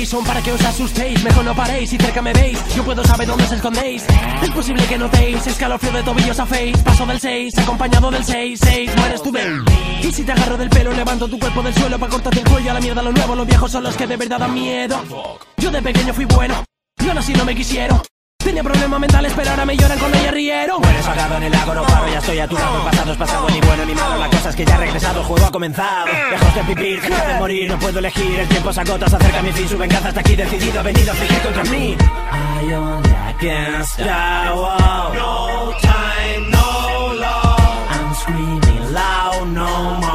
Hey 0.00 0.06
Jason 0.06 0.24
para 0.24 0.42
que 0.42 0.52
os 0.52 0.64
asustéis 0.64 1.22
Mejor 1.22 1.44
no 1.44 1.54
paréis, 1.54 1.90
si 1.90 1.96
cerca 1.96 2.22
me 2.22 2.32
veis. 2.32 2.58
Yo 2.74 2.84
puedo 2.84 3.04
saber 3.04 3.26
dónde 3.26 3.44
os 3.44 3.52
escondéis. 3.52 4.04
Es 4.42 4.50
posible 4.50 4.84
que 4.86 4.98
notéis 4.98 5.46
Escalofrío 5.46 5.92
de 5.92 6.02
tobillos 6.02 6.38
a 6.38 6.46
face. 6.46 6.72
Paso 6.84 7.06
del 7.06 7.20
6, 7.20 7.58
acompañado 7.58 8.10
del 8.10 8.24
6 8.24 8.60
6, 8.62 8.96
mueres 8.96 9.22
tú 9.22 9.32
de 9.32 9.62
Y 10.02 10.12
si 10.12 10.24
te 10.24 10.32
agarro 10.32 10.56
del 10.56 10.70
pelo 10.70 10.92
Levanto 10.92 11.28
tu 11.28 11.38
cuerpo 11.38 11.62
del 11.62 11.74
suelo 11.74 11.98
para 11.98 12.10
cortarte 12.10 12.40
el 12.40 12.48
cuello. 12.48 12.70
A 12.70 12.74
la 12.74 12.80
mierda 12.80 13.02
lo 13.02 13.12
nuevo, 13.12 13.34
los 13.34 13.46
viejos 13.46 13.70
son 13.70 13.84
los 13.84 13.96
que 13.96 14.06
de 14.06 14.16
verdad 14.16 14.38
dan 14.38 14.54
miedo. 14.54 15.02
Yo 15.58 15.70
de 15.70 15.82
pequeño 15.82 16.14
fui 16.14 16.24
bueno 16.24 16.64
Y 17.02 17.08
aún 17.08 17.18
así 17.18 17.32
no 17.32 17.44
me 17.44 17.54
quisieron 17.54 18.00
Tenía 18.44 18.62
problemas 18.62 18.98
mentales 18.98 19.32
pero 19.36 19.50
ahora 19.50 19.64
me 19.64 19.76
lloran 19.76 19.98
cuando 19.98 20.18
ella 20.18 20.30
rieron 20.30 20.80
Mueres 20.80 21.06
ahogado 21.06 21.36
en 21.36 21.42
el 21.44 21.52
lago, 21.52 21.74
no 21.74 21.82
paro, 21.82 22.08
ya 22.08 22.18
estoy 22.18 22.38
a 22.38 22.48
tu 22.48 22.56
lado. 22.56 22.78
El 22.78 22.84
pasado 22.84 23.12
es 23.12 23.18
pasado, 23.18 23.50
ni 23.50 23.60
bueno 23.60 23.84
ni 23.84 23.94
malo. 23.94 24.18
La 24.18 24.28
cosa 24.28 24.50
es 24.50 24.56
que 24.56 24.64
ya 24.64 24.74
he 24.74 24.78
regresado, 24.78 25.20
el 25.20 25.26
juego 25.26 25.46
ha 25.46 25.50
comenzado. 25.50 26.06
Lejos 26.30 26.54
de 26.54 26.62
vivir, 26.74 27.02
dejar 27.02 27.28
de 27.28 27.34
morir, 27.34 27.70
no 27.70 27.78
puedo 27.78 27.98
elegir. 27.98 28.40
El 28.40 28.48
tiempo 28.48 28.72
se 28.72 28.80
agota, 28.80 29.08
se 29.08 29.16
acerca 29.16 29.42
mi 29.42 29.52
fin. 29.52 29.68
Su 29.68 29.78
venganza 29.78 30.08
hasta 30.08 30.20
aquí 30.20 30.36
decidido, 30.36 30.80
ha 30.80 30.82
venido 30.82 31.12
a 31.12 31.14
fingir 31.14 31.42
contra 31.42 31.64
mí. 31.64 31.96
I 32.00 32.72
only 32.72 33.10
against 33.38 33.96
the 33.96 34.04
wall. 34.04 35.12
No 35.14 35.72
time, 35.80 36.50
no 36.50 37.14
law. 37.14 37.56
I'm 37.90 38.14
screaming 38.14 38.92
loud, 38.92 39.46
no 39.48 40.00
more. 40.00 40.09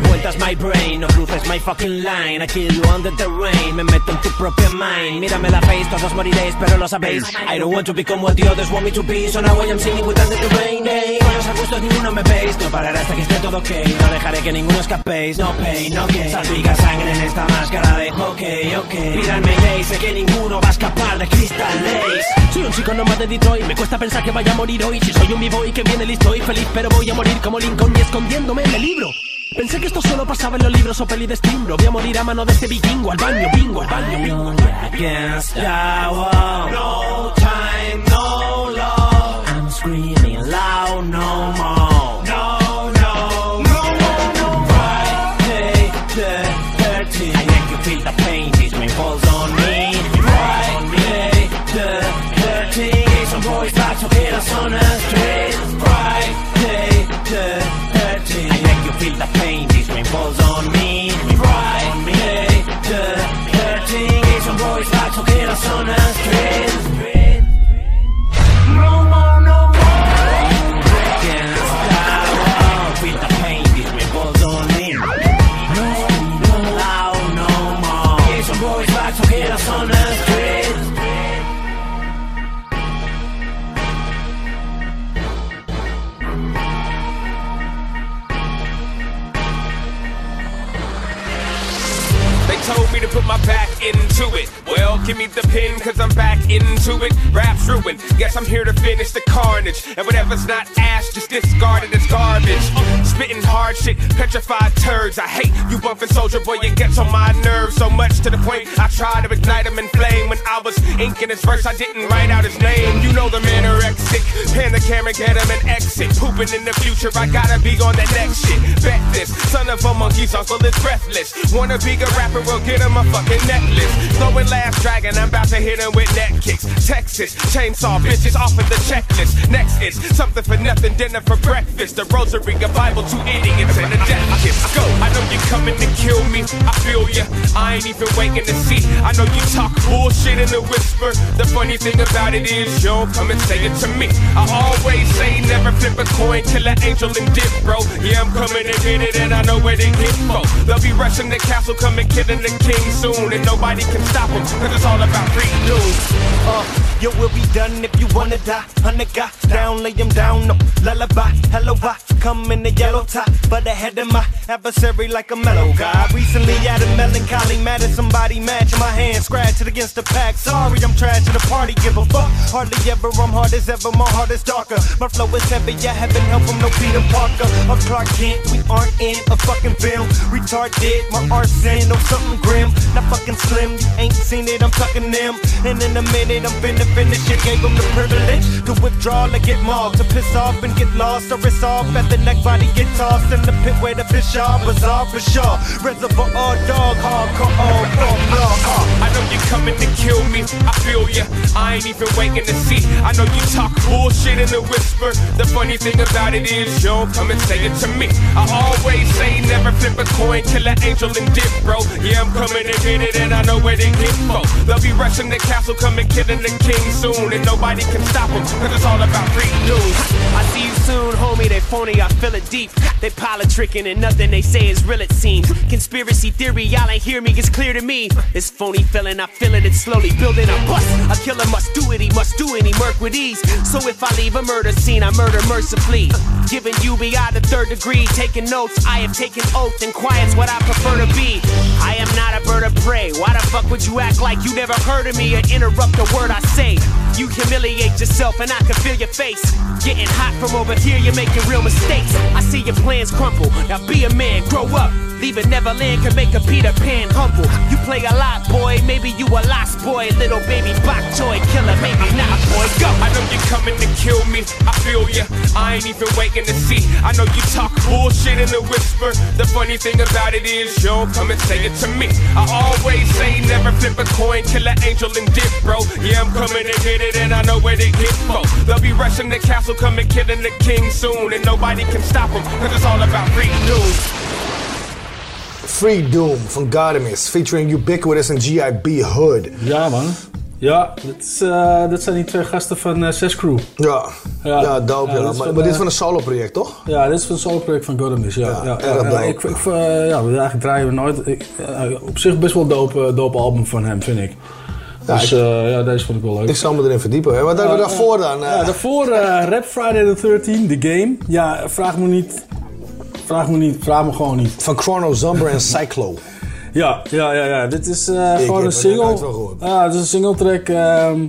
Da 0.00 0.08
vueltas 0.08 0.36
my 0.38 0.54
brain, 0.54 1.00
no 1.00 1.06
cruces 1.08 1.46
my 1.48 1.58
fucking 1.58 2.02
line. 2.02 2.42
I 2.42 2.46
kill 2.46 2.72
you 2.72 2.82
under 2.94 3.10
the 3.16 3.28
rain, 3.28 3.76
me 3.76 3.84
meto 3.84 4.12
en 4.12 4.20
tu 4.20 4.30
propia 4.36 4.68
mind. 4.70 5.20
Mírame 5.20 5.50
la 5.50 5.60
face, 5.60 5.86
todos 5.90 6.12
moriréis, 6.14 6.54
pero 6.60 6.76
lo 6.76 6.88
sabéis. 6.88 7.22
I 7.48 7.58
don't 7.58 7.72
want 7.72 7.86
to 7.86 7.94
become 7.94 8.22
what 8.22 8.34
the 8.34 8.48
others 8.48 8.70
want 8.70 8.84
me 8.84 8.90
to 8.92 9.02
be. 9.02 9.28
So 9.28 9.40
now 9.40 9.58
I 9.60 9.70
am 9.70 9.78
singing 9.78 10.06
with 10.06 10.18
under 10.18 10.36
the 10.36 10.48
rain. 10.56 10.84
Hey, 10.84 11.18
con 11.20 11.34
los 11.34 11.46
arbustos 11.46 11.82
ninguno 11.82 12.12
me 12.12 12.22
veis. 12.22 12.58
No 12.58 12.70
pararé 12.70 12.98
hasta 12.98 13.14
que 13.14 13.22
esté 13.22 13.34
todo 13.36 13.58
ok. 13.58 13.70
No 14.00 14.12
dejaré 14.12 14.38
que 14.40 14.52
ninguno 14.52 14.80
escapéis. 14.80 15.38
No 15.38 15.52
pain, 15.52 15.94
no 15.94 16.06
gain. 16.08 16.30
Salpica 16.30 16.76
sangre 16.76 17.12
en 17.12 17.20
esta 17.22 17.46
máscara 17.46 17.96
de 17.96 18.10
ok, 18.12 18.42
ok. 18.84 18.94
Pídanme 19.20 19.56
ley, 19.56 19.84
sé 19.84 19.96
que 19.98 20.12
ninguno 20.12 20.60
va 20.60 20.68
a 20.68 20.70
escapar 20.72 21.18
de 21.18 21.26
Crystal 21.28 21.76
Lace. 21.84 22.52
Soy 22.52 22.62
un 22.64 22.72
chico 22.72 22.92
nomás 22.92 23.18
de 23.18 23.26
Detroit, 23.26 23.64
me 23.66 23.74
cuesta 23.74 23.98
pensar 23.98 24.22
que 24.22 24.30
vaya 24.30 24.52
a 24.52 24.56
morir 24.56 24.84
hoy. 24.84 25.00
Si 25.00 25.12
soy 25.12 25.32
un 25.32 25.40
b-boy 25.40 25.72
que 25.72 25.82
viene 25.82 26.04
listo 26.04 26.34
y 26.34 26.40
feliz, 26.40 26.66
pero 26.74 26.88
voy 26.90 27.08
a 27.08 27.14
morir 27.14 27.38
como 27.42 27.58
Lincoln 27.58 27.94
y 27.96 28.00
escondiéndome 28.00 28.62
en 28.64 28.74
el 28.74 28.82
libro. 28.82 29.10
Pensé 29.54 29.80
que 29.80 29.86
esto 29.86 30.02
solo 30.02 30.26
pasaba 30.26 30.56
en 30.56 30.64
los 30.64 30.72
libros 30.72 31.00
o 31.00 31.06
peli 31.06 31.26
de 31.26 31.34
estimbro. 31.34 31.76
Voy 31.76 31.86
a 31.86 31.90
morir 31.90 32.18
a 32.18 32.24
mano 32.24 32.44
de 32.44 32.52
este 32.52 32.66
vikingo, 32.66 33.12
al 33.12 33.18
baño, 33.18 33.48
bingo, 33.54 33.82
al 33.82 33.88
baño, 33.88 34.18
bingo. 34.24 34.54
against 34.92 35.54
the 35.54 35.60
wall. 35.62 36.70
No 36.70 37.32
time, 37.36 38.04
no 38.04 38.70
law. 38.76 39.44
I'm 39.46 39.70
screaming 39.70 40.50
loud, 40.50 41.04
no 41.06 41.52
more. 41.52 41.85
My 93.26 93.36
back 93.44 93.75
into 93.86 94.34
it. 94.34 94.50
Well, 94.66 94.98
give 95.06 95.16
me 95.16 95.26
the 95.26 95.42
pen, 95.48 95.78
cause 95.80 96.00
I'm 96.00 96.10
back 96.10 96.38
into 96.50 96.98
it. 97.04 97.12
Rap's 97.32 97.68
ruined. 97.68 98.02
Guess 98.18 98.36
I'm 98.36 98.44
here 98.44 98.64
to 98.64 98.72
finish 98.72 99.12
the 99.12 99.20
carnage. 99.28 99.84
And 99.96 100.06
whatever's 100.06 100.46
not 100.46 100.66
ash, 100.78 101.12
just 101.12 101.30
discard 101.30 101.84
it 101.84 101.94
as 101.94 102.06
garbage. 102.06 102.66
Spitting 103.06 103.42
hard 103.42 103.76
shit, 103.76 103.98
petrified 104.16 104.74
turds. 104.76 105.18
I 105.18 105.28
hate 105.28 105.52
you 105.70 105.78
bumping 105.78 106.08
soldier 106.08 106.40
boy, 106.40 106.56
it 106.62 106.76
gets 106.76 106.98
on 106.98 107.10
my 107.12 107.32
nerves 107.44 107.76
so 107.76 107.88
much 107.88 108.20
to 108.20 108.30
the 108.30 108.38
point 108.38 108.66
I 108.78 108.88
try 108.88 109.22
to 109.22 109.32
ignite 109.32 109.66
him 109.66 109.78
in 109.78 109.88
flame. 109.88 110.28
When 110.28 110.38
I 110.46 110.60
was 110.64 110.76
inking 110.98 111.30
his 111.30 111.44
verse, 111.44 111.66
I 111.66 111.74
didn't 111.74 112.08
write 112.08 112.30
out 112.30 112.44
his 112.44 112.58
name. 112.58 113.02
You 113.02 113.12
know 113.12 113.28
the 113.28 113.40
man 113.40 113.62
anorexic. 113.62 114.22
Pan 114.54 114.72
the 114.72 114.80
camera, 114.80 115.12
get 115.12 115.36
him 115.36 115.50
an 115.50 115.68
exit. 115.68 116.10
Pooping 116.16 116.52
in 116.54 116.64
the 116.64 116.74
future, 116.82 117.10
I 117.14 117.26
gotta 117.28 117.60
be 117.62 117.78
on 117.80 117.94
the 117.94 118.06
next 118.18 118.44
shit. 118.46 118.60
Bet 118.82 119.00
this, 119.12 119.30
son 119.52 119.68
of 119.68 119.84
a 119.84 119.94
monkey's 119.94 120.34
uncle 120.34 120.58
is 120.64 120.76
breathless. 120.82 121.30
Wanna 121.52 121.78
be 121.78 121.94
a 121.94 122.06
rapper, 122.18 122.40
well 122.42 122.60
get 122.60 122.80
him 122.80 122.96
a 122.96 123.04
fucking 123.12 123.46
necklace. 123.46 123.75
Throwing 124.16 124.48
last 124.48 124.82
dragon, 124.82 125.16
I'm 125.16 125.28
about 125.28 125.48
to 125.48 125.56
hit 125.56 125.78
him 125.78 125.92
with 125.92 126.08
neck 126.16 126.40
kicks. 126.40 126.64
Texas, 126.86 127.34
chainsaw 127.52 128.00
bitches 128.00 128.36
off 128.36 128.52
of 128.58 128.68
the 128.68 128.78
checklist. 128.88 129.50
Next 129.50 129.80
is 129.82 129.96
something 130.16 130.42
for 130.42 130.56
nothing, 130.56 130.94
dinner 130.96 131.20
for 131.20 131.36
breakfast. 131.36 131.98
A 131.98 132.04
rosary, 132.06 132.54
a 132.62 132.68
Bible, 132.72 133.02
two 133.04 133.20
idiots, 133.26 133.76
and 133.78 133.92
a 133.92 133.98
death 134.06 134.42
kiss. 134.42 134.56
Go, 134.74 134.82
I 135.02 135.12
know 135.12 135.22
you're 135.30 135.48
coming 135.52 135.76
to 135.76 135.86
kill 135.96 136.22
me. 136.30 136.42
I 136.64 136.72
feel 136.80 137.08
ya. 137.10 137.24
I 137.56 137.76
ain't 137.76 137.86
even 137.86 138.08
waiting 138.16 138.44
to 138.44 138.54
see. 138.64 138.80
I 139.04 139.12
know 139.12 139.24
you 139.24 139.42
talk 139.52 139.72
bullshit 139.84 140.38
in 140.38 140.48
a 140.54 140.62
whisper. 140.68 141.12
The 141.36 141.44
funny 141.52 141.76
thing 141.76 142.00
about 142.00 142.34
it 142.34 142.50
is, 142.50 142.82
you 142.82 142.90
don't 142.90 143.12
come 143.12 143.30
and 143.30 143.40
say 143.42 143.64
it 143.64 143.74
to 143.84 143.88
me. 143.98 144.08
I 144.36 144.46
always 144.48 145.06
say 145.16 145.40
never 145.48 145.72
flip 145.72 145.98
a 145.98 146.04
coin, 146.16 146.42
till 146.44 146.66
an 146.66 146.80
angel 146.82 147.10
and 147.10 147.28
dip, 147.34 147.50
bro. 147.62 147.80
Yeah, 148.00 148.22
I'm 148.22 148.32
coming 148.32 148.64
to 148.64 148.76
get 148.80 149.02
it, 149.02 149.16
and 149.16 149.32
I 149.32 149.42
know 149.42 149.58
where 149.60 149.76
they 149.76 149.90
get 149.92 150.14
from. 150.24 150.44
They'll 150.66 150.80
be 150.80 150.92
rushing 150.92 151.28
the 151.28 151.38
castle, 151.38 151.74
coming 151.74 152.08
killing 152.08 152.40
the 152.40 152.52
king 152.64 152.84
soon, 152.92 153.32
and 153.32 153.44
nobody 153.56 153.82
can 153.82 154.02
stop 154.06 154.28
them, 154.28 154.42
cause 154.60 154.74
it's 154.74 154.84
all 154.84 155.00
about 155.00 155.28
free 155.32 155.48
news. 155.64 155.96
Uh, 156.48 156.64
you 157.00 157.10
will 157.18 157.30
be 157.30 157.42
done 157.52 157.84
if 157.84 157.92
you 158.00 158.06
wanna 158.14 158.38
die. 158.38 158.64
Hundred 158.80 159.12
got 159.14 159.32
down, 159.48 159.82
lay 159.82 159.92
him 159.92 160.08
down, 160.08 160.46
no 160.46 160.56
lullaby. 160.84 161.30
Hello, 161.50 161.74
I 161.82 161.96
come 162.20 162.50
in 162.52 162.62
the 162.62 162.70
yellow 162.70 163.04
top, 163.04 163.28
but 163.48 163.66
ahead 163.66 163.98
of 163.98 164.12
my 164.12 164.24
adversary 164.48 165.08
like 165.08 165.30
a 165.30 165.36
mellow 165.36 165.72
guy. 165.74 166.06
Recently 166.14 166.54
had 166.54 166.82
a 166.82 166.96
melancholy, 166.96 167.58
mad 167.58 167.82
at 167.82 167.90
somebody 167.90 168.40
match 168.40 168.72
my 168.78 168.90
hand, 168.90 169.22
scratched 169.24 169.60
it 169.60 169.68
against 169.68 169.94
the 169.96 170.02
pack. 170.02 170.36
Sorry, 170.36 170.78
I'm 170.84 170.94
trash 170.94 171.24
to 171.24 171.32
the 171.32 171.44
party, 171.48 171.74
give 171.74 171.96
a 171.96 172.04
fuck. 172.06 172.30
Hardly 172.52 172.78
ever, 172.90 173.08
I'm 173.08 173.30
hard 173.30 173.52
as 173.52 173.68
ever, 173.68 173.90
my 173.92 174.08
heart 174.10 174.30
is 174.30 174.42
darker. 174.42 174.78
My 175.00 175.08
flow 175.08 175.26
is 175.34 175.44
heavy, 175.50 175.72
I 175.86 175.92
haven't 175.92 176.26
help 176.32 176.42
from 176.44 176.58
no 176.60 176.68
Peter 176.78 177.02
Parker 177.12 177.48
or 177.70 177.78
Clark 177.88 178.08
Kent. 178.18 178.40
We 178.52 178.58
aren't 178.70 178.94
in 179.00 179.16
a 179.30 179.36
fucking 179.36 179.76
film. 179.76 180.08
Retarded, 180.32 181.10
my 181.10 181.22
arson, 181.34 181.88
no 181.88 181.96
something 182.10 182.40
grim. 182.42 182.70
Not 182.94 183.04
fucking 183.10 183.36
slim, 183.46 183.72
you 183.72 183.90
ain't 183.98 184.12
seen 184.12 184.46
it, 184.48 184.62
I'm 184.62 184.70
tucking 184.70 185.10
them. 185.10 185.34
And 185.64 185.82
in 185.82 185.96
a 185.96 186.02
minute, 186.14 186.44
I'm 186.44 186.56
finna 186.62 186.86
finish 186.94 187.22
it. 187.30 187.42
Gave 187.42 187.62
them 187.62 187.74
the 187.74 187.86
privilege 187.94 188.46
to 188.66 188.72
withdraw, 188.82 189.24
like 189.26 189.44
get 189.44 189.60
mobbed, 189.62 189.98
to 189.98 190.04
piss 190.04 190.34
off 190.34 190.62
and 190.62 190.74
get 190.76 190.90
lost. 190.94 191.32
Or 191.32 191.38
it's 191.46 191.62
off 191.62 191.86
at 191.96 192.08
the 192.10 192.18
neck, 192.18 192.42
body 192.44 192.68
get 192.74 192.88
tossed 192.96 193.32
in 193.32 193.42
the 193.42 193.52
pit 193.62 193.74
where 193.82 193.94
the 193.94 194.04
fish 194.04 194.36
are. 194.36 194.58
Bizarre 194.64 195.06
for 195.06 195.20
sure. 195.20 195.56
Reservoir 195.82 196.30
all 196.34 196.56
dog, 196.66 196.96
hardcore, 197.02 197.54
all 197.58 197.84
dog, 197.98 198.20
uh. 198.34 199.04
I 199.04 199.08
know 199.14 199.24
you're 199.30 199.48
coming 199.52 199.76
to 199.78 199.88
kill 199.96 200.22
me. 200.30 200.42
I 200.66 200.72
feel 200.84 201.08
ya. 201.10 201.24
I 201.56 201.76
ain't 201.76 201.86
even 201.86 202.08
waiting 202.16 202.44
to 202.44 202.54
see. 202.66 202.82
I 203.02 203.12
know 203.16 203.24
you 203.24 203.42
talk 203.54 203.72
bullshit 203.86 204.38
in 204.38 204.48
the 204.48 204.62
whisper. 204.62 205.12
The 205.36 205.46
funny 205.46 205.76
thing 205.76 205.98
about 206.00 206.34
it 206.34 206.50
is, 206.50 206.82
you 206.82 206.90
don't 206.90 207.12
come 207.12 207.30
and 207.30 207.40
say 207.42 207.64
it 207.64 207.74
to 207.82 207.88
me. 207.98 208.08
I 208.36 208.44
always 208.50 209.06
say 209.16 209.40
never 209.46 209.72
flip 209.72 209.98
a 209.98 210.04
coin, 210.14 210.42
kill 210.42 210.66
an 210.68 210.78
angel 210.82 211.10
and 211.10 211.28
dip, 211.34 211.50
bro. 211.62 211.78
Yeah, 212.02 212.22
I'm 212.22 212.32
coming 212.32 212.66
to 212.66 212.76
get 212.82 213.02
it 213.02 213.16
and 213.16 213.32
I 213.32 213.35
know 213.42 213.58
where 213.58 213.76
they 213.76 213.90
get 213.92 214.14
from. 214.24 214.44
They'll 214.66 214.80
be 214.80 214.92
rushing 214.92 215.28
the 215.28 215.38
castle, 215.38 215.74
coming 215.74 216.08
killing 216.08 216.40
the 216.40 216.52
king 216.62 216.84
soon. 216.92 217.32
And 217.32 217.44
nobody 217.44 217.82
can 217.82 218.02
stop 218.06 218.30
them, 218.30 218.42
cause 218.42 218.72
it's 218.74 218.84
all 218.84 219.00
about 219.00 219.28
free 219.36 219.50
news. 219.66 219.96
I 220.34 220.42
see 220.52 220.64
you 220.66 220.74
soon, 220.86 221.12
homie, 221.14 221.48
they 221.48 221.60
phony, 221.60 222.00
I 222.00 222.08
feel 222.20 222.34
it 222.34 222.48
deep. 222.50 222.70
They 223.00 223.10
politricking 223.10 223.90
and 223.90 224.00
nothing 224.00 224.30
they 224.30 224.42
say 224.42 224.68
is 224.68 224.84
real, 224.84 225.00
it 225.00 225.12
seems. 225.12 225.50
Conspiracy 225.68 226.30
theory, 226.30 226.64
y'all 226.64 226.88
ain't 226.88 227.02
hear 227.02 227.20
me, 227.20 227.32
it's 227.36 227.50
clear 227.50 227.72
to 227.72 227.82
me. 227.82 228.08
This 228.32 228.50
phony 228.50 228.82
feeling, 228.82 229.20
I 229.20 229.26
feel 229.26 229.54
it, 229.54 229.64
it's 229.66 229.80
slowly 229.80 230.10
building 230.18 230.48
a 230.48 230.56
bust. 230.66 230.88
A 231.10 231.24
killer 231.24 231.46
must 231.50 231.74
do 231.74 231.92
it, 231.92 232.00
he 232.00 232.10
must 232.10 232.38
do 232.38 232.54
it, 232.54 232.64
he 232.64 232.72
murk 232.78 233.00
with 233.00 233.14
ease. 233.14 233.40
So 233.70 233.78
if 233.88 234.02
I 234.02 234.14
leave 234.16 234.36
a 234.36 234.42
murder 234.42 234.72
scene, 234.72 235.02
I 235.02 235.10
murder 235.12 235.40
mercifully. 235.48 236.10
Giving 236.48 236.74
beyond 236.96 237.36
the 237.36 237.40
third 237.40 237.68
degree, 237.68 238.06
taking 238.14 238.44
notes, 238.44 238.86
I 238.86 239.00
have 239.00 239.12
taken 239.12 239.42
oath, 239.54 239.82
and 239.82 239.92
quiet's 239.92 240.34
what 240.36 240.48
I 240.48 240.58
prefer 240.60 241.04
to 241.04 241.06
be. 241.14 241.40
Not 242.16 242.42
a 242.42 242.44
bird 242.46 242.64
of 242.64 242.74
prey. 242.76 243.12
Why 243.12 243.32
the 243.34 243.46
fuck 243.52 243.70
would 243.70 243.86
you 243.86 244.00
act 244.00 244.22
like 244.22 244.42
you 244.42 244.54
never 244.54 244.72
heard 244.72 245.06
of 245.06 245.16
me 245.16 245.36
or 245.36 245.42
interrupt 245.52 245.92
the 245.92 246.10
word 246.16 246.30
I 246.30 246.40
say? 246.56 246.78
You 247.20 247.28
humiliate 247.28 248.00
yourself 248.00 248.40
and 248.40 248.50
I 248.50 248.58
can 248.58 248.74
feel 248.76 248.94
your 248.94 249.08
face. 249.08 249.44
Getting 249.84 250.08
hot 250.08 250.32
from 250.40 250.56
over 250.56 250.74
here, 250.80 250.98
you're 250.98 251.14
making 251.14 251.46
real 251.48 251.62
mistakes. 251.62 252.14
I 252.34 252.40
see 252.40 252.62
your 252.62 252.74
plans 252.76 253.10
crumble. 253.10 253.50
Now 253.68 253.86
be 253.86 254.04
a 254.04 254.14
man, 254.14 254.48
grow 254.48 254.64
up. 254.64 255.05
Leaving 255.20 255.48
Neverland 255.48 256.02
can 256.02 256.14
make 256.14 256.34
a 256.34 256.40
Peter 256.40 256.72
Pan 256.84 257.08
humble. 257.10 257.48
You 257.70 257.76
play 257.88 258.04
a 258.04 258.14
lot, 258.14 258.46
boy. 258.48 258.80
Maybe 258.84 259.10
you 259.16 259.26
a 259.26 259.40
lost 259.48 259.80
boy. 259.82 260.08
Little 260.20 260.40
baby 260.44 260.76
bok 260.84 261.02
toy 261.16 261.40
killer. 261.52 261.76
Maybe 261.80 262.08
not, 262.16 262.36
boy. 262.52 262.66
Go. 262.78 262.88
I 263.00 263.08
know 263.14 263.24
you're 263.32 263.48
coming 263.48 263.76
to 263.80 263.88
kill 263.96 264.20
me. 264.28 264.44
I 264.68 264.72
feel 264.84 265.08
ya. 265.08 265.24
I 265.56 265.76
ain't 265.76 265.86
even 265.86 266.08
waiting 266.16 266.44
to 266.44 266.52
see. 266.52 266.84
I 267.00 267.12
know 267.16 267.24
you 267.24 267.42
talk 267.56 267.72
bullshit 267.88 268.38
in 268.38 268.50
a 268.52 268.62
whisper. 268.68 269.16
The 269.40 269.48
funny 269.48 269.76
thing 269.76 270.00
about 270.00 270.34
it 270.34 270.44
is, 270.44 270.76
you 270.84 270.90
don't 270.90 271.12
come 271.12 271.30
and 271.30 271.40
say 271.48 271.64
it 271.64 271.74
to 271.80 271.88
me. 271.88 272.08
I 272.36 272.44
always 272.44 273.08
say 273.16 273.40
never 273.48 273.72
flip 273.80 273.98
a 273.98 274.04
coin, 274.14 274.44
kill 274.44 274.68
an 274.68 274.76
angel 274.84 275.10
and 275.16 275.26
dip, 275.32 275.50
bro. 275.62 275.80
Yeah, 276.00 276.20
I'm 276.20 276.32
coming 276.32 276.66
to 276.68 276.76
get 276.84 277.00
it 277.00 277.16
and 277.16 277.32
I 277.32 277.42
know 277.42 277.58
where 277.58 277.76
they 277.76 277.90
get 277.92 278.14
for. 278.28 278.44
They'll 278.64 278.80
be 278.80 278.92
rushing 278.92 279.28
the 279.28 279.38
castle, 279.38 279.74
coming 279.74 280.08
killing 280.08 280.42
the 280.42 280.52
king 280.60 280.90
soon. 280.90 281.32
And 281.32 281.44
nobody 281.44 281.84
can 281.84 282.02
stop 282.02 282.30
them, 282.30 282.42
cause 282.60 282.74
it's 282.74 282.84
all 282.84 283.00
about 283.00 283.28
news. 283.36 284.35
Free 285.66 286.08
Doom 286.08 286.36
van 286.46 286.66
Gardemis, 286.70 287.28
featuring 287.28 287.70
Ubiquitous 287.72 288.28
en 288.28 288.40
G.I.B. 288.40 289.02
Hood. 289.02 289.48
Ja, 289.58 289.88
man. 289.88 290.04
Ja, 290.58 290.94
dit, 291.02 291.24
is, 291.24 291.40
eh, 291.40 291.88
dit 291.88 292.02
zijn 292.02 292.14
die 292.14 292.24
twee 292.24 292.44
gasten 292.44 292.76
van 292.76 293.02
uh, 293.04 293.08
Crew. 293.10 293.58
Ja, 293.76 294.04
ja, 294.42 294.60
Ja. 294.60 294.80
dope. 294.80 295.10
Ja, 295.10 295.16
Ja, 295.16 295.22
dat 295.22 295.32
is 295.32 295.38
maar, 295.38 295.46
van, 295.46 295.54
maar 295.54 295.62
dit 295.64 295.64
is 295.64 295.70
eh, 295.70 295.76
van 295.76 295.86
een 295.86 295.92
solo-project, 295.92 296.52
toch? 296.52 296.82
Ja, 296.86 297.08
dit 297.08 297.18
is 297.18 297.24
van 297.24 297.34
het 297.34 297.44
solo-project 297.44 297.84
van 297.84 297.98
Godamis. 297.98 298.34
Ja, 298.34 298.48
Ja, 298.48 298.60
ja, 298.64 298.78
erg 298.80 299.02
ja, 299.02 299.08
dope. 299.10 299.26
ik, 299.28 299.42
ik, 299.42 299.56
ja, 299.64 300.18
eigenlijk 300.20 300.60
draaien 300.60 300.86
we 300.86 300.92
nooit. 300.92 301.26
Ik, 301.26 301.44
op 302.00 302.18
zich 302.18 302.38
best 302.38 302.54
wel 302.54 302.62
een 302.62 302.68
dope, 302.68 303.14
dope 303.14 303.38
album 303.38 303.66
van 303.66 303.84
hem, 303.84 304.02
vind 304.02 304.18
ik. 304.18 304.32
Ja, 305.06 305.18
dus 305.18 305.30
ja, 305.30 305.82
deze 305.82 306.04
vond 306.04 306.18
ik 306.18 306.24
wel 306.24 306.38
leuk. 306.40 306.48
Ik 306.48 306.56
zal 306.56 306.74
me 306.74 306.82
erin 306.84 307.00
verdiepen. 307.00 307.34
Hè? 307.34 307.42
Wat 307.42 307.58
hebben 307.58 307.76
we 307.76 307.80
daarvoor 307.82 308.18
dan? 308.18 308.44
Eh, 308.44 308.50
Ja, 308.50 308.64
daarvoor 308.64 309.06
Rap 309.48 309.64
Friday 309.64 310.14
the 310.14 310.20
13, 310.28 310.68
The 310.68 310.88
Game. 310.88 311.16
Ja, 311.28 311.62
vraag 311.66 311.96
me 311.98 312.06
niet. 312.06 312.44
Vraag 313.26 313.48
me 313.48 313.56
niet, 313.56 313.76
vraag 313.80 314.04
me 314.04 314.12
gewoon 314.12 314.36
niet. 314.36 314.52
Van 314.58 314.78
Chrono 314.78 315.12
Zomber 315.12 315.48
en 315.48 315.60
Cyclo. 315.60 316.14
Ja, 316.72 317.02
ja, 317.10 317.32
ja, 317.32 317.44
ja. 317.44 317.66
Dit 317.66 317.86
is 317.86 318.08
eh, 318.08 318.36
gewoon 318.36 318.64
een 318.64 318.72
single. 318.72 319.16
Ja, 319.60 319.84
het 319.84 319.94
is 319.94 320.00
een 320.00 320.06
single 320.06 320.34
track. 320.34 320.68
ehm, 320.68 321.20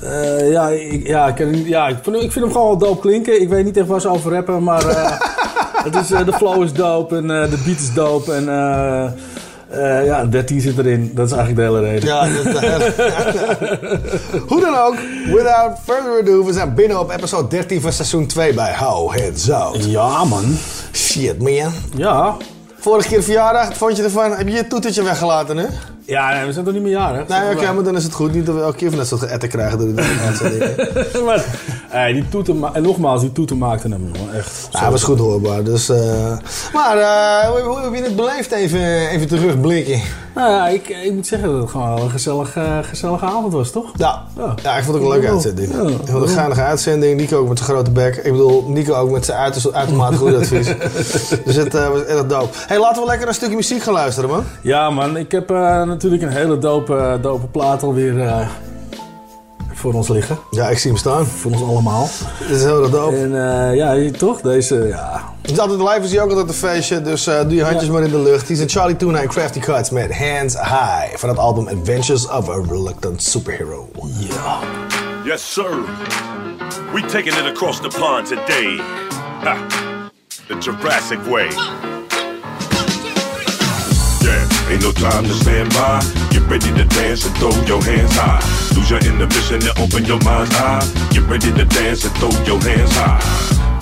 eh, 0.00 0.50
ja, 0.50 0.68
ik, 0.68 1.06
ja, 1.06 1.28
ik, 1.28 1.66
ja 1.66 1.88
ik, 1.88 1.96
vind, 2.02 2.16
ik 2.16 2.32
vind 2.32 2.44
hem 2.44 2.52
gewoon 2.52 2.66
wel 2.68 2.78
dope 2.78 3.00
klinken. 3.00 3.40
Ik 3.40 3.48
weet 3.48 3.64
niet 3.64 3.76
echt 3.76 3.86
waar 3.86 4.00
ze 4.00 4.08
over 4.08 4.32
rappen, 4.32 4.62
maar 4.62 4.86
eh, 4.88 5.10
het 5.84 5.94
is, 5.94 6.08
de 6.08 6.32
flow 6.32 6.62
is 6.62 6.72
dope 6.72 7.16
en 7.16 7.26
de 7.26 7.62
beat 7.64 7.78
is 7.78 7.94
dope. 7.94 8.32
En 8.32 8.44
eh, 9.72 10.06
ja, 10.06 10.24
13 10.24 10.60
zit 10.60 10.78
erin. 10.78 11.10
Dat 11.14 11.26
is 11.26 11.32
eigenlijk 11.32 11.56
de 11.56 11.76
hele 11.76 11.90
reden. 11.90 12.08
Ja, 12.08 12.28
dat 12.28 12.46
is 12.46 12.60
Hoe 14.48 14.60
dan 14.60 14.74
ook, 14.76 14.96
without 15.26 15.78
further 15.84 16.20
ado, 16.20 16.44
we 16.44 16.52
zijn 16.52 16.74
binnen 16.74 17.00
op 17.00 17.10
episode 17.10 17.48
13 17.48 17.80
van 17.80 17.92
seizoen 17.92 18.26
2 18.26 18.54
bij 18.54 18.74
How 18.76 19.12
Heads 19.14 19.50
Out. 19.50 19.84
Ja, 19.84 20.24
man. 20.24 20.56
Shit, 20.92 21.38
man. 21.38 21.72
Ja. 21.96 22.36
Vorige 22.78 23.08
keer 23.08 23.22
verjaardag, 23.22 23.68
wat 23.68 23.76
vond 23.76 23.96
je 23.96 24.02
ervan? 24.02 24.30
Heb 24.30 24.48
je 24.48 24.54
je 24.54 24.66
toetertje 24.66 25.02
weggelaten 25.02 25.56
nu? 25.56 25.66
Ja, 26.12 26.32
nee, 26.34 26.46
we 26.46 26.52
zijn 26.52 26.64
toch 26.64 26.74
niet 26.74 26.82
meer 26.82 26.92
jarig? 26.92 27.28
Nee, 27.28 27.54
oké, 27.54 27.72
maar 27.72 27.84
dan 27.84 27.96
is 27.96 28.04
het 28.04 28.12
goed. 28.12 28.34
Niet 28.34 28.46
dat 28.46 28.54
we 28.54 28.60
elke 28.60 28.76
keer 28.76 28.88
van 28.88 28.98
dat 28.98 29.06
soort 29.06 29.20
geëtten 29.20 29.48
krijgen 29.48 29.78
door 29.78 29.94
de 29.94 30.20
uitzendingen. 30.26 30.74
maar, 31.26 32.12
die 32.12 32.28
toeter 32.28 32.54
ma- 32.54 32.70
en 32.74 32.82
nogmaals, 32.82 33.20
die 33.20 33.32
toeter 33.32 33.56
maakte 33.56 33.88
hem, 33.88 34.10
jongen. 34.14 34.34
Echt. 34.34 34.68
Ja, 34.72 34.90
was 34.90 35.02
goed 35.02 35.18
hoorbaar. 35.18 35.64
Dus, 35.64 35.88
eh, 35.88 36.36
Maar 36.72 36.96
eh, 36.98 37.48
hoe, 37.50 37.60
hoe 37.60 37.80
heb 37.80 37.94
je 37.94 38.02
het 38.02 38.16
beleefd? 38.16 38.52
Even, 38.52 39.08
even 39.08 39.26
terugblikken. 39.28 40.00
Nou 40.34 40.50
ja, 40.50 40.68
ik, 40.68 40.88
ik 40.88 41.12
moet 41.12 41.26
zeggen 41.26 41.48
dat 41.50 41.60
het 41.60 41.70
gewoon 41.70 41.94
wel 41.94 42.04
een 42.04 42.10
gezellig, 42.10 42.56
eh, 42.56 42.78
gezellige 42.82 43.24
avond 43.24 43.52
was, 43.52 43.70
toch? 43.70 43.90
Ja. 43.96 44.22
Ja. 44.36 44.54
ja, 44.62 44.76
ik 44.76 44.84
vond 44.84 44.96
het 44.96 45.04
ook 45.06 45.12
een 45.12 45.18
leuke 45.18 45.32
uitzending. 45.32 45.72
Ja. 45.72 45.80
Ik 45.80 45.88
vond 45.88 46.08
het 46.08 46.22
een 46.22 46.28
geinige 46.28 46.60
uitzending. 46.62 47.20
Nico 47.20 47.38
ook 47.38 47.48
met 47.48 47.58
zijn 47.58 47.70
grote 47.70 47.90
bek. 47.90 48.16
Ik 48.16 48.32
bedoel, 48.32 48.64
Nico 48.68 48.94
ook 48.94 49.10
met 49.10 49.24
zijn 49.24 49.38
uiterst- 49.38 49.72
uitermate 49.72 50.16
goede 50.16 50.36
advies. 50.36 50.66
Dus 51.44 51.56
het 51.56 51.72
was 51.72 52.02
erg 52.04 52.26
dope. 52.26 52.48
hey, 52.66 52.78
laten 52.78 53.02
we 53.02 53.08
lekker 53.08 53.28
een 53.28 53.34
stukje 53.34 53.56
muziek 53.56 53.82
gaan 53.82 53.92
luisteren, 53.92 54.30
man. 54.30 54.44
Ja, 54.60 54.90
man. 54.90 55.16
Ik 55.16 55.32
heb 55.32 55.50
natuurlijk 56.02 56.32
een 56.32 56.38
hele 56.38 56.58
dope, 56.58 57.18
dope 57.20 57.46
plaat 57.46 57.82
alweer 57.82 58.20
eh, 58.20 58.46
voor 59.72 59.92
ons 59.94 60.08
liggen. 60.08 60.38
Ja, 60.50 60.68
ik 60.68 60.78
zie 60.78 60.90
hem 60.90 60.98
staan. 60.98 61.26
Voor 61.26 61.50
ons 61.50 61.62
allemaal. 61.62 62.08
Dit 62.38 62.56
is 62.56 62.62
heel 62.64 62.82
erg 62.82 62.90
dope. 62.90 63.16
En 63.16 63.34
eh, 63.68 63.76
ja, 63.76 63.94
hier 63.94 64.18
toch? 64.18 64.40
Deze, 64.40 64.74
ja. 64.88 65.20
Het 65.42 65.50
is 65.50 65.58
altijd 65.58 65.78
live, 65.80 66.00
is 66.00 66.12
hij 66.12 66.22
ook 66.22 66.28
altijd 66.30 66.48
een 66.48 66.54
feestje. 66.54 67.02
Dus 67.02 67.26
eh, 67.26 67.40
doe 67.40 67.54
je 67.54 67.64
handjes 67.64 67.86
Ja. 67.86 67.92
maar 67.92 68.02
in 68.02 68.10
de 68.10 68.18
lucht. 68.18 68.46
Die 68.46 68.56
zijn 68.56 68.68
Charlie 68.68 68.96
Tuna 68.96 69.20
en 69.20 69.28
Crafty 69.28 69.58
Cuts 69.58 69.90
met 69.90 70.16
Hands 70.16 70.54
High. 70.54 71.16
Van 71.16 71.28
het 71.28 71.38
album 71.38 71.68
Adventures 71.68 72.28
of 72.28 72.48
a 72.48 72.60
Reluctant 72.70 73.22
Superhero. 73.22 73.88
Yes, 75.24 75.52
sir. 75.52 75.70
We 76.94 77.00
taking 77.00 77.34
it 77.34 77.46
across 77.56 77.80
the 77.80 77.90
pond 77.98 78.26
today. 78.26 78.80
Ha. 79.42 79.56
The 80.48 80.56
Jurassic 80.58 81.18
way. 81.30 81.48
Ain't 84.72 84.80
no 84.80 84.92
time 84.92 85.24
to 85.24 85.34
stand 85.34 85.68
by. 85.74 86.00
Get 86.30 86.48
ready 86.48 86.72
to 86.72 86.84
dance 86.96 87.26
and 87.26 87.36
throw 87.36 87.52
your 87.68 87.82
hands 87.84 88.16
high. 88.16 88.40
Lose 88.74 88.88
your 88.88 89.00
inhibition 89.00 89.60
and 89.60 89.76
open 89.76 90.06
your 90.06 90.18
mind's 90.24 90.54
eye. 90.56 90.80
Get 91.12 91.28
ready 91.28 91.52
to 91.52 91.64
dance 91.66 92.06
and 92.06 92.14
throw 92.16 92.32
your 92.48 92.58
hands 92.58 92.96
high. 92.96 93.20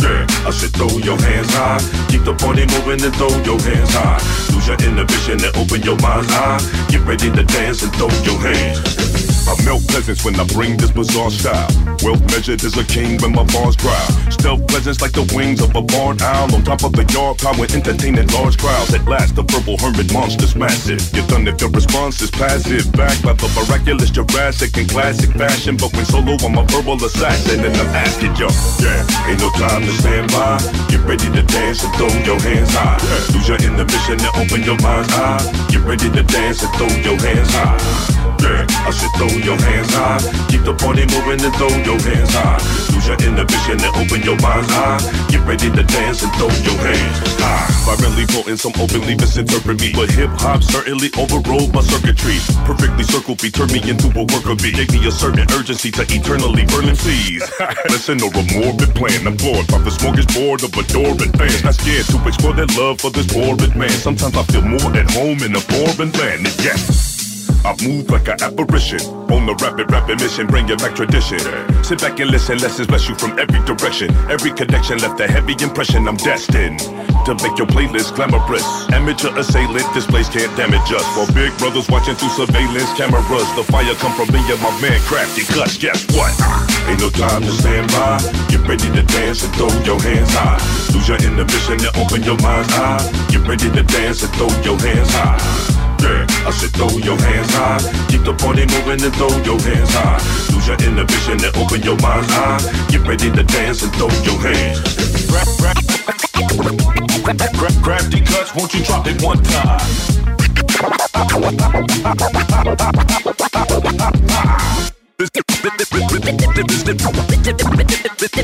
Yeah, 0.02 0.26
I 0.48 0.50
said 0.50 0.74
throw 0.74 0.90
your 0.98 1.16
hands 1.22 1.54
high. 1.54 1.78
Keep 2.10 2.24
the 2.24 2.34
party 2.34 2.66
moving 2.74 3.06
and 3.06 3.14
throw 3.14 3.30
your 3.46 3.60
hands 3.62 3.94
high. 3.94 4.18
Lose 4.50 4.66
your 4.66 4.82
inhibition 4.82 5.38
and 5.38 5.54
open 5.54 5.80
your 5.86 5.96
mind's 6.02 6.32
eye. 6.32 6.58
Get 6.90 7.06
ready 7.06 7.30
to 7.30 7.44
dance 7.44 7.84
and 7.84 7.94
throw 7.94 8.10
your 8.26 8.40
hands. 8.42 9.29
I 9.50 9.58
melt 9.66 9.82
peasants 9.90 10.24
when 10.24 10.38
I 10.38 10.46
bring 10.54 10.76
this 10.76 10.92
bizarre 10.92 11.30
style. 11.30 11.66
Wealth 12.06 12.22
measured 12.30 12.62
as 12.62 12.78
a 12.78 12.84
king 12.84 13.18
when 13.18 13.34
my 13.34 13.42
bars 13.50 13.74
cry. 13.74 13.98
Stealth 14.30 14.62
presence 14.68 15.02
like 15.02 15.10
the 15.10 15.26
wings 15.34 15.60
of 15.60 15.74
a 15.74 15.82
barred 15.82 16.22
owl. 16.22 16.54
On 16.54 16.62
top 16.62 16.86
of 16.86 16.92
the 16.94 17.02
yard 17.10 17.42
power, 17.42 17.66
entertaining 17.66 18.30
large 18.30 18.56
crowds. 18.62 18.94
At 18.94 19.02
last, 19.10 19.34
the 19.34 19.42
purple 19.42 19.74
hermit 19.76 20.14
monster's 20.14 20.54
massive. 20.54 21.02
You're 21.10 21.26
done 21.26 21.48
if 21.50 21.60
your 21.60 21.70
response 21.70 22.22
is 22.22 22.30
passive. 22.30 22.86
Backed 22.94 23.26
by 23.26 23.34
the 23.34 23.50
miraculous 23.58 24.10
Jurassic 24.14 24.78
in 24.78 24.86
classic 24.86 25.34
fashion. 25.34 25.76
But 25.76 25.90
when 25.98 26.06
solo, 26.06 26.38
I'm 26.46 26.54
a 26.54 26.62
verbal 26.70 27.02
assassin. 27.02 27.58
And 27.66 27.74
I'm 27.74 27.90
asking 27.90 28.38
you, 28.38 28.46
yeah, 28.78 29.02
ain't 29.26 29.42
no 29.42 29.50
time 29.58 29.82
to 29.82 29.92
stand 29.98 30.30
by. 30.30 30.62
Get 30.86 31.02
ready 31.02 31.26
to 31.26 31.42
dance 31.42 31.82
and 31.82 31.90
throw 31.98 32.06
your 32.22 32.38
hands 32.38 32.70
high. 32.70 33.02
Lose 33.34 33.50
your 33.50 33.58
inhibition 33.58 34.14
and 34.14 34.34
open 34.38 34.62
your 34.62 34.78
mind's 34.78 35.10
eye. 35.18 35.42
Get 35.74 35.82
ready 35.82 36.06
to 36.06 36.22
dance 36.22 36.62
and 36.62 36.70
throw 36.78 36.86
your 37.02 37.18
hands 37.18 37.50
high. 37.50 38.30
Yeah, 38.40 38.64
I 38.86 38.90
said 38.90 39.10
throw 39.18 39.39
your 39.42 39.56
hands 39.56 39.92
high. 39.94 40.20
Keep 40.48 40.64
the 40.64 40.74
party 40.74 41.04
moving 41.08 41.40
and 41.40 41.54
throw 41.56 41.72
your 41.82 41.98
hands 42.00 42.32
high. 42.34 42.60
Lose 42.92 43.06
your 43.08 43.18
inhibition 43.20 43.80
and 43.80 43.92
open 43.96 44.20
your 44.22 44.38
mind's 44.40 44.70
eye. 44.70 45.00
Get 45.28 45.42
ready 45.46 45.68
to 45.70 45.82
dance 45.82 46.22
and 46.22 46.32
throw 46.36 46.52
your 46.64 46.78
hands 46.78 47.18
high. 47.40 47.66
Violently 47.88 48.26
potent, 48.28 48.60
some 48.60 48.76
openly 48.76 49.14
misinterpret 49.16 49.80
me. 49.80 49.92
But 49.92 50.10
hip 50.10 50.30
hop 50.40 50.62
certainly 50.62 51.08
overrode 51.16 51.72
my 51.72 51.80
circuitry. 51.80 52.38
Perfectly 52.68 53.04
circled 53.04 53.42
me, 53.42 53.50
turned 53.50 53.72
me 53.72 53.80
into 53.88 54.08
a 54.12 54.22
worker 54.24 54.56
bee. 54.56 54.72
Gave 54.72 54.92
me 54.92 55.06
a 55.08 55.12
certain 55.12 55.46
urgency 55.56 55.90
to 55.92 56.04
eternally 56.08 56.64
burning 56.66 56.96
seas. 56.96 57.44
Listen 57.92 58.20
or 58.22 58.32
a 58.32 58.44
morbid 58.54 58.92
plan. 58.94 59.26
I'm 59.26 59.36
floored 59.36 59.68
by 59.68 59.78
the 59.80 59.90
smorgasbord 59.90 60.64
of 60.64 60.72
adoring 60.76 61.32
fans. 61.34 61.64
Not 61.64 61.74
scared 61.74 62.06
to 62.12 62.16
explore 62.28 62.54
their 62.54 62.70
love 62.76 63.00
for 63.00 63.10
this 63.10 63.26
boring 63.32 63.76
man. 63.76 63.90
Sometimes 63.90 64.36
I 64.36 64.42
feel 64.44 64.62
more 64.62 64.92
at 64.96 65.10
home 65.10 65.40
in 65.42 65.56
a 65.56 65.60
foreign 65.60 66.12
land. 66.12 66.46
And 66.46 66.56
yes. 66.64 67.19
I 67.64 67.76
move 67.84 68.08
like 68.10 68.28
an 68.28 68.40
apparition. 68.42 69.00
On 69.30 69.46
the 69.46 69.54
rapid, 69.60 69.90
rapid 69.92 70.20
mission, 70.20 70.46
bringing 70.46 70.76
back 70.78 70.96
tradition. 70.96 71.38
Sit 71.84 72.00
back 72.00 72.18
and 72.18 72.30
listen, 72.30 72.58
lessons 72.58 72.88
bless 72.88 73.08
you 73.08 73.14
from 73.14 73.38
every 73.38 73.60
direction. 73.68 74.10
Every 74.32 74.50
connection 74.50 74.98
left 74.98 75.20
a 75.20 75.28
heavy 75.28 75.52
impression. 75.62 76.08
I'm 76.08 76.16
destined 76.16 76.80
to 77.28 77.36
make 77.44 77.56
your 77.60 77.68
playlist 77.68 78.16
glamorous. 78.16 78.64
Amateur 78.90 79.36
assailant 79.36 79.86
this 79.92 80.06
place 80.06 80.28
can't 80.28 80.50
damage 80.56 80.88
us. 80.90 81.04
For 81.14 81.30
big 81.32 81.52
brothers 81.58 81.88
watching 81.88 82.16
through 82.16 82.32
surveillance 82.32 82.90
cameras, 82.96 83.48
the 83.54 83.64
fire 83.68 83.94
come 84.00 84.16
from 84.16 84.32
me 84.32 84.40
and 84.50 84.60
my 84.64 84.72
man 84.80 84.98
Crafty 85.04 85.44
Cuts. 85.44 85.76
Guess 85.76 86.08
what? 86.16 86.32
Ain't 86.88 87.00
no 87.00 87.10
time 87.10 87.42
to 87.42 87.52
stand 87.52 87.86
by. 87.92 88.18
Get 88.48 88.66
ready 88.66 88.88
to 88.96 89.02
dance 89.04 89.44
and 89.44 89.52
throw 89.54 89.68
your 89.84 90.00
hands 90.00 90.32
high. 90.32 90.58
Lose 90.96 91.06
your 91.06 91.20
inhibition 91.20 91.76
and 91.76 91.94
open 92.00 92.22
your 92.24 92.40
mind's 92.40 92.72
eye. 92.72 93.04
Get 93.28 93.46
ready 93.46 93.68
to 93.70 93.82
dance 93.84 94.24
and 94.24 94.32
throw 94.34 94.48
your 94.64 94.78
hands 94.80 95.12
high. 95.12 95.79
Yeah, 96.02 96.26
I 96.46 96.50
said 96.50 96.70
throw 96.72 96.88
your 96.98 97.18
hands 97.20 97.52
high. 97.54 97.80
Keep 98.08 98.24
the 98.24 98.34
party 98.34 98.64
moving 98.66 99.04
and 99.04 99.14
throw 99.14 99.28
your 99.44 99.60
hands 99.60 99.92
high. 99.92 100.20
Lose 100.52 100.66
your 100.66 100.78
inhibition 100.80 101.38
and 101.44 101.56
open 101.56 101.82
your 101.82 101.96
mind's 102.00 102.32
eye. 102.32 102.60
Get 102.88 103.06
ready 103.06 103.30
to 103.30 103.42
dance 103.42 103.82
and 103.82 103.92
throw 103.94 104.08
your 104.24 104.38
hands. 104.40 104.80
Crafty 107.82 108.20
cuts, 108.20 108.54
won't 108.54 108.72
you 108.74 108.84
drop 108.84 109.06
it 109.06 109.22
one 109.22 109.42
time? 109.42 109.80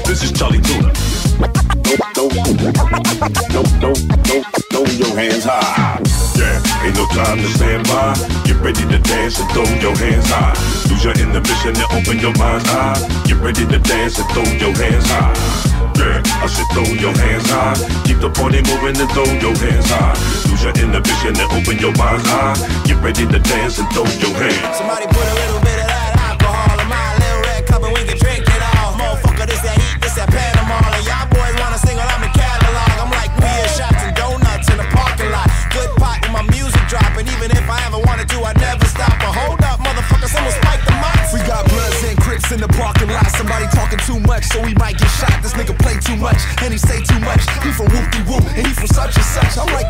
this 0.05 0.23
is 0.23 0.33
Charlie 0.33 0.61
Tuna. 0.61 0.93
Throw, 2.13 2.29
throw, 2.29 2.29
throw, 3.81 3.95
throw, 3.95 4.85
your 5.01 5.17
hands 5.17 5.45
high. 5.45 6.01
Yeah, 6.37 6.85
ain't 6.85 6.97
no 6.97 7.07
time 7.17 7.39
to 7.39 7.49
stand 7.57 7.89
by. 7.89 8.13
Get 8.45 8.61
ready 8.61 8.85
to 8.93 8.99
dance 8.99 9.41
and 9.41 9.49
throw 9.53 9.65
your 9.81 9.97
hands 9.97 10.29
high. 10.29 10.53
Lose 10.91 11.05
your 11.05 11.17
inhibition 11.17 11.73
and 11.77 11.89
open 11.97 12.19
your 12.21 12.37
mind's 12.37 12.69
eye. 12.69 13.25
Get 13.25 13.41
ready 13.41 13.65
to 13.65 13.79
dance 13.79 14.19
and 14.19 14.29
throw 14.37 14.45
your 14.61 14.77
hands 14.77 15.09
high. 15.09 15.33
Yeah, 15.97 16.21
I 16.45 16.47
said 16.47 16.69
throw 16.77 16.85
your 16.93 17.17
hands 17.17 17.49
high. 17.49 17.77
Keep 18.05 18.21
the 18.21 18.29
party 18.29 18.61
moving 18.69 19.01
and 19.01 19.11
throw 19.17 19.25
your 19.41 19.57
hands 19.57 19.89
high. 19.89 20.13
Lose 20.45 20.63
your 20.63 20.77
inhibition 20.77 21.41
and 21.41 21.49
open 21.57 21.79
your 21.81 21.97
mind's 21.97 22.29
eye. 22.29 22.85
Get 22.85 23.01
ready 23.01 23.25
to 23.25 23.39
dance 23.39 23.79
and 23.79 23.89
throw 23.97 24.05
your 24.21 24.37
hands. 24.37 24.77
Somebody 24.77 25.07
put 25.07 25.25
a 25.25 25.35
little 25.41 25.66
I 37.77 37.85
ever 37.85 38.01
wanted 38.09 38.29
to, 38.33 38.39
I 38.41 38.53
never 38.57 38.89
stop. 38.89 39.13
But 39.21 39.37
hold 39.37 39.61
up, 39.61 39.79
motherfucker, 39.85 40.29
someone 40.33 40.57
spike 40.57 40.81
the 40.89 40.97
mics. 40.97 41.37
We 41.37 41.41
got 41.45 41.69
bloods 41.69 42.01
and 42.09 42.17
crips 42.17 42.49
in 42.51 42.61
the 42.61 42.69
parking 42.73 43.13
lot. 43.13 43.29
Somebody 43.37 43.69
talking 43.77 44.01
too 44.09 44.19
much, 44.25 44.45
so 44.49 44.65
we 44.65 44.73
might 44.81 44.97
get 44.97 45.13
shot. 45.21 45.37
This 45.45 45.53
nigga 45.53 45.77
play 45.77 46.01
too 46.01 46.17
much, 46.17 46.41
and 46.65 46.73
he 46.73 46.79
say 46.81 47.05
too 47.05 47.21
much. 47.21 47.45
He 47.61 47.71
from 47.77 47.93
whoop 47.93 48.07
de 48.11 48.21
whoop, 48.25 48.45
and 48.57 48.65
he 48.67 48.73
from 48.73 48.89
such 48.89 49.13
and 49.17 49.29
such. 49.37 49.53
I'm 49.61 49.69
like, 49.77 49.86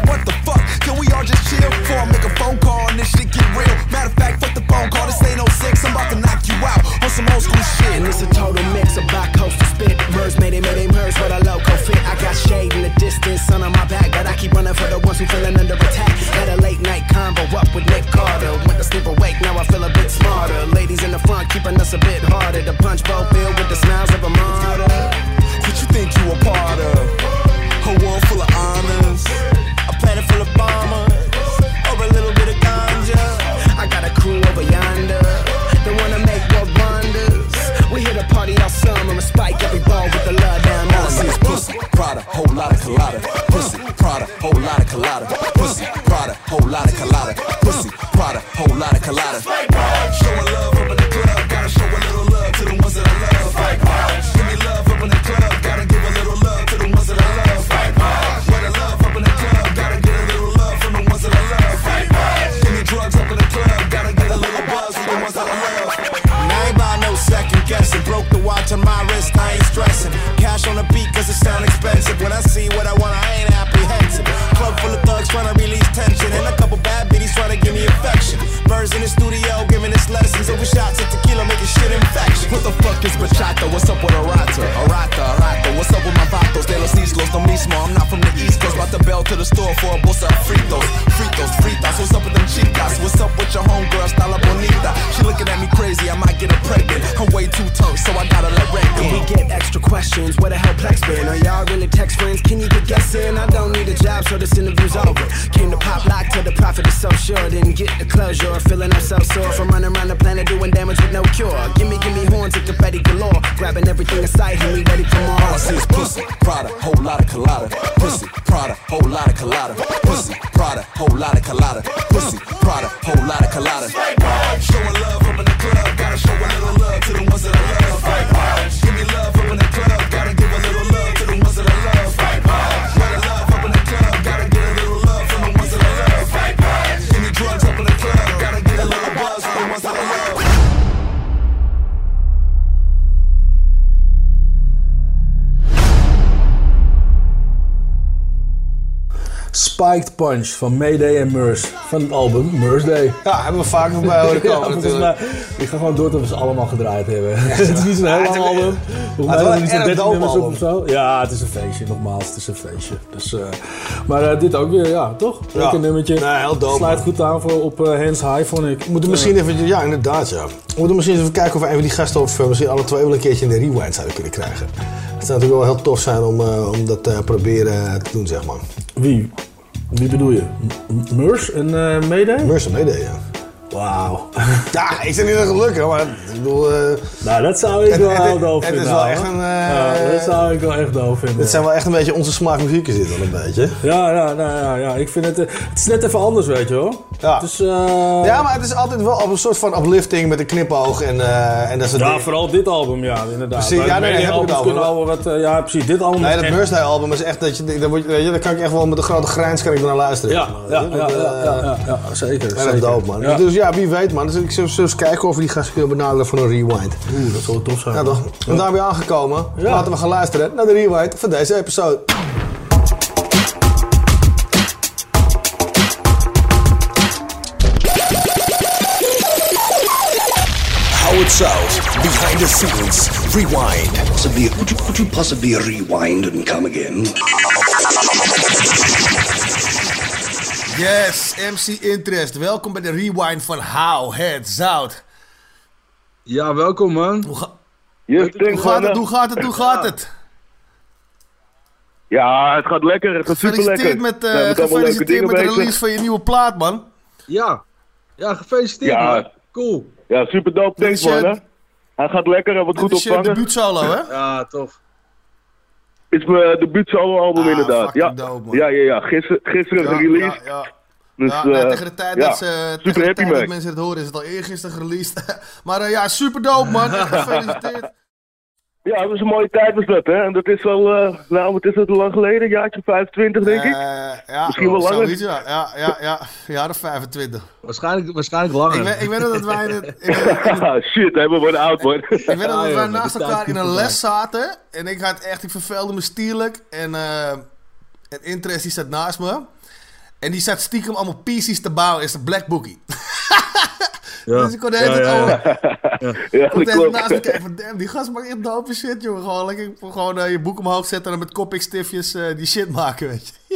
Punch 150.16 150.48
van 150.48 150.76
Mayday 150.76 151.16
en 151.16 151.32
Murs. 151.32 151.64
Van 151.88 152.00
het 152.00 152.12
album 152.12 152.50
Murs 152.52 152.84
Day. 152.84 153.12
Ja, 153.24 153.42
hebben 153.42 153.60
we 153.60 153.68
vaak 153.68 153.92
voorbij 153.92 154.20
horen 154.20 154.42
Ja, 154.42 154.54
komen 154.54 154.70
natuurlijk. 154.70 155.18
mij, 155.18 155.28
ik 155.58 155.68
ga 155.68 155.76
gewoon 155.76 155.94
door 155.94 156.10
tot 156.10 156.20
we 156.20 156.26
ze 156.26 156.34
allemaal 156.34 156.66
gedraaid 156.66 157.06
hebben. 157.06 157.32
het 157.38 157.58
is 157.78 157.84
niet 157.84 157.96
zo'n 157.96 158.06
heel 158.06 158.16
Ja, 158.16 158.22
lang 158.22 158.36
album. 158.36 158.78
Volgens 159.16 159.40
het 159.40 159.46
is 159.46 159.56
een 159.56 159.62
is 159.62 159.72
erg 159.72 159.84
13 159.84 159.96
dope 159.96 160.10
nummers 160.10 160.32
op 160.32 160.38
album. 160.38 160.52
of 160.52 160.58
zo. 160.58 160.82
Ja, 160.86 161.20
het 161.20 161.30
is 161.30 161.40
een 161.40 161.46
feestje. 161.46 161.84
Nogmaals, 161.88 162.26
het 162.26 162.36
is 162.36 162.46
een 162.46 162.54
feestje. 162.54 162.94
Dus, 163.10 163.32
eh, 163.32 163.40
maar 164.06 164.22
eh, 164.22 164.40
dit 164.40 164.54
ook 164.54 164.70
weer, 164.70 164.88
ja, 164.88 165.14
toch? 165.14 165.40
Lekker 165.52 165.80
nummertje. 165.80 166.14
Nee, 166.14 166.40
heel 166.40 166.58
dope, 166.58 166.76
Sluit 166.76 167.00
goed 167.00 167.20
aan 167.20 167.40
voor 167.40 167.62
op 167.62 167.86
eh, 167.86 168.04
Hands 168.04 168.20
High, 168.20 168.44
vond 168.44 168.66
ik. 168.66 168.82
We 168.84 168.90
moeten 168.90 169.10
misschien 169.10 169.36
even, 169.36 169.66
ja 169.66 169.82
inderdaad 169.82 170.28
ja. 170.28 170.46
We 170.46 170.74
moeten 170.76 170.96
misschien 170.96 171.18
even 171.18 171.32
kijken 171.32 171.54
of 171.54 171.60
we 171.60 171.66
een 171.66 171.72
van 171.72 171.82
die 171.82 171.90
gasten 171.90 172.20
of 172.20 172.46
misschien 172.48 172.68
alle 172.68 172.84
twee 172.84 173.02
wel 173.02 173.12
een 173.12 173.18
keertje 173.18 173.44
in 173.44 173.50
de 173.50 173.58
rewind 173.58 173.94
zouden 173.94 174.14
kunnen 174.14 174.32
krijgen. 174.32 174.66
Het 175.16 175.26
zou 175.26 175.38
natuurlijk 175.38 175.66
wel 175.66 175.74
heel 175.74 175.82
tof 175.82 176.00
zijn 176.00 176.22
om, 176.22 176.40
om 176.40 176.86
dat 176.86 177.02
te 177.02 177.22
proberen 177.24 178.02
te 178.02 178.10
doen, 178.12 178.26
zeg 178.26 178.44
maar. 178.44 178.56
Wie? 178.94 179.30
Wie 179.90 180.08
bedoel 180.08 180.30
je? 180.30 180.42
Murs 181.14 181.52
en 181.52 181.66
eh 181.74 182.08
Mayday? 182.08 182.44
Mercer 182.44 182.72
Mayday, 182.72 183.00
ja. 183.00 183.18
Wauw. 183.70 184.15
Ja, 184.76 185.02
ik 185.02 185.14
zeg 185.14 185.24
niet 185.26 185.34
dat 185.34 185.46
het 185.46 185.56
lukken, 185.56 185.88
maar 185.88 186.00
ik 186.00 186.06
bedoel... 186.42 186.72
eh, 186.72 186.78
Nou, 187.18 187.42
dat 187.42 187.58
zou 187.58 187.84
ik 187.84 187.90
Het- 187.92 188.00
wel 188.00 188.10
het- 188.10 188.22
heel 188.22 188.38
doof 188.38 188.64
het 188.64 188.74
is 188.74 188.80
vinden. 188.80 188.96
wel 188.96 189.06
echt 189.06 189.20
een, 189.22 189.40
eh, 189.40 189.74
Ja, 189.74 190.10
dat 190.12 190.22
zou 190.22 190.52
ik 190.52 190.60
wel 190.60 190.74
echt 190.74 190.92
doof 190.92 191.18
vinden. 191.18 191.36
dit 191.38 191.50
zijn 191.50 191.62
wel 191.62 191.72
echt 191.72 191.86
een 191.86 191.92
beetje 191.92 192.14
onze 192.14 192.32
smaak 192.32 192.62
muziek 192.62 192.88
is 192.88 192.96
dit 192.96 193.08
wel 193.08 193.26
een 193.26 193.44
beetje. 193.44 193.68
Ja, 193.82 194.10
ja, 194.10 194.32
nou, 194.32 194.50
ja, 194.50 194.76
ja, 194.76 194.94
ik 194.94 195.08
vind 195.08 195.24
het... 195.24 195.38
eh, 195.38 195.44
het 195.48 195.78
is 195.78 195.86
net 195.86 196.02
even 196.04 196.18
anders, 196.18 196.46
weet 196.46 196.68
je 196.68 196.74
wel. 196.74 197.04
Ja. 197.18 197.40
Het 197.40 197.56
Ja, 198.26 198.42
maar 198.42 198.52
het 198.54 198.64
is 198.64 198.74
altijd 198.74 199.02
wel 199.02 199.16
op 199.24 199.30
een 199.30 199.38
soort 199.38 199.58
van 199.58 199.78
uplifting 199.78 200.28
met 200.28 200.40
een 200.40 200.46
knipoog 200.46 201.02
en, 201.02 201.20
en 201.70 201.78
dat 201.78 201.88
soort 201.88 202.00
Ja, 202.00 202.06
dingen. 202.06 202.22
vooral 202.22 202.50
dit 202.50 202.68
album, 202.68 203.04
ja, 203.04 203.16
inderdaad. 203.32 203.66
Precies, 203.68 203.86
ja, 203.86 203.98
nee, 203.98 204.12
heb 204.12 204.34
ik 204.34 204.48
het 204.48 205.24
wat... 205.24 205.40
ja, 205.40 205.60
precies, 205.60 205.86
dit 205.86 206.02
album 206.02 206.20
Nee, 206.20 206.34
dat 206.34 206.42
echt- 206.44 206.54
Birthday 206.54 206.82
album 206.82 207.12
is 207.12 207.22
echt 207.22 207.40
dat 207.40 207.56
je, 207.56 207.64
daar, 207.64 207.88
word 207.88 208.02
je, 208.02 208.08
weet 208.08 208.24
je, 208.24 208.30
daar 208.30 208.38
kan 208.38 208.52
ik 208.52 208.60
echt 208.60 208.72
wel 208.72 208.86
met 208.86 208.98
een 208.98 209.04
grote 209.04 209.26
grijns 209.26 209.62
kan 209.62 209.72
ik 209.72 209.82
naar 209.82 209.96
luisteren. 209.96 210.34
Ja, 210.36 210.46
ja, 210.68 210.80
ja, 210.80 210.88
Dat, 211.06 211.10
ja, 211.10 211.76
ja, 211.86 211.98
zeker. 212.12 212.50
Zeker. 212.56 212.80
dope, 212.80 213.06
man. 213.06 213.20
Ja. 213.20 213.36
Dus 213.36 213.52
ja, 213.54 213.70
wie 213.72 213.88
weet, 213.88 214.12
man. 214.12 214.26
Dus 214.26 214.34
ik 214.34 214.50
zullen 214.74 214.90
eens 214.90 215.00
kijken 215.00 215.28
of 215.28 215.34
we 215.34 215.40
die 215.40 215.50
gasten 215.50 215.72
kunnen 215.72 215.96
benaderen 215.96 216.26
voor 216.26 216.38
een 216.38 216.48
rewind. 216.48 216.96
Oeh, 217.14 217.32
dat 217.32 217.42
zou 217.42 217.62
tof 217.62 217.80
zijn. 217.80 217.94
Ja, 217.94 218.02
toch? 218.02 218.22
En 218.48 218.56
daar 218.56 218.70
ben 218.72 218.80
je 218.80 218.86
aangekomen. 218.86 219.46
Ja. 219.56 219.70
Laten 219.70 219.92
we 219.92 219.98
gaan 219.98 220.08
luisteren 220.08 220.54
naar 220.54 220.66
de 220.66 220.72
rewind 220.72 221.14
van 221.16 221.30
deze 221.30 221.56
episode. 221.56 221.98
Howard 231.04 231.30
South, 231.30 231.80
behind 232.02 232.38
the 232.38 232.46
scenes, 232.46 233.08
rewind. 233.34 234.08
Possibly, 234.08 234.48
could 234.48 234.70
you, 234.70 234.76
could 234.76 234.98
you 234.98 235.06
possibly 235.06 235.54
rewind 235.54 236.26
and 236.26 236.46
come 236.46 236.66
again? 236.66 237.06
Yes, 240.76 241.34
MC 241.36 241.80
Interest. 241.80 242.38
Welkom 242.38 242.72
bij 242.72 242.82
de 242.82 242.90
rewind 242.90 243.42
van 243.42 243.58
How 243.58 244.14
Het 244.14 244.48
Zout. 244.48 245.04
Ja, 246.22 246.54
welkom 246.54 246.92
man. 246.92 247.24
Hoe, 247.26 247.36
ga- 247.36 247.50
Yes, 248.04 248.20
hoe 248.20 248.30
thanks, 248.30 248.60
gaat 248.62 248.82
het? 248.82 248.96
Hoe 248.96 249.06
gaat 249.08 249.30
het? 249.34 249.42
Hoe 249.44 249.52
gaat 249.52 249.84
het? 249.84 250.12
Ja, 252.08 252.56
het 252.56 252.66
gaat 252.66 252.84
lekker. 252.84 253.14
Het 253.14 253.26
gaat 253.26 253.36
super 253.36 253.56
lekker. 253.56 253.76
Gefeliciteerd 253.76 254.00
met, 254.20 254.24
eh, 254.24 254.64
gefeliciteerd 254.64 255.26
met 255.26 255.36
de 255.36 255.42
release 255.42 255.78
van 255.78 255.90
je 255.90 255.98
nieuwe 255.98 256.20
plaat, 256.20 256.58
man. 256.58 256.84
Ja. 257.26 257.62
Ja, 258.16 258.34
gefeliciteerd 258.34 258.90
Ja. 258.92 259.12
man. 259.12 259.30
Cool. 259.52 259.92
Ja, 260.08 260.24
super 260.26 260.54
dope. 260.54 260.80
Thanks, 260.80 261.00
Dit 261.02 261.10
is 261.12 261.16
je- 261.16 261.22
man. 261.22 261.30
hè. 261.32 261.38
Hij 261.96 262.08
gaat 262.08 262.26
lekker. 262.26 262.54
Wordt 262.64 262.70
Dit 262.78 262.80
goed 262.80 262.92
is 262.92 263.02
je 263.02 263.10
ontvangen. 263.10 263.34
debuutsolo, 263.34 263.80
hè? 263.82 264.00
Ja, 264.14 264.44
tof. 264.44 264.80
Is 266.18 266.24
mijn 266.24 266.58
debuut 266.58 266.88
solo 266.88 267.18
album 267.18 267.42
Ah, 267.44 267.50
inderdaad. 267.50 267.94
Ja. 267.94 268.10
dope, 268.10 268.46
man. 268.46 268.56
ja, 268.56 268.66
ja, 268.66 268.82
ja. 268.82 269.00
Gisteren, 269.00 269.40
gisteren 269.42 269.82
Ja, 269.84 269.96
gereleased. 269.96 270.44
ja, 270.44 270.52
ja. 270.52 270.74
Dus, 271.16 271.32
ja, 271.32 271.44
eh, 271.44 271.68
tegen 271.68 271.84
de 271.84 271.94
tijd, 271.94 272.16
ja, 272.16 272.28
dat, 272.28 272.36
ze, 272.38 272.78
tegen 272.82 273.02
de 273.02 273.12
tijd 273.14 273.28
dat 273.28 273.46
mensen 273.46 273.70
het 273.70 273.78
horen 273.78 274.00
is 274.00 274.06
het 274.06 274.14
al 274.14 274.22
eergisteren 274.22 274.78
released. 274.78 275.40
maar 275.64 275.80
eh, 275.80 275.90
ja, 275.90 276.08
super 276.08 276.42
dope, 276.42 276.70
man. 276.70 276.90
Gefeliciteerd. 276.90 277.90
Ja, 278.86 279.02
dat 279.02 279.14
is 279.14 279.20
een 279.20 279.26
mooie 279.26 279.50
tijd 279.50 279.74
was 279.74 279.86
dat, 279.86 280.06
hè. 280.06 280.22
En 280.22 280.32
dat 280.32 280.48
is 280.48 280.64
al, 280.64 280.94
eh, 280.94 281.18
nou, 281.28 281.52
wat 281.52 281.64
is 281.64 281.74
dat, 281.74 281.88
lang 281.88 282.12
geleden? 282.12 282.42
Een 282.42 282.48
jaartje 282.48 282.80
25, 282.84 283.44
denk 283.44 283.62
ik. 283.62 283.72
Eh, 283.74 284.12
ja, 284.26 284.46
Misschien 284.46 284.70
wel 284.70 284.80
langer. 284.80 284.94
zoiets, 284.94 285.20
ja. 285.20 285.42
Ja, 285.46 285.68
ja, 285.76 285.96
ja. 286.00 286.20
Jaren 286.46 286.74
25. 286.74 287.42
Waarschijnlijk, 287.60 288.12
waarschijnlijk 288.12 288.54
langer. 288.54 288.76
Ik 288.76 288.82
weet, 288.82 289.02
ik 289.02 289.08
weet 289.08 289.18
nog 289.18 289.32
dat 289.32 289.44
wij 289.44 289.66
in 289.66 290.14
Haha, 290.14 290.80
Shit, 290.92 291.14
hè, 291.14 291.28
we 291.28 291.38
worden 291.38 291.60
oud, 291.60 291.82
man. 291.82 291.94
Ik 291.94 292.08
weet 292.08 292.26
dat 292.26 292.38
joh, 292.38 292.74
wij 292.74 292.84
de 292.84 292.90
naast 292.90 293.14
elkaar 293.14 293.48
in 293.48 293.56
een 293.56 293.74
les 293.74 294.00
zaten. 294.00 294.56
En 294.70 294.86
ik 294.86 295.00
had 295.00 295.20
echt, 295.20 295.42
ik 295.42 295.50
verveelde 295.50 295.92
me 295.92 296.00
stierlijk. 296.00 296.62
En, 296.70 296.94
eh 296.94 297.30
en 298.08 298.18
Interest 298.22 298.62
die 298.62 298.72
zat 298.72 298.88
naast 298.88 299.18
me. 299.18 299.40
En 300.18 300.30
die 300.30 300.40
zat 300.40 300.60
stiekem 300.60 300.94
allemaal 300.94 301.22
PC's 301.24 301.60
te 301.60 301.70
bouwen 301.70 302.02
in 302.02 302.08
zijn 302.08 302.24
black 302.24 302.46
bookie. 302.46 302.82
dus 304.26 304.52
ik 304.54 304.60
kon 304.60 304.70
de 304.70 304.76
hele 304.78 304.92
tijd 305.00 305.22
over- 305.22 305.58
ja, 306.30 306.44
ik 306.60 306.66
kon 306.76 306.90
naast 306.90 307.10
me 307.10 307.20
kijken 307.20 307.40
van, 307.42 307.54
damn, 307.56 307.78
die 307.78 307.88
gast 307.88 308.10
maakt 308.12 308.26
echt 308.28 308.42
dope 308.44 308.74
shit, 308.74 309.02
jongen. 309.02 309.22
Gewoon 309.22 309.46
lekker 309.46 309.72
gewoon, 309.80 310.18
eh, 310.18 310.30
je 310.30 310.40
boek 310.40 310.58
omhoog 310.58 310.86
zetten 310.86 311.12
en 311.12 311.18
dan 311.18 311.26
met 311.26 311.36
Copic 311.36 311.62
stiftjes 311.62 312.14
eh, 312.14 312.36
die 312.36 312.46
shit 312.46 312.70
maken, 312.70 313.08
weet 313.08 313.32
je. 313.48 313.54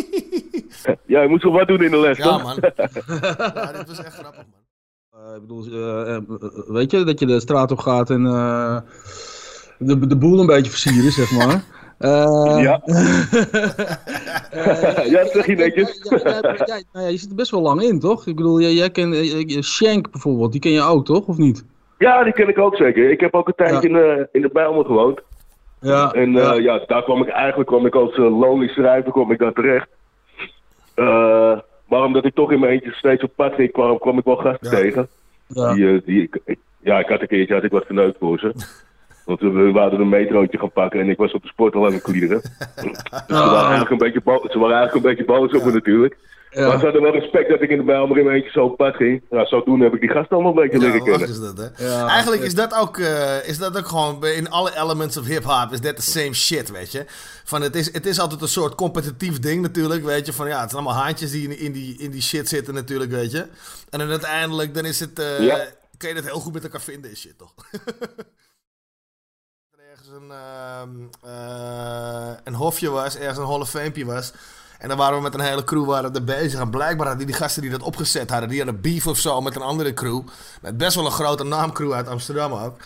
Ja, 1.06 1.22
je 1.22 1.28
moet 1.28 1.40
zo 1.40 1.50
wat 1.50 1.68
doen 1.68 1.82
in 1.82 1.90
de 1.90 1.98
les, 1.98 2.16
ja, 2.16 2.24
toch? 2.24 2.42
man. 2.42 2.56
Ja, 3.54 3.72
dit 3.72 3.88
was 3.88 3.98
echt 4.04 4.14
grappig, 4.14 4.42
man. 4.50 5.24
Eh, 5.28 5.34
ik 5.34 5.40
bedoel, 5.40 5.64
weet 6.66 6.90
je, 6.90 7.04
dat 7.04 7.18
je 7.18 7.26
de 7.26 7.40
straat 7.40 7.70
op 7.70 7.78
gaat 7.78 8.10
en 8.10 8.26
eh, 8.26 8.76
de, 9.78 10.06
de 10.06 10.16
boel 10.16 10.40
een 10.40 10.46
beetje 10.46 10.70
versieren, 10.70 11.12
zeg 11.12 11.30
maar. 11.30 11.62
Eh, 12.00 12.58
Ja. 12.62 12.80
ja, 15.04 15.22
dat 15.22 15.30
zeg 15.32 15.46
je 15.46 15.54
netjes. 15.56 16.00
Ja, 16.10 16.18
ja, 16.24 16.38
ja, 16.42 16.52
ja, 16.66 16.82
nou 16.92 17.04
ja, 17.04 17.10
je 17.10 17.16
zit 17.16 17.30
er 17.30 17.36
best 17.36 17.50
wel 17.50 17.60
lang 17.60 17.82
in, 17.82 17.98
toch? 18.00 18.26
Ik 18.26 18.36
bedoel, 18.36 18.60
jij, 18.60 18.72
jij 18.72 18.90
kent 18.90 19.14
eh, 19.14 19.56
eh, 19.56 19.62
Shank 19.62 20.10
bijvoorbeeld, 20.10 20.52
die 20.52 20.60
ken 20.60 20.70
je 20.70 20.82
ook, 20.82 21.04
toch? 21.04 21.26
Of 21.26 21.36
niet? 21.36 21.64
Ja, 21.98 22.24
die 22.24 22.32
ken 22.32 22.48
ik 22.48 22.58
ook 22.58 22.76
zeker. 22.76 23.10
Ik 23.10 23.20
heb 23.20 23.34
ook 23.34 23.48
een 23.48 23.54
tijdje 23.56 23.88
in, 23.88 23.92
de, 23.94 24.28
in 24.32 24.40
de 24.42 24.50
Bijlmer 24.52 24.84
gewoond. 24.84 25.20
Ja. 25.80 26.12
En 26.12 26.36
eh, 26.36 26.60
ja. 26.62 26.82
daar 26.86 27.02
kwam 27.02 27.22
ik 27.22 27.28
eigenlijk 27.28 27.68
kwam 27.68 27.86
ik 27.86 27.94
als 27.94 28.16
uh, 28.16 28.38
lonely 28.40 28.68
schrijver 28.68 29.12
kwam 29.12 29.30
ik 29.32 29.38
daar 29.38 29.52
terecht. 29.52 29.88
Eh, 30.94 31.58
maar 31.88 32.02
omdat 32.04 32.24
ik 32.24 32.34
toch 32.34 32.52
in 32.52 32.60
mijn 32.60 32.72
eentje 32.72 32.92
steeds 32.92 33.22
op 33.22 33.32
pad 33.36 33.54
ging, 33.54 33.72
kwam, 33.72 33.98
kwam 33.98 34.18
ik 34.18 34.24
wel 34.24 34.36
gasten 34.36 34.70
tegen. 34.70 35.08
Ja. 35.46 35.74
Die, 35.74 35.88
eh, 35.94 36.00
die, 36.04 36.22
ik, 36.22 36.38
ik- 36.44 36.58
ja, 36.82 36.98
ik 36.98 37.08
had 37.08 37.20
een 37.20 37.26
keertje 37.28 37.54
had 37.54 37.64
ik 37.64 37.70
wat 37.70 37.84
verneukt 37.86 38.18
voor 38.18 38.38
ze. 38.38 38.52
Want 39.38 39.40
we, 39.40 39.50
we 39.50 39.70
wouden 39.72 40.00
een 40.00 40.08
metrootje 40.08 40.58
gaan 40.58 40.72
pakken 40.72 41.00
en 41.00 41.08
ik 41.08 41.16
was 41.16 41.32
op 41.32 41.42
de 41.42 41.48
sporthal 41.48 41.86
aan 41.86 41.92
het 41.92 42.02
klieren. 42.02 42.40
Dus 42.40 42.96
ze, 43.26 43.34
waren 43.34 43.58
eigenlijk 43.60 43.90
een 43.90 43.98
beetje 43.98 44.20
bo- 44.20 44.44
ze 44.50 44.58
waren 44.58 44.76
eigenlijk 44.76 44.94
een 45.06 45.10
beetje 45.16 45.24
boos 45.32 45.52
op 45.54 45.64
me 45.64 45.72
natuurlijk. 45.72 46.16
Ja. 46.50 46.66
Maar 46.66 46.78
ze 46.78 46.84
hadden 46.84 47.02
wel 47.02 47.12
respect 47.12 47.48
dat 47.48 47.62
ik 47.62 47.70
in 47.70 47.76
de 47.78 47.82
Bijlmer 47.84 48.18
in 48.18 48.24
mijn 48.24 48.36
eentje 48.36 48.50
zo 48.50 48.64
op 48.64 48.76
pad 48.76 48.94
ging. 48.96 49.22
Ja, 49.30 49.46
zodoende 49.46 49.84
heb 49.84 49.94
ik 49.94 50.00
die 50.00 50.10
gasten 50.10 50.36
allemaal 50.36 50.52
een 50.62 50.68
beetje 50.68 50.86
Ja, 50.86 50.92
leren 50.92 51.04
kennen. 51.04 51.28
is 51.28 51.40
dat, 51.40 51.58
hè? 51.58 51.84
Ja. 51.86 52.06
Eigenlijk 52.08 52.42
is 52.42 52.54
dat, 52.54 52.74
ook, 52.80 52.98
eh, 52.98 53.48
is 53.48 53.58
dat 53.58 53.78
ook 53.78 53.86
gewoon 53.86 54.26
in 54.26 54.50
alle 54.50 54.70
elements 54.82 55.16
of 55.16 55.26
hip-hop 55.26 55.72
is 55.72 55.80
dat 55.80 55.96
the 55.96 56.02
same 56.02 56.34
shit, 56.34 56.70
weet 56.70 56.92
je. 56.92 57.04
Van 57.44 57.62
het, 57.62 57.76
is, 57.76 57.92
het 57.92 58.06
is 58.06 58.20
altijd 58.20 58.42
een 58.42 58.48
soort 58.48 58.74
competitief 58.74 59.38
ding 59.38 59.62
natuurlijk, 59.62 60.04
weet 60.04 60.26
je. 60.26 60.32
Van 60.32 60.48
ja, 60.48 60.60
het 60.60 60.70
zijn 60.70 60.82
allemaal 60.84 61.02
haantjes 61.02 61.30
die 61.30 61.48
in, 61.48 61.58
in, 61.58 61.72
die, 61.72 61.96
in 61.98 62.10
die 62.10 62.22
shit 62.22 62.48
zitten 62.48 62.74
natuurlijk, 62.74 63.10
weet 63.10 63.30
je. 63.32 63.46
En 63.90 63.98
dan 63.98 64.08
uiteindelijk, 64.10 64.74
dan 64.74 64.84
is 64.84 65.00
het, 65.00 65.18
eh, 65.18 65.40
Ja. 65.40 65.58
kun 65.96 66.08
je 66.08 66.14
dat 66.14 66.24
heel 66.24 66.40
goed 66.40 66.52
met 66.52 66.62
elkaar 66.62 66.80
vinden 66.80 67.10
en 67.10 67.16
shit, 67.16 67.38
toch? 67.38 67.54
een, 70.30 71.10
ehm, 71.22 71.34
eh, 71.34 72.32
een 72.44 72.54
hofje 72.54 72.90
was, 72.90 73.16
ergens 73.16 73.38
een 73.38 73.46
Hall 73.46 73.60
of 73.60 73.70
Famepje 73.70 74.04
was. 74.04 74.32
En 74.78 74.88
dan 74.88 74.98
waren 74.98 75.16
we 75.16 75.22
met 75.22 75.34
een 75.34 75.40
hele 75.40 75.64
crew 75.64 75.84
waren 75.84 76.14
er 76.14 76.24
bezig. 76.24 76.60
En 76.60 76.70
blijkbaar 76.70 77.06
hadden 77.06 77.26
die 77.26 77.34
gasten 77.34 77.62
die 77.62 77.70
dat 77.70 77.82
opgezet 77.82 78.30
hadden, 78.30 78.48
die 78.48 78.62
hadden 78.62 78.80
beef 78.80 79.06
of 79.06 79.18
zo 79.18 79.40
met 79.40 79.56
een 79.56 79.62
andere 79.62 79.94
crew. 79.94 80.22
Met 80.60 80.76
best 80.76 80.94
wel 80.94 81.06
een 81.06 81.12
grote 81.12 81.44
naamcrew 81.44 81.92
uit 81.92 82.08
Amsterdam 82.08 82.52
ook. 82.52 82.76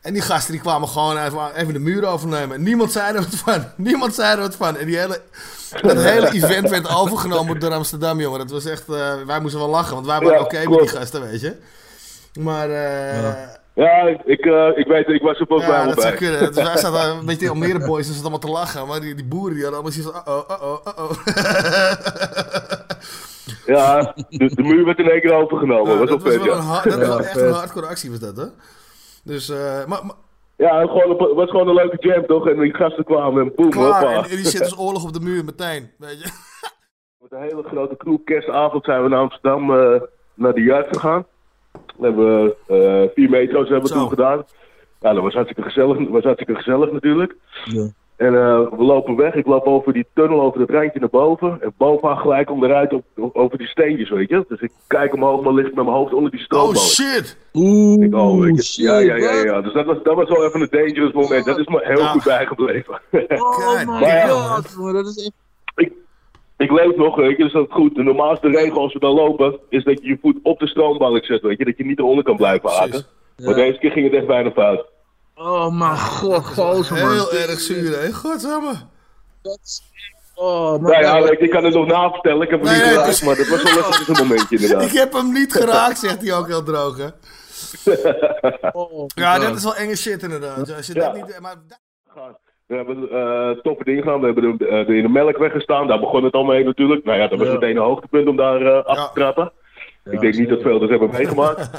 En 0.00 0.12
die 0.12 0.22
gasten 0.22 0.52
die 0.52 0.60
kwamen 0.60 0.88
gewoon 0.88 1.18
even, 1.18 1.54
even 1.54 1.72
de 1.72 1.78
muur 1.78 2.04
overnemen. 2.06 2.62
Niemand 2.62 2.92
zei 2.92 3.14
er 3.16 3.20
wat 3.22 3.34
van. 3.34 3.64
Niemand 3.76 4.14
zei 4.14 4.34
er 4.34 4.40
wat 4.40 4.54
van. 4.54 4.76
En 4.76 4.86
die 4.86 4.96
hele, 4.98 5.20
dat 5.82 5.96
hele 5.96 6.30
event 6.30 6.68
werd 6.68 6.88
overgenomen 6.94 7.60
door 7.60 7.72
Amsterdam, 7.72 8.20
jongen. 8.20 8.38
Dat 8.38 8.50
was 8.50 8.64
echt... 8.64 8.88
eh, 8.88 9.14
wij 9.26 9.40
moesten 9.40 9.60
wel 9.60 9.68
lachen, 9.68 9.94
want 9.94 10.06
wij 10.06 10.18
waren 10.18 10.34
Ja, 10.34 10.42
oké 10.44 10.68
met 10.68 10.78
die 10.78 10.88
gasten, 10.88 11.20
weet 11.30 11.40
je. 11.40 11.56
Maar... 12.34 12.70
eh 12.70 13.22
Ja, 13.22 13.59
ik, 13.74 14.40
eh, 14.46 14.68
ik 14.74 14.86
weet 14.86 15.08
ik 15.08 15.22
was 15.22 15.38
er 15.40 15.46
volgens 15.46 15.68
mij 15.68 15.78
ja, 15.78 15.84
wel 15.84 15.94
dat 15.94 16.02
zou 16.04 16.16
bij. 16.18 16.28
kunnen. 16.28 16.52
Dus 16.54 16.64
wij 16.64 16.76
zaten 16.76 17.18
een 17.18 17.26
beetje 17.26 17.48
Almere 17.48 17.86
boys 17.86 18.08
en 18.08 18.14
ze 18.14 18.20
allemaal 18.20 18.38
te 18.38 18.50
lachen. 18.50 18.86
Maar 18.86 19.00
die, 19.00 19.14
die 19.14 19.24
boeren 19.24 19.54
die 19.54 19.62
hadden 19.64 19.80
allemaal 19.82 20.02
zoiets 20.02 20.20
van... 20.24 20.34
Uh-oh, 20.34 20.50
uh-oh, 20.50 20.86
uh-oh. 20.86 21.10
Ja, 23.66 24.14
de, 24.28 24.54
de 24.54 24.62
muur 24.62 24.84
werd 24.84 24.98
in 24.98 25.10
één 25.10 25.20
keer 25.20 25.32
overgenomen. 25.34 25.92
Ja, 25.92 25.98
was 25.98 26.08
dat 26.08 26.22
wel 26.22 26.32
was 26.38 26.42
vet, 26.42 26.52
ja. 26.52 26.56
een, 26.58 26.62
hard- 26.64 26.84
dat 26.90 26.98
was 26.98 27.06
Ja, 27.08 27.08
wel 27.16 27.20
echt 27.24 27.40
een 27.40 27.52
hardcore 27.52 27.86
actie 27.86 28.10
was 28.10 28.18
dat, 28.20 28.36
hè? 28.36 28.44
Dus, 29.24 29.48
eh 29.48 29.84
maar, 29.86 30.00
maar 30.06 30.16
Ja, 30.56 30.80
het 30.80 30.90
was 31.34 31.50
gewoon 31.50 31.68
een 31.68 31.74
leuke 31.74 31.96
jam 32.08 32.26
toch? 32.26 32.48
En 32.48 32.60
die 32.60 32.74
gasten 32.74 33.04
kwamen 33.04 33.42
en 33.42 33.52
boem, 33.56 33.70
klaar. 33.70 33.84
hoppa. 33.92 34.12
En, 34.12 34.22
en 34.30 34.36
die 34.36 34.46
zit 34.46 34.60
als 34.62 34.78
oorlog 34.78 35.04
op 35.04 35.12
de 35.12 35.20
muur 35.20 35.44
meteen, 35.44 35.90
weet 35.98 36.22
je. 36.22 36.30
Met 37.20 37.32
een 37.32 37.40
hele 37.42 37.62
grote 37.62 37.96
crew 37.96 38.16
kerstavond 38.24 38.84
zijn 38.84 39.02
we 39.02 39.08
naar 39.08 39.18
Amsterdam 39.20 39.70
eh, 39.78 40.00
naar 40.34 40.52
de 40.52 40.62
Yard 40.62 40.86
gegaan. 40.96 41.26
We 42.00 42.06
hebben 42.06 42.54
eh, 42.66 43.08
vier 43.14 43.30
metro's 43.30 43.68
hebben 43.68 43.88
we 43.90 43.96
toen 43.96 44.08
gedaan. 44.08 44.44
Ja, 45.00 45.12
dat 45.12 45.22
was 45.22 45.34
hartstikke 45.34 45.62
gezellig, 45.62 46.08
was 46.08 46.22
hartstikke 46.24 46.54
gezellig 46.54 46.92
natuurlijk. 46.92 47.36
Ja. 47.64 47.86
En 48.16 48.34
eh, 48.34 48.60
we 48.76 48.82
lopen 48.84 49.16
weg. 49.16 49.34
Ik 49.34 49.46
loop 49.46 49.66
over 49.66 49.92
die 49.92 50.06
tunnel, 50.14 50.40
over 50.40 50.58
dat 50.58 50.70
randje 50.70 51.00
naar 51.00 51.08
boven. 51.08 51.58
En 51.62 51.72
bovenaan 51.76 52.16
gelijk 52.18 52.50
onderuit 52.50 52.92
op, 52.92 53.04
op- 53.16 53.36
over 53.36 53.58
die 53.58 53.66
steentjes, 53.66 54.10
weet 54.10 54.28
je. 54.28 54.44
Dus 54.48 54.60
ik 54.60 54.70
kijk 54.86 55.14
omhoog, 55.14 55.42
maar 55.42 55.52
ligt 55.52 55.74
met 55.74 55.84
mijn 55.84 55.96
hoofd 55.96 56.14
onder 56.14 56.30
die 56.30 56.40
Oh 56.40 56.44
stroomboot. 56.46 56.78
shit! 56.78 57.36
Oeh, 57.54 58.04
Ik, 58.04 58.14
oh, 58.14 58.40
weet 58.40 58.56
je, 58.56 58.62
shit, 58.62 58.84
ja, 58.84 58.98
ja, 58.98 59.16
ja, 59.16 59.44
ja. 59.44 59.60
Dus 59.60 59.72
dat 59.72 59.84
was, 59.84 59.96
dat 60.02 60.14
was 60.14 60.28
wel 60.28 60.44
even 60.44 60.60
een 60.60 60.68
dangerous 60.70 61.12
moment. 61.12 61.44
Dat 61.44 61.58
is 61.58 61.66
me 61.66 61.80
heel 61.82 61.98
Ja. 61.98 62.06
goed 62.06 62.24
bijgebleven. 62.24 63.00
Oh 63.12 63.84
my 64.00 64.28
god, 64.28 64.74
jongen, 64.76 64.94
dat 64.94 65.06
is 65.06 65.16
echt... 65.24 65.32
ik, 65.74 65.92
ik 66.60 66.70
leef 66.70 66.96
nog, 66.96 67.16
weet 67.16 67.36
je, 67.36 67.42
dus 67.42 67.52
dat 67.52 67.66
is 67.68 67.72
goed. 67.74 67.94
De 67.94 68.02
normaalste 68.02 68.48
regel 68.48 68.80
als 68.80 68.92
we 68.92 68.98
dan 68.98 69.14
lopen, 69.14 69.58
is 69.68 69.84
dat 69.84 70.02
je 70.02 70.08
je 70.08 70.18
voet 70.22 70.38
op 70.42 70.58
de 70.58 70.66
stroombalk 70.66 71.24
zet, 71.24 71.40
weet 71.42 71.58
je. 71.58 71.64
Dat 71.64 71.76
je 71.76 71.84
niet 71.84 71.98
eronder 71.98 72.24
kan 72.24 72.36
blijven 72.36 72.70
haken. 72.70 73.04
Maar 73.44 73.54
deze 73.54 73.78
keer 73.78 73.90
ging 73.90 74.04
het 74.06 74.14
echt 74.14 74.26
bijna 74.26 74.50
fout. 74.50 74.86
Oh 75.34 75.78
mijn 75.78 75.98
god, 75.98 76.46
gozer 76.46 76.96
man. 76.98 77.10
Heel 77.12 77.32
erg 77.32 77.60
zuur, 77.60 78.00
hè? 78.00 78.12
Godsamme. 78.12 78.72
Dat 79.42 79.58
is 79.62 79.88
Oh, 80.34 80.80
Nou 80.80 81.02
ja, 81.02 81.22
weet 81.22 81.38
je, 81.38 81.44
ik 81.44 81.50
kan 81.50 81.64
het 81.64 81.74
nog 81.74 81.86
navertellen. 81.86 82.42
Ik 82.42 82.50
heb 82.50 82.60
hem 82.62 82.68
Nee, 82.68 82.78
niet 82.78 82.84
nee, 82.84 82.94
geraakt, 82.94 83.24
maar 83.24 83.36
dat 83.36 83.48
was 83.48 83.62
wel 83.62 84.16
een 84.16 84.22
momentje 84.28 84.56
Ik 84.56 84.62
inderdaad. 84.62 84.90
heb 84.90 85.12
hem 85.12 85.32
niet 85.32 85.52
geraakt, 85.52 85.98
zegt 85.98 86.22
hij 86.22 86.34
ook 86.36 86.46
heel 86.46 86.62
droog, 86.62 86.96
hè? 86.96 87.06
Ja, 89.22 89.38
dat 89.38 89.56
is 89.56 89.62
wel 89.62 89.74
enge 89.74 89.96
shit 89.96 90.22
inderdaad. 90.22 90.74
Als 90.76 90.86
je 90.86 90.94
dat 90.94 91.14
niet... 91.14 91.38
Maar... 91.40 91.56
We 92.70 92.76
hebben 92.76 93.10
eh 93.10 93.62
toffe 93.62 93.84
dingen 93.84 94.02
gedaan. 94.02 94.20
We 94.20 94.26
hebben 94.26 94.56
de, 94.58 94.66
eh, 94.66 94.96
in 94.96 95.02
de 95.02 95.08
melkweg 95.08 95.52
gestaan. 95.52 95.86
Daar 95.86 96.00
begon 96.00 96.24
het 96.24 96.32
allemaal 96.34 96.54
mee 96.54 96.64
natuurlijk. 96.64 97.04
Nou 97.04 97.18
ja, 97.18 97.26
dat 97.28 97.38
was 97.38 97.46
Ja. 97.48 97.52
meteen 97.54 97.76
een 97.76 97.82
hoogtepunt 97.82 98.28
om 98.28 98.36
daar 98.36 98.62
eh, 98.62 98.84
af 98.84 98.96
te 99.12 99.20
trappen. 99.20 99.52
ik 100.10 100.20
denk 100.20 100.34
niet 100.34 100.48
dat 100.48 100.60
veel 100.62 100.78
dat 100.78 100.88
hebben 100.88 101.10
meegemaakt. 101.10 101.70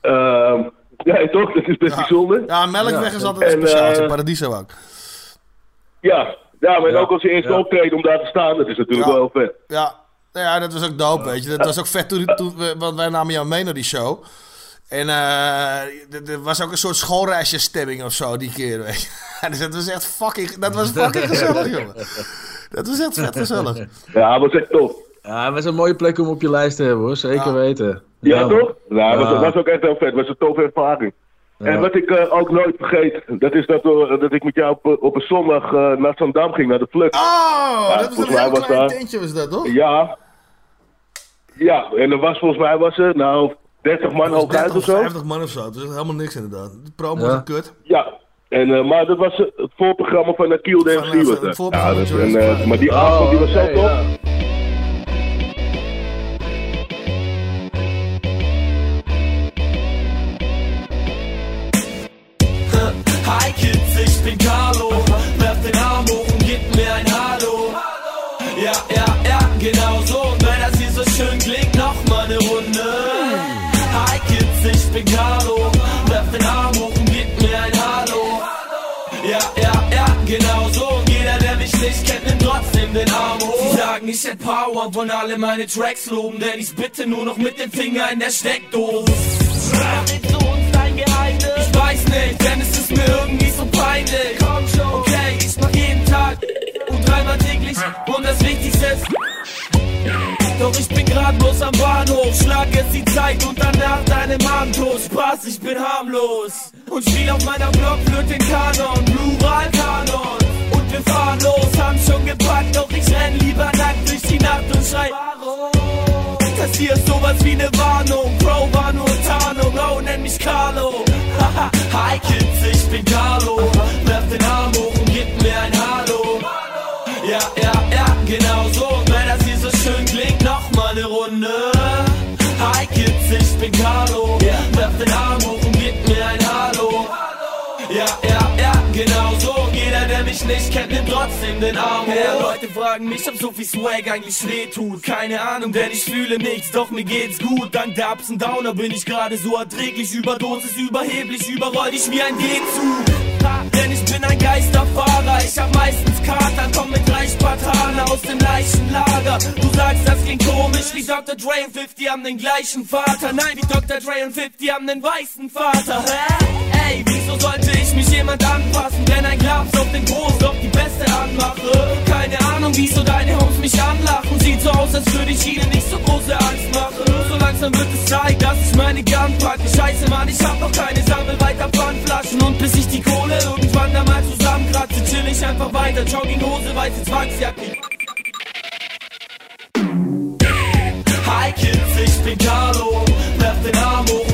Ehm 0.00 0.62
ja, 1.04 1.28
toch? 1.28 1.52
Dat 1.52 1.68
is 1.68 1.76
best 1.76 1.96
bijzonder. 1.96 2.42
Ja, 2.46 2.66
Melkweg 2.66 3.14
is 3.14 3.22
altijd 3.24 3.52
En, 3.52 3.58
speciaal. 3.60 4.00
Uh, 4.02 4.06
Paradiso 4.06 4.52
ook. 4.54 4.70
Ja, 6.00 6.34
ja 6.60 6.80
maar 6.80 6.90
Ja. 6.90 6.98
ook 6.98 7.10
als 7.10 7.22
je 7.22 7.28
eerste 7.30 7.52
Ja. 7.52 7.58
optreden 7.58 7.96
om 7.96 8.02
daar 8.02 8.18
te 8.20 8.26
staan, 8.26 8.56
dat 8.56 8.68
is 8.68 8.76
natuurlijk 8.76 9.08
Ja. 9.08 9.14
wel 9.14 9.30
heel 9.32 9.42
vet. 9.42 9.52
Ja. 9.66 9.94
Nou 10.32 10.46
ja, 10.46 10.58
dat 10.58 10.72
was 10.72 10.86
ook 10.90 10.98
dope, 10.98 11.24
weet 11.24 11.44
je. 11.44 11.50
Dat 11.50 11.66
was 11.66 11.78
ook 11.78 11.86
vet 11.86 12.08
toen, 12.08 12.24
toen 12.24 12.54
we, 12.56 12.74
want 12.78 12.96
wij 12.96 13.08
namen 13.08 13.32
jou 13.32 13.46
mee 13.46 13.64
naar 13.64 13.74
die 13.74 13.84
show. 13.84 14.24
En 15.00 15.08
eh, 15.08 16.28
er- 16.28 16.42
was 16.42 16.62
ook 16.62 16.70
een 16.70 16.76
soort 16.76 16.96
schoolreisjesstemming 16.96 18.04
of 18.04 18.12
zo 18.12 18.36
die 18.36 18.52
keer, 18.52 18.82
weet 18.82 19.02
je. 19.02 19.08
Dus 19.50 19.58
dat 19.58 19.74
was 19.74 19.88
echt 19.88 20.06
fucking, 20.06 20.50
dat 20.58 20.74
was 20.74 20.90
fucking 20.90 21.24
gezellig, 21.24 21.66
jongen. 21.78 21.94
Dat 22.70 22.86
was 22.86 23.00
echt 23.00 23.14
vet 23.14 23.36
gezellig. 23.36 23.76
Ja, 24.12 24.38
dat 24.38 24.52
was 24.52 24.60
echt 24.60 24.70
tof. 24.70 24.92
Ja, 25.22 25.44
het 25.44 25.54
was 25.54 25.64
een 25.64 25.74
mooie 25.74 25.94
plek 25.96 26.18
om 26.18 26.28
op 26.28 26.40
je 26.42 26.50
lijst 26.50 26.76
te 26.76 26.82
hebben 26.82 27.04
hoor, 27.04 27.16
zeker 27.16 27.54
weten. 27.54 28.02
Ja, 28.20 28.46
toch? 28.48 28.72
Nou, 28.88 29.20
Ja. 29.20 29.30
dat 29.30 29.40
was 29.40 29.54
ook 29.54 29.66
echt 29.66 29.82
heel 29.82 29.96
vet. 29.96 30.08
Dat 30.08 30.14
was 30.14 30.28
een 30.28 30.36
toffe 30.38 30.62
ervaring. 30.62 31.12
Ja. 31.58 31.66
En 31.66 31.80
wat 31.80 31.94
ik 31.94 32.10
eh, 32.10 32.32
ook 32.32 32.50
nooit 32.50 32.74
vergeet, 32.78 33.22
dat 33.28 33.54
is 33.54 33.66
dat, 33.66 33.82
we- 33.82 34.16
dat 34.20 34.32
ik 34.32 34.44
met 34.44 34.54
jou 34.54 34.76
op, 34.82 35.02
op 35.02 35.14
een 35.14 35.20
zondag 35.26 35.64
eh, 35.72 35.92
naar 35.96 36.12
Zandam 36.16 36.52
ging, 36.52 36.68
naar 36.68 36.78
de 36.78 36.86
Flux. 36.90 37.18
Oh, 37.18 37.98
dat 37.98 38.14
was 38.16 38.28
een 38.28 38.38
heel 38.38 38.50
was 38.50 38.64
klein 38.66 38.80
daar- 38.80 38.88
tentje 38.98 39.20
was 39.20 39.34
dat, 39.34 39.50
toch? 39.50 39.66
Ja. 39.72 40.16
Ja, 41.56 41.90
en 41.96 42.10
er 42.12 42.18
was 42.18 42.38
volgens 42.38 42.60
mij 42.60 42.76
was 42.78 42.98
er, 42.98 43.16
nou, 43.16 43.52
30 43.84 44.12
man 44.12 44.20
Dat 44.20 44.30
was 44.30 44.40
hooguit 44.40 44.72
30 44.72 44.76
of 44.76 44.84
zo. 44.84 44.96
50 45.00 45.24
man 45.24 45.42
of 45.42 45.48
zo. 45.50 45.62
Dat 45.62 45.74
is 45.76 45.82
helemaal 45.82 46.14
niks 46.14 46.36
inderdaad. 46.36 46.70
De 46.84 46.90
promo 46.96 47.22
Ja. 47.24 47.28
was 47.32 47.42
kut. 47.44 47.74
Ja. 47.82 48.12
En, 48.48 48.74
eh, 48.74 48.84
maar 48.84 49.06
dat 49.06 49.18
was 49.18 49.32
eh, 49.32 49.46
het 49.56 49.72
voorprogramma 49.76 50.32
van 50.32 50.52
Akil 50.52 50.82
de 50.82 50.92
Van, 50.92 51.08
MC. 51.08 51.12
eh, 51.14 51.16
was 51.18 51.24
van 51.26 51.34
dat. 51.34 51.42
het 51.42 51.56
voorprogramma 51.56 51.92
Ja, 51.92 51.98
dat, 51.98 52.08
van 52.08 52.20
en, 52.20 52.28
Jurassic 52.30 52.60
eh, 52.62 52.66
maar 52.66 52.78
die 52.78 52.92
avond 52.94 53.30
die 53.30 53.38
was 53.38 53.52
zo 53.52 53.58
oké, 53.58 53.72
tof. 53.72 53.82
ja. 53.82 54.02
Hi 63.26 63.52
Kids, 63.52 63.96
ich 64.04 64.22
bin 64.24 64.38
bin 74.94 75.04
Carlo. 75.06 75.72
Werf 76.06 76.30
den 76.30 76.44
Arm 76.44 76.74
hoch 76.76 76.94
und 76.96 77.06
gib 77.06 77.42
mir 77.42 77.58
ein 77.58 77.72
Hallo. 77.72 78.42
Ja, 79.28 79.38
ja, 79.60 79.72
ja, 79.90 80.06
genau 80.24 80.68
so. 80.70 80.88
Und 80.88 81.08
jeder, 81.08 81.38
der 81.38 81.56
mich 81.56 81.72
nicht 81.72 82.06
kennt, 82.06 82.26
nimmt 82.26 82.42
trotzdem 82.42 82.94
den 82.94 83.10
Arm 83.10 83.40
hoch. 83.40 83.70
Sie 83.70 83.76
sagen, 83.76 84.08
ich 84.08 84.24
hätt 84.24 84.38
Power 84.38 84.94
wollen 84.94 85.10
alle 85.10 85.36
meine 85.36 85.66
Tracks 85.66 86.06
loben, 86.06 86.38
denn 86.38 86.58
ich 86.60 86.74
bitte 86.74 87.06
nur 87.06 87.24
noch 87.24 87.36
mit 87.36 87.58
dem 87.58 87.70
Finger 87.70 88.10
in 88.12 88.20
der 88.20 88.30
Steckdose. 88.30 89.12
Ich 91.56 91.80
weiß 91.80 92.04
nicht, 92.08 92.44
denn 92.44 92.60
es 92.60 92.78
ist 92.78 92.90
mir 92.90 93.06
irgendwie 93.06 93.50
so 93.50 93.66
peinlich. 93.66 94.38
Komm 94.38 94.68
schon, 94.68 94.94
okay, 95.00 95.38
ich 95.38 95.56
mach 95.60 95.74
jeden 95.74 96.04
Tag 96.06 96.38
und 96.88 97.08
dreimal 97.08 97.38
täglich 97.38 97.76
und 98.06 98.24
das 98.24 98.40
Wichtigste 98.40 98.86
ist. 98.86 100.43
Doch 100.60 100.78
ich 100.78 100.88
bin 100.88 101.04
grad 101.06 101.38
bloß 101.38 101.62
am 101.62 101.72
Bahnhof, 101.72 102.34
schlag 102.40 102.68
jetzt 102.74 102.94
die 102.94 103.04
Zeit 103.06 103.44
und 103.44 103.58
danach 103.58 104.04
deinem 104.04 104.46
Abendtod. 104.46 105.00
Spaß, 105.00 105.46
ich 105.46 105.60
bin 105.60 105.76
harmlos 105.78 106.72
und 106.90 107.02
spiel 107.08 107.28
auf 107.30 107.44
meiner 107.44 107.70
Blockflöte 107.72 108.38
Kanon, 108.38 109.04
Plural 109.04 109.70
Kanon. 109.72 110.38
Und 110.70 110.92
wir 110.92 111.02
fahren 111.02 111.40
los, 111.40 111.70
haben 111.78 111.98
schon 111.98 112.24
gepackt, 112.24 112.76
doch 112.76 112.90
ich 112.90 113.06
renn 113.14 113.38
lieber 113.40 113.70
nackt 113.76 114.08
durch 114.08 114.22
die 114.22 114.38
Nacht 114.38 114.64
und 114.74 114.86
schrei. 114.86 115.10
Ist 116.94 117.06
sowas 117.06 117.36
wie 117.42 117.54
ne 117.54 117.70
Warnung, 117.78 118.36
Bro 118.38 118.68
war 118.72 118.92
nur 118.92 119.06
Tarnung, 119.26 119.72
oh 119.74 120.00
nenn 120.00 120.22
mich 120.22 120.38
Carlo. 120.38 121.04
Haha, 121.38 121.70
Hi 121.92 122.18
Kids, 122.18 122.66
ich 122.70 122.84
bin 122.90 123.04
Carlo, 123.06 123.56
werf 124.04 124.28
den 124.28 124.44
Arm 124.44 124.72
hoch 124.74 124.92
und 125.00 125.06
gib 125.06 125.42
mir 125.42 125.58
ein 125.60 125.72
Hallo. 125.72 126.40
Ja, 127.26 127.38
ja, 127.62 127.72
ja, 127.90 128.16
genau 128.26 128.63
mal 131.24 131.38
ne 131.38 131.46
Runde. 131.46 132.38
Hi 132.60 132.86
Kids, 132.86 133.30
ich 133.30 133.58
bin 133.58 133.72
Carlo. 133.72 134.43
Mich 140.44 140.56
nicht 140.56 140.72
kennt, 140.72 140.92
nimmt 140.92 141.08
trotzdem 141.08 141.60
den 141.60 141.76
Arm. 141.76 142.06
Ja, 142.08 142.38
Leute 142.40 142.68
fragen 142.68 143.08
mich, 143.08 143.26
ob 143.28 143.36
so 143.36 143.52
viel 143.52 143.64
Swag 143.64 144.10
eigentlich 144.10 144.46
weh 144.46 144.66
tut. 144.66 145.02
Keine 145.02 145.40
Ahnung, 145.40 145.72
denn 145.72 145.90
ich 145.90 146.04
fühle 146.04 146.38
nichts, 146.38 146.70
doch 146.72 146.90
mir 146.90 147.04
geht's 147.04 147.38
gut. 147.38 147.74
Dank 147.74 147.94
der 147.94 148.12
Ups 148.12 148.30
und 148.30 148.40
Downer 148.40 148.74
bin 148.74 148.92
ich 148.92 149.04
gerade 149.04 149.36
so 149.36 149.56
erträglich. 149.56 150.12
Überdosis 150.14 150.76
überheblich, 150.76 151.48
überroll 151.48 151.90
dich 151.90 152.10
wie 152.10 152.22
ein 152.22 152.36
G-Zug. 152.38 153.14
Denn 153.72 153.92
ich 153.92 154.04
bin 154.04 154.24
ein 154.24 154.38
Geisterfahrer, 154.38 155.38
ich 155.44 155.58
hab 155.58 155.74
meistens 155.74 156.22
Kater, 156.22 156.68
komm 156.74 156.90
mit 156.90 157.08
drei 157.08 157.26
Spartaner 157.26 158.10
aus 158.10 158.22
dem 158.22 158.38
Leichenlager. 158.38 159.38
Du 159.60 159.68
sagst, 159.74 160.06
das 160.06 160.24
klingt 160.24 160.46
komisch, 160.46 160.94
wie 160.94 161.04
Dr. 161.04 161.34
Dre 161.34 161.64
und 161.66 161.74
50 161.74 162.10
haben 162.10 162.24
den 162.24 162.38
gleichen 162.38 162.86
Vater. 162.86 163.32
Nein, 163.32 163.56
wie 163.56 163.66
Dr. 163.66 163.98
Dre 164.00 164.24
und 164.26 164.34
50 164.34 164.72
haben 164.72 164.86
den 164.86 165.02
weißen 165.02 165.50
Vater. 165.50 166.04
Hä? 166.06 166.44
Ey, 166.88 167.13
wieso 167.34 167.48
sollte 167.48 167.70
ich 167.70 167.94
mich 167.94 168.08
jemand 168.08 168.44
anpassen, 168.44 169.06
wenn 169.06 169.24
ein 169.24 169.38
Glas 169.38 169.66
auf 169.78 169.90
den 169.92 170.04
Groß 170.04 170.44
auf 170.44 170.56
die 170.62 170.68
Beste 170.68 171.04
anmache? 171.06 171.96
Keine 172.06 172.38
Ahnung, 172.54 172.72
wieso 172.74 173.02
deine 173.02 173.38
Homes 173.38 173.58
mich 173.58 173.82
anlachen. 173.82 174.38
Sieht 174.40 174.60
so 174.60 174.70
aus, 174.70 174.94
als 174.94 175.12
würde 175.12 175.30
ich 175.30 175.46
ihnen 175.46 175.68
nicht 175.70 175.88
so 175.88 175.98
große 175.98 176.34
Angst 176.34 176.74
machen. 176.74 177.14
So 177.28 177.36
langsam 177.36 177.74
wird 177.74 177.88
es 177.94 178.06
Zeit, 178.06 178.42
dass 178.42 178.56
ich 178.68 178.76
meine 178.76 179.02
Gun 179.02 179.38
packe. 179.38 179.68
Scheiße, 179.76 180.08
Mann, 180.08 180.28
ich 180.28 180.40
hab 180.44 180.60
noch 180.60 180.72
keine 180.72 181.02
Sammel 181.02 181.40
weiter 181.40 181.68
Pfandflaschen. 181.68 182.42
Und 182.42 182.58
bis 182.58 182.74
ich 182.74 182.88
die 182.88 183.02
Kohle 183.02 183.38
irgendwann 183.42 183.92
da 183.92 184.04
mal 184.04 184.22
zusammenkratze, 184.24 185.04
chill 185.04 185.26
ich 185.30 185.44
einfach 185.44 185.72
weiter. 185.72 186.04
Jogginghose, 186.04 186.74
weiße 186.74 187.02
Zwangsjacke. 187.04 187.62
Hi 191.26 191.52
Kids, 191.52 191.78
ich 192.04 192.24
bin 192.24 192.38
Carlo. 192.38 193.04
Werf 193.38 193.56
den 193.64 193.76
Arm 193.76 194.06
hoch 194.06 194.33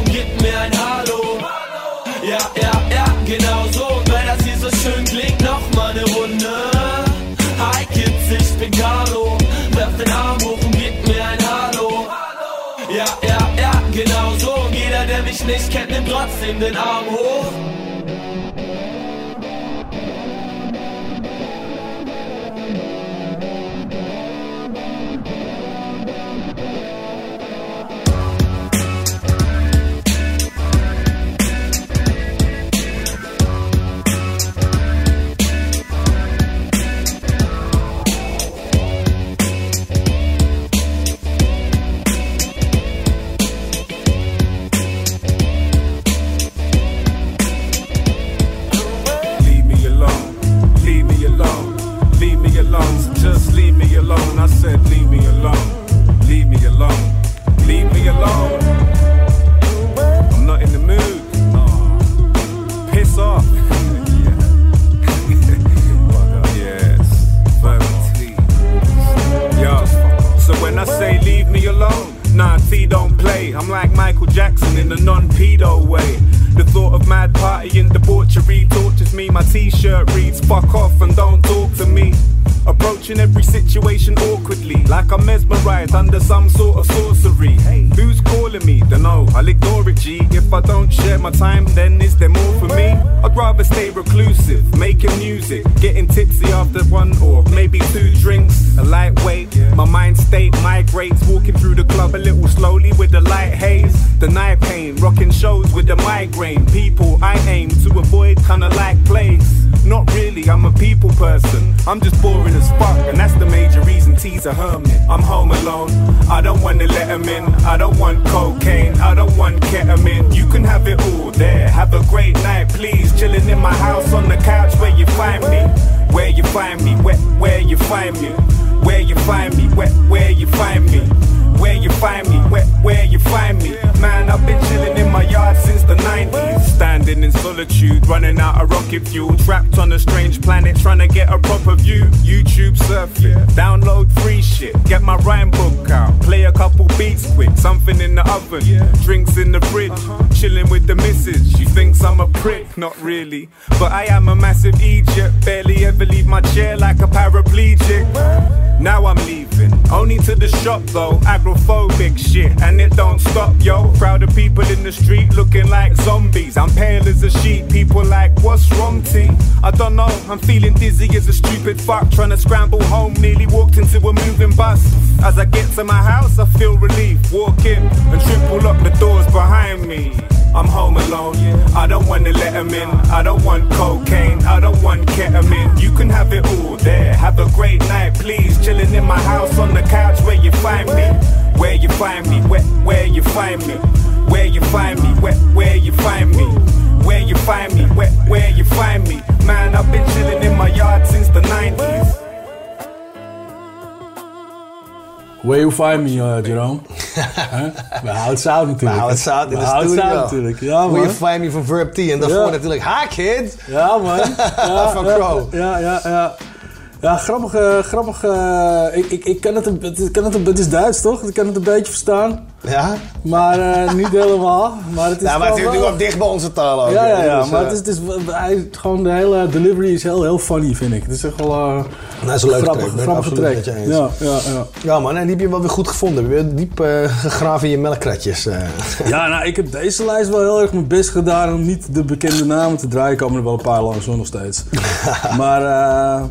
nicht 15.50 15.70
kennt, 15.70 15.90
nimmt 15.90 16.08
trotzdem 16.08 16.60
den 16.60 16.76
Arm 16.76 17.06
hoch. 17.10 17.52
Said, 54.50 54.84
leave 54.90 55.08
me 55.08 55.24
alone, 55.26 55.86
leave 56.26 56.46
me 56.46 56.64
alone, 56.64 57.22
leave 57.66 57.92
me 57.92 58.08
alone. 58.08 58.60
I'm 60.32 60.46
not 60.46 60.62
in 60.62 60.72
the 60.72 60.78
mood. 60.78 61.22
Aw, 61.54 62.90
piss 62.92 63.18
off. 63.18 63.44
so 70.40 70.54
when 70.62 70.78
I 70.78 70.84
say 70.84 71.20
leave 71.20 71.48
me 71.48 71.66
alone, 71.66 72.14
nah, 72.34 72.58
T 72.58 72.86
don't 72.86 73.16
play. 73.16 73.52
I'm 73.52 73.68
like 73.68 73.92
Michael 73.92 74.26
Jackson 74.26 74.78
in 74.78 74.90
a 74.92 74.96
non-pedo 74.96 75.86
way. 75.86 76.18
The 76.56 76.64
thought 76.64 76.94
of 76.94 77.08
mad 77.08 77.32
partying, 77.32 77.92
debauchery 77.92 78.66
tortures 78.70 79.14
me 79.14 79.30
my 79.30 79.42
t-shirt 79.42 80.12
reads 80.14 80.40
fuck 80.40 80.74
off 80.74 81.00
and 81.00 81.14
don't 81.16 81.42
talk 81.42 81.72
to 81.76 81.86
me. 81.86 82.12
Approaching 82.66 83.18
every 83.18 83.42
situation 83.42 84.16
awkwardly, 84.18 84.84
like 84.84 85.10
I'm 85.10 85.24
mesmerized 85.24 85.94
under 85.94 86.20
some 86.20 86.48
sort 86.50 86.78
of 86.78 86.86
sorcery. 86.86 87.52
Hey. 87.52 87.90
Who's 87.96 88.20
calling 88.20 88.64
me? 88.66 88.80
Dunno, 88.80 89.26
I'll 89.34 89.48
ignore 89.48 89.88
it, 89.88 89.96
G. 89.96 90.20
If 90.30 90.52
I 90.52 90.60
don't 90.60 90.92
share 90.92 91.18
my 91.18 91.30
time, 91.30 91.64
then 91.74 92.00
is 92.02 92.16
there 92.18 92.28
more 92.28 92.60
for 92.60 92.68
me? 92.68 92.88
I'd 93.24 93.34
rather 93.34 93.64
stay 93.64 93.90
reclusive, 93.90 94.76
making 94.78 95.16
music, 95.18 95.64
getting 95.80 96.06
tipsy 96.06 96.46
after 96.52 96.84
one 96.84 97.16
or 97.22 97.42
maybe 97.44 97.78
two 97.92 98.12
drinks. 98.16 98.76
A 98.76 98.84
lightweight, 98.84 99.56
my 99.74 99.86
mind 99.86 100.18
state 100.18 100.52
migrates, 100.62 101.26
walking 101.26 101.56
through 101.56 101.76
the 101.76 101.84
club 101.84 102.14
a 102.14 102.18
little 102.18 102.46
slowly 102.48 102.92
with 102.98 103.10
the 103.10 103.22
light 103.22 103.54
haze. 103.54 103.96
The 104.18 104.28
night 104.28 104.60
pain, 104.60 104.96
rocking 104.96 105.30
shows 105.30 105.72
with 105.72 105.86
the 105.86 105.96
migraine. 105.96 106.39
People 106.40 107.18
I 107.22 107.36
aim 107.48 107.68
to 107.68 107.98
avoid, 107.98 108.38
kinda 108.46 108.70
like 108.70 108.96
plagues. 109.04 109.59
Not 109.84 110.12
really, 110.14 110.48
I'm 110.48 110.64
a 110.64 110.72
people 110.72 111.10
person. 111.10 111.74
I'm 111.86 112.00
just 112.00 112.20
boring 112.22 112.54
as 112.54 112.68
fuck, 112.72 112.98
and 113.08 113.18
that's 113.18 113.34
the 113.34 113.46
major 113.46 113.82
reason 113.82 114.14
T's 114.14 114.46
a 114.46 114.52
hermit. 114.52 115.00
I'm 115.08 115.22
home 115.22 115.50
alone. 115.50 115.90
I 116.28 116.40
don't 116.40 116.60
wanna 116.60 116.86
let 116.86 117.08
him 117.08 117.24
in. 117.24 117.44
I 117.64 117.76
don't 117.76 117.98
want 117.98 118.24
cocaine. 118.26 118.94
I 119.00 119.14
don't 119.14 119.36
want 119.36 119.60
ketamine. 119.62 120.34
You 120.34 120.46
can 120.46 120.62
have 120.64 120.86
it 120.86 121.00
all 121.00 121.30
there. 121.30 121.68
Have 121.68 121.94
a 121.94 122.04
great 122.10 122.34
night, 122.36 122.68
please. 122.68 123.18
Chilling 123.18 123.48
in 123.48 123.58
my 123.58 123.74
house 123.74 124.12
on 124.12 124.28
the 124.28 124.36
couch 124.36 124.74
where 124.76 124.94
you 124.96 125.06
find 125.06 125.42
me. 125.48 125.60
Where 126.14 126.28
you 126.28 126.42
find 126.44 126.84
me, 126.84 126.94
where, 126.96 127.16
where 127.38 127.60
you 127.60 127.76
find 127.76 128.20
me. 128.20 128.30
Where 128.84 129.00
you 129.00 129.14
find 129.14 129.56
me, 129.56 129.64
where, 129.74 129.90
where 130.08 130.30
you 130.30 130.46
find 130.46 130.84
me. 130.90 131.00
Where 131.60 131.74
you 131.74 131.90
find 131.90 132.28
me, 132.28 132.38
where, 132.48 132.66
where 132.82 133.04
you 133.04 133.18
find 133.18 133.62
me. 133.62 133.76
Man, 134.00 134.30
I've 134.30 134.44
been 134.46 134.62
chilling 134.66 134.96
in 134.96 135.12
my 135.12 135.22
yard 135.24 135.56
since 135.58 135.82
the 135.82 135.94
90s. 135.94 136.60
Standing 136.60 137.22
in 137.22 137.32
solitude, 137.32 138.06
running 138.06 138.40
out 138.40 138.62
of 138.62 138.70
rocket 138.70 139.06
fuel. 139.06 139.36
Trapped 139.36 139.69
on 139.78 139.92
a 139.92 139.98
strange 139.98 140.40
planet, 140.42 140.76
trying 140.78 140.98
to 140.98 141.08
get 141.08 141.32
a 141.32 141.38
proper 141.38 141.74
view. 141.74 142.04
YouTube 142.24 142.76
surf 142.76 143.10
it, 143.24 143.36
download 143.50 144.10
free 144.20 144.42
shit. 144.42 144.74
Get 144.84 145.02
my 145.02 145.16
rhyme 145.16 145.50
book 145.50 145.90
out, 145.90 146.18
play 146.22 146.44
a 146.44 146.52
couple 146.52 146.86
beats 146.98 147.32
quick. 147.34 147.50
Something 147.56 148.00
in 148.00 148.14
the 148.14 148.28
oven, 148.30 148.62
drinks 149.02 149.36
in 149.36 149.52
the 149.52 149.60
fridge. 149.66 150.00
Chilling 150.38 150.68
with 150.70 150.86
the 150.86 150.94
missus, 150.94 151.50
she 151.56 151.64
thinks 151.64 152.02
I'm 152.02 152.20
a 152.20 152.28
prick. 152.28 152.76
Not 152.76 152.96
really, 153.00 153.48
but 153.78 153.92
I 153.92 154.04
am 154.06 154.28
a 154.28 154.36
massive 154.36 154.80
Egypt. 154.82 155.44
Barely 155.44 155.84
ever 155.84 156.06
leave 156.06 156.26
my 156.26 156.40
chair 156.40 156.76
like 156.76 157.00
a 157.00 157.06
paraplegic. 157.06 158.06
Now 158.80 159.04
I'm 159.04 159.16
leaving, 159.26 159.72
only 159.90 160.16
to 160.18 160.34
the 160.34 160.48
shop 160.48 160.82
though. 160.86 161.18
Agrophobic 161.24 162.18
shit, 162.18 162.58
and 162.62 162.80
it 162.80 162.96
don't 162.96 163.20
stop, 163.20 163.54
yo. 163.60 163.92
Crowd 163.98 164.22
of 164.22 164.34
people 164.34 164.64
in 164.70 164.82
the 164.82 164.92
street 164.92 165.34
looking 165.34 165.68
like 165.68 165.94
zombies. 165.96 166.56
I'm 166.56 166.70
pale 166.70 167.06
as 167.06 167.22
a 167.22 167.30
sheet, 167.30 167.70
people 167.70 168.02
like, 168.02 168.32
what's 168.40 168.70
wrong, 168.72 169.02
T? 169.02 169.28
I 169.62 169.70
don't 169.70 169.94
know, 169.94 170.08
I'm 170.28 170.38
feeling 170.38 170.72
dizzy 170.72 171.14
as 171.16 171.28
a 171.28 171.34
stupid 171.34 171.78
fuck. 171.78 172.10
Trying 172.10 172.30
to 172.30 172.38
scramble 172.38 172.82
home, 172.84 173.12
nearly 173.14 173.46
walked 173.46 173.76
into 173.76 173.98
a 173.98 174.12
moving 174.12 174.56
bus. 174.56 174.80
As 175.22 175.38
I 175.38 175.44
get 175.44 175.70
to 175.74 175.84
my 175.84 176.02
house, 176.02 176.38
I 176.38 176.46
feel 176.46 176.78
relief. 176.78 177.18
Walk 177.30 177.64
in 177.66 177.82
and 177.86 178.20
triple 178.22 178.66
up 178.66 178.82
the 178.82 178.90
doors 178.98 179.26
behind 179.26 179.86
me. 179.86 180.16
I'm 180.54 180.66
home 180.66 180.96
alone. 180.96 181.36
I 181.76 181.86
don't 181.86 182.06
wanna 182.06 182.30
let 182.30 182.54
him 182.54 182.70
in. 182.70 182.88
I 183.10 183.22
don't 183.22 183.44
want 183.44 183.70
cocaine. 183.72 184.42
I 184.44 184.60
don't 184.60 184.82
want 184.82 185.06
ketamine. 185.08 185.78
You 185.80 185.92
can 185.92 186.08
have 186.08 186.32
it 186.32 186.46
all 186.46 186.76
there. 186.78 187.14
Have 187.14 187.38
a 187.38 187.48
great 187.50 187.80
night, 187.80 188.14
please. 188.14 188.58
Chilling 188.64 188.94
in 188.94 189.04
my 189.04 189.20
house 189.20 189.58
on 189.58 189.74
the 189.74 189.82
couch 189.82 190.20
where 190.22 190.36
you 190.36 190.52
find 190.52 190.88
me. 190.88 191.04
Where 191.60 191.74
you 191.74 191.90
find 191.90 192.28
me. 192.30 192.40
Where, 192.48 192.62
where 192.62 193.06
you 193.06 193.22
find 193.22 193.64
me. 193.66 193.74
Where 194.32 194.46
you 194.46 194.62
find 194.62 195.00
me. 195.02 195.10
Where, 195.20 195.34
where 195.54 195.76
you 195.76 195.92
find 195.92 196.34
me. 196.34 196.79
Where 197.04 197.20
you 197.20 197.36
find 197.36 197.74
me. 197.74 197.84
Where, 197.96 198.10
where 198.28 198.50
you 198.50 198.64
find 198.64 199.06
me. 199.08 199.20
Man, 199.46 199.74
I've 199.74 199.90
been 199.90 200.06
chilling 200.12 200.42
in 200.42 200.56
my 200.56 200.68
yard 200.68 201.06
since 201.06 201.28
the 201.28 201.40
90s. 201.40 202.18
Where 205.42 205.60
you 205.60 205.70
find 205.70 206.04
me, 206.04 206.18
uh, 206.20 206.42
Jerome? 206.42 206.80
Huh? 207.50 207.70
Bij 208.04 208.14
Hout 208.14 208.40
Zout 208.40 208.66
natuurlijk. 208.66 208.80
Bij 208.98 209.06
Hout 209.06 209.18
Zout 209.18 209.44
in 209.50 209.56
Bij 209.56 209.58
de 209.58 209.64
Hout 209.70 209.84
studio. 209.84 210.02
Zout 210.02 210.14
natuurlijk. 210.22 210.60
Ja, 210.60 210.80
man. 210.80 210.90
Where 210.90 211.04
you 211.06 211.16
find 211.16 211.40
me 211.40 211.50
van 211.50 211.64
Verb 211.64 211.92
T. 211.94 211.98
En 211.98 212.20
daarvoor 212.20 212.44
Ja. 212.44 212.50
natuurlijk, 212.50 212.82
hi 212.84 213.06
kids. 213.08 213.54
Ja, 213.66 213.96
man. 213.98 214.18
Ja, 214.56 214.90
Van 214.92 215.04
ja, 215.04 215.14
Cro. 215.14 215.48
Ja, 215.50 215.78
ja, 215.78 216.00
ja. 216.04 216.34
Ja, 217.00 217.16
grappig. 217.16 217.54
eh, 217.54 217.78
grappig 217.78 218.24
eh, 218.24 218.84
ik, 218.92 219.04
ik, 219.10 219.24
ik 219.24 219.40
ken 219.40 219.54
het, 219.54 219.66
een, 219.66 219.78
het, 219.82 220.10
ken 220.10 220.24
het, 220.24 220.34
een- 220.34 220.44
het 220.46 220.58
is 220.58 220.68
Duits, 220.68 221.00
toch? 221.00 221.22
Ik 221.22 221.34
kan 221.34 221.46
het 221.46 221.56
een 221.56 221.62
beetje 221.62 221.84
verstaan. 221.92 222.46
Ja? 222.60 222.94
Maar 223.22 223.58
eh, 223.72 223.92
niet 223.92 224.08
helemaal. 224.08 224.72
Maar 224.94 225.08
het 225.08 225.20
is 225.22 225.28
Ja, 225.28 225.38
maar 225.38 225.48
het 225.48 225.56
is 225.56 225.62
natuurlijk 225.64 225.80
wel- 225.80 225.98
wel 225.98 225.98
dicht 226.06 226.18
bij 226.18 226.26
onze 226.26 226.52
taal 226.52 226.84
ook. 226.84 226.90
Ja, 226.92 227.06
ja, 227.06 227.24
ja. 227.24 227.40
Dus, 227.40 227.50
maar 227.50 227.62
het 227.62 227.72
is, 227.72 227.78
het 227.78 227.86
is, 227.88 227.98
hij, 228.26 228.68
gewoon 228.70 229.02
de 229.02 229.10
hele 229.10 229.48
delivery 229.48 229.92
is 229.94 230.02
heel, 230.02 230.22
heel 230.22 230.38
funny, 230.38 230.74
vind 230.74 230.92
ik. 230.92 231.02
Het 231.02 231.12
is 231.12 231.24
echt 231.24 231.36
wel 231.36 231.84
Dat 232.26 232.34
is 232.34 232.42
een 232.42 232.48
leuke 232.48 232.64
grappig, 232.64 232.92
track, 232.96 233.16
absoluut 233.16 233.38
track. 233.38 233.64
je 233.64 233.74
eens. 233.80 233.88
Ja, 233.96 234.08
ja, 234.18 234.30
ja. 234.52 234.66
Ja 234.82 234.98
man, 235.00 235.16
en 235.16 235.22
die 235.22 235.30
heb 235.30 235.40
je 235.40 235.50
wel 235.50 235.60
weer 235.60 235.70
goed 235.70 235.88
gevonden. 235.88 236.56
Diep 236.56 236.84
gegraven 237.06 237.64
in 237.66 237.70
je 237.72 237.78
melkkratjes. 237.78 238.46
Ja, 239.04 239.26
nou, 239.28 239.44
ik 239.46 239.56
heb 239.56 239.72
deze 239.72 240.04
lijst 240.04 240.28
wel 240.28 240.40
heel 240.40 240.60
erg 240.60 240.72
mijn 240.72 240.86
best 240.86 241.08
gedaan 241.10 241.52
om 241.54 241.64
niet 241.64 241.94
de 241.94 242.04
bekende 242.04 242.44
namen 242.44 242.76
te 242.78 242.88
draaien. 242.88 243.16
komen 243.16 243.36
er 243.36 243.44
wel 243.44 243.52
een 243.52 243.60
paar 243.62 243.82
langs 243.82 244.06
nog 244.06 244.26
steeds. 244.26 244.64
maar 245.38 245.62
eh, 245.62 246.22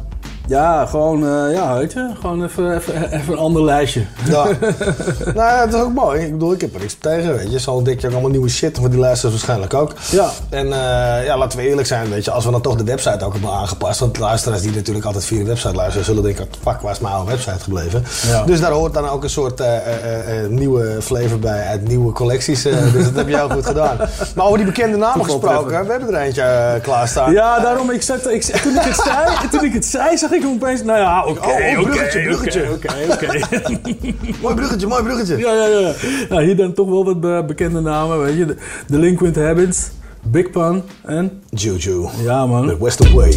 ja, 0.50 0.86
gewoon, 0.86 1.24
eh, 1.28 1.54
ja, 1.54 1.78
weet 1.78 1.94
je, 1.94 2.10
gewoon 2.20 2.44
even, 2.44 2.76
even, 2.76 3.12
even 3.12 3.34
een 3.34 3.40
ander 3.40 3.64
lijstje. 3.64 4.06
Ja. 4.26 4.44
nou 5.36 5.36
ja, 5.36 5.66
dat 5.66 5.74
is 5.74 5.82
ook 5.82 5.94
mooi. 5.94 6.22
Ik 6.22 6.32
bedoel, 6.32 6.54
ik 6.54 6.62
heb 6.62 6.74
er 6.74 6.80
niks 6.80 6.96
tegen, 7.00 7.36
weet 7.36 7.64
je. 7.64 7.72
Ontdek 7.72 8.02
je 8.02 8.08
ook 8.08 8.14
allemaal 8.14 8.32
nieuwe 8.32 8.50
shit, 8.50 8.78
voor 8.78 8.90
die 8.90 9.00
luisteren 9.00 9.32
waarschijnlijk 9.32 9.74
ook. 9.74 9.94
Ja. 10.12 10.30
En 10.50 10.66
eh, 10.66 11.26
ja, 11.26 11.38
laten 11.38 11.60
we 11.60 11.68
eerlijk 11.68 11.88
zijn, 11.88 12.10
weet 12.10 12.26
je. 12.26 12.32
Als 12.32 12.46
we 12.46 12.52
dan 12.52 12.62
toch 12.62 12.76
de 12.76 12.84
website 12.84 13.26
ook 13.26 13.34
hebben 13.34 13.52
aangepast. 13.52 14.00
Want 14.00 14.18
luisteraars 14.18 14.62
die 14.62 14.72
natuurlijk 14.72 15.06
altijd 15.06 15.26
via 15.26 15.38
de 15.38 15.46
website 15.46 15.76
luisteren... 15.76 16.06
zullen 16.06 16.24
denken, 16.24 16.48
fuck, 16.62 16.82
waar 16.82 16.92
is 16.92 17.00
mijn 17.00 17.14
oude 17.14 17.32
website 17.32 17.60
gebleven? 17.60 18.04
Ja. 18.28 18.44
Dus 18.44 18.60
daar 18.60 18.72
hoort 18.72 18.94
dan 18.94 19.10
ook 19.10 19.24
een 19.24 19.30
soort 19.30 19.60
eh, 19.60 19.78
nieuwe 20.48 20.98
flavor 21.02 21.40
bij 21.40 21.68
uit 21.68 21.88
nieuwe 21.88 22.12
collecties. 22.12 22.62
dus 22.62 23.04
dat 23.04 23.16
heb 23.16 23.28
je 23.28 23.36
heel 23.36 23.50
goed 23.50 23.66
gedaan. 23.66 23.98
Maar 24.36 24.46
over 24.46 24.58
die 24.58 24.68
bekende 24.68 24.98
namen 24.98 25.26
gesproken, 25.26 25.86
we 25.86 25.92
hebben 25.92 26.14
er 26.14 26.22
eentje 26.22 26.42
eh, 26.42 26.82
klaarstaan. 26.82 27.32
Ja, 27.32 27.60
daarom, 27.60 27.90
ik 27.90 28.04
ik, 28.04 28.44
toen, 28.44 28.76
ik 28.76 28.84
het 28.84 28.96
zei, 29.10 29.50
toen 29.52 29.64
ik 29.64 29.74
het 29.74 29.86
zei, 29.86 30.18
zag 30.18 30.32
ik 30.32 30.39
hem 30.44 30.54
opeens, 30.54 30.84
nou 30.84 31.00
ja, 31.00 31.26
oké, 31.26 31.40
Oh, 31.40 31.48
oh, 31.48 31.80
oké, 31.80 31.82
bruggetje, 31.84 32.22
bruggetje. 32.24 32.62
Oké, 32.72 32.88
oké, 33.12 33.40
mooi 34.42 34.56
bruggetje, 34.56 34.88
mooi 34.88 35.04
bruggetje. 35.04 35.38
Ja, 35.38 35.54
ja, 35.54 35.66
ja. 35.80 35.92
Nou, 36.30 36.44
hier 36.44 36.56
dan 36.56 36.74
toch 36.74 36.90
wel 36.90 37.06
wat 37.06 37.20
be- 37.20 37.44
bekende 37.48 37.82
namen, 37.82 38.20
weet 38.22 38.38
je. 38.38 38.46
De 38.46 38.56
Delinquent 38.88 39.36
Habits, 39.36 39.90
Big 40.24 40.50
Pun 40.50 40.84
en... 41.06 41.42
Juju. 41.50 42.08
Ja, 42.24 42.46
man. 42.46 42.68
The 42.68 42.78
Western 42.80 43.14
Way. 43.16 43.32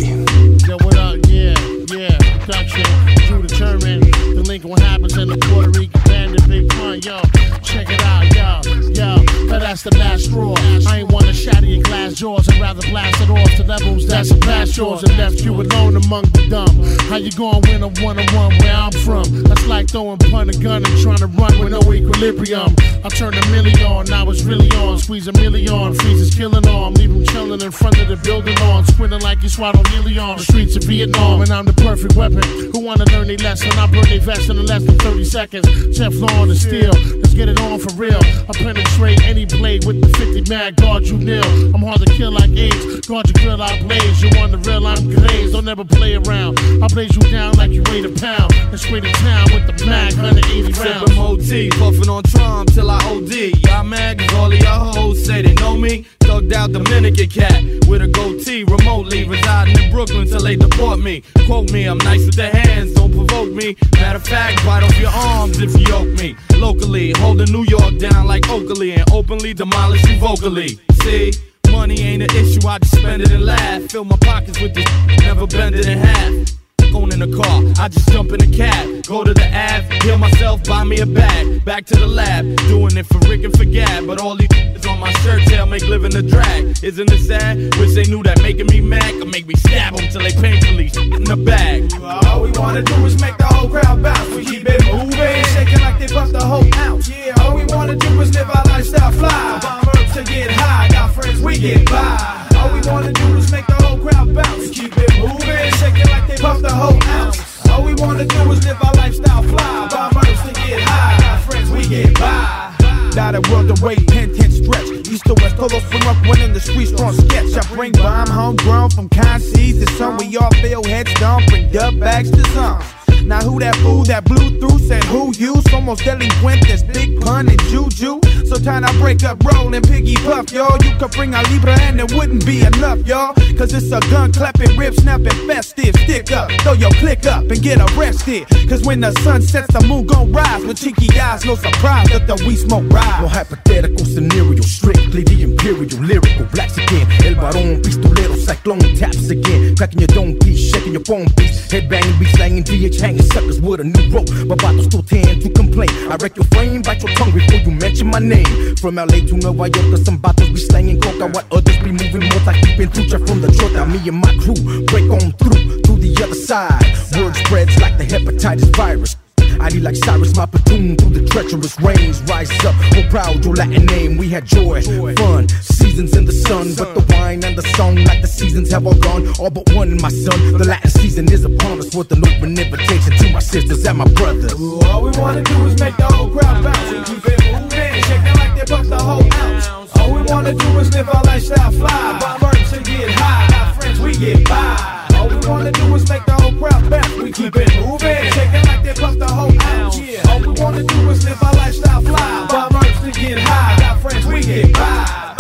Yo, 0.57 0.77
what 0.77 0.95
up? 0.95 1.27
Yeah, 1.27 1.55
yeah. 1.85 2.17
Production. 2.47 2.85
True 3.27 3.43
determined. 3.47 4.03
Delinquent 4.35 4.79
happens 4.83 5.17
in 5.17 5.29
the 5.29 5.37
Puerto 5.39 5.71
Rican 5.79 6.01
bandit. 6.05 6.47
Big 6.49 6.67
pun, 6.69 6.99
yo. 7.01 7.21
Check 7.63 7.89
it 7.91 8.03
out, 8.03 8.35
yo. 8.35 8.61
Yo, 8.93 9.23
now 9.47 9.59
that's 9.59 9.83
the 9.83 9.97
last 9.99 10.25
straw. 10.25 10.55
I 10.87 10.99
ain't 10.99 11.13
wanna 11.13 11.33
shatter 11.33 11.67
your 11.67 11.83
glass 11.83 12.13
jaws. 12.15 12.49
I'd 12.49 12.61
rather 12.61 12.83
blast 12.91 13.21
it 13.23 13.31
off 13.31 13.51
to 13.57 13.65
levels 13.65 14.07
that's 14.07 14.33
past 14.39 14.77
yours 14.77 15.03
and 15.05 15.17
left 15.17 15.41
you 15.45 15.55
alone 15.55 15.97
among 15.97 16.23
the 16.33 16.47
dumb. 16.51 16.72
How 17.13 17.19
you 17.19 17.31
gonna 17.33 17.61
win 17.69 17.83
a 17.83 17.89
one 18.03 18.19
on 18.19 18.25
one 18.35 18.57
where 18.61 18.75
I'm 18.75 18.91
from? 18.91 19.25
That's 19.45 19.67
like 19.67 19.91
throwing 19.91 20.17
pun 20.17 20.49
a 20.49 20.53
gun 20.55 20.83
and 20.83 20.99
trying 21.03 21.19
to 21.19 21.27
run 21.27 21.59
with 21.59 21.73
no 21.73 21.93
equilibrium. 21.93 22.75
I 23.05 23.09
turned 23.11 23.37
a 23.37 23.47
million 23.51 23.83
on, 23.83 24.07
now 24.07 24.31
it's 24.31 24.45
really 24.45 24.71
on. 24.81 24.99
Squeeze 24.99 25.29
a 25.29 25.33
million, 25.33 25.93
freeze 25.93 26.23
is 26.23 26.35
killing 26.35 26.67
on. 26.67 26.95
Leave 26.95 27.11
him 27.11 27.27
chilling 27.27 27.61
in 27.61 27.71
front 27.71 28.01
of 28.01 28.09
the 28.09 28.17
building 28.17 28.59
on. 28.61 28.87
Squinting 28.87 29.21
like 29.21 29.41
he 29.41 29.51
swallowed 29.51 29.87
on 29.87 30.39
The 30.39 30.43
streets 30.43 30.75
of 30.75 30.85
Vietnam, 30.85 31.43
and 31.43 31.51
I'm 31.51 31.67
the 31.67 31.75
perfect 31.75 32.17
weapon. 32.17 32.43
Who 32.73 32.81
wanna 32.81 33.05
learn 33.13 33.29
a 33.29 33.37
lesson? 33.37 33.71
I 33.73 33.87
burn 33.89 34.09
a 34.09 34.17
vest 34.17 34.49
in 34.49 34.65
less 34.65 34.83
than 34.83 34.97
30 34.99 35.25
seconds. 35.25 35.95
Chef 35.95 36.15
Law 36.15 36.33
on 36.41 36.49
the 36.49 36.57
steel, 36.57 36.93
let's 37.21 37.35
get 37.35 37.51
it 37.51 37.61
on 37.61 37.79
for 37.79 37.93
real. 37.93 38.21
I 38.49 38.53
penetrate 38.57 39.23
any 39.25 39.45
blade 39.45 39.85
with 39.85 40.01
the 40.01 40.09
50 40.17 40.49
mag, 40.49 40.77
guard 40.77 41.07
you 41.07 41.19
nil. 41.19 41.45
I'm 41.75 41.83
hard 41.83 42.01
to 42.01 42.11
kill 42.15 42.33
like 42.33 42.57
AIDS, 42.57 43.07
guard 43.07 43.29
your 43.29 43.45
grill, 43.45 43.61
I 43.61 43.83
blaze. 43.83 44.23
You 44.23 44.31
on 44.41 44.51
the 44.51 44.59
real, 44.65 44.87
I'm 44.87 45.13
glazed. 45.13 45.53
Don't 45.53 45.69
ever 45.69 45.85
play 45.85 46.15
around. 46.15 46.59
I 46.83 46.89
blaze 47.03 47.17
you 47.17 47.31
down 47.33 47.53
like 47.55 47.71
you 47.71 47.83
weigh 47.91 48.03
a 48.03 48.09
pound. 48.09 48.53
And 48.55 48.79
straight 48.79 49.03
to 49.03 49.13
town 49.13 49.47
with 49.53 49.67
the 49.67 49.87
mag, 49.87 50.15
180 50.15 50.73
rounds. 50.81 51.19
OT, 51.19 51.71
puffin' 51.71 52.09
on 52.09 52.23
Tron 52.25 52.67
till 52.67 52.91
I 52.91 52.99
OD. 53.11 53.53
Y'all 53.67 53.85
mad 53.85 54.19
'cause 54.19 54.35
all 54.35 54.53
of 54.53 54.59
y'all 54.59 54.93
hoes 54.93 55.25
say 55.25 55.43
they 55.43 55.55
know 55.55 55.77
me. 55.77 56.05
Thugged 56.21 56.53
out 56.53 56.73
Dominican 56.73 57.29
cat 57.29 57.63
with 57.89 58.03
a 58.03 58.09
goatee, 58.09 58.65
remotely 58.65 59.25
residing 59.25 59.79
in 59.79 59.91
Brooklyn 59.91 60.29
till 60.29 60.41
they 60.41 60.57
deport 60.57 61.01
me. 61.01 61.23
Quote 61.47 61.71
me, 61.73 61.85
I'm 61.85 61.99
nice 61.99 62.25
with 62.27 62.37
the 62.37 62.49
hands, 62.49 62.93
don't 62.93 63.13
provoke 63.13 63.53
me. 63.53 63.77
Matter 63.95 64.17
of 64.17 64.27
fact, 64.27 64.65
bite 64.65 64.85
off 64.85 64.99
your 65.01 65.11
arms 65.11 65.59
if 65.61 65.75
you 65.79 65.87
yoke 65.87 66.13
me. 66.21 66.37
Locally, 66.57 67.13
holding 67.19 67.51
New 67.53 67.65
York 67.65 67.99
down 67.99 68.27
like 68.27 68.49
Oakley 68.49 68.93
and 68.93 69.11
openly 69.11 69.55
demolish 69.55 70.05
you 70.09 70.17
vocally. 70.19 70.79
See? 71.03 71.33
Money 71.71 72.01
ain't 72.03 72.23
an 72.23 72.31
issue, 72.37 72.67
I 72.69 72.79
just 72.79 72.97
spend 72.97 73.23
it 73.23 73.31
and 73.33 73.45
laugh. 73.45 73.83
Fill 73.91 74.05
my 74.05 74.17
pockets 74.17 74.61
with 74.61 74.75
this, 74.75 74.87
never 75.21 75.47
bend 75.47 75.75
it 75.75 75.87
in 75.87 75.99
half. 75.99 76.62
Like 76.93 77.03
owning 77.03 77.23
a 77.23 77.37
car. 77.37 77.63
I 77.79 77.89
just 77.89 78.09
jump 78.09 78.33
in 78.33 78.43
a 78.43 78.57
cab, 78.57 79.05
go 79.07 79.25
to 79.25 79.35
the 79.35 79.45
Ave, 79.45 79.99
heal 80.05 80.19
myself, 80.19 80.65
buy 80.65 80.85
me 80.85 81.01
a 81.01 81.07
bag. 81.07 81.65
Back 81.65 81.87
to 81.87 81.97
the 81.97 82.07
lab, 82.07 82.45
doing 82.69 82.97
it 82.97 83.07
for 83.07 83.19
Rick 83.29 83.45
and 83.45 83.57
for 83.57 83.65
Gab. 83.65 84.07
But 84.07 84.21
all 84.21 84.37
these 84.37 84.49
is 84.53 84.87
on 84.91 85.01
my 85.01 85.13
shirt 85.23 85.43
tail 85.43 85.67
make 85.67 85.83
living 85.83 86.15
a 86.17 86.23
drag. 86.23 86.83
Isn't 86.83 87.11
it 87.11 87.21
sad? 87.21 87.57
Wish 87.77 87.95
they 87.95 88.05
knew 88.05 88.23
that 88.23 88.43
making 88.43 88.67
me 88.67 88.81
mad 88.81 89.11
could 89.19 89.31
make 89.31 89.47
me 89.47 89.55
stab 89.55 89.97
them 89.97 90.09
till 90.09 90.23
they 90.23 90.33
painfully 90.33 90.91
in 91.17 91.25
the 91.25 91.37
bag. 91.37 91.93
All 92.27 92.43
we 92.43 92.51
wanna 92.53 92.83
do 92.83 92.95
is 93.07 93.21
make 93.21 93.37
the 93.39 93.47
whole 93.47 93.69
crowd 93.69 94.03
bounce. 94.03 94.35
We 94.35 94.45
keep 94.45 94.67
it 94.67 94.83
moving, 94.93 95.45
shaking 95.55 95.81
like 95.81 95.99
they 95.99 96.13
bust 96.13 96.33
the 96.33 96.45
whole 96.45 96.67
ounce. 96.77 97.09
Yeah, 97.09 97.35
all 97.41 97.55
we 97.55 97.65
wanna 97.67 97.97
do 97.97 98.21
is 98.21 98.35
live 98.35 98.51
our 98.51 98.65
lifestyle 98.65 99.13
fly. 99.13 99.61
Bomb 99.63 100.13
to 100.13 100.25
get 100.25 100.51
high, 100.51 100.89
got 100.89 101.15
friends 101.15 101.41
we 101.41 101.59
get 101.59 101.87
by. 101.87 102.49
All 102.57 102.73
we 102.73 102.81
wanna 102.89 103.13
do 103.13 103.37
is 103.37 103.51
make 103.51 103.67
the 103.67 103.82
crowd 104.03 104.35
bounce. 104.35 104.59
We 104.59 104.71
keep 104.71 104.93
it 104.97 105.19
moving, 105.21 105.71
shaking 105.79 106.11
like 106.11 106.27
they 106.27 106.37
bust 106.43 106.63
the 106.63 106.73
whole 106.73 107.03
ounce. 107.21 107.39
All 107.71 107.83
we 107.85 107.95
wanna 107.95 108.27
do 108.27 108.53
is 108.53 108.65
live 108.67 108.83
our 108.83 108.95
lifestyle 108.95 109.43
fly. 109.43 109.89
Bomb 109.89 110.17
herbs 110.17 110.43
to 110.43 110.53
get 110.53 110.81
high, 110.83 111.19
got 111.21 111.41
friends 111.43 111.71
we 111.71 111.87
get 111.87 112.19
by. 112.19 112.73
Not 113.15 113.35
a 113.35 113.41
world 113.51 113.71
away, 113.79 113.97
pen, 113.97 114.35
ten 114.35 114.51
stretch. 114.51 114.89
East 115.09 115.25
to 115.27 115.35
west, 115.35 115.57
todos 115.57 115.83
from 115.85 116.03
up 116.09 116.27
one 116.27 116.41
in 116.41 116.53
the 116.53 116.61
street, 116.61 116.87
strong 116.87 117.13
sketch. 117.13 117.55
I 117.57 117.75
bring 117.75 117.93
bomb 117.93 118.29
homegrown 118.29 118.91
from 118.91 119.09
seas 119.39 119.85
to 119.85 119.93
some. 119.95 120.17
We 120.17 120.37
all 120.37 120.51
feel 120.63 120.83
heads 120.85 121.13
down, 121.15 121.45
bring 121.47 121.71
dub 121.71 122.01
bags 122.01 122.31
to 122.31 122.43
some. 122.51 123.02
Now 123.25 123.41
who 123.41 123.59
that 123.61 123.77
fool 123.77 124.05
that 124.05 124.25
blew 124.25 124.59
through 124.59 124.79
said 124.81 125.05
who 125.05 125.33
you? 125.37 125.63
Delinquent, 125.83 126.67
this 126.67 126.83
big 126.83 127.21
pun 127.21 127.49
and 127.49 127.61
juju. 127.69 128.19
So 128.47 128.57
time 128.57 128.85
I 128.85 128.93
break 128.99 129.23
up, 129.25 129.45
roll 129.45 129.75
and 129.75 129.87
piggy 129.87 130.17
puff, 130.17 130.51
y'all. 130.51 130.77
You 130.83 130.97
could 130.97 131.11
bring 131.11 131.35
a 131.35 131.43
Libra 131.51 131.79
and 131.81 132.01
it 132.01 132.13
wouldn't 132.13 132.47
be 132.47 132.65
enough, 132.65 133.07
y'all. 133.07 133.35
Cause 133.59 133.75
it's 133.75 133.93
a 133.93 134.01
gun 134.11 134.33
clapping, 134.33 134.77
rib 134.77 134.95
snapping, 134.95 135.37
festive. 135.47 135.95
Stick 136.05 136.33
up, 136.33 136.51
throw 136.63 136.73
your 136.73 136.91
click 136.93 137.27
up 137.27 137.43
and 137.43 137.63
get 137.63 137.79
arrested. 137.79 138.49
Cause 138.69 138.83
when 138.85 139.01
the 139.01 139.13
sun 139.21 139.43
sets, 139.43 139.73
the 139.73 139.87
moon 139.87 140.07
gon' 140.07 140.33
rise. 140.33 140.65
With 140.65 140.79
cheeky 140.79 141.09
eyes, 141.21 141.45
no 141.45 141.57
surprise 141.57 142.09
that 142.09 142.27
the 142.27 142.43
we 142.47 142.57
smoke 142.57 142.91
rise. 142.91 143.21
No 143.21 143.29
hypothetical 143.29 144.05
scenario, 144.07 144.63
strictly 144.63 145.25
the 145.25 145.43
imperial 145.43 146.01
lyrical. 146.01 146.47
Blacks 146.53 146.79
again, 146.79 147.07
El 147.25 147.35
Baron, 147.35 147.83
pistolero, 147.83 148.37
cyclone 148.37 148.97
taps 148.97 149.29
again. 149.29 149.77
Cracking 149.77 150.01
your 150.01 150.09
dome 150.09 150.39
piece, 150.39 150.73
shaking 150.73 150.93
your 150.93 151.05
phone 151.05 151.29
piece. 151.37 151.69
Headbanging, 151.71 152.19
beat 152.19 152.35
slanging, 152.35 152.65
DH 152.65 153.01
hanging 153.01 153.12
suckers 153.21 153.61
with 153.61 153.81
a 153.81 153.85
new 153.85 154.09
rope. 154.11 154.31
My 154.47 154.55
bottles 154.55 154.87
still 154.87 155.03
tend 155.03 155.43
to 155.43 155.51
complain. 155.51 155.91
I 156.11 156.17
wreck 156.17 156.37
your 156.37 156.47
frame, 156.47 156.83
bite 156.83 157.03
your 157.03 157.13
tongue 157.15 157.33
before 157.33 157.61
you 157.61 157.73
mention 157.73 158.09
my 158.09 158.19
name. 158.19 158.77
From 158.77 158.97
LA 158.97 159.21
to 159.29 159.37
Nueva 159.37 159.69
York, 159.69 159.99
some 160.05 160.19
bottles 160.19 160.51
be 160.51 160.57
slanging 160.57 161.01
coca 161.01 161.27
while 161.29 161.47
others 161.53 161.79
be 161.79 161.93
moving 161.93 162.29
more 162.29 162.43
like 162.47 162.61
keeping 162.63 162.89
trucha 162.89 163.19
from 163.27 163.41
the 163.41 163.49
trota. 163.49 163.85
Me 163.91 163.99
and 164.09 164.19
my 164.19 164.33
crew 164.41 164.57
break 164.87 165.11
on 165.11 165.33
through 165.33 165.83
to 165.83 165.93
the 165.97 166.13
other 166.23 166.35
side. 166.35 166.83
Word 167.17 167.35
spreads 167.37 167.79
like 167.81 167.99
the 167.99 168.05
hepatitis 168.05 168.75
virus. 168.77 169.17
I 169.61 169.69
need 169.69 169.83
like 169.83 169.97
Cyrus, 169.97 170.37
my 170.37 170.47
platoon 170.47 170.97
through 170.97 171.21
the 171.21 171.29
treacherous 171.29 171.79
rains. 171.81 172.23
Rise 172.23 172.51
up, 172.65 172.75
oh 172.97 173.07
proud, 173.11 173.45
your 173.45 173.55
Latin 173.55 173.87
name. 173.87 174.17
We 174.17 174.29
had 174.29 174.45
joy, 174.45 174.83
fun, 175.17 175.49
seasons 175.49 176.17
in 176.17 176.25
the 176.25 176.33
sun. 176.33 176.75
But 176.77 176.95
the 176.95 177.05
wine 177.15 177.45
and 177.45 177.57
the 177.57 177.63
song, 177.77 177.97
like 177.97 178.21
the 178.23 178.29
seasons 178.29 178.71
have 178.71 178.87
all 178.87 178.95
gone. 178.95 179.29
All 179.39 179.51
but 179.51 179.73
one, 179.75 179.91
in 179.91 180.01
my 180.01 180.09
son. 180.09 180.59
The 180.59 180.65
Latin 180.65 180.91
season 180.91 181.31
is 181.33 181.45
upon 181.45 181.79
us 181.81 181.95
with 181.95 182.11
an 182.13 182.27
open 182.27 182.59
invitation 182.59 183.13
to 183.19 183.33
my 183.33 183.41
sisters 183.41 183.85
and 183.87 183.99
my 183.99 184.09
brothers. 184.15 184.53
All 184.87 185.03
we 185.03 185.11
wanna 185.19 185.43
do 185.43 185.67
is 185.67 185.79
make 185.81 185.97
the 185.97 186.05
whole 186.05 186.31
crowd 186.31 186.63
bounce. 186.63 186.91
We 186.91 186.99
keep 187.05 187.25
it 187.27 187.41
moving, 187.53 188.03
shaking 188.05 188.37
like 188.41 188.55
they 188.57 188.75
bust 188.75 188.91
the 188.91 188.99
whole 188.99 189.27
ounce. 189.35 189.69
All 189.99 190.13
we 190.15 190.23
wanna 190.23 190.55
do 190.55 190.79
is 190.79 190.93
live 190.95 191.09
our 191.09 191.23
lifestyle 191.25 191.73
fly. 191.73 192.19
Bomb 192.21 192.45
herbs 192.45 192.73
and 192.73 192.85
get 192.85 193.11
high. 193.11 193.49
Got 193.51 193.77
friends, 193.77 194.01
we 194.01 194.13
get 194.15 194.49
by. 194.49 195.02
All 195.23 195.29
we 195.29 195.37
wanna 195.47 195.71
do 195.71 195.95
is 195.95 196.09
make 196.11 196.27
the 196.27 196.33
whole 196.33 196.53
crowd 196.59 196.91
bounce. 196.91 197.15
We 197.15 197.31
keep 197.31 197.55
it 197.55 197.73
moving, 197.77 198.33
shaking 198.33 198.65
like 198.67 198.83
they 198.83 198.93
bust 199.01 199.21
the 199.21 199.27
whole 199.29 199.55
ounce. 199.63 199.97
Yeah. 200.01 200.29
All 200.29 200.41
we 200.41 200.49
wanna 200.61 200.83
do 200.83 201.11
is 201.11 201.25
live 201.25 201.41
our 201.45 201.53
lifestyle 201.53 202.03
fly. 202.03 202.47
Bomb 202.51 202.75
herbs 202.75 203.01
to 203.03 203.13
get 203.13 203.39
high. 203.39 203.77
Got 203.79 204.01
friends, 204.01 204.27
we 204.27 204.41
get 204.43 204.73
by. 204.73 205.39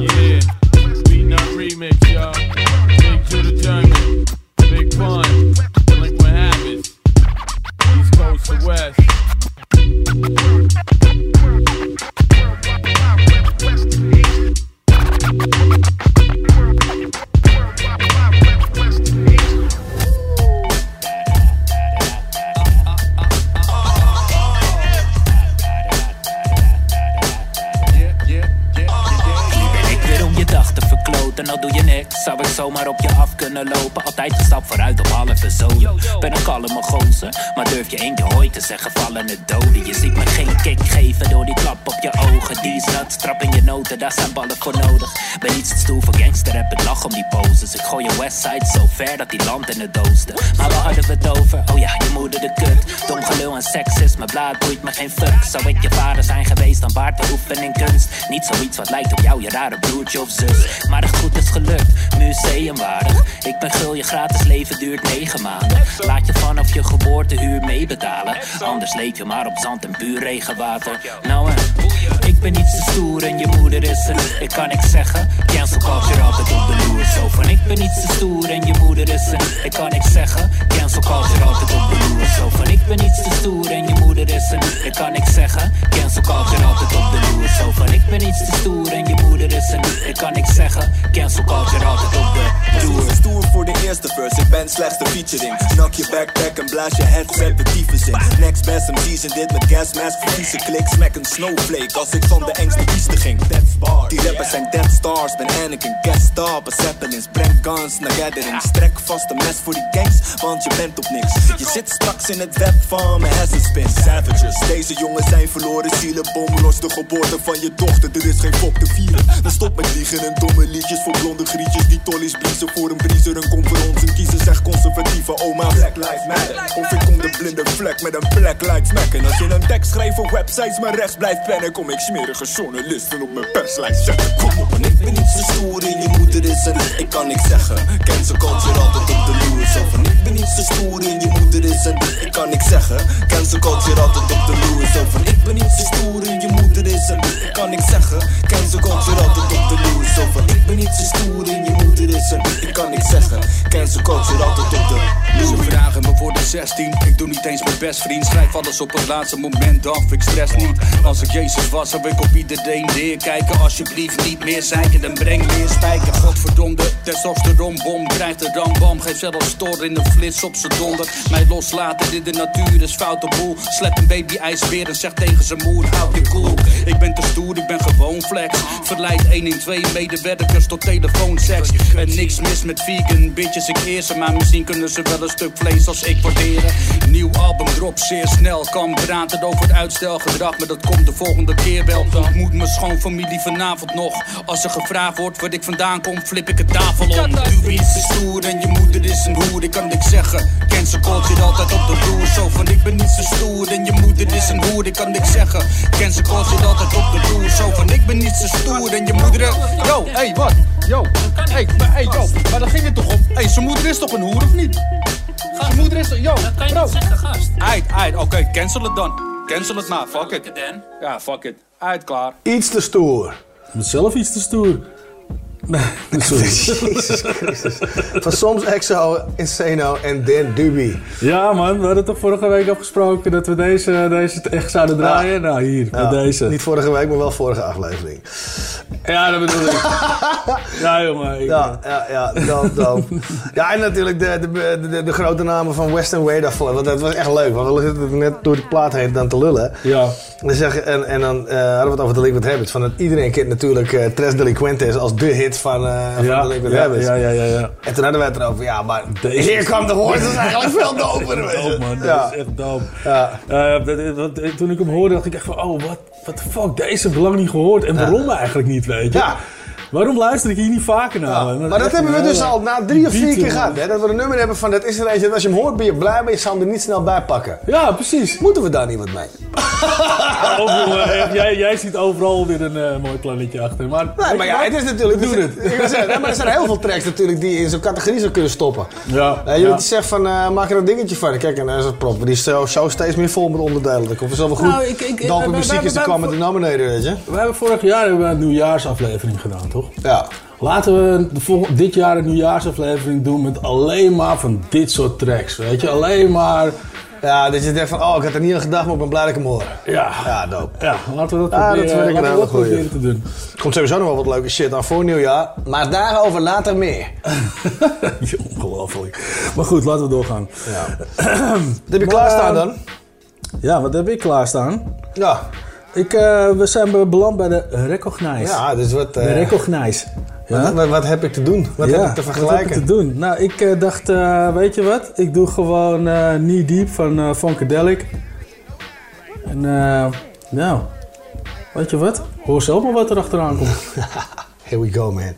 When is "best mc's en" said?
98.64-99.34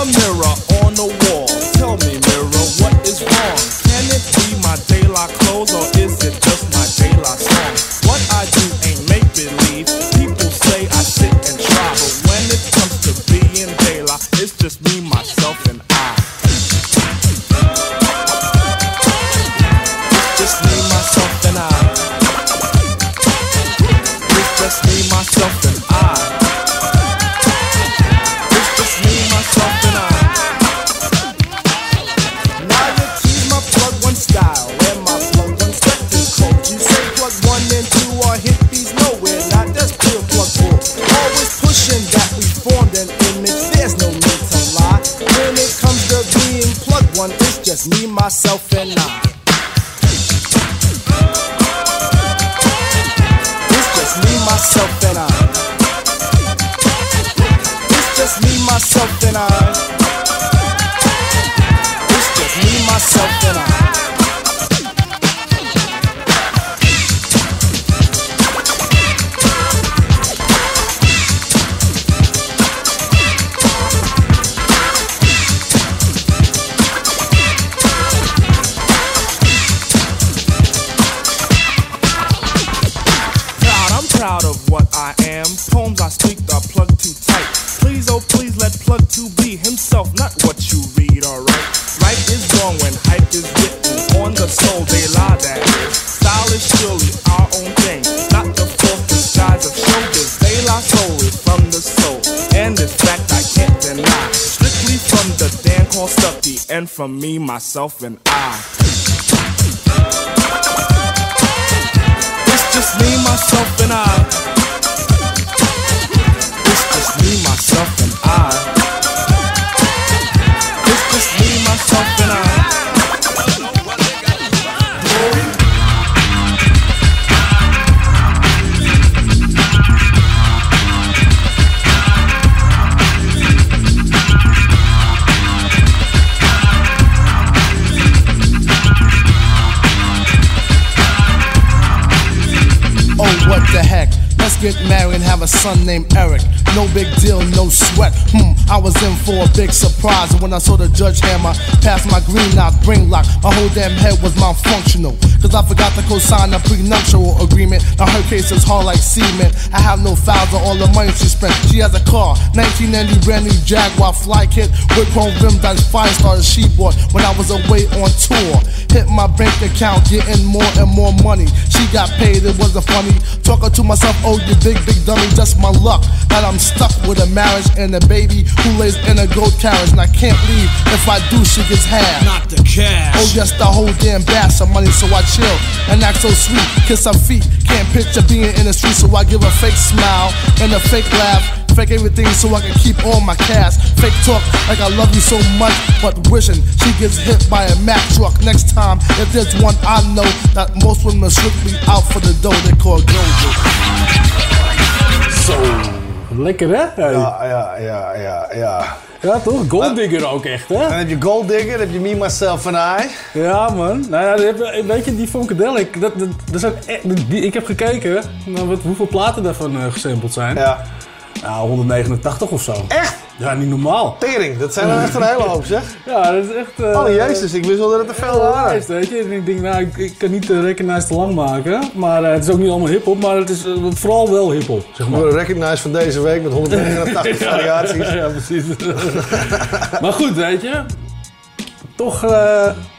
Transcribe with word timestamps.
a 0.00 0.06
mirror. 0.06 0.69
Myself, 107.70 108.02
and 108.02 108.29
son 145.60 145.84
named 145.84 146.08
Eric. 146.16 146.40
No 146.74 146.88
big 146.94 147.04
deal, 147.20 147.44
no 147.52 147.68
sweat. 147.68 148.16
Hmm, 148.32 148.56
I 148.70 148.78
was 148.80 148.96
in 149.04 149.12
for 149.28 149.36
a 149.44 149.48
big 149.52 149.72
surprise 149.72 150.32
when 150.40 150.52
I 150.54 150.58
saw 150.58 150.76
the 150.76 150.88
judge 150.88 151.20
hammer 151.20 151.52
past 151.84 152.08
my 152.08 152.20
green 152.24 152.48
knock, 152.56 152.72
brain 152.82 153.10
lock. 153.10 153.26
My 153.42 153.52
whole 153.52 153.68
damn 153.76 153.92
head 153.92 154.16
was 154.22 154.32
malfunctional. 154.40 155.20
Cause 155.42 155.54
I 155.54 155.60
forgot 155.60 155.92
to 155.96 156.02
co-sign 156.08 156.54
a 156.54 156.60
prenuptial 156.60 157.36
agreement. 157.44 157.84
Now 157.98 158.08
her 158.08 158.22
case 158.28 158.52
is 158.52 158.64
hard 158.64 158.86
like 158.86 159.00
cement. 159.04 159.52
I 159.72 159.80
have 159.80 160.00
no 160.00 160.16
files 160.16 160.48
on 160.56 160.62
all 160.64 160.76
the 160.76 160.88
money 160.96 161.12
she 161.12 161.28
spent. 161.28 161.52
She 161.68 161.78
has 161.84 161.92
a 161.92 162.04
car, 162.08 162.36
1990 162.56 163.20
brand 163.24 163.44
new 163.44 163.56
Jaguar 163.68 164.12
fly 164.12 164.46
kit 164.46 164.72
with 164.96 165.12
chrome 165.12 165.36
rim 165.44 165.60
that 165.60 165.76
fire 165.92 166.08
starter 166.16 166.42
she 166.42 166.68
bought 166.72 166.96
when 167.12 167.24
I 167.24 167.36
was 167.36 167.52
away 167.52 167.84
on 168.00 168.08
tour. 168.16 168.56
Hit 168.96 169.12
my 169.12 169.28
bank 169.36 169.52
account, 169.60 170.08
getting 170.08 170.44
more 170.44 170.68
and 170.80 170.88
more 170.88 171.12
money. 171.20 171.48
She 171.80 171.88
got 171.96 172.10
paid, 172.20 172.44
it 172.44 172.52
wasn't 172.60 172.84
funny. 172.92 173.16
Talking 173.40 173.72
to 173.72 173.82
myself, 173.82 174.12
oh, 174.20 174.36
you 174.44 174.52
big, 174.60 174.76
big 174.84 175.00
dummy, 175.08 175.24
just 175.32 175.56
my 175.58 175.72
luck. 175.80 176.04
That 176.28 176.44
I'm 176.44 176.58
stuck 176.60 176.92
with 177.08 177.24
a 177.24 177.26
marriage 177.32 177.72
and 177.78 177.96
a 177.96 178.02
baby 178.04 178.44
who 178.60 178.76
lays 178.76 179.00
in 179.08 179.16
a 179.16 179.26
gold 179.32 179.56
carriage. 179.56 179.88
And 179.88 180.00
I 180.00 180.06
can't 180.06 180.36
leave. 180.44 180.68
If 180.92 181.08
I 181.08 181.24
do, 181.32 181.40
she 181.40 181.64
gets 181.72 181.88
half. 181.88 182.20
Not 182.20 182.52
the 182.52 182.60
cash. 182.68 183.16
Oh, 183.16 183.32
yes, 183.32 183.56
the 183.56 183.64
whole 183.64 183.88
damn 183.96 184.20
bass 184.28 184.60
of 184.60 184.68
money, 184.68 184.92
so 184.92 185.08
I 185.08 185.24
chill 185.24 185.56
and 185.88 186.04
act 186.04 186.20
so 186.20 186.28
sweet. 186.28 186.68
Kiss 186.84 187.08
her 187.08 187.16
feet, 187.16 187.48
can't 187.64 187.88
picture 187.96 188.20
being 188.28 188.52
in 188.60 188.68
the 188.68 188.76
street, 188.76 189.00
so 189.00 189.08
I 189.16 189.24
give 189.24 189.42
a 189.42 189.50
fake 189.50 189.72
smile 189.72 190.36
and 190.60 190.76
a 190.76 190.80
fake 190.80 191.08
laugh. 191.16 191.59
Fake 191.76 191.90
everything 191.94 192.26
so 192.34 192.48
I 192.54 192.60
can 192.60 192.74
keep 192.84 192.98
all 193.06 193.20
my 193.20 193.34
cash. 193.36 193.74
Fake 194.00 194.16
talk 194.24 194.42
like 194.68 194.80
I 194.80 194.88
love 194.96 195.14
you 195.14 195.20
so 195.20 195.38
much, 195.58 195.72
but 196.02 196.14
wishing 196.30 196.62
she 196.82 196.90
gets 197.00 197.16
hit 197.18 197.48
by 197.48 197.64
a 197.64 197.76
Mack 197.84 198.02
truck 198.14 198.34
next 198.44 198.74
time. 198.74 198.98
If 199.22 199.32
there's 199.32 199.54
one 199.62 199.76
I 199.82 200.02
know 200.14 200.28
that 200.54 200.68
most 200.84 201.04
women 201.04 201.24
are 201.24 201.30
strictly 201.30 201.74
out 201.86 202.04
for 202.12 202.20
the 202.20 202.34
dough, 202.42 202.60
they 202.66 202.76
call 202.76 203.00
gold. 203.00 203.34
Zo. 205.46 205.56
Lekker 206.42 206.68
hè? 206.68 206.84
Hey. 207.02 207.12
Ja, 207.12 207.44
ja, 207.44 207.76
ja, 207.78 208.14
ja, 208.16 208.48
ja. 208.54 208.96
Ja, 209.22 209.38
toch? 209.38 209.64
Golddigger 209.68 210.26
ook 210.30 210.44
echt, 210.44 210.68
hè? 210.68 210.74
Dan 210.74 210.92
heb 210.92 211.08
je 211.08 211.16
Gold 211.20 211.48
Digger, 211.48 211.70
dan 211.70 211.80
heb 211.80 211.90
je 211.92 212.00
Me, 212.00 212.14
Myself 212.14 212.66
and 212.66 212.76
I. 212.76 213.08
Ja, 213.38 213.68
man. 213.68 214.04
Nou 214.08 214.24
ja, 214.24 214.52
weet 214.86 215.04
je, 215.04 215.16
die 215.16 215.26
Funkadelic, 215.28 216.00
dat, 216.00 216.18
dat, 216.18 216.28
dat 216.44 216.54
is 216.54 216.64
ook 216.64 216.76
echt- 216.86 217.30
die, 217.30 217.44
ik 217.44 217.54
heb 217.54 217.66
gekeken 217.66 218.22
naar 218.44 218.66
wat, 218.66 218.78
hoeveel 218.82 219.06
platen 219.06 219.42
daarvan 219.42 219.76
eh, 219.76 219.92
gesampled 219.92 220.32
zijn. 220.32 220.56
Ja. 220.56 220.84
Nou, 221.42 221.68
189 221.68 222.48
of 222.50 222.62
zo. 222.62 222.74
Echt? 222.88 223.14
Ja, 223.38 223.54
niet 223.54 223.68
normaal. 223.68 224.16
Tering, 224.18 224.58
dat 224.58 224.72
zijn 224.72 224.88
er 224.88 225.02
echt 225.02 225.14
een 225.14 225.22
hele 225.22 225.42
hoop, 225.42 225.64
zeg. 225.64 225.82
Ja, 226.06 226.32
dat 226.32 226.44
is 226.44 226.50
echt... 226.54 226.92
eh, 226.94 227.00
Oh, 227.00 227.08
jezus, 227.08 227.52
ik 227.52 227.64
wist 227.64 227.78
wel 227.78 227.90
dat 227.90 227.98
het 228.00 228.08
er 228.08 228.14
veel 228.14 228.38
waren. 228.38 228.64
lijst, 228.70 228.88
weet 228.88 229.08
je. 229.08 229.18
En 229.18 229.32
ik 229.32 229.46
denk, 229.46 229.60
nou, 229.60 229.80
ik, 229.82 229.96
ik 229.96 230.14
kan 230.18 230.30
niet 230.30 230.46
de 230.46 230.60
recognize 230.60 231.06
te 231.06 231.14
lang 231.14 231.34
maken. 231.34 231.82
Maar 231.94 232.24
eh, 232.24 232.32
het 232.32 232.44
is 232.44 232.50
ook 232.50 232.58
niet 232.58 232.70
allemaal 232.70 232.88
hip-hop, 232.88 233.20
maar 233.22 233.36
het 233.36 233.50
is 233.50 233.64
eh, 233.64 233.72
vooral 233.94 234.30
wel 234.30 234.50
hip-hop, 234.50 234.84
zeg 234.92 235.08
maar. 235.08 235.20
De 235.20 235.30
recognize 235.30 235.76
van 235.76 235.92
deze 235.92 236.20
week 236.22 236.42
met 236.42 236.52
189 236.52 237.36
variaties. 237.48 238.12
ja, 238.12 238.28
precies. 238.28 238.64
maar 240.02 240.12
goed, 240.12 240.34
weet 240.34 240.62
je. 240.62 240.82
Toch 241.96 242.24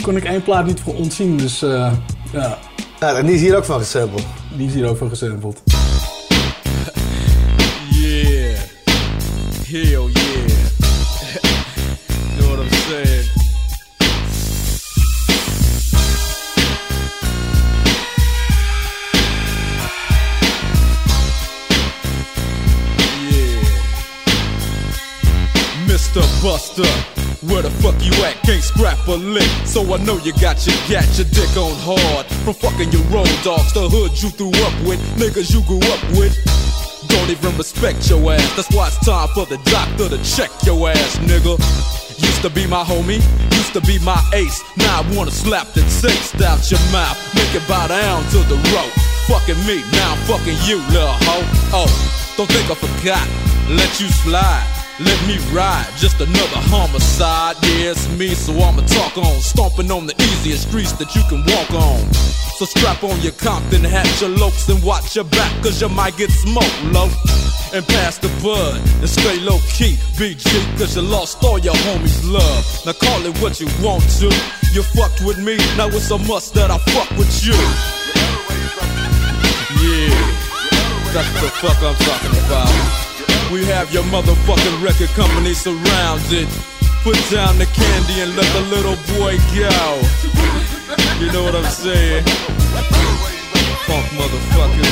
kon 0.03 0.15
ik 0.15 0.23
één 0.23 0.43
plaat 0.43 0.65
niet 0.65 0.79
voor 0.79 0.95
ontzien, 0.95 1.37
dus 1.37 1.61
eh, 1.61 1.91
ja. 2.31 2.57
Ja, 2.99 3.13
en 3.15 3.25
die 3.25 3.35
is 3.35 3.41
hier 3.41 3.57
ook 3.57 3.65
van 3.65 3.79
gesampled. 3.79 4.23
Die 4.55 4.67
is 4.67 4.73
hier 4.73 4.87
ook 4.89 4.97
van 4.97 5.09
gesampled. 5.09 5.61
Hell 9.71 10.09
yeah. 10.09 10.11
know 12.35 12.49
what 12.49 12.59
I'm 12.59 12.69
saying? 12.91 13.25
Yeah. 23.15 23.63
Mr. 25.87 26.19
Buster, 26.43 26.83
where 27.47 27.61
the 27.61 27.69
fuck 27.79 27.95
you 28.03 28.11
at? 28.25 28.35
Can't 28.43 28.61
scrap 28.61 29.07
a 29.07 29.11
lick. 29.11 29.43
So 29.65 29.93
I 29.93 30.03
know 30.03 30.17
you 30.17 30.33
got 30.33 30.67
your 30.67 30.75
gat, 30.89 31.07
your 31.17 31.27
dick 31.27 31.55
on 31.55 31.71
hard. 31.79 32.25
From 32.43 32.55
fucking 32.55 32.91
your 32.91 33.03
road 33.03 33.31
dogs, 33.45 33.71
the 33.71 33.87
hood 33.87 34.21
you 34.21 34.31
threw 34.31 34.49
up 34.49 34.85
with, 34.85 34.99
niggas 35.15 35.53
you 35.53 35.63
grew 35.63 35.79
up 35.79 36.03
with. 36.19 36.35
Don't 37.11 37.29
even 37.29 37.55
respect 37.57 38.09
your 38.09 38.31
ass. 38.31 38.55
That's 38.55 38.73
why 38.73 38.87
it's 38.87 38.99
time 39.05 39.27
for 39.35 39.45
the 39.45 39.57
doctor 39.69 40.09
to 40.09 40.17
check 40.23 40.49
your 40.65 40.89
ass, 40.89 41.17
nigga. 41.27 41.59
Used 42.21 42.41
to 42.41 42.49
be 42.49 42.65
my 42.67 42.83
homie, 42.83 43.21
used 43.53 43.73
to 43.73 43.81
be 43.81 43.99
my 43.99 44.19
ace. 44.33 44.63
Now 44.77 45.01
I 45.01 45.15
wanna 45.15 45.31
slap 45.31 45.67
the 45.73 45.81
taste 46.01 46.41
out 46.41 46.71
your 46.71 46.79
mouth, 46.91 47.17
make 47.35 47.53
it 47.53 47.67
bow 47.67 47.87
down 47.87 48.23
to 48.31 48.39
the 48.47 48.55
rope. 48.73 48.93
Fucking 49.27 49.59
me, 49.67 49.83
now 49.91 50.13
I'm 50.13 50.21
fucking 50.25 50.57
you, 50.65 50.77
little 50.93 51.17
hoe. 51.27 51.83
Oh, 51.83 51.91
don't 52.37 52.49
think 52.49 52.69
I 52.71 52.75
forgot. 52.75 53.27
Let 53.69 53.99
you 53.99 54.07
slide. 54.07 54.67
Let 54.99 55.19
me 55.27 55.37
ride, 55.51 55.87
just 55.97 56.21
another 56.21 56.61
homicide. 56.69 57.55
Yeah, 57.63 57.91
it's 57.91 58.07
me, 58.17 58.35
so 58.35 58.53
I'ma 58.53 58.81
talk 58.85 59.17
on. 59.17 59.41
Stomping 59.41 59.89
on 59.89 60.05
the 60.05 60.15
easiest 60.21 60.67
streets 60.69 60.91
that 60.93 61.15
you 61.15 61.23
can 61.27 61.43
walk 61.45 61.71
on. 61.71 62.50
So 62.61 62.67
strap 62.67 63.03
on 63.03 63.19
your 63.21 63.31
Compton 63.41 63.83
hat, 63.83 64.05
your 64.21 64.29
lokes, 64.37 64.69
and 64.69 64.77
watch 64.83 65.15
your 65.15 65.25
back, 65.25 65.49
cause 65.63 65.81
you 65.81 65.89
might 65.89 66.15
get 66.15 66.29
smoked, 66.29 66.83
low. 66.93 67.09
And 67.73 67.81
pass 67.87 68.19
the 68.19 68.29
bud, 68.37 68.77
and 69.01 69.09
stay 69.09 69.39
low 69.39 69.57
key, 69.65 69.97
BG, 70.13 70.45
cause 70.77 70.95
you 70.95 71.01
lost 71.01 71.43
all 71.43 71.57
your 71.57 71.73
homies' 71.73 72.21
love. 72.21 72.61
Now 72.85 72.93
call 72.93 73.25
it 73.25 73.33
what 73.41 73.59
you 73.59 73.65
want 73.81 74.05
to. 74.21 74.29
You 74.77 74.83
fucked 74.93 75.25
with 75.25 75.39
me, 75.39 75.57
now 75.73 75.87
it's 75.87 76.11
a 76.11 76.19
must 76.19 76.53
that 76.53 76.69
I 76.69 76.77
fuck 76.93 77.09
with 77.17 77.33
you. 77.41 77.57
Yeah, 79.81 80.13
that's 81.17 81.33
the 81.41 81.49
fuck 81.65 81.81
I'm 81.81 81.97
talking 82.05 82.37
about. 82.45 82.69
We 83.49 83.65
have 83.73 83.91
your 83.91 84.03
motherfucking 84.13 84.85
record 84.85 85.09
company 85.17 85.55
surrounded. 85.55 86.47
Put 87.01 87.17
down 87.33 87.57
the 87.57 87.65
candy 87.65 88.21
and 88.21 88.37
let 88.37 88.45
the 88.53 88.61
little 88.69 88.97
boy 89.17 89.41
go. 89.57 90.80
You 91.19 91.31
know 91.31 91.43
what 91.43 91.55
I'm 91.55 91.71
saying? 91.71 92.23
Funk 93.87 94.05
motherfucker. 94.17 94.89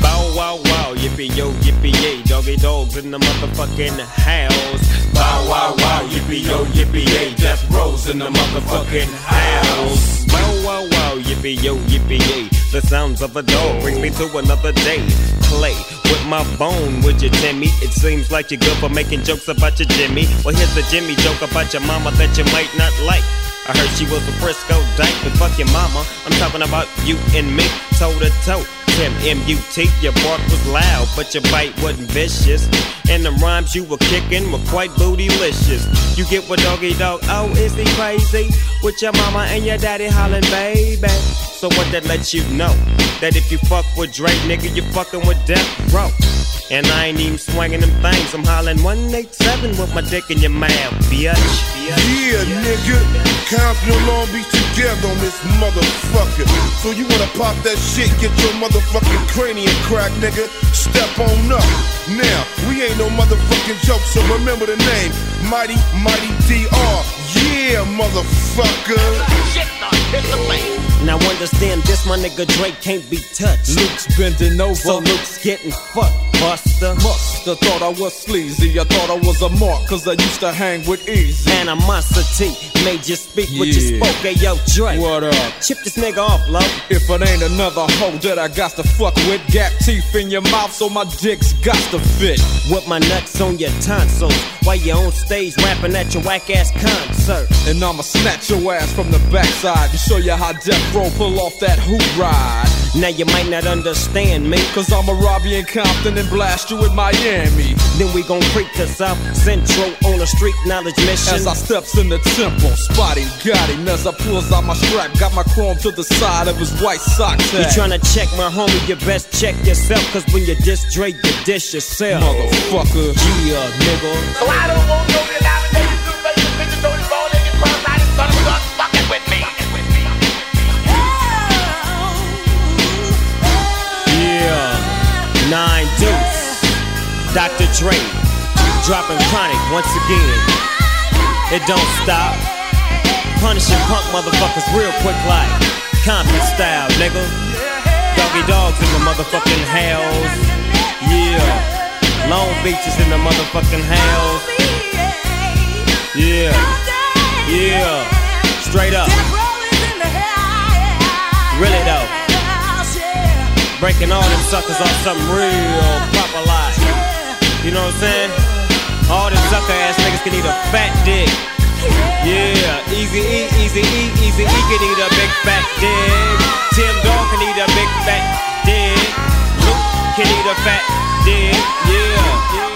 Bow 0.00 0.32
wow 0.36 0.56
wow, 0.56 0.94
yippee 0.94 1.36
yo, 1.36 1.50
yippee 1.64 1.92
yay, 2.02 2.22
doggy 2.22 2.56
dogs 2.56 2.96
in 2.96 3.10
the 3.10 3.18
motherfucking 3.18 3.98
house. 4.00 5.12
Bow 5.12 5.48
wow 5.50 5.74
wow, 5.76 6.02
yippee 6.08 6.46
yo, 6.46 6.64
yippee 6.66 7.06
yay, 7.06 7.34
Death 7.34 7.70
Row's 7.70 8.08
in 8.08 8.18
the 8.20 8.30
motherfucking 8.30 9.12
house. 9.24 10.24
Wow, 10.32 10.64
wow, 10.64 10.97
yippee 11.18 11.62
yo, 11.62 11.76
yippee 11.90 12.20
yay. 12.30 12.48
The 12.72 12.80
sounds 12.80 13.22
of 13.22 13.36
a 13.36 13.42
dog 13.42 13.82
bring 13.82 14.00
me 14.00 14.10
to 14.10 14.38
another 14.38 14.72
day. 14.72 15.04
Play 15.42 15.74
with 16.04 16.24
my 16.26 16.44
bone, 16.56 17.00
would 17.02 17.20
you, 17.22 17.30
Timmy? 17.30 17.68
It 17.80 17.92
seems 17.92 18.30
like 18.30 18.50
you're 18.50 18.60
good 18.60 18.76
for 18.78 18.88
making 18.88 19.24
jokes 19.24 19.48
about 19.48 19.78
your 19.78 19.88
Jimmy. 19.88 20.26
Well, 20.44 20.54
here's 20.54 20.76
a 20.76 20.82
Jimmy 20.90 21.14
joke 21.16 21.42
about 21.42 21.72
your 21.72 21.82
mama 21.82 22.10
that 22.12 22.36
you 22.36 22.44
might 22.52 22.70
not 22.76 22.92
like. 23.04 23.24
I 23.68 23.76
heard 23.76 23.90
she 23.96 24.04
was 24.04 24.26
a 24.26 24.32
Frisco 24.40 24.80
dyke, 24.96 25.14
but 25.22 25.32
fuck 25.36 25.58
your 25.58 25.68
mama. 25.72 26.04
I'm 26.24 26.32
talking 26.40 26.62
about 26.62 26.88
you 27.04 27.16
and 27.34 27.54
me, 27.54 27.64
toe 27.98 28.16
to 28.18 28.30
toe. 28.44 28.77
Tim 28.98 29.12
M-U-T, 29.22 29.86
your 30.02 30.12
bark 30.24 30.42
was 30.50 30.66
loud, 30.66 31.06
but 31.14 31.32
your 31.32 31.44
bite 31.52 31.72
wasn't 31.80 32.10
vicious. 32.10 32.66
And 33.08 33.24
the 33.24 33.30
rhymes 33.40 33.72
you 33.72 33.84
were 33.84 33.96
kicking 33.98 34.50
were 34.50 34.58
quite 34.66 34.90
bootylicious. 34.90 36.18
You 36.18 36.24
get 36.24 36.50
what 36.50 36.58
doggy 36.58 36.94
dog, 36.94 37.20
oh, 37.28 37.48
is 37.50 37.76
he 37.76 37.84
crazy? 37.94 38.50
With 38.82 39.00
your 39.00 39.12
mama 39.12 39.46
and 39.50 39.64
your 39.64 39.78
daddy 39.78 40.08
hollering, 40.08 40.42
baby. 40.50 41.06
So 41.06 41.68
what 41.68 41.92
that 41.92 42.06
lets 42.06 42.34
you 42.34 42.42
know? 42.56 42.74
That 43.20 43.36
if 43.36 43.52
you 43.52 43.58
fuck 43.58 43.86
with 43.96 44.14
Dre, 44.14 44.30
nigga, 44.48 44.74
you 44.74 44.82
fucking 44.90 45.24
with 45.28 45.38
Death 45.46 45.94
Row. 45.94 46.10
And 46.70 46.86
I 46.86 47.06
ain't 47.06 47.20
even 47.20 47.38
swinging 47.38 47.80
them 47.80 47.90
things. 48.04 48.34
I'm 48.34 48.44
hollering 48.44 48.82
187 48.84 49.80
with 49.80 49.94
my 49.94 50.02
dick 50.02 50.28
in 50.30 50.38
your 50.38 50.52
mouth, 50.52 50.92
bitch. 51.08 51.32
Yeah, 51.88 52.44
nigga. 52.60 53.00
Compton 53.48 53.96
and 53.96 54.04
Long 54.04 54.28
Beach 54.28 54.44
together 54.52 55.08
on 55.08 55.16
this 55.24 55.40
motherfucker. 55.56 56.44
So 56.84 56.92
you 56.92 57.08
wanna 57.08 57.30
pop 57.40 57.56
that 57.64 57.80
shit, 57.80 58.12
get 58.20 58.28
your 58.44 58.52
motherfucking 58.60 59.24
cranium 59.32 59.72
crack, 59.88 60.12
nigga. 60.20 60.44
Step 60.76 61.08
on 61.16 61.48
up. 61.48 61.64
Now, 62.12 62.40
we 62.68 62.84
ain't 62.84 62.98
no 63.00 63.08
motherfucking 63.16 63.80
joke, 63.88 64.04
so 64.12 64.20
remember 64.28 64.66
the 64.66 64.76
name. 64.76 65.10
Mighty, 65.48 65.80
Mighty 66.04 66.28
DR. 66.44 67.00
Yeah, 67.32 67.88
motherfucker. 67.96 69.00
Now 71.04 71.16
understand 71.28 71.82
this, 71.82 72.06
my 72.06 72.16
nigga 72.18 72.46
Dre 72.56 72.70
can't 72.82 73.08
be 73.10 73.18
touched. 73.34 73.76
Luke's 73.76 74.16
bending 74.16 74.60
over. 74.60 74.74
So 74.74 74.98
Luke's 74.98 75.42
getting 75.42 75.70
fucked, 75.70 76.32
Buster. 76.32 76.94
Musta 76.96 77.56
thought 77.56 77.82
I 77.82 77.88
was 77.88 78.14
sleazy. 78.14 78.78
I 78.78 78.84
thought 78.84 79.10
I 79.10 79.14
was 79.26 79.40
a 79.42 79.48
mark, 79.48 79.86
cause 79.86 80.08
I 80.08 80.12
used 80.12 80.40
to 80.40 80.52
hang 80.52 80.86
with 80.86 81.06
Eazy. 81.06 81.48
Animosity 81.60 82.52
made 82.84 83.06
you 83.06 83.16
speak 83.16 83.48
what 83.58 83.68
you 83.68 83.80
spoke. 84.00 84.16
Hey, 84.20 84.32
yo, 84.34 84.56
Dre. 84.74 84.98
What 84.98 85.24
up? 85.24 85.34
Chip 85.62 85.78
this 85.84 85.96
nigga 85.96 86.18
off, 86.18 86.46
low. 86.48 86.60
If 86.90 87.08
it 87.08 87.28
ain't 87.28 87.42
another 87.42 87.86
hoe 87.96 88.18
that 88.18 88.38
I 88.38 88.48
got 88.48 88.72
to 88.72 88.82
fuck 88.82 89.14
with, 89.28 89.46
gap 89.52 89.72
teeth 89.80 90.14
in 90.14 90.30
your 90.30 90.42
mouth 90.42 90.72
so 90.72 90.88
my 90.88 91.04
dick's 91.20 91.52
got 91.64 91.80
to 91.92 91.98
fit. 92.18 92.40
With 92.70 92.86
my 92.88 92.98
nuts 92.98 93.40
on 93.40 93.58
your 93.58 93.70
tonsils 93.80 94.36
while 94.64 94.76
you 94.76 94.92
on 94.92 95.12
stage 95.12 95.56
rapping 95.58 95.96
at 95.96 96.12
your 96.12 96.22
whack 96.24 96.50
ass 96.50 96.70
concert. 96.72 97.48
And 97.66 97.82
I'ma 97.82 98.02
snatch 98.02 98.50
your 98.50 98.74
ass 98.74 98.92
from 98.92 99.10
the 99.10 99.18
backside 99.32 99.90
to 99.98 100.10
show 100.10 100.16
you 100.18 100.32
how 100.32 100.52
Death 100.52 100.94
Row 100.94 101.10
pull 101.16 101.40
off 101.40 101.58
that 101.60 101.78
hoop 101.78 102.02
ride. 102.18 102.66
Now 102.94 103.08
you 103.08 103.24
might 103.26 103.48
not 103.48 103.66
understand 103.66 104.48
me. 104.48 104.58
Cause 104.72 104.92
I'ma 104.92 105.12
rob 105.12 105.42
you 105.44 105.58
in 105.58 105.64
Compton 105.64 106.16
and 106.16 106.28
blast 106.30 106.70
you 106.70 106.84
in 106.84 106.94
Miami. 106.94 107.74
Then 107.98 108.12
we 108.14 108.22
gon' 108.22 108.42
creep 108.54 108.70
to 108.76 108.86
South 108.86 109.18
Central 109.36 109.90
on 110.06 110.20
a 110.20 110.26
street 110.26 110.54
knowledge 110.66 110.96
mission. 111.06 111.34
As 111.34 111.46
I 111.46 111.54
steps 111.54 111.96
in 111.98 112.08
the 112.08 112.18
temple, 112.36 112.70
spotty 112.70 113.24
got 113.44 113.68
him 113.68 113.86
as 113.88 114.06
I 114.06 114.12
pulls 114.12 114.50
out 114.52 114.64
my 114.64 114.74
strap, 114.74 115.12
got 115.18 115.34
my 115.34 115.44
chrome 115.54 115.76
to 115.78 115.90
the 115.90 116.04
side 116.04 116.48
of 116.48 116.56
his 116.56 116.72
white 116.80 117.00
sock 117.00 117.38
You 117.52 117.64
tryna 117.76 118.00
check 118.14 118.28
my 118.36 118.50
homie, 118.50 118.88
you 118.88 118.96
best 119.06 119.32
check 119.40 119.54
yourself. 119.66 120.02
Cause 120.12 120.24
when 120.32 120.44
you 120.44 120.54
diss 120.56 120.92
Dre, 120.92 121.10
you 121.12 121.32
dish 121.44 121.74
yourself. 121.74 122.22
Motherfucker. 122.22 123.14
Yeah, 123.46 123.58
uh, 123.58 123.70
nigga. 123.84 124.38
So 124.38 124.46
I 124.46 124.66
don't 124.66 124.88
want 124.88 125.08
no 125.10 125.57
nine 135.50 135.88
deuce. 135.96 136.60
Dr. 137.32 137.68
Dre 137.72 137.96
dropping 138.84 139.20
chronic 139.32 139.60
once 139.72 139.88
again. 140.04 140.40
It 141.52 141.64
don't 141.64 141.90
stop. 142.04 142.36
Punishing 143.40 143.80
punk 143.88 144.04
motherfuckers 144.12 144.66
real 144.76 144.92
quick 145.00 145.16
like 145.24 145.48
Compton 146.04 146.40
style, 146.52 146.88
nigga. 147.00 147.24
Doggy 148.16 148.44
dogs 148.46 148.78
in 148.80 148.90
the 148.92 149.02
motherfucking 149.04 149.64
house. 149.72 150.36
Yeah. 151.08 152.28
Long 152.28 152.52
Beach 152.62 152.84
is 152.86 152.98
in 153.00 153.08
the 153.08 153.16
motherfucking 153.16 153.84
house. 153.88 154.44
Yeah. 156.14 156.52
Yeah. 157.48 158.04
Straight 158.60 158.94
up. 158.94 159.08
Really 161.58 161.82
though. 161.84 162.07
Breaking 163.80 164.10
all 164.10 164.22
them 164.22 164.42
suckers 164.50 164.80
off 164.80 164.90
something 165.06 165.30
real 165.30 165.86
proper 166.10 166.42
like. 166.50 166.74
You 167.62 167.70
know 167.70 167.86
what 167.86 167.94
I'm 167.94 168.02
saying? 168.02 168.30
All 169.06 169.30
them 169.30 169.38
sucker 169.54 169.70
ass 169.70 169.94
niggas 170.02 170.22
can 170.26 170.34
eat 170.34 170.42
a 170.42 170.54
fat 170.74 170.90
dick. 171.06 171.30
Yeah, 172.26 172.82
easy 172.90 173.22
E, 173.22 173.46
easy 173.62 173.86
E, 173.86 174.02
easy 174.18 174.42
E 174.42 174.60
can 174.66 174.82
eat 174.82 174.98
a 174.98 175.08
big 175.14 175.30
fat 175.46 175.62
dick. 175.78 176.38
Tim 176.74 176.94
Dog 177.06 177.30
can 177.30 177.40
eat 177.46 177.54
a 177.54 177.68
big 177.70 177.90
fat 178.02 178.26
dick. 178.66 178.98
Luke 179.62 180.10
can 180.18 180.26
eat 180.26 180.46
a 180.50 180.56
fat 180.66 180.82
dick. 181.24 181.54
Yeah. 181.86 182.67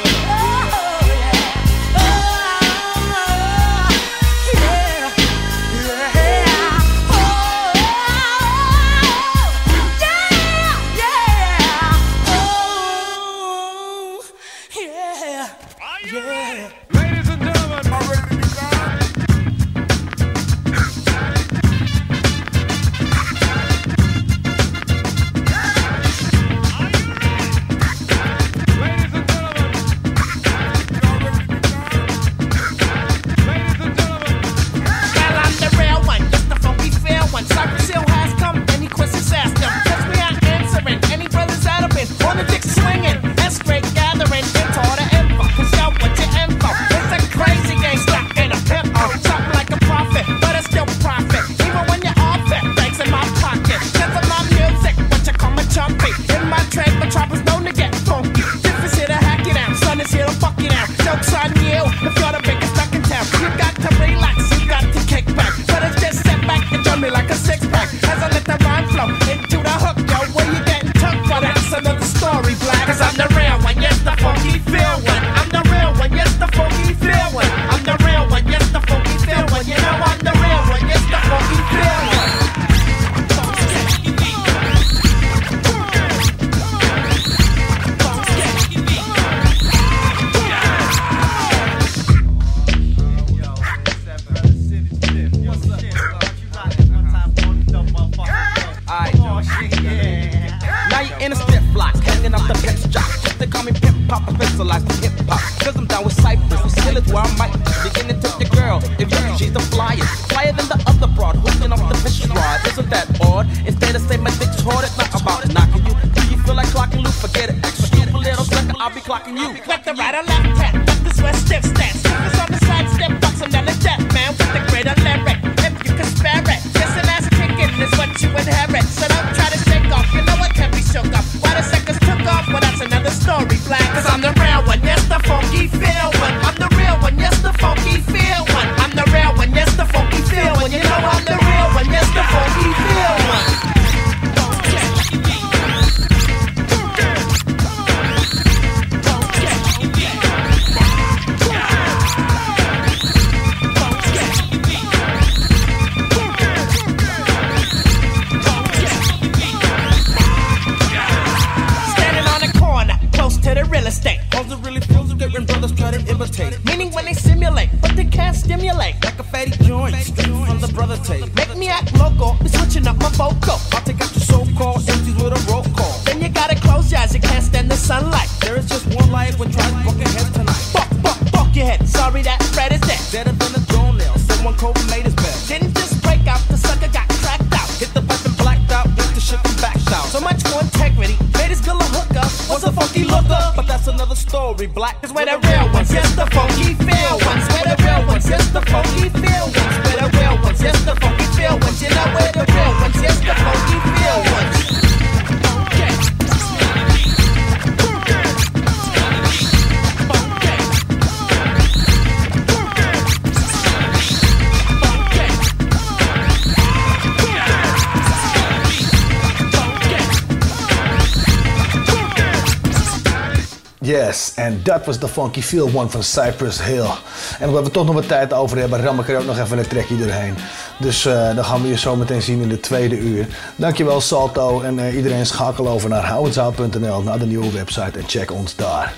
Was 224.86 224.98
de 224.98 225.08
Funky 225.08 225.42
Feel 225.42 225.70
One 225.74 225.88
van 225.88 226.02
Cypress 226.02 226.64
Hill. 226.64 226.90
En 227.38 227.48
omdat 227.48 227.64
we 227.64 227.70
toch 227.70 227.84
nog 227.84 227.94
wat 227.94 228.08
tijd 228.08 228.32
over 228.32 228.58
hebben, 228.58 228.82
ram 228.82 229.00
ik 229.00 229.08
er 229.08 229.18
ook 229.18 229.26
nog 229.26 229.38
even 229.38 229.58
een 229.58 229.66
trekje 229.66 229.98
doorheen. 229.98 230.34
Dus 230.78 231.06
eh, 231.06 231.34
dan 231.34 231.44
gaan 231.44 231.62
we 231.62 231.68
je 231.68 231.78
zo 231.78 231.96
meteen 231.96 232.22
zien 232.22 232.40
in 232.40 232.48
de 232.48 232.60
tweede 232.60 232.98
uur. 232.98 233.26
Dankjewel 233.56 234.00
Salto 234.00 234.60
en 234.60 234.78
eh, 234.78 234.96
iedereen 234.96 235.26
schakel 235.26 235.68
over 235.68 235.88
naar 235.88 236.04
houwenzouw.nl, 236.04 237.02
naar 237.02 237.18
de 237.18 237.26
nieuwe 237.26 237.50
website 237.50 237.98
en 237.98 238.04
check 238.06 238.32
ons 238.32 238.56
daar. 238.56 238.94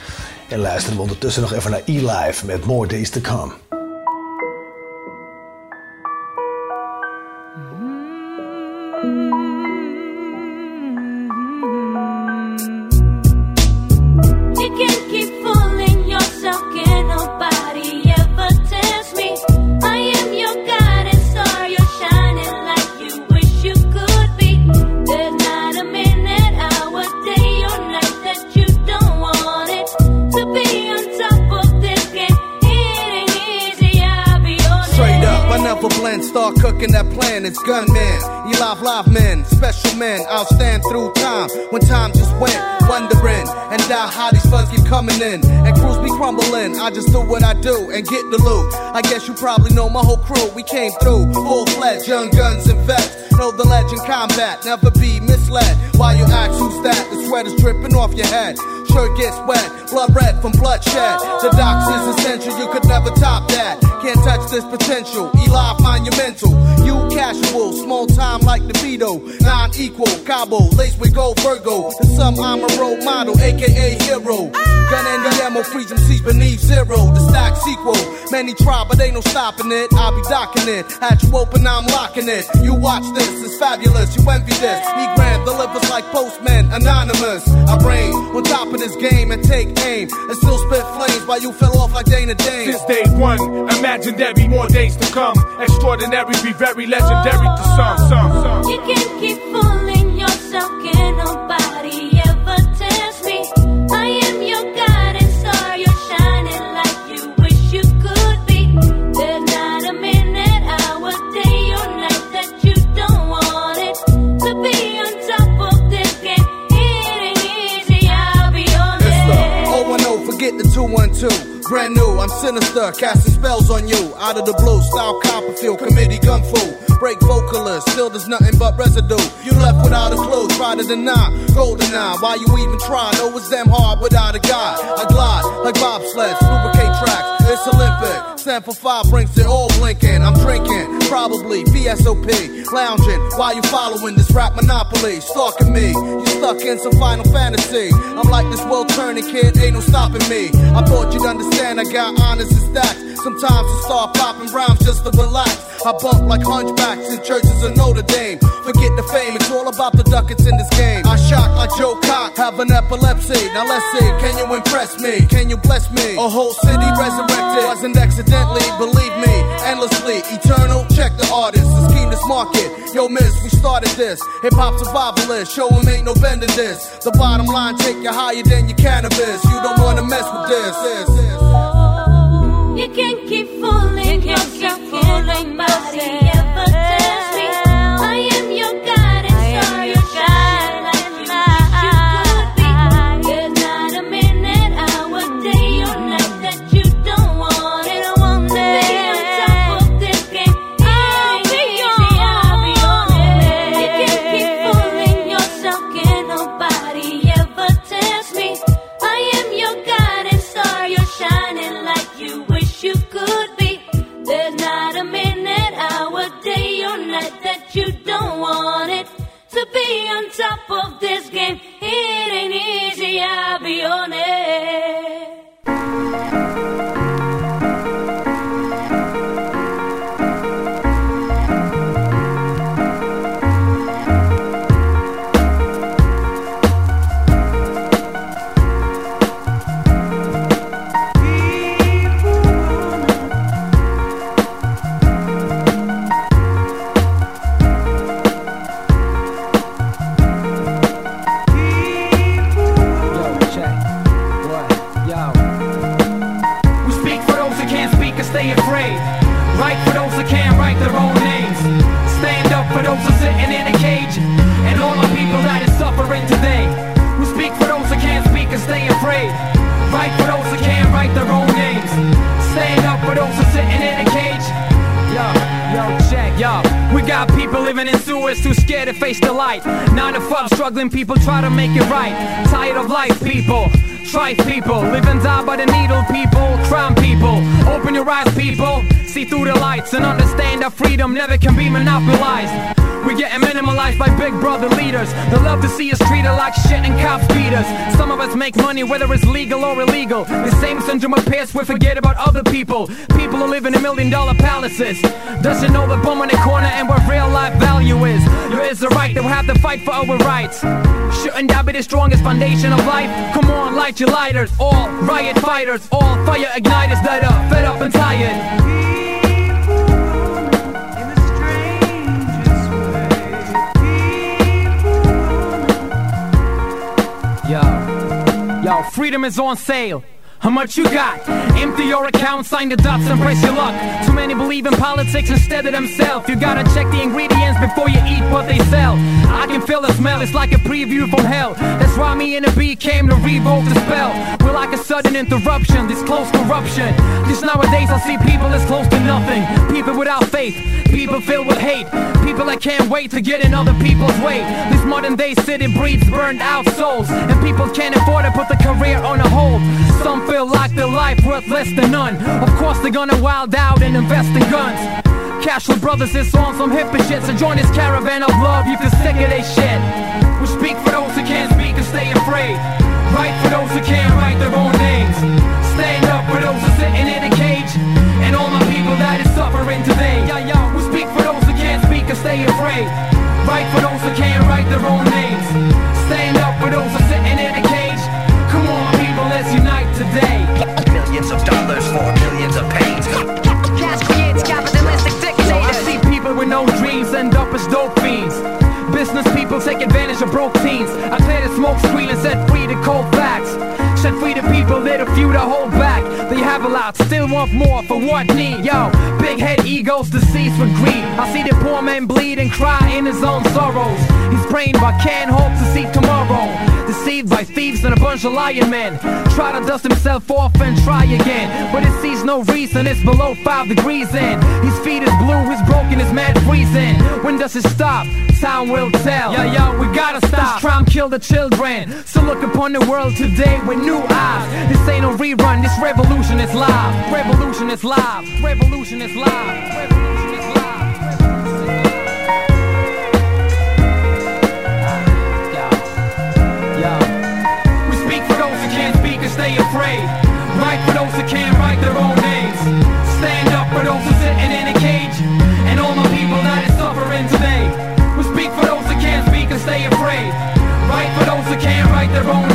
En 0.49 0.59
luisteren 0.59 0.97
we 0.97 1.03
ondertussen 1.03 1.43
nog 1.43 1.53
even 1.53 1.71
naar 1.71 1.83
E-Live 1.85 2.47
met 2.47 2.65
More 2.65 2.89
Days 2.89 3.11
to 3.11 3.21
Come. 3.21 3.74
Get 48.05 48.31
the 48.31 48.39
loot. 48.39 48.73
I 48.95 49.03
guess 49.03 49.27
you 49.29 49.35
probably 49.35 49.75
know 49.75 49.89
my 49.89 50.01
whole 50.01 50.19
crew. 50.19 50.49
We 50.55 50.63
came 50.63 50.93
through 51.03 51.33
full 51.33 51.67
fledged, 51.67 52.07
young 52.07 52.31
guns 52.31 52.69
and 52.69 52.79
vets. 52.87 53.33
Know 53.33 53.51
the 53.51 53.65
legend 53.65 54.01
combat, 54.07 54.65
never 54.65 54.91
be 54.93 55.21
misled. 55.21 55.77
While 55.97 56.17
you 56.17 56.25
ask 56.25 56.53
who's 56.53 56.83
that, 56.83 57.03
the 57.11 57.27
sweat 57.27 57.47
is 57.47 57.55
dripping 57.61 57.95
off 57.95 58.15
your 58.15 58.27
head. 58.27 58.57
Shirt 58.93 59.17
gets 59.19 59.39
wet, 59.49 59.91
blood 59.91 60.15
red 60.15 60.41
from 60.41 60.53
bloodshed. 60.53 61.19
The 61.43 61.51
docs 61.57 61.89
is 61.91 62.17
essential, 62.17 62.57
you 62.59 62.69
could 62.71 62.87
never 62.87 63.11
top 63.11 63.49
that. 63.51 63.81
Can't 64.05 64.23
touch 64.23 64.51
this 64.51 64.65
potential. 64.65 65.31
Eli 65.35 65.73
monumental. 65.81 66.53
You 66.85 66.95
casual, 67.09 67.73
small 67.73 68.07
time 68.07 68.41
like 68.41 68.63
the 68.67 68.79
Vito. 68.79 69.19
Non 69.75 69.83
equal, 69.83 70.07
Cabo, 70.25 70.59
lace 70.77 70.97
with 70.99 71.15
gold 71.15 71.39
Virgo. 71.41 71.91
To 71.91 72.07
some, 72.17 72.39
I'm 72.39 72.63
a 72.63 72.67
role 72.79 73.03
model, 73.05 73.39
aka 73.41 73.99
hero. 74.05 74.51
Gun 74.91 75.07
and 75.07 75.25
the 75.25 75.43
ammo, 75.45 75.63
freeze 75.63 75.89
them 75.89 75.99
seas 75.99 76.21
beneath 76.21 76.61
zero. 76.61 77.11
The 77.15 77.21
stack 77.31 77.57
sequel. 77.57 77.97
Many 78.31 78.55
try, 78.55 78.85
but 78.89 79.01
ain't 79.01 79.15
no 79.15 79.21
stopping 79.21 79.73
it. 79.73 79.89
I'll 79.95 80.15
be 80.15 80.23
docking 80.29 80.69
it. 80.69 80.85
Had 81.01 81.23
you 81.23 81.37
open, 81.37 81.67
I'm 81.67 81.87
locking 81.87 82.29
it. 82.29 82.45
You 82.63 82.75
watch 82.75 83.05
this, 83.15 83.29
it's 83.45 83.59
fabulous. 83.59 84.17
You 84.17 84.29
envy 84.29 84.53
this. 84.53 84.81
Me 84.97 85.05
grand 85.17 85.45
delivers 85.45 85.89
like 85.91 86.05
postman, 86.07 86.71
anonymous. 86.73 87.49
I 87.49 87.77
reign 87.87 88.13
on 88.13 88.43
top 88.45 88.69
of 88.69 88.79
this 88.79 88.95
game 88.97 89.33
and 89.33 89.43
take 89.43 89.69
aim. 89.81 90.09
And 90.13 90.37
still 90.37 90.59
spit 90.59 90.85
flames 90.95 91.27
while 91.27 91.41
you 91.41 91.53
fell 91.53 91.79
off 91.79 91.95
like 91.95 92.07
Dana 92.07 92.35
Dane. 92.35 92.73
Since 92.73 92.85
day 92.85 93.05
one, 93.17 93.41
imagine 93.79 94.17
there 94.17 94.35
be 94.35 94.49
more 94.49 94.67
days 94.69 94.97
to 94.97 95.13
come. 95.13 95.35
Extraordinary, 95.61 96.35
be 96.43 96.53
very 96.53 96.87
legendary 96.87 97.49
to 97.59 97.65
some. 97.77 97.99
some, 98.09 98.33
some. 98.43 98.63
You 98.69 98.79
can 98.87 99.21
keep 99.21 99.34
Brand 121.75 121.97
new, 121.97 122.21
I'm 122.21 122.29
sinister, 122.29 122.93
casting 122.93 123.35
spells 123.35 123.69
on 123.69 123.89
you. 123.89 124.15
Out 124.19 124.39
of 124.39 124.47
the 124.47 124.53
blue, 124.53 124.81
style 124.81 125.19
Copperfield, 125.23 125.81
committee 125.81 126.21
gun. 126.21 126.41
Break 127.01 127.19
vocalist, 127.19 127.91
still 127.91 128.09
there's 128.09 128.29
nothing 128.29 128.57
but 128.61 128.79
residue. 128.79 129.19
You 129.43 129.51
left 129.59 129.83
without 129.83 130.13
a 130.13 130.17
clue, 130.17 130.47
try 130.55 130.77
to 130.77 130.85
deny. 130.85 131.35
Golden 131.53 131.91
eye, 131.93 132.15
why 132.21 132.37
you 132.37 132.47
even 132.63 132.79
try? 132.79 133.11
Know 133.19 133.37
it's 133.37 133.51
damn 133.51 133.67
hard 133.67 133.99
without 133.99 134.37
a 134.37 134.39
guy. 134.39 134.79
I 134.79 135.05
glide 135.11 135.43
like 135.67 135.75
bobsleds, 135.75 136.39
lubricate 136.47 136.95
tracks. 137.03 137.43
It's 137.51 137.67
Olympic. 137.67 138.39
Stand 138.39 138.65
for 138.65 138.75
five 138.75 139.11
brings 139.11 139.37
it 139.37 139.47
all 139.47 139.67
blinking. 139.75 140.23
I'm 140.23 140.39
drinking, 140.47 140.87
probably 141.09 141.65
VSOP. 141.65 142.71
Lounging 142.73 143.21
while 143.39 143.55
you 143.55 143.63
following 143.63 144.17
this 144.17 144.31
rap 144.33 144.55
monopoly. 144.57 145.21
Stalking 145.21 145.73
me, 145.73 145.89
you 145.89 146.27
stuck 146.27 146.61
in 146.61 146.79
some 146.79 146.93
final 146.93 147.25
fantasy. 147.33 147.91
I'm 147.93 148.29
like 148.31 148.51
this 148.51 148.65
world 148.67 148.89
turning 148.91 149.25
kid, 149.25 149.57
ain't 149.59 149.75
no 149.75 149.81
stopping 149.81 150.27
me. 150.29 150.49
I 150.75 150.83
thought 150.83 151.13
you'd 151.13 151.27
understand, 151.27 151.81
I 151.81 151.85
got 151.85 152.21
honest 152.21 152.53
and 152.53 152.77
stacks. 152.77 153.23
Sometimes 153.23 153.67
I 153.67 153.81
start 153.85 154.15
popping 154.15 154.53
rhymes 154.53 154.81
just 154.81 155.05
to 155.05 155.11
relax. 155.11 155.57
I 155.87 155.93
bump 155.93 156.29
like 156.29 156.43
hunchbacks 156.43 157.13
in 157.13 157.23
churches 157.25 157.63
of 157.63 157.77
Notre 157.77 158.03
Dame. 158.03 158.39
Forget 158.65 158.97
the 158.97 159.03
fame, 159.13 159.37
it's 159.37 159.51
all 159.51 159.69
about 159.69 159.93
the 159.93 160.05
ducats 160.05 160.47
in 160.47 160.57
this 160.57 160.71
game. 160.71 161.05
I 161.05 161.17
shock 161.17 161.53
like 161.53 161.69
Joe 161.77 162.01
Cock, 162.01 162.37
have 162.37 162.59
an 162.61 162.73
epilepsy. 162.73 163.53
Now 163.53 163.67
let's 163.69 163.85
see, 163.93 164.09
can 164.25 164.39
you 164.39 164.47
impress 164.55 164.99
me? 165.01 165.27
Can 165.27 165.51
you 165.51 165.59
bless 165.59 165.91
me? 165.91 166.17
A 166.17 166.29
whole 166.29 166.55
city 166.65 166.89
resurrected. 166.97 167.65
Wasn't 167.69 167.97
accidentally, 167.97 168.65
believe 168.79 169.15
me, 169.21 169.35
endlessly. 169.69 170.25
Eternal, 170.33 170.87
check 170.97 171.13
the 171.19 171.29
artist, 171.35 171.69
the 171.77 171.89
scheme 171.91 172.09
this 172.09 172.25
market. 172.27 172.73
Yo, 172.95 173.09
miss, 173.09 173.37
we 173.43 173.51
started 173.51 173.91
this. 174.01 174.23
Hip 174.41 174.55
hop 174.55 174.81
survivalist, 174.81 175.53
show 175.53 175.65
show 175.69 175.77
'em 175.77 175.89
ain't 175.89 176.05
no 176.05 176.15
bending 176.15 176.55
this. 176.57 176.89
The 177.05 177.11
bottom 177.13 177.47
line, 177.47 177.77
take 177.77 177.97
you 178.03 178.13
higher 178.13 178.43
than 178.43 178.69
your 178.69 178.77
cannabis. 178.77 179.45
You 179.45 179.61
don't 179.63 179.81
wanna 179.81 180.05
mess 180.05 180.25
with 180.33 180.49
this. 180.49 180.77
You 182.81 182.89
can 182.89 183.29
keep 183.29 183.49
fooling 183.61 184.23
yourself, 184.23 184.81
can 184.91 185.27
nobody 185.27 186.31
ever 186.35 186.84
top 220.45 220.71
of 220.85 221.01
this 221.01 221.31
game. 221.31 221.61
It 221.81 222.33
ain't 222.33 222.55
easy, 222.55 223.21
I'll 223.21 223.59
be 223.61 223.83
honest. 223.83 224.84
Struggling 280.65 280.89
people 280.89 281.15
try 281.17 281.43
to 281.43 281.51
make 281.51 281.73
it 281.73 281.87
right. 281.91 282.15
Tired 282.47 282.79
of 282.79 282.87
life, 282.87 283.23
people. 283.23 283.69
Strife 284.07 284.39
people, 284.47 284.81
live 284.81 285.07
and 285.09 285.23
die 285.23 285.45
by 285.45 285.57
the 285.57 285.67
needle, 285.67 286.03
people. 286.05 286.57
Crime 286.69 286.95
people, 286.95 287.37
open 287.69 287.95
your 287.95 288.09
eyes, 288.09 288.35
people. 288.35 288.83
See 289.05 289.27
through 289.27 289.45
the 289.45 289.55
lights 289.57 289.93
and 289.93 290.07
understand 290.07 290.63
that 290.63 290.73
freedom 290.73 291.13
never 291.13 291.37
can 291.37 291.55
be 291.55 291.69
monopolized. 291.69 292.74
We 293.07 293.15
getting 293.15 293.41
minimalized 293.41 293.99
by 293.99 294.09
big 294.17 294.33
brother 294.41 294.69
leaders. 294.71 295.13
They 295.13 295.37
love 295.37 295.61
to 295.61 295.69
see 295.69 295.93
us 295.93 295.99
treated 296.09 296.31
like 296.33 296.55
shit 296.55 296.85
and 296.85 296.99
cops 297.01 297.27
beat 297.29 297.53
us. 297.53 297.97
Some 297.97 298.11
of 298.11 298.19
us 298.19 298.35
make 298.35 298.57
money 298.57 298.83
whether 298.83 299.13
it's 299.13 299.25
legal 299.25 299.63
or 299.63 299.81
illegal. 299.83 300.25
The 300.25 300.51
same 300.53 300.81
syndrome 300.81 301.13
appears 301.13 301.53
we 301.55 301.65
forget 301.65 301.99
about 301.99 302.17
other 302.17 302.43
people. 302.43 302.87
People 303.11 303.39
who 303.39 303.47
live 303.47 303.67
in 303.67 303.75
a 303.75 303.81
million 303.81 304.09
dollar 304.09 304.35
palaces. 304.35 305.03
Doesn't 305.43 305.73
know 305.73 305.87
the 305.87 305.99
bum 306.03 306.23
in 306.23 306.29
the 306.29 306.37
corner 306.39 306.67
and 306.67 306.89
what 306.89 307.07
real 307.09 307.29
life 307.29 307.55
value 307.61 308.05
is. 308.07 308.25
There 308.25 308.65
is 308.65 308.83
a 308.83 308.89
right 308.89 309.15
that 309.15 309.23
we 309.23 309.29
have 309.29 309.47
to 309.49 309.59
fight 309.61 309.83
for 309.83 309.93
our 309.93 310.17
rights. 310.19 310.61
Shouldn't 311.21 311.49
that 311.51 311.65
be 311.67 311.73
the 311.73 311.83
strongest 311.83 312.23
foundation 312.23 312.73
of 312.73 312.79
life? 312.87 313.11
Come 313.35 313.51
on, 313.51 313.77
light 313.77 314.01
your 314.01 314.11
lighters. 314.11 314.51
All 314.59 314.89
riot 315.03 315.39
fighters, 315.41 315.87
all 315.93 316.15
fire 316.25 316.51
igniters 316.57 317.03
that 317.05 317.23
are 317.23 317.51
fed 317.51 317.65
up 317.65 317.81
and 317.83 317.93
tired. 317.93 318.94
Yo, 328.65 328.83
freedom 328.83 329.25
is 329.25 329.39
on 329.39 329.57
sale. 329.57 330.03
How 330.39 330.51
much 330.51 330.77
you 330.77 330.85
got? 330.85 331.27
Empty 331.57 331.85
your 331.85 332.07
account, 332.07 332.45
sign 332.45 332.69
the 332.69 332.77
dots, 332.77 333.07
and 333.07 333.19
brace 333.21 333.43
your 333.43 333.55
luck. 333.55 333.75
Too 334.05 334.13
many 334.13 334.35
believe 334.35 334.67
in 334.67 334.75
politics 334.75 335.31
instead 335.31 335.65
of 335.65 335.73
themselves. 335.73 336.29
You 336.29 336.37
gotta 336.37 336.65
check 336.75 336.91
the 336.91 337.01
ingredients 337.01 337.59
before 337.61 337.89
you 337.89 337.99
eat 338.05 338.23
what 338.31 338.47
they 338.47 338.59
sell. 338.71 338.95
I 339.33 339.47
can 339.47 339.63
feel 339.63 339.81
the 339.81 339.93
smell, 339.95 340.21
it's 340.21 340.35
like 340.35 340.53
a 340.53 340.57
preview 340.57 341.09
from 341.09 341.25
hell. 341.25 341.55
That's 341.55 341.97
why 341.97 342.15
me 342.15 342.37
and 342.37 342.45
the 342.45 342.53
B 342.59 342.77
came 342.77 343.09
to 343.09 343.17
revoke 343.17 343.65
the 343.65 343.81
spell. 343.87 344.13
We're 344.41 344.53
like 344.53 344.73
a 344.75 344.79
sudden 344.79 345.17
interruption, 345.17 345.87
this 345.87 346.03
close 346.03 346.31
corruption. 346.31 346.95
Just 347.27 347.43
nowadays 347.43 347.89
I 347.91 347.99
see 348.01 348.19
people 348.19 348.49
as 348.49 348.65
close 348.67 348.89
to 348.89 349.01
nothing. 349.01 349.45
People 349.75 349.97
without 349.99 350.25
faith, 350.25 350.55
people 351.05 351.21
filled 351.21 351.47
with 351.47 351.59
hate. 351.59 351.85
People 352.25 352.47
that 352.47 352.65
can't 352.65 352.89
wait 352.89 353.11
to 353.11 353.21
get 353.21 353.45
in 353.45 353.53
other 353.53 353.77
people's 353.85 354.17
way. 354.25 354.41
This 354.73 354.83
modern 354.89 355.17
day 355.17 355.35
city 355.45 355.69
breeds 355.69 356.01
burned 356.09 356.41
out 356.41 356.65
souls. 356.81 357.11
And 357.11 357.37
people 357.45 357.69
can't 357.69 357.95
afford 357.95 358.25
to 358.25 358.33
put 358.33 358.49
the 358.49 358.57
career 358.57 358.97
on 359.05 359.21
a 359.21 359.29
hold. 359.29 359.61
Some 360.01 360.27
feel 360.27 360.49
like 360.49 360.73
their 360.73 360.89
life 360.89 361.21
worth 361.27 361.47
less 361.49 361.69
than 361.77 361.91
none. 361.91 362.17
Of 362.41 362.49
course 362.57 362.79
they're 362.81 362.91
gonna 362.91 363.21
wild 363.21 363.55
out 363.55 363.83
and 363.83 363.95
invest 363.95 364.33
in 364.33 364.49
guns. 364.49 364.81
Casual 365.45 365.77
Brothers 365.77 366.15
is 366.15 366.35
on 366.35 366.57
some 366.57 366.73
hippie 366.73 367.05
shit, 367.07 367.23
so 367.23 367.37
join 367.37 367.59
this 367.59 367.71
caravan 367.77 368.23
of 368.23 368.33
love 368.41 368.65
if 368.67 368.81
you're 368.81 368.97
sick 369.05 369.21
of 369.21 369.29
this 369.29 369.45
shit. 369.53 369.81
We 370.41 370.47
speak 370.49 370.81
for 370.89 370.93
those 370.97 371.13
who 371.13 371.23
can't 371.29 371.53
speak 371.53 371.77
and 371.77 371.85
stay 371.85 372.09
afraid. 372.17 372.57
Write 373.13 373.37
for 373.45 373.51
those 373.53 373.71
who 373.77 373.85
can't 373.85 374.09
write 374.17 374.41
their 374.41 374.57
own 374.57 374.73
names. 374.81 375.17
Stand 375.77 376.09
up 376.09 376.25
for 376.33 376.41
those 376.41 376.61
who 376.65 376.71
sitting 376.81 377.09
in 377.13 377.29
a 377.29 377.33
cage. 377.37 377.77
And 378.25 378.35
all 378.35 378.49
my 378.49 378.65
people 378.73 378.97
that 379.05 379.21
is 379.21 379.29
suffering 379.37 379.85
today. 379.85 380.24
Stay 382.25 382.41
afraid. 382.49 382.89
Write 383.45 383.69
for 383.77 383.85
those 383.85 384.01
who 384.01 384.11
can't 384.17 384.41
write 384.49 384.65
their 384.73 384.81
own 384.81 385.05
names. 385.13 385.45
Stand 386.09 386.41
up 386.41 386.57
for 386.57 386.73
those 386.73 386.89
who 386.89 386.97
are 386.97 387.09
sitting 387.13 387.37
in 387.37 387.53
a 387.53 387.61
cage. 387.61 388.01
Come 388.49 388.65
on, 388.65 388.89
people, 388.97 389.29
let's 389.29 389.53
unite 389.53 389.85
today. 389.93 390.41
Millions 390.89 391.29
of 391.29 391.45
dollars 391.45 391.85
for 391.93 392.09
millions 392.25 392.57
of 392.57 392.65
pains. 392.73 393.05
Cash 393.77 394.01
creates 394.09 394.43
capitalistic 394.43 395.13
dictators. 395.21 395.69
I 395.69 395.73
see 395.85 395.99
people 396.09 396.33
with 396.33 396.49
no 396.49 396.65
dreams 396.81 397.13
end 397.13 397.37
up 397.37 397.53
as 397.53 397.67
dope 397.69 397.93
fiends. 398.01 398.41
Business 398.97 399.29
people 399.37 399.61
take 399.61 399.83
advantage 399.85 400.23
of 400.23 400.31
broke 400.31 400.55
teens. 400.65 400.89
I 401.13 401.19
clear 401.21 401.47
the 401.47 401.55
smoke 401.55 401.79
screen 401.93 402.09
and 402.09 402.19
set 402.25 402.49
free 402.49 402.67
the 402.67 402.81
cold 402.89 403.05
facts. 403.13 403.53
Set 404.05 404.21
free 404.21 404.35
the 404.35 404.43
people, 404.53 404.87
a 404.87 405.15
few 405.15 405.33
to 405.33 405.39
hold 405.39 405.71
back. 405.71 406.05
They 406.29 406.37
have 406.37 406.63
a 406.67 406.69
lot, 406.69 406.95
still 406.95 407.27
want 407.27 407.55
more 407.55 407.83
for 407.85 407.99
what 407.99 408.27
need. 408.35 408.63
Yo, 408.63 408.91
big 409.19 409.39
head 409.39 409.65
egos 409.65 410.11
deceased 410.11 410.61
with 410.61 410.77
greed. 410.77 411.05
I 411.17 411.33
see 411.33 411.43
the 411.43 411.57
poor 411.65 411.81
man 411.81 412.05
bleed 412.05 412.39
and 412.39 412.53
cry 412.53 412.87
in 412.91 413.07
his 413.07 413.25
own 413.25 413.43
sorrows. 413.57 413.99
He's 414.31 414.45
praying 414.53 414.75
but 414.75 415.01
can't 415.01 415.31
hope 415.31 415.53
to 415.59 415.73
see 415.73 415.91
tomorrow. 415.91 416.53
Deceived 416.87 417.31
by 417.31 417.45
thieves 417.45 417.83
and 417.83 417.95
a 417.95 417.97
bunch 417.99 418.27
of 418.27 418.35
lying 418.35 418.69
men. 418.69 418.99
Try 419.31 419.59
to 419.59 419.67
dust 419.67 419.85
himself 419.85 420.31
off 420.31 420.55
and 420.61 420.77
try 420.83 421.05
again. 421.05 421.73
But 421.73 421.83
it 421.83 422.03
sees 422.03 422.25
no 422.25 422.43
reason, 422.43 422.87
it's 422.87 423.03
below 423.05 423.35
5 423.37 423.69
degrees 423.69 424.15
in. 424.15 424.39
His 424.63 424.79
feet 424.81 425.03
is 425.03 425.15
blue, 425.17 425.49
his 425.51 425.63
broken, 425.63 425.99
his 425.99 426.13
mad 426.13 426.39
freezing. 426.43 426.97
When 427.25 427.39
does 427.39 427.57
it 427.57 427.65
stop? 427.71 428.07
Time 428.45 428.69
will 428.69 428.91
tell. 428.91 429.33
Yo, 429.33 429.43
yo, 429.45 429.79
we 429.81 429.87
gotta 429.97 430.21
stop. 430.29 430.57
This 430.57 430.61
crime 430.61 430.85
kill 430.85 431.09
the 431.09 431.19
children. 431.19 431.91
So 432.05 432.21
look 432.21 432.43
upon 432.43 432.75
the 432.75 432.81
world 432.81 433.17
today 433.17 433.59
with 433.67 433.79
new 433.79 433.94
eyes. 434.03 434.69
This 434.69 434.89
ain't 434.89 435.03
no 435.03 435.17
rerun, 435.17 435.63
this 435.63 435.77
revolution 435.81 436.41
is 436.41 436.53
live. 436.55 437.13
Revolution 437.13 437.71
is 437.71 437.85
live. 437.85 438.25
Revolution 438.43 439.03
is 439.03 439.15
live. 439.15 439.31
Revolution 439.31 440.31
is 440.35 440.47
live. 440.57 440.75
We 447.91 447.97
speak 448.07 448.23
for 448.29 448.37
those 448.41 448.59
who 448.63 448.69
can't 448.75 448.97
speak 448.99 449.19
and 449.23 449.31
stay 449.31 449.57
afraid. 449.57 450.05
Write 450.59 450.81
for 450.87 450.95
those 450.95 451.13
who 451.15 451.25
can't 451.29 451.57
write 451.59 451.81
their 451.81 451.97
own 451.97 452.17
names. 452.23 452.59
Stand 453.19 453.49
up 453.55 453.69
for 453.75 453.85
those 453.85 454.03
who 454.03 454.11
are 454.11 454.21
sitting 454.23 454.53
in 454.53 454.69
a 454.75 454.77
cage. 454.79 455.19
And 455.71 455.81
all 455.81 455.95
my 455.95 456.07
people 456.15 456.41
that 456.43 456.63
is 456.69 456.75
suffering 456.79 457.27
today. 457.29 457.67
We 458.17 458.23
speak 458.23 458.51
for 458.55 458.67
those 458.67 458.87
who 458.87 458.97
can't 459.01 459.27
speak 459.27 459.51
and 459.51 459.61
stay 459.61 459.87
afraid. 459.87 460.31
Write 460.89 461.11
for 461.19 461.25
those 461.25 461.47
who 461.51 461.57
can't 461.61 461.91
write 461.91 462.13
their 462.13 462.29
own 462.29 462.54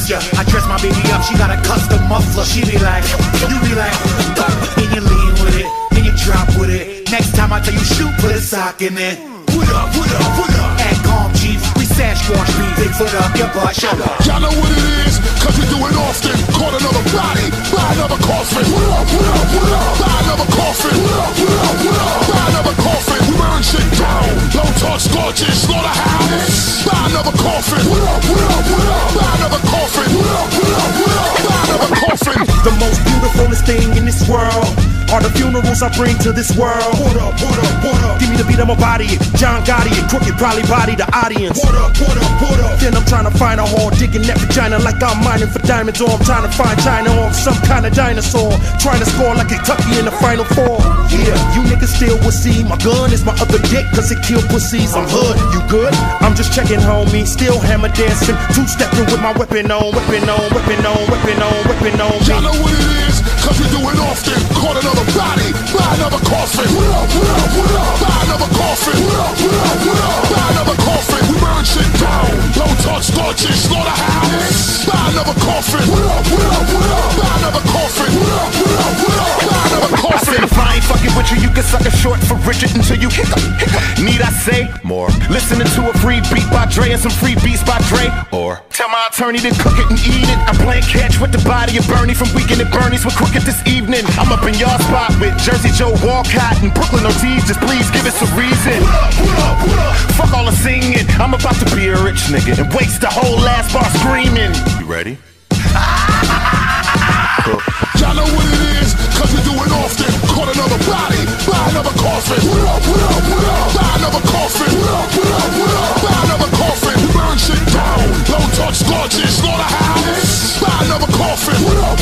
bust 0.00 0.10
ya, 0.10 0.18
I 0.38 0.44
dress 0.44 0.66
my 0.66 0.76
baby 0.80 1.12
up, 1.12 1.22
she 1.22 1.36
got 1.36 1.50
a 1.50 1.60
custom 1.62 2.00
muffler. 2.08 2.44
She 2.44 2.60
be 2.64 2.78
like, 2.78 3.04
you 3.48 3.58
be 3.60 3.74
like, 3.74 3.96
then 4.76 4.88
you 4.94 5.00
lean 5.00 5.32
with 5.44 5.56
it, 5.56 5.68
then 5.90 6.04
you 6.04 6.12
drop 6.24 6.48
with 6.58 6.70
it. 6.70 7.10
Next 7.10 7.34
time 7.36 7.52
I 7.52 7.60
tell 7.60 7.74
you 7.74 7.84
shoot, 7.84 8.12
put 8.18 8.32
a 8.32 8.40
sock 8.40 8.82
in 8.82 8.96
it. 8.96 9.18
Put 9.46 9.68
up, 9.68 9.92
put 9.92 10.10
up, 10.10 10.28
put 10.36 10.50
up. 10.58 10.80
Act 10.80 11.04
calm, 11.04 11.32
chief. 11.34 11.79
We 12.00 12.06
Sasquatch 12.08 12.48
beat, 12.56 12.88
Bigfoot 12.88 13.12
up, 13.20 13.36
your 13.36 13.52
butt, 13.52 13.76
shut 13.76 14.00
up. 14.00 14.24
Y'all 14.24 14.40
know 14.40 14.48
what 14.48 14.72
it 14.72 15.04
is, 15.04 15.20
cause 15.36 15.52
we 15.60 15.68
do 15.68 15.76
it 15.84 15.92
often. 16.08 16.32
Caught 16.56 16.80
another 16.80 17.04
body, 17.12 17.52
buy 17.68 17.92
another 17.92 18.16
coffin. 18.24 18.64
What 18.72 18.88
up, 18.88 19.04
what 19.04 19.28
up, 19.28 19.48
what 19.52 19.68
up? 19.68 20.00
Buy 20.00 20.16
another 20.24 20.48
coffin. 20.48 20.96
What 20.96 21.12
up, 21.20 21.36
what 21.36 21.60
up, 21.60 21.76
what 21.84 22.00
up? 22.00 22.24
Buy 22.24 22.44
another 22.56 22.76
coffin. 22.80 23.20
We 23.28 23.36
burn 23.36 23.60
shit 23.60 23.84
down. 24.00 24.32
Low 24.56 24.70
touch 24.80 25.12
scorches, 25.12 25.60
slaughterhouse. 25.60 26.88
Buy 26.88 27.04
another 27.12 27.36
coffin. 27.36 27.84
What 27.84 28.00
up, 28.00 28.24
what 28.32 28.48
up, 28.48 28.64
what 28.64 28.86
up? 28.96 29.08
Buy 29.12 29.32
another 29.36 29.62
coffin. 29.68 30.08
What 30.16 30.30
up, 30.40 30.48
what 30.56 30.72
up, 30.72 30.92
what 31.04 31.16
up? 31.20 31.36
Buy 31.36 31.60
another 31.68 31.90
coffin. 32.00 32.40
The 32.64 32.74
most 32.80 32.98
beautifulest 33.04 33.66
thing 33.68 33.92
in 34.00 34.08
this 34.08 34.24
world 34.24 34.72
are 35.12 35.20
the 35.20 35.30
funerals 35.36 35.82
I 35.82 35.90
bring 35.96 36.16
to 36.24 36.32
this 36.32 36.56
world. 36.56 36.96
What 36.96 37.16
up, 37.20 37.34
what 37.44 37.58
up, 37.60 37.84
what 37.84 38.00
up? 38.08 38.20
Give 38.20 38.30
me 38.30 38.36
the 38.36 38.44
beat, 38.44 38.60
I'ma 38.60 38.76
body 38.76 39.18
it. 39.18 39.20
John 39.34 39.62
Gotti 39.64 39.90
it, 39.90 40.08
crooked, 40.08 40.38
probably 40.38 40.62
body 40.64 40.94
the 40.94 41.08
audience. 41.12 41.58
What 41.64 41.74
up, 41.74 41.89
what 41.98 42.16
up? 42.18 42.78
Then 42.80 42.96
I'm 42.96 43.04
trying 43.04 43.28
to 43.28 43.34
find 43.36 43.60
a 43.60 43.66
hole, 43.66 43.90
digging 43.90 44.22
that 44.24 44.40
vagina 44.40 44.78
like 44.80 45.02
I'm 45.02 45.20
mining 45.24 45.50
for 45.50 45.60
diamonds, 45.60 46.00
or 46.00 46.08
I'm 46.08 46.24
trying 46.24 46.44
to 46.48 46.52
find 46.52 46.76
China 46.80 47.12
or 47.20 47.32
some 47.32 47.56
kind 47.68 47.84
of 47.84 47.92
dinosaur. 47.92 48.52
Trying 48.80 49.00
to 49.00 49.08
score 49.08 49.34
like 49.34 49.48
Kentucky 49.48 49.98
in 49.98 50.04
the 50.08 50.14
final 50.22 50.44
four. 50.56 50.80
Yeah, 51.12 51.36
you 51.52 51.60
niggas 51.68 51.92
still 51.92 52.16
will 52.24 52.32
see 52.32 52.64
my 52.64 52.76
gun 52.80 53.12
is 53.12 53.24
my 53.24 53.36
other 53.40 53.60
dick, 53.68 53.84
cause 53.92 54.10
it 54.10 54.22
kill 54.24 54.40
pussies. 54.48 54.94
I'm 54.96 55.04
hood, 55.08 55.36
you 55.52 55.60
good? 55.68 55.92
I'm 56.24 56.34
just 56.34 56.54
checking, 56.54 56.80
homie. 56.80 57.26
Still 57.26 57.60
hammer 57.60 57.92
dancing, 57.92 58.36
two 58.54 58.66
stepping 58.66 59.04
with 59.10 59.20
my 59.20 59.32
weapon 59.36 59.70
on, 59.70 59.92
weapon 59.92 60.24
on, 60.28 60.40
weapon 60.54 60.80
on, 60.86 61.00
weapon 61.10 61.38
on, 61.42 61.58
weapon 61.68 62.00
on. 62.00 62.16
Y'all 62.24 62.40
know 62.40 62.56
what 62.64 62.72
it 62.72 62.86
is, 63.08 63.20
cause 63.44 63.58
we 63.60 63.66
do 63.68 63.80
it 63.84 63.98
often. 64.08 64.40
Caught 64.56 64.80
another 64.80 65.06
body, 65.12 65.52
buy 65.76 65.88
another 66.00 66.22
coffin. 66.24 66.68
What 66.72 66.88
up, 66.96 67.08
what 67.12 67.28
up, 67.28 67.50
what 67.52 67.72
up? 67.76 67.94
Buy 68.00 68.18
another 68.24 68.50
coffin. 68.56 68.96
What 69.04 69.18
up, 69.20 69.34
what 69.36 69.56
up, 69.60 69.78
what 69.84 70.00
up? 70.00 70.22
Buy 70.32 70.46
another 70.56 70.76
coffin. 70.80 71.22
We 71.28 71.36
burn 71.40 71.64
shit 71.70 71.90
down. 72.00 72.30
Low 72.58 72.72
touch 72.82 73.04
scorches, 73.12 73.64
slaughterhouse. 73.64 74.86
Buy 74.86 75.10
another 75.12 75.36
coffin. 75.40 75.86
What 75.90 76.02
up, 76.02 76.26
what 76.26 76.46
up, 76.56 76.66
what 76.74 76.90
up? 76.98 77.10
Buy 77.18 77.38
another 77.38 77.64
coffin. 77.70 78.10
What 78.18 78.32
up, 78.42 78.54
what 78.58 78.74
up, 78.80 79.02
what 79.02 79.44
up? 79.44 79.49
Buy 79.80 79.88
another 79.88 80.12
I 80.12 80.20
said 80.20 80.44
if 80.44 80.52
I 80.58 80.76
ain't 80.76 80.84
fucking 80.84 81.14
with 81.16 81.28
you, 81.32 81.38
you 81.40 81.50
can 81.50 81.64
suck 81.64 81.86
a 81.88 81.90
short 81.90 82.20
for 82.20 82.36
Richard 82.44 82.76
until 82.76 83.00
you 83.00 83.08
hiccup. 83.08 83.40
hiccup. 83.56 83.80
Need 83.96 84.20
I 84.20 84.28
say 84.28 84.68
more? 84.84 85.08
Listening 85.32 85.66
to 85.78 85.88
a 85.88 85.94
free 86.04 86.20
beat 86.28 86.44
by 86.52 86.66
Dre 86.68 86.92
and 86.92 87.00
some 87.00 87.12
free 87.12 87.34
beats 87.40 87.64
by 87.64 87.80
Dre, 87.88 88.12
or 88.32 88.60
tell 88.70 88.88
my 88.92 89.08
attorney 89.08 89.40
to 89.40 89.50
cook 89.56 89.80
it 89.80 89.88
and 89.88 89.98
eat 90.04 90.28
it. 90.28 90.38
I'm 90.44 90.56
playing 90.60 90.84
catch 90.84 91.16
with 91.20 91.32
the 91.32 91.40
body 91.48 91.78
of 91.78 91.88
Bernie 91.88 92.12
from 92.12 92.28
Weekend 92.36 92.60
at 92.60 92.68
Bernie's 92.68 93.04
with 93.04 93.16
Crooked 93.16 93.42
this 93.42 93.64
evening. 93.66 94.04
I'm 94.20 94.28
up 94.28 94.44
in 94.44 94.54
your 94.60 94.72
spot 94.84 95.16
with 95.16 95.32
Jersey 95.40 95.72
Joe 95.72 95.96
Walcott 96.04 96.60
and 96.60 96.74
Brooklyn 96.74 97.06
Ortiz. 97.08 97.48
Just 97.48 97.60
please 97.64 97.88
give 97.90 98.04
us 98.04 98.20
a 98.20 98.28
reason. 98.36 98.84
Fuck 100.20 100.36
all 100.36 100.44
the 100.44 100.56
singing. 100.60 101.08
I'm 101.16 101.32
about 101.32 101.56
to 101.64 101.68
be 101.72 101.88
a 101.88 101.96
rich 102.04 102.28
nigga 102.28 102.60
and 102.60 102.68
waste 102.76 103.00
the 103.00 103.08
whole 103.08 103.40
last 103.40 103.72
bar 103.72 103.88
screaming. 104.04 104.52
You 104.76 104.86
ready? 104.90 105.16
Ah, 105.72 106.39
Y'all 108.10 108.26
know 108.26 108.34
what 108.34 108.42
it 108.42 108.82
is, 108.82 108.90
cause 109.14 109.30
we 109.30 109.38
do 109.46 109.54
it 109.54 109.70
often. 109.70 110.10
Caught 110.34 110.50
another 110.50 110.82
body, 110.82 111.22
buy 111.46 111.62
another 111.70 111.94
coffin. 111.94 112.42
What 112.42 112.58
up, 112.66 112.82
what 112.82 113.02
up, 113.06 113.22
what 113.22 113.44
up? 113.46 113.70
Buy 113.70 113.86
another 114.02 114.24
coffin. 114.26 114.66
What 114.82 114.90
up, 114.98 115.14
what 115.14 115.30
up, 115.30 115.50
what 115.54 115.74
up? 115.78 115.94
Buy 116.02 116.18
another 116.26 116.50
coffin. 116.58 116.98
Burn 117.14 117.38
shit 117.38 117.62
down. 117.70 118.02
Low 118.34 118.42
touch 118.58 118.82
scorches, 118.82 119.30
slaughterhouse. 119.38 120.58
Buy 120.58 120.74
another 120.90 121.06
coffin. 121.14 121.54
What 121.62 121.78
up, 121.86 121.99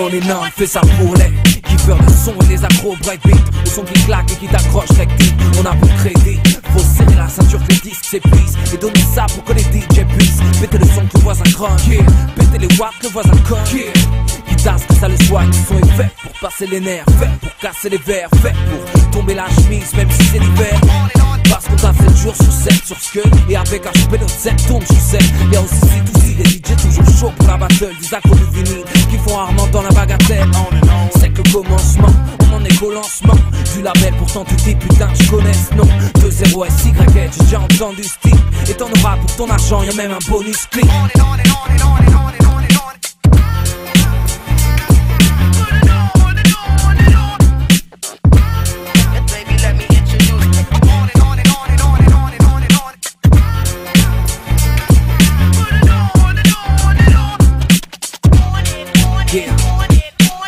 on 0.00 0.08
est 0.08 0.26
non, 0.26 0.42
fait 0.54 0.66
ça 0.66 0.80
pour 0.98 1.14
les 1.14 1.32
kiffeurs 1.62 1.98
de 1.98 2.10
son 2.10 2.34
et 2.44 2.48
les 2.48 2.64
accros 2.64 2.96
breakbeat 3.02 3.36
Le 3.64 3.70
son 3.70 3.82
qui 3.82 3.94
claque 4.04 4.30
et 4.32 4.36
qui 4.36 4.46
t'accroche 4.46 4.90
rectite 4.96 5.34
On 5.60 5.64
a 5.64 5.74
pour 5.74 5.88
crédit, 5.94 6.40
faut 6.72 6.78
serrer 6.78 7.16
la 7.16 7.28
ceinture 7.28 7.60
que 7.66 7.72
les 7.72 7.90
disques 7.90 8.04
s'épuisent 8.04 8.56
Et 8.72 8.76
donner 8.76 9.00
ça 9.14 9.26
pour 9.34 9.44
que 9.44 9.52
les 9.52 9.62
DJ 9.62 10.04
puissent 10.16 10.40
Péter 10.60 10.78
le 10.78 10.86
son 10.86 11.06
que 11.06 11.16
le 11.16 11.22
voisin 11.22 11.44
croque 11.52 11.70
Péter 12.36 12.58
les 12.58 12.78
watts 12.78 12.94
que 13.00 13.06
le 13.06 13.12
voisin 13.12 13.36
coque 13.48 14.35
Que 14.66 14.94
ça 14.94 15.06
le 15.06 15.16
soit, 15.26 15.44
le 15.44 15.52
son 15.52 15.78
est 15.78 15.92
fait 15.92 16.10
pour 16.24 16.32
passer 16.40 16.66
les 16.66 16.80
nerfs 16.80 17.04
Fait. 17.20 17.30
Pour 17.40 17.56
casser 17.60 17.88
les 17.88 17.98
verres, 17.98 18.28
fait. 18.42 18.52
Pour 18.92 19.10
tomber 19.12 19.34
la 19.34 19.46
chemise 19.48 19.94
même 19.94 20.10
si 20.10 20.24
c'est 20.24 20.40
l'hiver. 20.40 20.80
Parce 21.48 21.66
qu'on 21.66 21.76
t'a 21.76 21.92
7 21.92 22.16
jours 22.16 22.34
sur 22.34 22.52
7 22.52 22.84
sur 22.84 22.96
ce 23.00 23.12
que. 23.12 23.20
Et 23.48 23.56
avec 23.56 23.84
chopé 23.84 24.18
notre 24.18 24.28
7 24.28 24.66
tourne 24.66 24.84
sur 24.84 24.96
7 24.96 25.22
Y'a 25.52 25.60
aussi 25.60 25.80
tout 26.04 26.18
aussi 26.18 26.34
des 26.34 26.44
DJ 26.44 26.76
toujours 26.82 27.16
chauds 27.16 27.32
pour 27.38 27.46
la 27.46 27.56
battle 27.56 27.94
Des 28.00 28.12
accros 28.12 28.34
de 28.34 28.44
vinyle 28.44 28.84
qui 29.08 29.16
font 29.18 29.36
rarement 29.36 29.68
dans 29.68 29.82
la 29.82 29.90
bagatelle 29.90 30.50
C'est 31.14 31.28
que 31.28 31.42
le 31.42 31.52
commencement, 31.52 32.12
on 32.50 32.56
en 32.56 32.64
est 32.64 32.76
qu'au 32.76 32.90
lancement. 32.90 33.36
Du 33.72 33.82
label 33.82 34.14
pourtant 34.18 34.44
tu 34.46 34.56
dis 34.56 34.74
putain 34.74 35.08
je 35.14 35.30
connais 35.30 35.52
ce 35.52 35.74
nom 35.76 35.88
2-0 36.18 36.66
SY, 36.76 36.92
j'ai 37.14 37.44
déjà 37.44 37.60
entendu 37.60 38.02
ce 38.02 38.28
type. 38.28 38.40
Et 38.68 38.74
t'en 38.74 38.86
auras 38.86 39.16
pour 39.16 39.36
ton 39.36 39.48
argent, 39.48 39.84
y'a 39.84 39.94
même 39.94 40.10
un 40.10 40.30
bonus 40.30 40.66
clip 40.72 40.90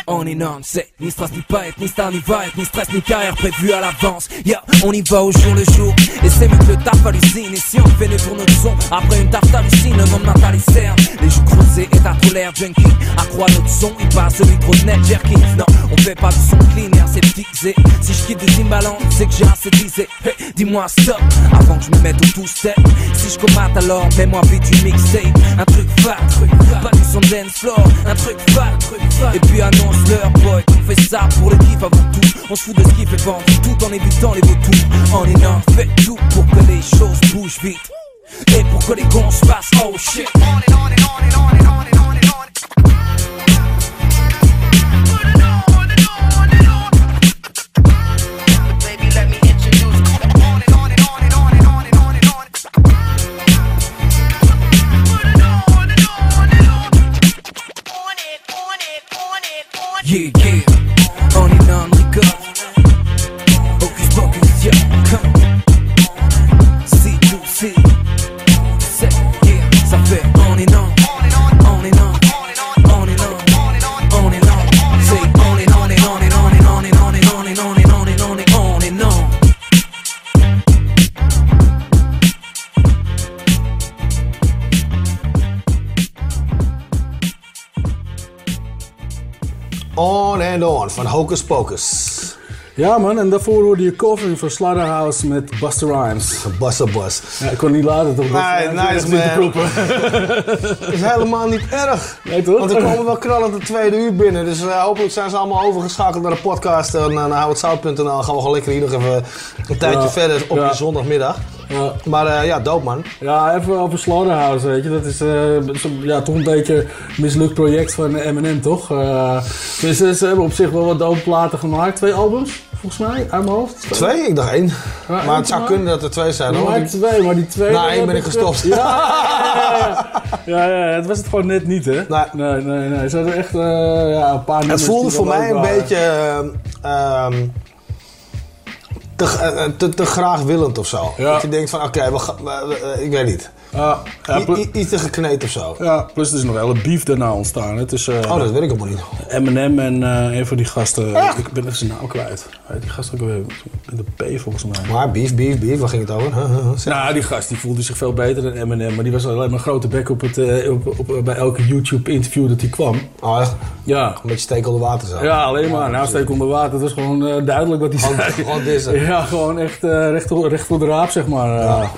On 0.09 0.18
non, 0.35 0.59
c'est 0.61 0.89
ni 0.99 1.11
stress 1.11 1.31
ni 1.31 1.39
être, 1.39 1.79
ni 1.79 1.87
star 1.87 2.11
ni 2.11 2.17
être, 2.17 2.57
ni 2.57 2.65
stress 2.65 2.87
ni 2.93 3.01
carrière 3.01 3.35
prévue 3.35 3.71
à 3.71 3.81
l'avance. 3.81 4.27
Yeah, 4.45 4.61
on 4.83 4.91
y 4.91 5.01
va 5.01 5.23
au 5.23 5.31
jour 5.31 5.53
le 5.53 5.63
jour. 5.75 5.93
Et 6.23 6.29
c'est 6.29 6.47
mieux 6.47 6.57
que 6.57 6.71
le 6.71 6.77
taf 6.77 7.05
hallucine. 7.05 7.53
Et 7.53 7.57
si 7.57 7.79
on 7.79 7.87
fait 7.97 8.07
le 8.07 8.17
pour 8.17 8.35
notre 8.35 8.53
son, 8.61 8.73
après 8.91 9.21
une 9.21 9.29
tarte 9.29 9.53
hallucine, 9.53 9.95
le 9.97 10.05
lendemain 10.11 10.33
t'as 10.39 10.51
les 10.51 10.59
cernes. 10.59 10.95
Les 11.21 11.29
joues 11.29 11.43
creusées 11.43 11.89
et 11.91 11.99
ta 11.99 12.15
colère 12.23 12.53
junkie. 12.55 12.83
Accroît 13.17 13.47
notre 13.49 13.69
son, 13.69 13.93
il 13.99 14.09
passe 14.09 14.39
le 14.39 14.45
micro 14.45 14.73
net 14.85 15.03
jerky. 15.05 15.35
Non, 15.57 15.65
on 15.91 15.97
fait 16.01 16.15
pas 16.15 16.29
du 16.29 16.39
son 16.49 16.57
clean 16.73 16.91
et 16.95 17.01
aseptisé. 17.01 17.75
Si 18.01 18.13
je 18.13 18.25
quitte 18.25 18.39
des 18.39 18.61
imbalans, 18.61 18.97
c'est 19.09 19.25
que 19.25 19.33
j'ai 19.33 19.45
aseptisé. 19.45 20.07
Hey, 20.25 20.33
dis-moi 20.55 20.87
stop, 20.87 21.21
avant 21.53 21.77
que 21.77 21.85
je 21.85 21.91
me 21.91 21.99
mette 21.99 22.17
au 22.17 22.41
tout 22.41 22.47
step. 22.47 22.75
Si 23.13 23.33
je 23.33 23.39
commate 23.39 23.75
alors, 23.77 24.07
mets-moi 24.17 24.41
vite 24.51 24.69
du 24.69 24.83
mixtape. 24.83 25.37
Un 25.57 25.65
truc 25.65 25.87
fat, 26.01 26.17
truc 26.29 26.49
pas 26.81 26.91
du 26.91 27.03
son 27.03 27.19
dance 27.21 27.53
floor. 27.53 27.83
Un 28.05 28.15
truc 28.15 28.37
fat, 28.51 28.71
truc 28.79 29.01
fat. 29.11 29.35
Et 29.35 29.39
puis 29.39 29.61
annonce 29.61 29.95
on 30.25 30.83
fait 30.83 31.01
ça 31.01 31.27
pour 31.39 31.49
le 31.51 31.57
kiff 31.57 31.77
avant 31.77 31.89
tout. 31.89 32.21
On 32.49 32.55
se 32.55 32.63
fout 32.63 32.75
de 32.75 32.83
ce 32.83 32.93
qui 32.93 33.05
fait 33.05 33.21
vendre 33.21 33.43
tout 33.63 33.85
en 33.85 33.91
évitant 33.91 34.33
les 34.33 34.41
vautours. 34.41 35.15
En 35.15 35.25
énorme, 35.25 35.61
fait 35.75 35.89
tout 36.03 36.17
pour 36.33 36.45
que 36.47 36.59
les 36.67 36.81
choses 36.81 37.19
bougent 37.33 37.59
vite. 37.63 37.91
Et 38.57 38.63
pour 38.65 38.85
que 38.85 38.93
les 38.93 39.03
cons 39.03 39.31
se 39.31 39.45
passent, 39.45 39.71
oh 39.83 39.95
shit. 39.97 40.27
Yeah, 40.35 40.59
yeah. 40.67 41.89
On 41.93 41.98
Yeah. 60.09 60.38
Bring 89.99 90.55
It 90.55 90.63
On 90.63 90.89
van 90.89 91.05
Hocus 91.05 91.43
Pocus. 91.43 92.37
Ja 92.73 92.97
man, 92.97 93.19
en 93.19 93.29
daarvoor 93.29 93.63
hoorde 93.63 93.83
je 93.83 93.95
covering 93.95 94.39
van 94.39 94.49
Slaughterhouse 94.49 95.27
met 95.27 95.59
Buster 95.59 95.87
Rhymes. 95.87 96.45
Buster 96.59 96.91
Bus. 96.91 97.21
Ja, 97.39 97.49
ik 97.49 97.57
kon 97.57 97.71
niet 97.71 97.83
laten 97.83 98.15
toch? 98.15 98.25
Nee, 98.29 98.67
nice 98.67 99.07
man. 99.07 99.51
Dat 100.79 100.93
is 100.93 101.01
helemaal 101.01 101.47
niet 101.47 101.61
erg. 101.71 102.19
Nee 102.23 102.41
toch? 102.41 102.59
Want 102.59 102.71
er 102.71 102.81
komen 102.81 103.05
wel 103.05 103.17
knallend 103.17 103.53
de 103.53 103.59
tweede 103.59 103.97
uur 103.97 104.15
binnen. 104.15 104.45
Dus 104.45 104.61
eh, 104.61 104.83
hopelijk 104.83 105.11
zijn 105.11 105.29
ze 105.29 105.37
allemaal 105.37 105.63
overgeschakeld 105.63 106.23
naar 106.23 106.31
de 106.31 106.41
podcast. 106.41 106.93
En 106.95 107.11
uh, 107.11 107.25
naar 107.25 107.29
houwitzout.nl 107.29 107.93
gaan 108.23 108.35
we 108.35 108.41
gewoon 108.41 108.53
lekker 108.53 108.71
hier 108.71 108.81
nog 108.81 108.93
even 108.93 109.23
een 109.67 109.77
tijdje 109.77 109.99
Ja, 109.99 110.09
verder 110.09 110.45
op 110.49 110.57
ja. 110.57 110.67
je 110.67 110.75
zondagmiddag. 110.75 111.37
Ja. 111.69 111.93
Maar 112.05 112.27
eh, 112.27 112.45
ja, 112.45 112.59
doop 112.59 112.83
man. 112.83 113.03
Ja, 113.19 113.55
even 113.55 113.79
over 113.79 113.99
Slaughterhouse, 113.99 114.67
weet 114.67 114.83
je. 114.83 114.89
Dat 114.89 115.05
is 115.05 115.21
eh, 115.21 116.01
ja, 116.01 116.21
toch 116.21 116.35
een 116.35 116.43
beetje 116.43 116.75
een 116.75 116.87
mislukt 117.17 117.53
project 117.53 117.93
van 117.93 118.15
Eminem, 118.15 118.61
toch? 118.61 118.91
Eh, 118.91 119.41
dus 119.81 119.97
ze 119.97 120.25
hebben 120.25 120.45
op 120.45 120.53
zich 120.53 120.69
wel 120.69 120.85
wat 120.85 120.99
dope 120.99 121.19
platen 121.19 121.59
gemaakt. 121.59 121.95
Twee 121.95 122.13
albums, 122.13 122.63
volgens 122.75 122.97
mij, 123.07 123.17
uit 123.29 123.43
mijn 123.43 123.55
hoofd. 123.55 123.91
Twee? 123.91 124.27
Ik 124.27 124.35
dacht 124.35 124.51
één. 124.53 124.65
Ja, 124.67 124.73
maar 125.07 125.23
één 125.23 125.33
het 125.35 125.47
zou 125.47 125.59
maar. 125.59 125.69
kunnen 125.69 125.87
dat 125.87 126.03
er 126.03 126.09
twee 126.11 126.31
zijn. 126.31 126.55
Hoor. 126.55 126.69
maar 126.69 126.85
twee, 126.85 127.21
maar 127.21 127.35
die 127.35 127.47
twee... 127.47 127.71
Na 127.71 127.89
één 127.89 128.05
ben 128.05 128.15
ik 128.15 128.23
gestopt. 128.23 128.63
Ja, 130.45 130.65
ja, 130.65 130.95
het 130.95 131.05
was 131.05 131.17
het 131.17 131.27
gewoon 131.27 131.45
net 131.45 131.67
niet, 131.67 131.85
hè? 131.85 131.91
Nee. 131.93 132.23
Nee, 132.33 132.61
nee, 132.61 132.89
nee. 132.89 133.09
Ze 133.09 133.15
hadden 133.15 133.35
echt 133.35 133.51
ja, 133.51 134.31
een 134.31 134.43
paar 134.43 134.63
Het 134.67 134.81
voelde 134.83 135.09
voor 135.09 135.27
mij 135.27 135.49
een 135.49 135.55
waren. 135.55 135.77
beetje 135.77 135.95
ehm, 136.81 137.35
te, 139.19 139.37
eh, 139.39 139.63
eh, 139.63 139.71
te, 139.77 139.89
te 139.89 140.05
graagwillend 140.05 140.77
of 140.77 140.87
zo. 140.87 141.13
Dat 141.17 141.41
je 141.41 141.49
denkt 141.49 141.69
van, 141.69 141.83
oké, 141.83 142.09
okay, 142.11 143.03
ik 143.03 143.11
weet 143.11 143.25
niet. 143.25 143.49
Ja, 143.73 143.97
ja, 144.25 144.39
I- 144.39 144.45
pl- 144.45 144.55
i- 144.57 144.69
iets 144.73 144.89
te 144.89 144.99
gekneed 144.99 145.43
of 145.43 145.49
zo. 145.49 145.75
Ja, 145.79 146.05
plus 146.13 146.31
er 146.31 146.37
is 146.37 146.43
nog 146.43 146.55
een 146.55 146.61
hele 146.61 146.81
beef 146.81 147.03
daarna 147.03 147.33
ontstaan. 147.33 147.77
Eh, 147.79 148.31
Oh, 148.31 148.37
dat 148.37 148.51
weet 148.51 148.61
ik 148.61 148.69
helemaal 148.71 148.87
niet. 148.87 148.99
Eminem 149.27 149.79
en 149.79 150.03
eh, 150.03 150.37
een 150.37 150.45
van 150.45 150.57
die 150.57 150.65
gasten. 150.65 151.07
Ik 151.37 151.51
ben 151.53 151.63
even 151.65 151.75
zijn 151.77 151.89
naam 151.89 152.07
kwijt. 152.07 152.45
Die 152.79 152.89
gast 152.89 153.13
ook 153.13 153.19
weer 153.19 153.41
met 153.89 153.97
de 154.17 154.25
P 154.35 154.39
volgens 154.39 154.65
mij. 154.65 154.79
Maar 154.91 155.11
beef, 155.11 155.35
beef, 155.35 155.59
beef, 155.59 155.79
waar 155.79 155.89
ging 155.89 156.01
het 156.01 156.11
over? 156.11 156.33
Huh, 156.33 156.45
huh, 156.45 156.55
huh. 156.57 156.71
Zeg. 156.75 156.93
Nou, 156.93 157.13
die 157.13 157.23
gast 157.23 157.47
die 157.49 157.57
voelde 157.57 157.81
zich 157.81 157.97
veel 157.97 158.13
beter 158.13 158.43
dan 158.43 158.51
Eminem. 158.51 158.93
Maar 158.95 159.03
die 159.03 159.13
was 159.13 159.25
alleen 159.25 159.37
maar 159.37 159.49
een 159.49 159.59
grote 159.59 159.87
bek 159.87 160.09
op 160.09 160.21
het, 160.21 160.37
eh, 160.37 160.71
op, 160.71 160.87
op, 160.99 161.21
bij 161.23 161.35
elke 161.35 161.67
YouTube-interview 161.67 162.47
dat 162.49 162.61
hij 162.61 162.69
kwam. 162.69 162.99
Oh, 163.19 163.39
echt? 163.41 163.55
Ja. 163.83 164.07
Een 164.07 164.15
beetje 164.23 164.37
steek 164.37 164.67
onder 164.67 164.81
water 164.81 165.07
zo. 165.07 165.23
Ja, 165.23 165.43
alleen 165.43 165.71
maar. 165.71 165.89
Nou, 165.89 166.07
steek 166.07 166.29
onder 166.29 166.47
water. 166.47 166.71
Het 166.71 166.81
was 166.81 166.93
gewoon 166.93 167.45
duidelijk 167.45 167.81
wat 167.81 167.93
hij 167.93 168.01
zei. 168.01 168.31
gewoon. 168.31 168.63
Ja, 169.09 169.21
gewoon 169.23 169.59
echt 169.59 169.83
recht, 169.83 170.27
voor- 170.27 170.49
recht 170.49 170.65
voor 170.65 170.79
de 170.79 170.85
raap, 170.85 171.09
zeg 171.09 171.27
maar. 171.27 171.89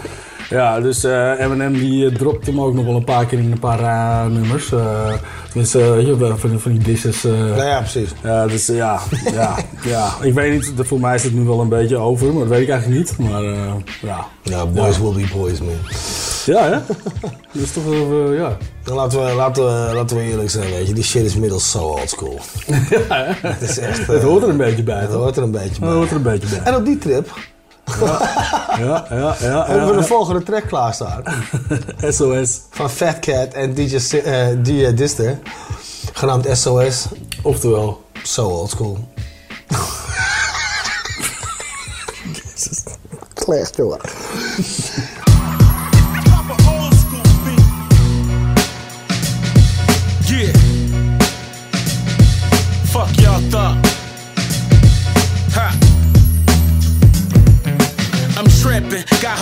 Ja. 0.51 0.79
dus 0.79 1.03
eh 1.03 1.39
Eminem 1.39 1.73
die 1.73 2.05
eh, 2.05 2.15
dropte 2.15 2.49
hem 2.49 2.61
ook 2.61 2.73
nog 2.73 2.85
wel 2.85 2.95
een 2.95 3.03
paar 3.03 3.25
keer 3.25 3.39
in 3.39 3.51
een 3.51 3.59
paar 3.59 3.79
eh, 3.79 4.31
nummers. 4.31 4.71
Eh 4.71 5.13
tenminste, 5.47 5.79
eh, 6.19 6.33
van, 6.35 6.49
die- 6.49 6.59
van 6.59 6.71
die 6.71 6.83
disses. 6.83 7.23
eh. 7.25 7.55
Ja, 7.57 7.63
ja, 7.63 7.79
precies. 7.79 8.09
Dus 8.47 8.69
eh, 8.69 8.75
ja, 8.75 8.99
ja, 9.33 9.55
ja. 9.83 10.09
Ik 10.21 10.33
weet 10.33 10.51
niet, 10.51 10.73
voor 10.87 10.99
mij 10.99 11.15
is 11.15 11.23
het 11.23 11.33
nu 11.33 11.41
wel 11.43 11.59
een 11.59 11.69
beetje 11.69 11.97
over, 11.97 12.27
maar 12.27 12.39
dat 12.39 12.47
weet 12.47 12.61
ik 12.61 12.69
eigenlijk 12.69 12.99
niet. 13.19 13.29
Maar 13.29 13.43
eh, 13.43 13.73
ja. 14.01 14.27
Ja, 14.43 14.65
boys 14.65 14.99
will 14.99 15.13
be 15.13 15.27
boys, 15.33 15.59
man. 15.59 15.69
Ja, 16.45 16.63
hè? 16.63 16.77
Dat 17.53 17.63
is 17.63 17.71
toch 17.71 17.85
wel, 17.85 18.29
eh, 18.31 18.37
ja. 18.37 18.57
Dan 18.83 18.95
laten 18.95 19.25
we, 19.25 19.33
laten, 19.33 19.63
we, 19.63 19.93
laten 19.95 20.17
we 20.17 20.23
eerlijk 20.23 20.49
zijn, 20.49 20.69
weet 20.71 20.87
je. 20.87 20.93
Die 20.93 21.03
shit 21.03 21.25
is 21.25 21.35
middels 21.35 21.71
zo 21.71 21.77
old 21.79 22.09
school. 22.09 22.39
ja 22.89 23.05
hè? 23.07 23.47
Het 23.49 23.61
is 23.61 23.77
echt... 23.77 24.07
Het 24.07 24.17
eh, 24.17 24.23
hoort 24.23 24.43
er 24.43 24.49
een 24.49 24.57
beetje 24.57 24.83
bij, 24.83 24.99
Het 24.99 25.11
hoort 25.11 25.37
er 25.37 25.43
een 25.43 25.51
beetje 25.51 25.79
bij. 25.79 25.87
Het 25.89 25.97
hoort 25.97 26.09
er 26.09 26.15
een 26.15 26.21
beetje 26.21 26.47
bij. 26.47 26.59
En 26.63 26.75
op 26.75 26.85
die 26.85 26.97
trip 26.97 27.29
Ja, 27.85 29.05
ja, 29.09 29.35
ja. 29.39 29.65
hebben 29.67 29.87
we 29.89 29.95
de 29.95 30.03
volgende 30.03 30.43
track 30.43 30.67
klaarstaan. 30.67 31.23
SOS. 32.09 32.59
Van 32.69 32.89
Fat 32.89 33.19
Cat 33.19 33.53
en 33.53 33.73
DJ, 33.73 33.97
Si- 33.97 34.17
eh, 34.17 34.47
DJ 34.63 34.93
Dister. 34.93 35.39
Genaamd 36.13 36.47
SOS. 36.51 37.05
Oftewel. 37.43 38.01
So 38.23 38.43
old 38.49 38.69
school. 38.69 38.97
Slecht, 43.35 43.75
jongen. 43.75 43.99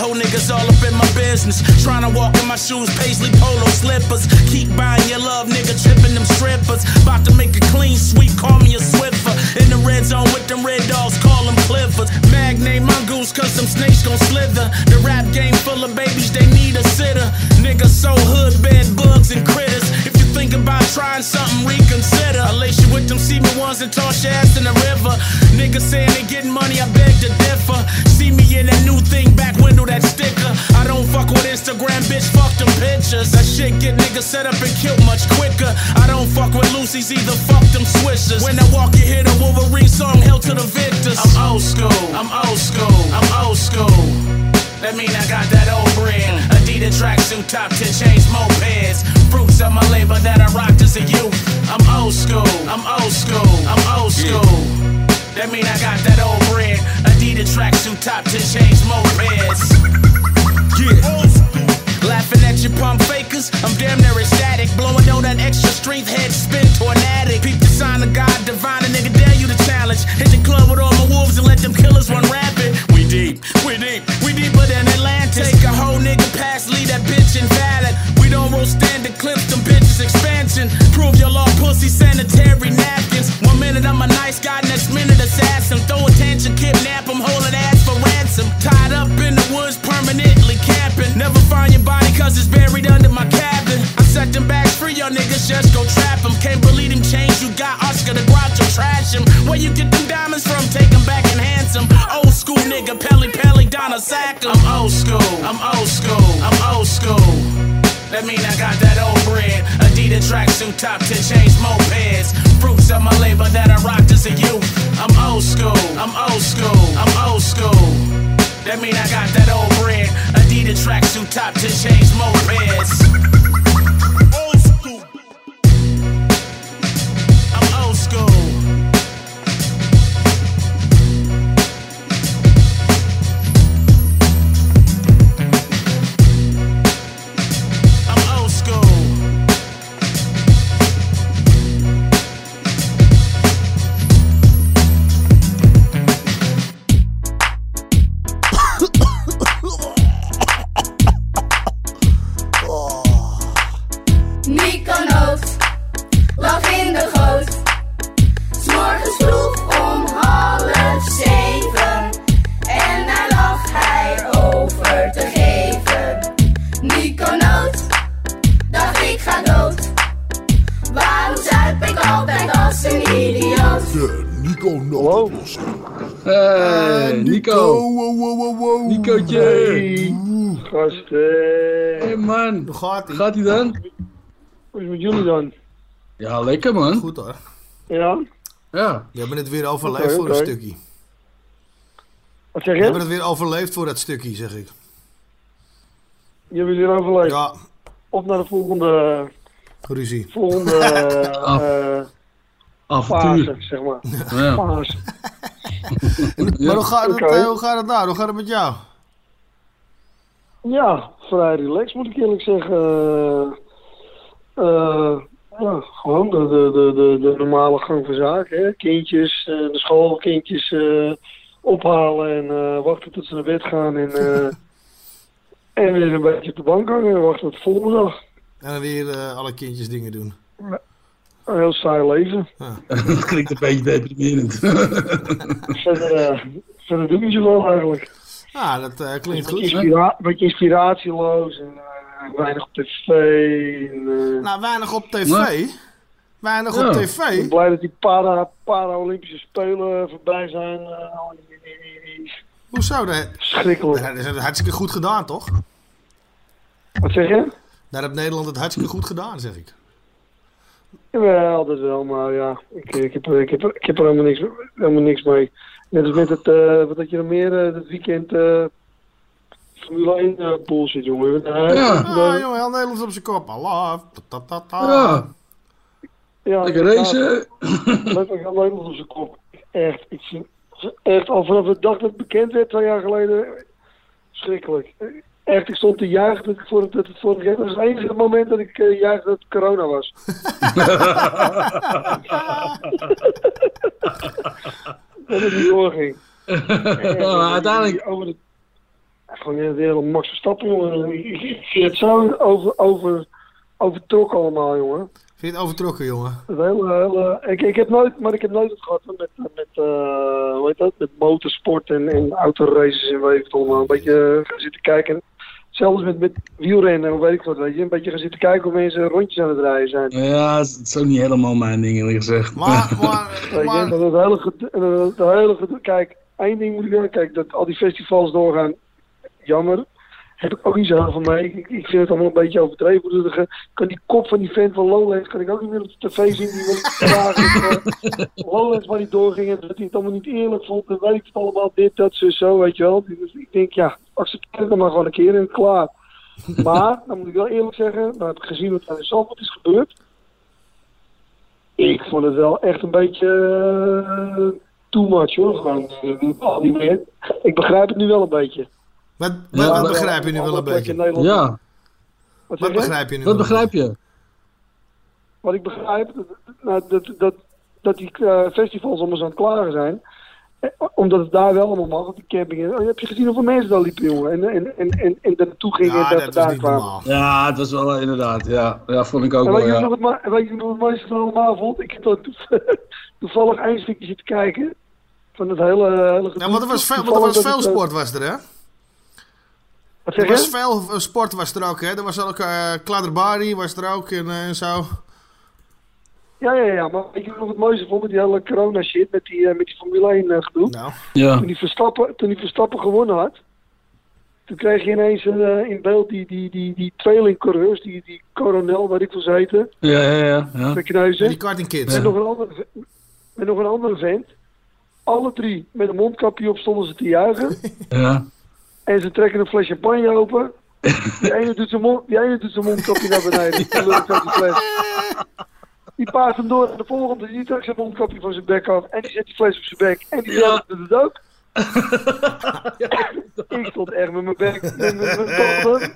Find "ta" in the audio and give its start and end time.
274.12-274.20, 274.28-274.40, 274.46-274.60, 274.68-274.86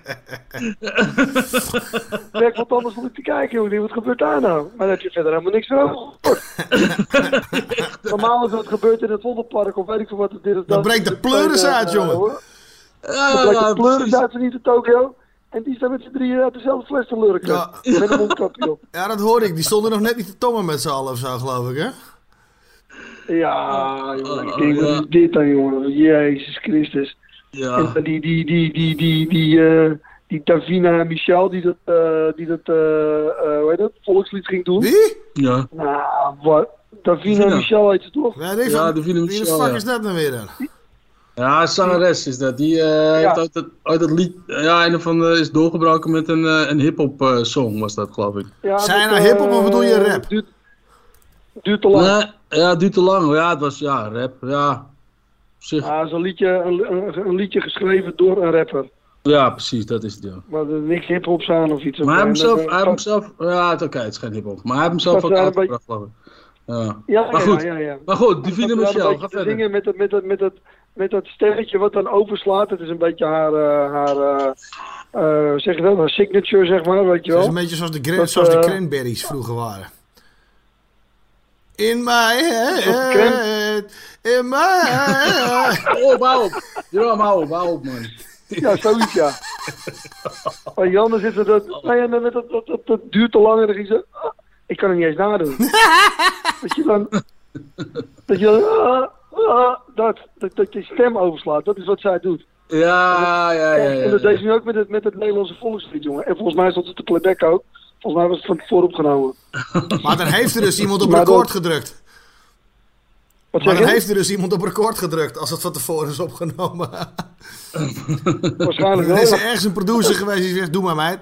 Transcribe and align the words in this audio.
Bek 2.32 2.56
wat 2.56 2.70
anders 2.72 2.94
stond 2.94 3.06
ik 3.08 3.14
te 3.14 3.22
kijken. 3.22 3.56
Jongen. 3.56 3.80
Wat 3.80 3.92
gebeurt 3.92 4.18
daar 4.18 4.40
nou? 4.40 4.68
Maar 4.76 4.88
heb 4.88 5.00
je 5.00 5.10
verder 5.10 5.32
helemaal 5.32 5.52
niks 5.52 5.70
over. 5.70 6.08
Normaal 8.02 8.44
is 8.44 8.50
dat 8.50 8.66
gebeurt 8.66 9.02
in 9.02 9.10
het 9.10 9.20
Vondelpark 9.20 9.76
of 9.76 9.86
weet 9.86 10.00
ik 10.00 10.08
veel 10.08 10.16
wat 10.16 10.32
het 10.32 10.46
is. 10.46 10.56
Dan 10.66 10.82
breekt 10.82 11.08
de 11.08 11.16
pleuris 11.16 11.64
uit, 11.64 11.92
jongen. 11.92 12.32
Ja, 13.06 13.50
ja, 13.52 13.74
de 13.74 13.80
precies. 13.82 14.14
uit 14.14 14.30
van 14.32 14.40
niet 14.40 14.52
in 14.52 14.62
Tokio. 14.62 15.14
En 15.50 15.62
die 15.62 15.74
staan 15.76 15.90
met 15.90 16.02
z'n 16.02 16.10
drieën 16.12 16.40
uit 16.40 16.52
dezelfde 16.54 16.86
fles 16.86 17.08
te 17.08 17.18
lurken. 17.18 17.48
Ja. 17.48 17.70
Met 17.82 18.10
een 18.10 18.18
mondkapje 18.18 18.70
op. 18.70 18.80
Ja, 18.92 19.06
dat 19.08 19.20
hoorde 19.20 19.46
ik. 19.46 19.54
Die 19.54 19.64
stonden 19.64 19.90
nog 19.90 20.00
net 20.00 20.16
niet 20.16 20.26
te 20.26 20.38
tongen 20.38 20.64
met 20.64 20.80
z'n 20.80 20.88
allen 20.88 21.12
of 21.12 21.18
zo, 21.18 21.38
geloof 21.38 21.70
ik, 21.70 21.76
hè? 21.76 21.88
Ja, 23.34 24.14
jongen. 24.16 24.42
Ik 24.46 24.52
Oh, 24.52 24.58
denk, 24.58 24.74
ja. 24.74 24.80
wat 24.82 24.90
is 24.90 25.06
dit 25.08 25.32
dan, 25.32 25.48
jongen? 25.48 25.90
Jezus 25.92 26.58
Christus. 26.58 27.16
Ja. 27.50 27.76
En 27.76 27.90
dan 27.94 28.02
die, 28.02 28.20
die, 28.20 28.44
die, 28.46 28.72
die, 28.72 28.96
die, 28.96 29.28
die, 29.28 29.66
eh, 29.68 29.90
die 30.26 30.40
Davina 30.44 31.04
Michel, 31.04 31.50
die 31.50 31.62
dat, 31.62 31.76
eh, 31.84 32.26
die 32.36 32.46
dat, 32.46 32.60
eh, 32.64 32.74
eh, 32.74 33.60
hoe 33.60 33.66
heet 33.68 33.78
dat, 33.78 33.92
volkslied 34.02 34.46
ging 34.46 34.64
doen. 34.64 34.80
Wie? 34.80 35.16
Ja. 35.32 35.66
Nou, 35.70 36.34
wat, 36.42 36.68
Davina. 37.02 37.54
Michel 37.54 37.90
heet 37.90 38.02
ze 38.02 38.10
toch? 38.10 38.34
Ja, 38.40 38.52
Ja, 38.52 38.68
van- 38.70 38.94
Davina 38.94 39.02
wie 39.02 39.14
de 39.14 39.20
Michel, 39.20 39.58
fuck 39.58 39.68
ja. 39.70 39.74
is 39.74 39.84
dat 39.84 40.02
nou 40.02 40.14
weer 40.14 40.30
dan? 40.30 40.46
Ja, 41.34 41.66
zangeres 41.66 42.26
is 42.26 42.38
dat. 42.38 42.56
Die 42.56 42.80
eh, 42.82 43.12
heeft 43.12 43.38
uit 43.38 43.54
het, 43.54 43.68
uit 43.82 44.00
het 44.00 44.10
lied... 44.10 44.36
Ja, 44.46 44.86
een 44.86 45.00
van 45.00 45.18
de, 45.20 45.38
is 45.40 45.50
doorgebroken 45.50 46.10
met 46.10 46.28
een, 46.28 46.44
eh, 46.44 46.70
een 46.70 46.80
hip-hop 46.80 47.22
eh, 47.22 47.42
song, 47.42 47.78
was 47.78 47.94
dat, 47.94 48.08
geloof 48.12 48.36
ik. 48.36 48.46
Ja, 48.62 48.78
Zijn 48.78 49.08
dat, 49.08 49.18
nou 49.18 49.28
hip-hop 49.28 49.50
of 49.52 49.64
bedoel 49.64 49.82
je 49.82 50.04
rap? 50.04 50.28
Duurt, 50.28 50.46
duurt 51.62 51.80
te 51.82 51.88
lang. 51.88 52.06
Nee, 52.06 52.60
ja, 52.60 52.68
het 52.68 52.80
duurt 52.80 52.92
te 52.92 53.00
lang. 53.00 53.34
Ja, 53.34 53.50
het 53.50 53.60
was 53.60 53.78
ja, 53.78 54.08
rap. 54.08 54.32
Ja, 54.40 54.70
op 55.56 55.62
zich. 55.62 55.84
Ja, 55.86 56.06
zo'n 56.06 56.20
liedje, 56.20 56.48
een, 56.48 56.92
een, 56.92 57.26
een 57.26 57.34
liedje 57.34 57.60
geschreven 57.60 58.12
door 58.16 58.42
een 58.42 58.50
rapper. 58.52 58.88
Ja, 59.22 59.50
precies, 59.50 59.86
dat 59.86 60.04
is 60.04 60.14
het, 60.14 60.22
ja. 60.22 60.34
Maar 60.46 60.60
er 60.70 60.80
niks 60.80 61.06
hip-hop 61.06 61.42
aan 61.42 61.72
of 61.72 61.82
iets. 61.82 61.98
Maar 61.98 62.16
hij 62.16 62.26
heeft 62.26 62.42
En 62.42 62.48
hem 62.48 62.56
zelf, 62.56 62.60
dat, 62.60 62.68
hij 62.70 62.76
heeft 62.76 62.86
hem 62.88 62.98
zelf, 62.98 63.32
ja, 63.38 63.70
het, 63.70 63.82
oké, 63.82 63.98
het 63.98 64.12
is 64.12 64.18
geen 64.18 64.32
hip-hop. 64.32 64.62
Maar 64.62 64.76
hij 64.76 64.88
heeft 64.88 64.88
hem 64.90 64.98
zelf 64.98 65.20
Dat 65.22 65.30
ook 65.30 65.36
uitgebracht, 65.36 65.82
geloof 65.84 66.02
ik. 66.02 66.32
Ja. 66.66 66.96
Ja, 67.06 67.30
maar 67.30 67.40
ja, 67.40 67.46
goed, 67.52 67.62
ja, 67.62 67.76
ja. 67.76 67.96
maar 68.04 68.16
goed, 68.16 68.44
Divine 68.44 68.66
Dat- 68.66 68.78
dat 68.78 68.94
Michel, 68.94 69.18
ga 69.18 69.28
verder. 69.28 69.50
zingen 69.52 69.70
met 69.70 69.84
dat, 69.84 69.96
met, 69.96 70.10
dat, 70.10 70.24
met, 70.24 70.38
dat, 70.38 70.52
met 70.94 71.10
dat 71.10 71.26
sterretje 71.26 71.78
wat 71.78 71.92
dan 71.92 72.08
overslaat. 72.08 72.70
Het 72.70 72.80
is 72.80 72.88
een 72.88 72.98
beetje 72.98 73.26
haar, 73.26 73.52
eh, 73.52 73.92
haar 73.92 74.16
eh, 74.16 74.52
eh, 75.10 75.58
zeg 75.58 75.76
je 75.76 75.82
dat, 75.82 75.96
haar 75.96 76.08
signature, 76.08 76.66
zeg 76.66 76.84
maar, 76.84 77.06
weet 77.06 77.24
je 77.24 77.32
Het 77.32 77.32
wel. 77.32 77.40
is 77.40 77.46
een 77.46 77.54
beetje 77.54 77.76
zoals 77.76 77.90
de, 77.90 78.16
Dat, 78.16 78.30
zoals 78.30 78.50
de 78.50 78.58
cranberries 78.58 79.26
vroeger 79.26 79.54
waren. 79.54 79.86
In 81.74 82.04
my 82.04 82.42
head, 82.42 83.84
in 84.22 84.48
my 84.48 84.80
head. 84.82 85.96
Oh, 86.02 86.20
hou 86.26 86.44
op. 86.44 86.62
Ja, 86.90 87.16
hou 87.16 87.42
op, 87.44 87.50
hou 87.50 87.68
op, 87.68 87.84
man. 87.84 88.06
Ja, 88.46 88.76
zoiets, 88.76 89.12
ja. 89.12 89.30
Maar 90.74 90.88
Jan, 90.88 91.10
dan 91.10 91.20
zit 91.20 91.36
er 91.36 91.44
dat, 91.44 91.66
nou 91.66 91.96
ja, 91.96 92.06
dan, 92.06 92.22
dat, 92.22 92.50
dat, 92.50 92.66
dat, 92.66 92.86
dat 92.86 93.00
duurt 93.10 93.32
te 93.32 93.38
lang 93.38 93.60
en 93.60 93.66
dan 93.66 93.76
ging 93.76 93.86
ze, 93.86 94.04
ah, 94.10 94.30
ik 94.66 94.76
kan 94.76 94.88
het 94.88 94.98
niet 94.98 95.06
eens 95.06 95.16
nadoen. 95.16 95.56
dat 96.62 96.74
je 96.76 96.82
dan, 96.86 97.08
dat 98.24 98.38
je 98.38 98.44
dan, 98.44 99.08
ah, 99.34 99.76
dat, 99.94 100.18
dat, 100.38 100.50
dat 100.56 100.72
je 100.72 100.82
stem 100.82 101.18
overslaat, 101.18 101.64
dat 101.64 101.76
is 101.76 101.84
wat 101.84 102.00
zij 102.00 102.18
doet. 102.20 102.44
Ja, 102.68 102.78
ja, 103.52 103.52
ja. 103.52 103.74
ja, 103.74 104.02
En 104.02 104.10
dat 104.10 104.22
deed 104.22 104.38
ze 104.38 104.44
nu 104.44 104.52
ook 104.52 104.64
met 104.64 104.74
het, 104.74 104.88
met 104.88 105.04
het 105.04 105.14
Nederlandse 105.16 105.54
volkslied, 105.54 106.02
jongen. 106.04 106.26
En 106.26 106.36
volgens 106.36 106.56
mij 106.56 106.70
stond 106.70 106.86
het 106.86 106.96
te 106.96 107.02
playback 107.02 107.42
ook. 107.42 107.62
Volgens 108.00 108.22
mij 108.22 108.26
was 108.30 108.36
het 108.36 108.46
van 108.46 108.56
tevoren 108.56 108.84
opgenomen. 108.88 109.34
Maar 110.02 110.16
dan 110.16 110.26
heeft 110.26 110.54
er 110.54 110.60
dus 110.62 110.80
iemand 110.80 111.02
op 111.02 111.12
record 111.12 111.26
dat- 111.26 111.50
gedrukt. 111.50 112.02
Wat 113.50 113.64
Maar 113.64 113.74
zeg 113.74 113.84
dan 113.84 113.92
heeft 113.94 114.08
er 114.08 114.14
dus 114.14 114.30
iemand 114.30 114.52
op 114.52 114.62
record 114.62 114.98
gedrukt 114.98 115.38
als 115.38 115.50
het 115.50 115.60
van 115.60 115.72
tevoren 115.72 116.08
is 116.08 116.20
opgenomen. 116.20 116.90
Waarschijnlijk 118.56 119.08
Er 119.08 119.14
wel. 119.14 119.22
is 119.22 119.30
er 119.30 119.42
ergens 119.42 119.64
een 119.64 119.72
producer 119.72 120.14
geweest 120.14 120.42
die 120.42 120.54
zegt, 120.54 120.72
doe 120.72 120.82
maar 120.82 120.94
meid. 120.94 121.20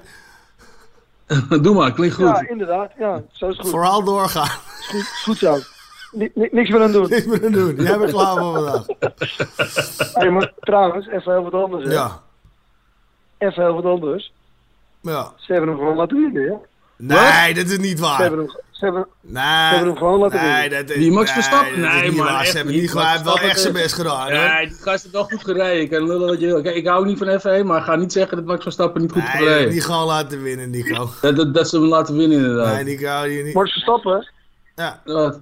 Doe 1.63 1.75
maar, 1.75 1.93
klinkt 1.93 2.15
goed. 2.15 2.25
Ja, 2.25 2.49
inderdaad. 2.49 2.91
Ja, 2.99 3.23
zo 3.33 3.49
is 3.49 3.59
goed. 3.59 3.71
Vooral 3.71 4.05
doorgaan. 4.05 4.45
Is 4.81 4.87
goed, 4.89 5.01
is 5.01 5.23
goed 5.25 5.37
zo. 5.39 5.59
Ni- 6.13 6.31
ni- 6.35 6.49
niks 6.51 6.71
meer 6.71 6.83
aan 6.83 6.93
doen. 6.93 7.09
Niks 7.09 7.25
meer 7.27 7.45
aan 7.45 7.53
doen. 7.53 7.75
Jij 7.77 7.99
bent 7.99 8.11
klaar 8.11 8.37
voor 8.37 8.53
vandaag. 8.55 8.85
Hey, 10.15 10.31
maar 10.31 10.53
trouwens, 10.61 11.07
even 11.09 11.33
heel 11.33 11.43
wat 11.51 11.55
anders. 11.63 11.85
Hè. 11.85 11.93
Ja. 11.93 12.21
Even 13.39 13.63
heel 13.63 13.75
wat 13.75 13.85
anders. 13.85 14.33
Ja. 15.01 15.33
Ze 15.37 15.53
hebben 15.53 15.71
hem 15.71 15.79
gewoon 15.79 15.97
laten 15.97 16.17
winnen, 16.17 16.43
ja. 16.43 16.59
Nee, 16.97 17.55
dat 17.55 17.67
is 17.69 17.79
niet 17.79 17.99
Ze 17.99 18.05
waar. 18.05 18.19
hebben 18.21 18.39
hem, 18.39 18.49
ze 18.71 18.85
hebben, 18.85 19.07
Nee, 19.21 19.43
ze 19.43 19.49
hebben 19.75 19.89
hem 19.89 19.97
gewoon 19.97 20.19
laten 20.19 20.41
nee, 20.41 20.61
winnen. 20.61 20.87
dat 20.87 20.97
is, 20.97 21.03
Die 21.03 21.13
Max 21.13 21.25
nee, 21.25 21.35
Verstappen? 21.35 21.81
Nee, 21.81 22.03
niet 22.09 22.17
man, 22.17 22.27
waar. 22.27 22.47
Ze 22.47 22.57
hebben 22.57 22.75
niet. 22.75 22.93
hij 22.93 23.11
heeft 23.11 23.23
wel 23.25 23.39
echt 23.39 23.61
zijn 23.61 23.73
best 23.73 23.95
gedaan. 23.95 24.33
hoor. 24.33 24.49
Nee, 24.53 24.67
die 24.69 24.77
gast 24.77 25.03
heeft 25.03 25.15
wel 25.15 25.25
goed 25.25 25.45
gereden. 25.45 25.81
Ik, 25.81 25.91
kan 25.91 26.07
lullen 26.07 26.29
wat 26.29 26.41
je 26.41 26.47
wil. 26.47 26.63
Kijk, 26.63 26.77
ik 26.77 26.87
hou 26.87 27.07
niet 27.07 27.19
van 27.19 27.41
F1, 27.41 27.65
maar 27.67 27.83
ga 27.83 27.97
niet 27.97 28.13
zeggen 28.13 28.37
dat 28.37 28.47
Max 28.47 28.63
Verstappen 28.63 29.01
niet 29.01 29.13
goed 29.13 29.23
heeft 29.23 29.35
Nee, 29.35 29.43
gereden. 29.49 29.73
niet 29.73 29.85
gewoon 29.85 30.07
laten 30.07 30.43
winnen, 30.43 30.71
Nico. 30.71 31.09
Dat, 31.21 31.37
dat, 31.37 31.55
dat 31.55 31.69
ze 31.69 31.77
hem 31.79 31.87
laten 31.89 32.17
winnen, 32.17 32.39
inderdaad. 32.39 32.75
Nee, 32.75 32.85
Nico, 32.85 33.23
die 33.23 33.45
niet. 33.45 33.55
Max 33.55 33.73
Verstappen, 33.73 34.29
Ja. 34.75 35.01
Wat? 35.05 35.41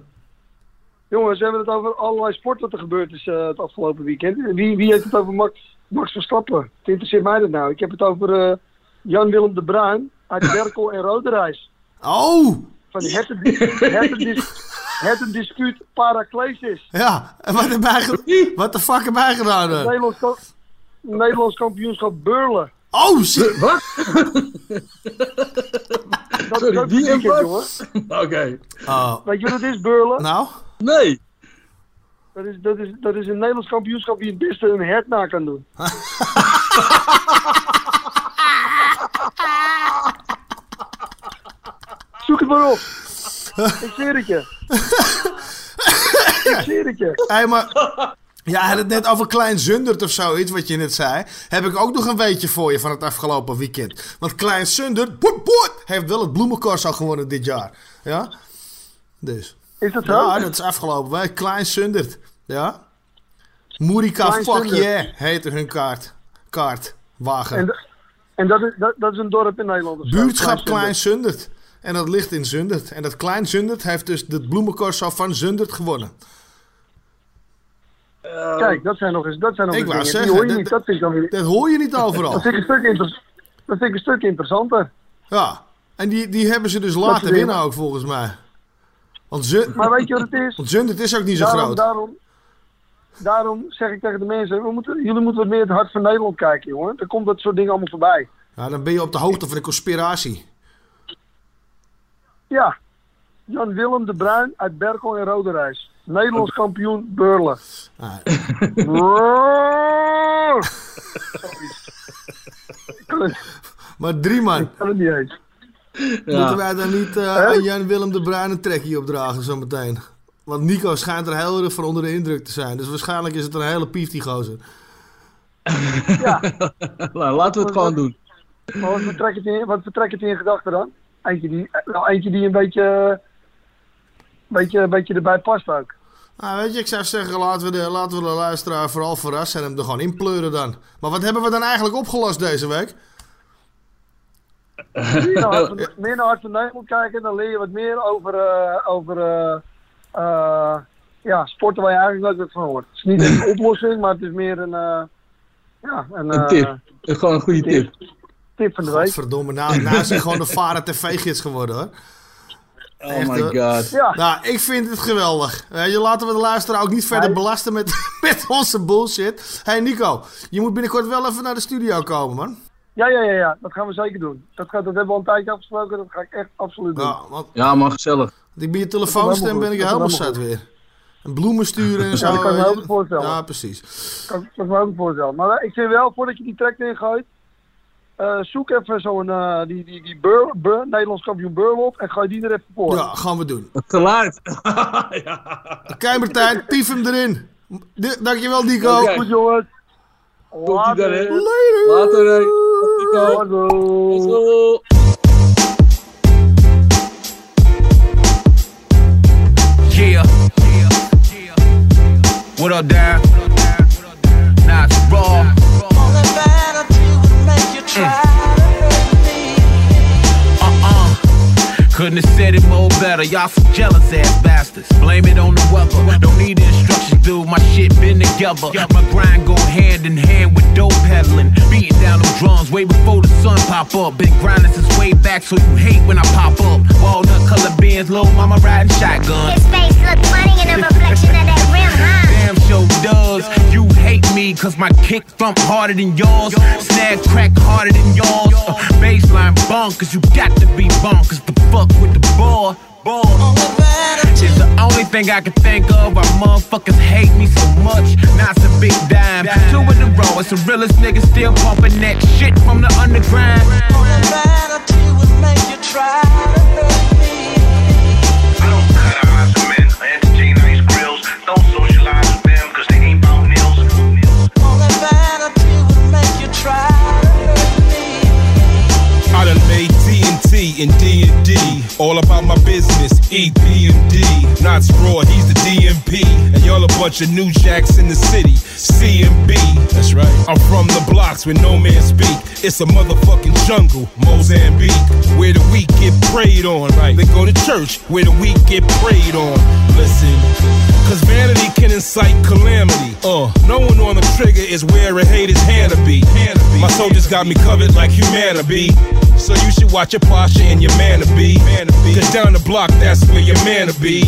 Jongens, 1.11 1.37
we 1.39 1.43
hebben 1.45 1.61
het 1.61 1.69
over 1.75 1.95
allerlei 1.95 2.33
sport 2.33 2.59
wat 2.59 2.73
er 2.73 2.79
gebeurd 2.79 3.13
is 3.13 3.27
eh, 3.27 3.47
het 3.47 3.59
afgelopen 3.59 4.03
weekend. 4.03 4.37
Wie, 4.53 4.75
wie 4.77 4.91
heeft 4.91 5.03
het 5.03 5.15
over 5.15 5.33
Max, 5.33 5.77
Max 5.87 6.11
Verstappen? 6.11 6.57
Het 6.61 6.87
interesseert 6.87 7.23
mij 7.23 7.39
dat 7.39 7.49
nou. 7.49 7.71
Ik 7.71 7.79
heb 7.79 7.91
het 7.91 8.01
over 8.01 8.49
eh, 8.49 8.57
Jan-Willem 9.01 9.53
de 9.53 9.63
Bruin 9.63 10.11
uit 10.27 10.41
Berkel 10.53 10.91
en 10.91 11.01
Roderijs. 11.01 11.69
Oh! 12.01 12.55
Van 12.89 13.01
die 13.01 13.19
hertendispuut 15.01 15.77
Paraclesis. 15.93 16.87
Ja, 16.91 17.35
en 17.41 17.53
wat, 17.53 17.63
ge- 17.63 18.53
wat 18.55 18.73
de 18.73 18.79
fuck 18.79 19.05
erbij 19.05 19.35
gedaan 19.35 19.69
dan? 19.69 19.85
Nederlands, 19.85 20.17
ka- 20.19 20.35
Nederlands 21.01 21.55
kampioenschap 21.55 22.13
Beurlen. 22.23 22.71
Oh, 22.89 23.21
shit! 23.23 23.59
Wat? 23.59 23.81
Dat 26.49 26.59
Sorry, 26.59 26.71
is 26.71 26.77
ook 26.77 26.89
wie 26.89 26.99
een 26.99 27.07
en 27.11 27.19
weekend, 27.21 27.47
wat? 27.49 27.87
jongen. 27.93 28.21
Oké. 28.23 28.59
Oh. 28.87 29.15
Weet 29.25 29.39
je 29.41 29.49
wat 29.49 29.61
het 29.61 29.75
is, 29.75 29.81
Beurlen? 29.81 30.21
Nou? 30.21 30.47
Nee. 30.83 31.21
Dat 32.33 32.45
is, 32.45 32.55
dat, 32.61 32.77
is, 32.77 32.93
dat 32.99 33.15
is 33.15 33.27
een 33.27 33.37
Nederlands 33.37 33.69
kampioenschap 33.69 34.19
die 34.19 34.29
het 34.29 34.37
beste 34.37 34.67
een 34.67 34.79
hert 34.79 35.07
na 35.07 35.27
kan 35.27 35.45
doen. 35.45 35.65
Zoek 42.25 42.39
het 42.39 42.49
maar 42.49 42.71
op. 42.71 42.79
Ik 43.55 43.91
zweer 43.95 44.15
het 44.15 44.27
je. 44.27 44.45
Ik 46.43 46.57
zweer 46.63 46.85
het 46.85 46.97
je. 46.97 47.23
Hé, 47.27 47.47
maar... 47.47 47.71
Ja, 48.43 48.59
hij 48.59 48.69
had 48.69 48.77
het 48.77 48.87
net 48.87 49.07
over 49.07 49.27
Klein 49.27 49.59
Zundert 49.59 50.01
of 50.01 50.11
zoiets, 50.11 50.51
wat 50.51 50.67
je 50.67 50.77
net 50.77 50.93
zei. 50.93 51.23
Heb 51.49 51.65
ik 51.65 51.77
ook 51.77 51.93
nog 51.93 52.05
een 52.05 52.17
weetje 52.17 52.47
voor 52.47 52.71
je 52.71 52.79
van 52.79 52.91
het 52.91 53.03
afgelopen 53.03 53.57
weekend. 53.57 54.15
Want 54.19 54.35
Klein 54.35 54.67
Zundert, 54.67 55.19
boet, 55.19 55.43
boet, 55.43 55.73
heeft 55.85 56.07
wel 56.07 56.21
het 56.21 56.33
bloemencorso 56.33 56.91
gewonnen 56.91 57.27
dit 57.27 57.45
jaar. 57.45 57.77
Ja? 58.03 58.33
Dus. 59.19 59.55
Is 59.81 59.93
dat 59.93 60.05
zo? 60.05 60.13
Ja, 60.13 60.39
dat 60.39 60.51
is 60.51 60.61
afgelopen 60.61 61.19
week. 61.19 61.35
Klein 61.35 61.65
Zundert. 61.65 62.17
Ja? 62.45 62.81
Moerika 63.77 64.27
Klein 64.27 64.43
Fuck 64.43 64.53
Zundert. 64.55 64.77
Yeah 64.83 65.05
heette 65.15 65.49
hun 65.49 65.67
kaart. 65.67 66.13
Kaart. 66.49 66.95
Wagen. 67.17 67.57
En, 67.57 67.75
en 68.35 68.47
dat, 68.47 68.61
is, 68.61 68.73
dat, 68.77 68.93
dat 68.97 69.11
is 69.13 69.17
een 69.17 69.29
dorp 69.29 69.59
in 69.59 69.65
Nederland. 69.65 70.09
Buurtschap 70.09 70.65
Klein 70.65 70.95
Zundert. 70.95 71.33
Zundert. 71.39 71.59
En 71.81 71.93
dat 71.93 72.09
ligt 72.09 72.31
in 72.31 72.45
Zundert. 72.45 72.91
En 72.91 73.01
dat 73.01 73.15
Klein 73.15 73.45
Zundert 73.47 73.83
heeft 73.83 74.05
dus 74.05 74.25
het 74.27 74.49
bloemencorso 74.49 75.09
van 75.09 75.35
Zundert 75.35 75.71
gewonnen. 75.71 76.11
Kijk, 78.57 78.83
dat 78.83 78.97
zijn 78.97 79.13
nog 79.13 79.25
eens, 79.25 79.37
dat 79.37 79.55
zijn 79.55 79.67
nog 79.67 79.75
Ik 79.75 79.81
eens 79.83 79.91
wou 79.93 80.03
dingen. 80.03 80.11
zeggen, 80.17 80.31
Die 80.31 80.31
hoor 80.39 80.41
je 80.41 80.47
dat- 80.47 80.57
niet, 80.57 80.69
dat 80.69 80.83
vind 80.83 80.97
ik 80.97 81.03
dan 81.03 81.11
weer... 81.13 81.29
Dat 81.29 81.45
hoor 81.45 81.69
je 81.69 81.77
niet 81.77 81.95
overal. 81.95 82.31
Dat 82.31 82.41
vind 82.41 82.53
ik 82.53 82.59
een 82.59 82.75
stuk, 82.75 82.83
inter- 82.91 83.21
dat 83.65 83.77
vind 83.77 83.81
ik 83.81 83.93
een 83.93 83.99
stuk 83.99 84.21
interessanter. 84.21 84.91
Ja, 85.27 85.61
en 85.95 86.09
die, 86.09 86.29
die 86.29 86.47
hebben 86.51 86.69
ze 86.69 86.79
dus 86.79 86.95
laten 86.95 87.31
winnen. 87.31 87.55
ook 87.55 87.73
volgens 87.73 88.05
mij. 88.05 88.35
Want, 89.31 89.45
Zun 89.45 89.71
Maar 89.75 89.89
weet 89.89 90.07
je 90.07 90.13
wat 90.13 90.23
het 90.29 90.33
is? 90.33 90.55
want 90.57 90.69
Zundert 90.69 90.99
is 90.99 91.17
ook 91.17 91.23
niet 91.23 91.37
zo 91.37 91.45
groot. 91.45 91.77
Daarom, 91.77 92.17
daarom 93.17 93.65
zeg 93.69 93.91
ik 93.91 94.01
tegen 94.01 94.19
de 94.19 94.25
mensen, 94.25 94.63
we 94.63 94.71
moeten, 94.71 94.95
jullie 95.03 95.21
moeten 95.21 95.41
wat 95.41 95.47
meer 95.47 95.59
het 95.59 95.69
hart 95.69 95.91
van 95.91 96.01
Nederland 96.01 96.35
kijken, 96.35 96.69
jongen. 96.69 96.97
Dan 96.97 97.07
komt 97.07 97.25
dat 97.25 97.39
soort 97.39 97.55
dingen 97.55 97.69
allemaal 97.69 97.89
voorbij. 97.89 98.27
Ja, 98.55 98.69
dan 98.69 98.83
ben 98.83 98.93
je 98.93 99.01
op 99.01 99.11
de 99.11 99.17
hoogte 99.17 99.45
van 99.47 99.55
de 99.55 99.61
conspiratie. 99.61 100.45
Ja, 102.47 102.77
Jan-Willem 103.45 104.05
de 104.05 104.15
Bruin 104.15 104.53
uit 104.55 104.77
Berkel 104.77 105.17
en 105.17 105.25
Roderijs. 105.25 105.91
Nederlands 106.03 106.51
kampioen 106.53 107.05
Beurlen. 107.15 107.57
Het- 113.07 113.37
Maar 113.97 114.19
drie 114.19 114.41
man. 114.41 114.61
Ik 114.61 114.67
kan 114.77 114.87
het 114.87 114.97
niet 114.97 115.07
eens. 115.07 115.39
Moeten 116.25 116.57
wij 116.57 116.73
dan 116.73 116.99
niet 116.99 117.17
eh, 117.17 117.37
aan 117.37 117.63
Jan-Willem 117.63 118.11
de 118.11 118.21
Bruin 118.21 118.51
een 118.51 118.61
trekje 118.61 118.97
opdragen 118.97 119.43
zometeen? 119.43 119.99
Want 120.43 120.63
Nico 120.63 120.95
schijnt 120.95 121.27
er 121.27 121.37
heel 121.37 121.63
erg 121.63 121.73
van 121.73 121.83
onder 121.83 122.03
de 122.03 122.13
indruk 122.13 122.45
te 122.45 122.51
zijn. 122.51 122.77
Dus 122.77 122.89
waarschijnlijk 122.89 123.35
is 123.35 123.43
het 123.43 123.53
een 123.53 123.67
hele 123.67 123.87
pief 123.87 124.09
die 124.09 124.21
gozer. 124.21 124.55
Nou, 127.13 127.35
laten 127.35 127.61
we 127.61 127.67
het 127.67 127.77
gewoon 127.77 127.95
doen. 127.95 128.17
Maar 128.73 128.91
wat 128.91 129.01
vertrekt 129.01 129.35
het 129.35 129.45
in, 129.45 129.65
wat 129.65 129.83
vertrekt 129.83 130.11
het 130.11 130.21
in 130.21 130.37
gedachten 130.37 130.71
dan? 130.71 130.91
Eentje 131.23 131.49
die, 131.49 131.69
nou, 131.85 132.07
eentje 132.07 132.29
die 132.31 132.45
een 132.45 132.51
beetje, 132.51 133.19
beetje, 134.47 134.79
een 134.79 134.89
beetje 134.89 135.13
erbij 135.13 135.39
past 135.39 135.67
ook. 135.67 135.93
Nou, 136.37 136.61
weet 136.61 136.73
je, 136.73 136.79
ik 136.79 136.87
zou 136.87 137.03
zeggen, 137.03 137.39
laten 137.39 137.65
we, 137.65 137.71
de, 137.71 137.89
laten 137.89 138.17
we 138.17 138.23
de 138.23 138.29
luisteraar 138.29 138.89
vooral 138.89 139.15
verrassen 139.15 139.61
en 139.61 139.67
hem 139.67 139.77
er 139.77 139.83
gewoon 139.83 139.99
inpleuren 139.99 140.51
dan. 140.51 140.75
Maar 140.99 141.11
wat 141.11 141.21
hebben 141.21 141.41
we 141.41 141.49
dan 141.49 141.63
eigenlijk 141.63 141.95
opgelost 141.95 142.39
deze 142.39 142.67
week? 142.67 142.95
Meer 144.93 145.33
naar 145.33 145.53
Hart 145.55 145.67
van- 145.67 145.87
meer 145.97 146.15
naar 146.15 146.25
Hart 146.25 146.41
van 146.41 146.51
Nederland 146.51 146.87
kijken, 146.87 147.21
dan 147.21 147.35
leer 147.35 147.49
je 147.49 147.57
wat 147.57 147.69
meer 147.69 148.03
over, 148.03 148.33
eh, 148.35 148.89
over 148.89 149.17
eh, 149.17 149.55
eh, 150.11 150.75
ja, 151.21 151.45
sporten 151.45 151.83
waar 151.83 151.91
je 151.91 151.97
eigenlijk 151.97 152.25
nooit 152.27 152.37
wat 152.37 152.51
van 152.51 152.63
hoort. 152.71 152.85
Het 152.89 152.97
is 152.97 153.03
niet 153.03 153.21
een 153.21 153.49
oplossing, 153.53 154.01
maar 154.01 154.11
het 154.13 154.21
is 154.21 154.31
meer 154.31 154.59
een, 154.59 154.73
eh, 154.73 155.01
ja, 155.81 156.07
een, 156.11 156.33
Een 156.33 156.41
eh, 156.41 156.47
tip. 156.47 156.77
Gewoon 157.01 157.33
een 157.33 157.41
goede 157.41 157.61
tip. 157.61 157.93
tip 158.55 158.75
van 158.75 158.85
de 158.85 158.91
week. 158.91 159.11
Verdomme, 159.11 159.53
nou, 159.53 159.81
nou 159.81 159.97
is 159.97 160.09
hij 160.09 160.19
gewoon 160.19 160.37
de 160.39 160.45
Varen 160.45 160.83
TV-gids 160.91 161.41
geworden 161.41 161.75
hoor. 161.75 161.89
Oh 163.03 163.11
Echt, 163.11 163.27
my 163.27 163.41
god. 163.41 163.89
Ja. 163.89 164.15
Nou, 164.15 164.37
ik 164.47 164.59
vind 164.59 164.89
het 164.89 164.99
geweldig. 164.99 165.65
Je, 165.73 165.99
laten 165.99 166.27
we 166.27 166.33
de 166.33 166.39
luisteraar 166.39 166.81
ook 166.81 166.89
niet 166.89 167.05
verder 167.05 167.25
Nee. 167.29 167.37
belasten 167.37 167.73
met, 167.73 167.93
met 168.21 168.45
onze 168.47 168.79
bullshit. 168.85 169.61
hey 169.63 169.79
Nico, 169.79 170.23
je 170.49 170.61
moet 170.61 170.73
binnenkort 170.73 171.07
wel 171.07 171.27
even 171.27 171.43
naar 171.43 171.53
de 171.53 171.59
studio 171.59 172.01
komen, 172.01 172.35
man. 172.35 172.57
Ja, 172.93 173.07
ja, 173.07 173.21
ja, 173.23 173.31
ja, 173.31 173.57
dat 173.61 173.71
gaan 173.73 173.87
we 173.87 173.93
zeker 173.93 174.19
doen. 174.19 174.45
Dat, 174.55 174.69
gaat, 174.69 174.83
dat 174.85 174.95
hebben 174.95 175.05
we 175.05 175.11
al 175.11 175.17
een 175.19 175.25
tijdje 175.25 175.51
afgesproken, 175.51 175.97
dat 175.97 176.07
ga 176.09 176.21
ik 176.21 176.31
echt 176.33 176.49
absoluut 176.55 176.95
doen. 176.95 177.05
Ja, 177.05 177.17
want, 177.29 177.47
Ja, 177.53 177.75
man, 177.75 177.91
gezellig. 177.91 178.33
Ik 178.57 178.71
ben 178.71 178.79
je 178.79 178.87
telefoonstem 178.87 179.59
ben 179.59 179.71
ik 179.71 179.77
helemaal 179.79 180.07
helemaal 180.07 180.09
zat 180.09 180.37
weer. 180.37 180.69
En 181.23 181.33
bloemen 181.33 181.65
sturen 181.65 182.05
en 182.11 182.17
zo. 182.17 182.25
Ja, 182.27 182.31
dat 182.33 182.41
kan 182.41 182.51
ik 182.51 182.57
me 182.57 182.63
goed 182.63 182.85
voorstellen. 182.85 183.23
Ja, 183.23 183.41
precies. 183.41 184.25
Kan, 184.27 184.47
kan 184.55 184.65
ik 184.65 184.71
me 184.71 184.77
ook 184.79 184.87
niet 184.87 184.95
voorstellen. 184.97 185.35
Maar 185.35 185.57
eh, 185.57 185.67
ik 185.67 185.73
vind 185.73 185.89
wel, 185.89 186.11
voordat 186.15 186.37
je 186.37 186.43
die 186.43 186.55
track 186.55 186.77
ingooit, 186.77 187.25
eh, 188.15 188.37
zoek 188.41 188.69
even 188.69 188.99
zo'n, 188.99 189.29
eh, 189.29 189.61
die, 189.67 189.83
die, 189.83 190.03
die 190.03 190.19
Bur, 190.19 190.51
Bur, 190.55 190.87
Nederlands 190.89 191.23
kampioen 191.23 191.53
Burwolf 191.53 191.97
en 191.97 192.09
gooi 192.09 192.27
die 192.27 192.43
er 192.43 192.51
even 192.51 192.65
voor. 192.75 192.95
Ja, 192.95 193.03
gaan 193.15 193.37
we 193.37 193.45
doen. 193.45 193.69
Te 193.87 193.99
luid. 193.99 194.41
Oké, 195.93 196.17
Martijn, 196.17 196.63
tief 196.67 196.87
hem 196.87 197.05
erin. 197.05 197.49
D- 197.99 198.19
dankjewel, 198.23 198.63
Nico. 198.63 198.95
Goed 199.05 199.27
jongens. 199.27 199.65
Komt-ie 200.51 200.95
dan, 200.95 201.11
hè? 201.11 201.23
Later. 201.23 201.87
Later, 201.87 202.25
hè. 202.25 202.39
Tot 202.81 202.97
Nico. 202.97 204.11
Let's 204.11 204.25
go. 204.25 204.81
Yeah. 209.89 210.25
What 212.57 212.71
up, 212.71 212.87
Dan? 212.87 213.21
Nah, 214.65 214.85
it's 214.85 214.97
raw. 215.09 215.60
Couldn't 221.93 222.23
have 222.23 222.35
said 222.35 222.55
it 222.55 222.65
more 222.67 222.89
better. 223.01 223.23
Y'all 223.23 223.49
some 223.49 223.71
jealous 223.73 224.11
ass 224.13 224.41
bastards. 224.41 224.87
Blame 224.99 225.25
it 225.25 225.37
on 225.37 225.55
the 225.55 225.69
weather. 225.73 226.17
Don't 226.19 226.37
need 226.37 226.59
instructions, 226.59 227.21
dude. 227.21 227.47
My 227.47 227.59
shit 227.75 227.93
been 227.99 228.19
together. 228.19 228.71
My 228.93 229.03
grind 229.11 229.45
go 229.45 229.55
hand 229.55 230.05
in 230.05 230.17
hand 230.17 230.55
with 230.55 230.65
dope 230.73 230.93
peddling. 231.05 231.53
Beating 231.69 231.99
down 231.99 232.21
them 232.21 232.33
drums 232.39 232.71
way 232.71 232.85
before 232.85 233.21
the 233.21 233.27
sun 233.43 233.57
pop 233.67 233.93
up. 233.93 234.17
Been 234.17 234.33
grinding 234.39 234.71
since 234.71 234.87
way 234.97 235.13
back, 235.13 235.43
so 235.43 235.57
you 235.57 235.75
hate 235.75 236.01
when 236.07 236.17
I 236.17 236.23
pop 236.33 236.59
up. 236.61 236.81
Walnut 237.03 237.47
color 237.47 237.75
bands, 237.77 238.09
little 238.09 238.31
mama 238.33 238.55
riding 238.63 238.91
shotgun. 238.95 239.53
His 239.53 239.67
face 239.67 239.97
look 239.99 240.19
funny 240.31 240.55
in 240.63 240.79
the 240.79 240.87
reflection 240.87 241.35
of 241.35 241.45
that 241.45 241.61
rim, 241.75 241.91
huh? 241.91 242.31
Damn 242.31 242.55
show 242.67 242.87
does. 243.03 243.60
You 244.11 244.17
hate 244.17 244.35
me 244.35 244.53
cause 244.53 244.77
my 244.77 244.89
kick 245.07 245.23
thump 245.23 245.57
harder 245.59 245.93
than 245.93 246.17
yours. 246.17 246.53
Snag 246.83 247.23
crack 247.29 247.51
harder 247.55 247.93
than 247.93 248.13
yours. 248.13 248.51
Uh, 248.67 248.75
baseline 248.99 249.55
bonkers, 249.71 250.13
you 250.13 250.19
got 250.35 250.51
to 250.57 250.65
be 250.75 250.89
bonkers 250.99 251.39
to 251.45 251.53
fuck 251.71 251.87
with 252.01 252.13
the 252.13 252.19
ball. 252.37 252.75
Ball. 253.05 253.23
It's 254.35 254.57
the 254.57 254.67
only 254.81 255.05
thing 255.05 255.29
I 255.29 255.39
can 255.39 255.53
think 255.53 255.89
of 255.91 256.13
why 256.13 256.23
motherfuckers 256.43 256.99
hate 256.99 257.33
me 257.37 257.47
so 257.47 257.65
much. 257.83 258.17
Now 258.35 258.51
it's 258.51 258.65
a 258.65 258.79
big 258.81 258.91
dime. 259.07 259.45
Two 259.71 259.79
in 259.79 260.01
a 260.01 260.11
row, 260.17 260.39
it's 260.39 260.49
the 260.49 260.57
realest 260.67 260.95
nigga 260.95 261.25
still 261.31 261.53
pumping 261.53 261.97
that 262.01 262.21
shit 262.35 262.59
from 262.59 262.81
the 262.81 262.91
underground. 262.99 263.61
I 263.63 263.91
TNT 280.71 280.83
and 280.83 281.45
D&D. 281.45 281.83
All 281.99 282.17
about 282.19 282.43
my 282.43 282.55
business, 282.63 283.13
EPMD. 283.29 284.61
Not 284.61 284.87
Raw, 285.01 285.21
he's 285.21 285.47
the 285.47 285.59
DMP. 285.65 286.23
And 286.53 286.63
y'all 286.63 286.83
a 286.83 286.87
bunch 286.87 287.21
of 287.21 287.31
new 287.31 287.51
jacks 287.51 287.97
in 287.97 288.07
the 288.07 288.15
city, 288.15 288.53
CMB. 288.53 289.53
That's 289.91 290.13
right. 290.13 290.27
I'm 290.47 290.59
from 290.69 290.87
the 290.87 291.05
blocks 291.09 291.45
where 291.45 291.55
no 291.55 291.77
man 291.77 292.01
speak. 292.01 292.37
It's 292.63 292.79
a 292.81 292.85
motherfucking 292.85 293.67
jungle, 293.67 294.09
Mozambique. 294.25 294.91
Where 295.37 295.53
the 295.53 295.67
weak 295.71 295.87
get 295.99 296.13
preyed 296.31 296.65
on. 296.65 296.89
Right. 296.91 297.15
They 297.15 297.25
go 297.25 297.45
to 297.45 297.53
church 297.65 297.99
where 298.09 298.23
the 298.23 298.31
weak 298.31 298.57
get 298.67 298.87
preyed 299.01 299.35
on. 299.35 299.57
Listen, 299.97 300.90
cause 301.11 301.21
vanity 301.27 301.67
can 301.75 301.91
incite 301.91 302.35
calamity. 302.45 303.11
Uh, 303.23 303.51
no 303.67 303.79
one 303.79 303.99
on 303.99 304.15
the 304.15 304.21
trigger 304.37 304.61
is 304.61 304.85
where 304.85 305.17
a 305.19 305.25
hater's 305.25 305.61
hand 305.63 305.91
to 305.91 305.97
be. 306.05 306.21
My 306.79 306.87
soldiers 306.87 307.27
got 307.27 307.45
me 307.45 307.53
covered 307.55 307.93
like 307.95 308.11
humanity. 308.11 308.91
So 309.37 309.53
you 309.53 309.71
should 309.71 309.91
watch 309.91 310.13
your 310.13 310.21
posture 310.21 310.63
and 310.63 310.81
your 310.81 310.95
manner 310.97 311.25
be. 311.35 311.57
Cause 312.15 312.31
down 312.31 312.53
the 312.53 312.63
block, 312.63 312.89
that's 313.03 313.27
where 313.27 313.41
your 313.41 313.59
manner 313.65 313.93
be. 313.99 314.23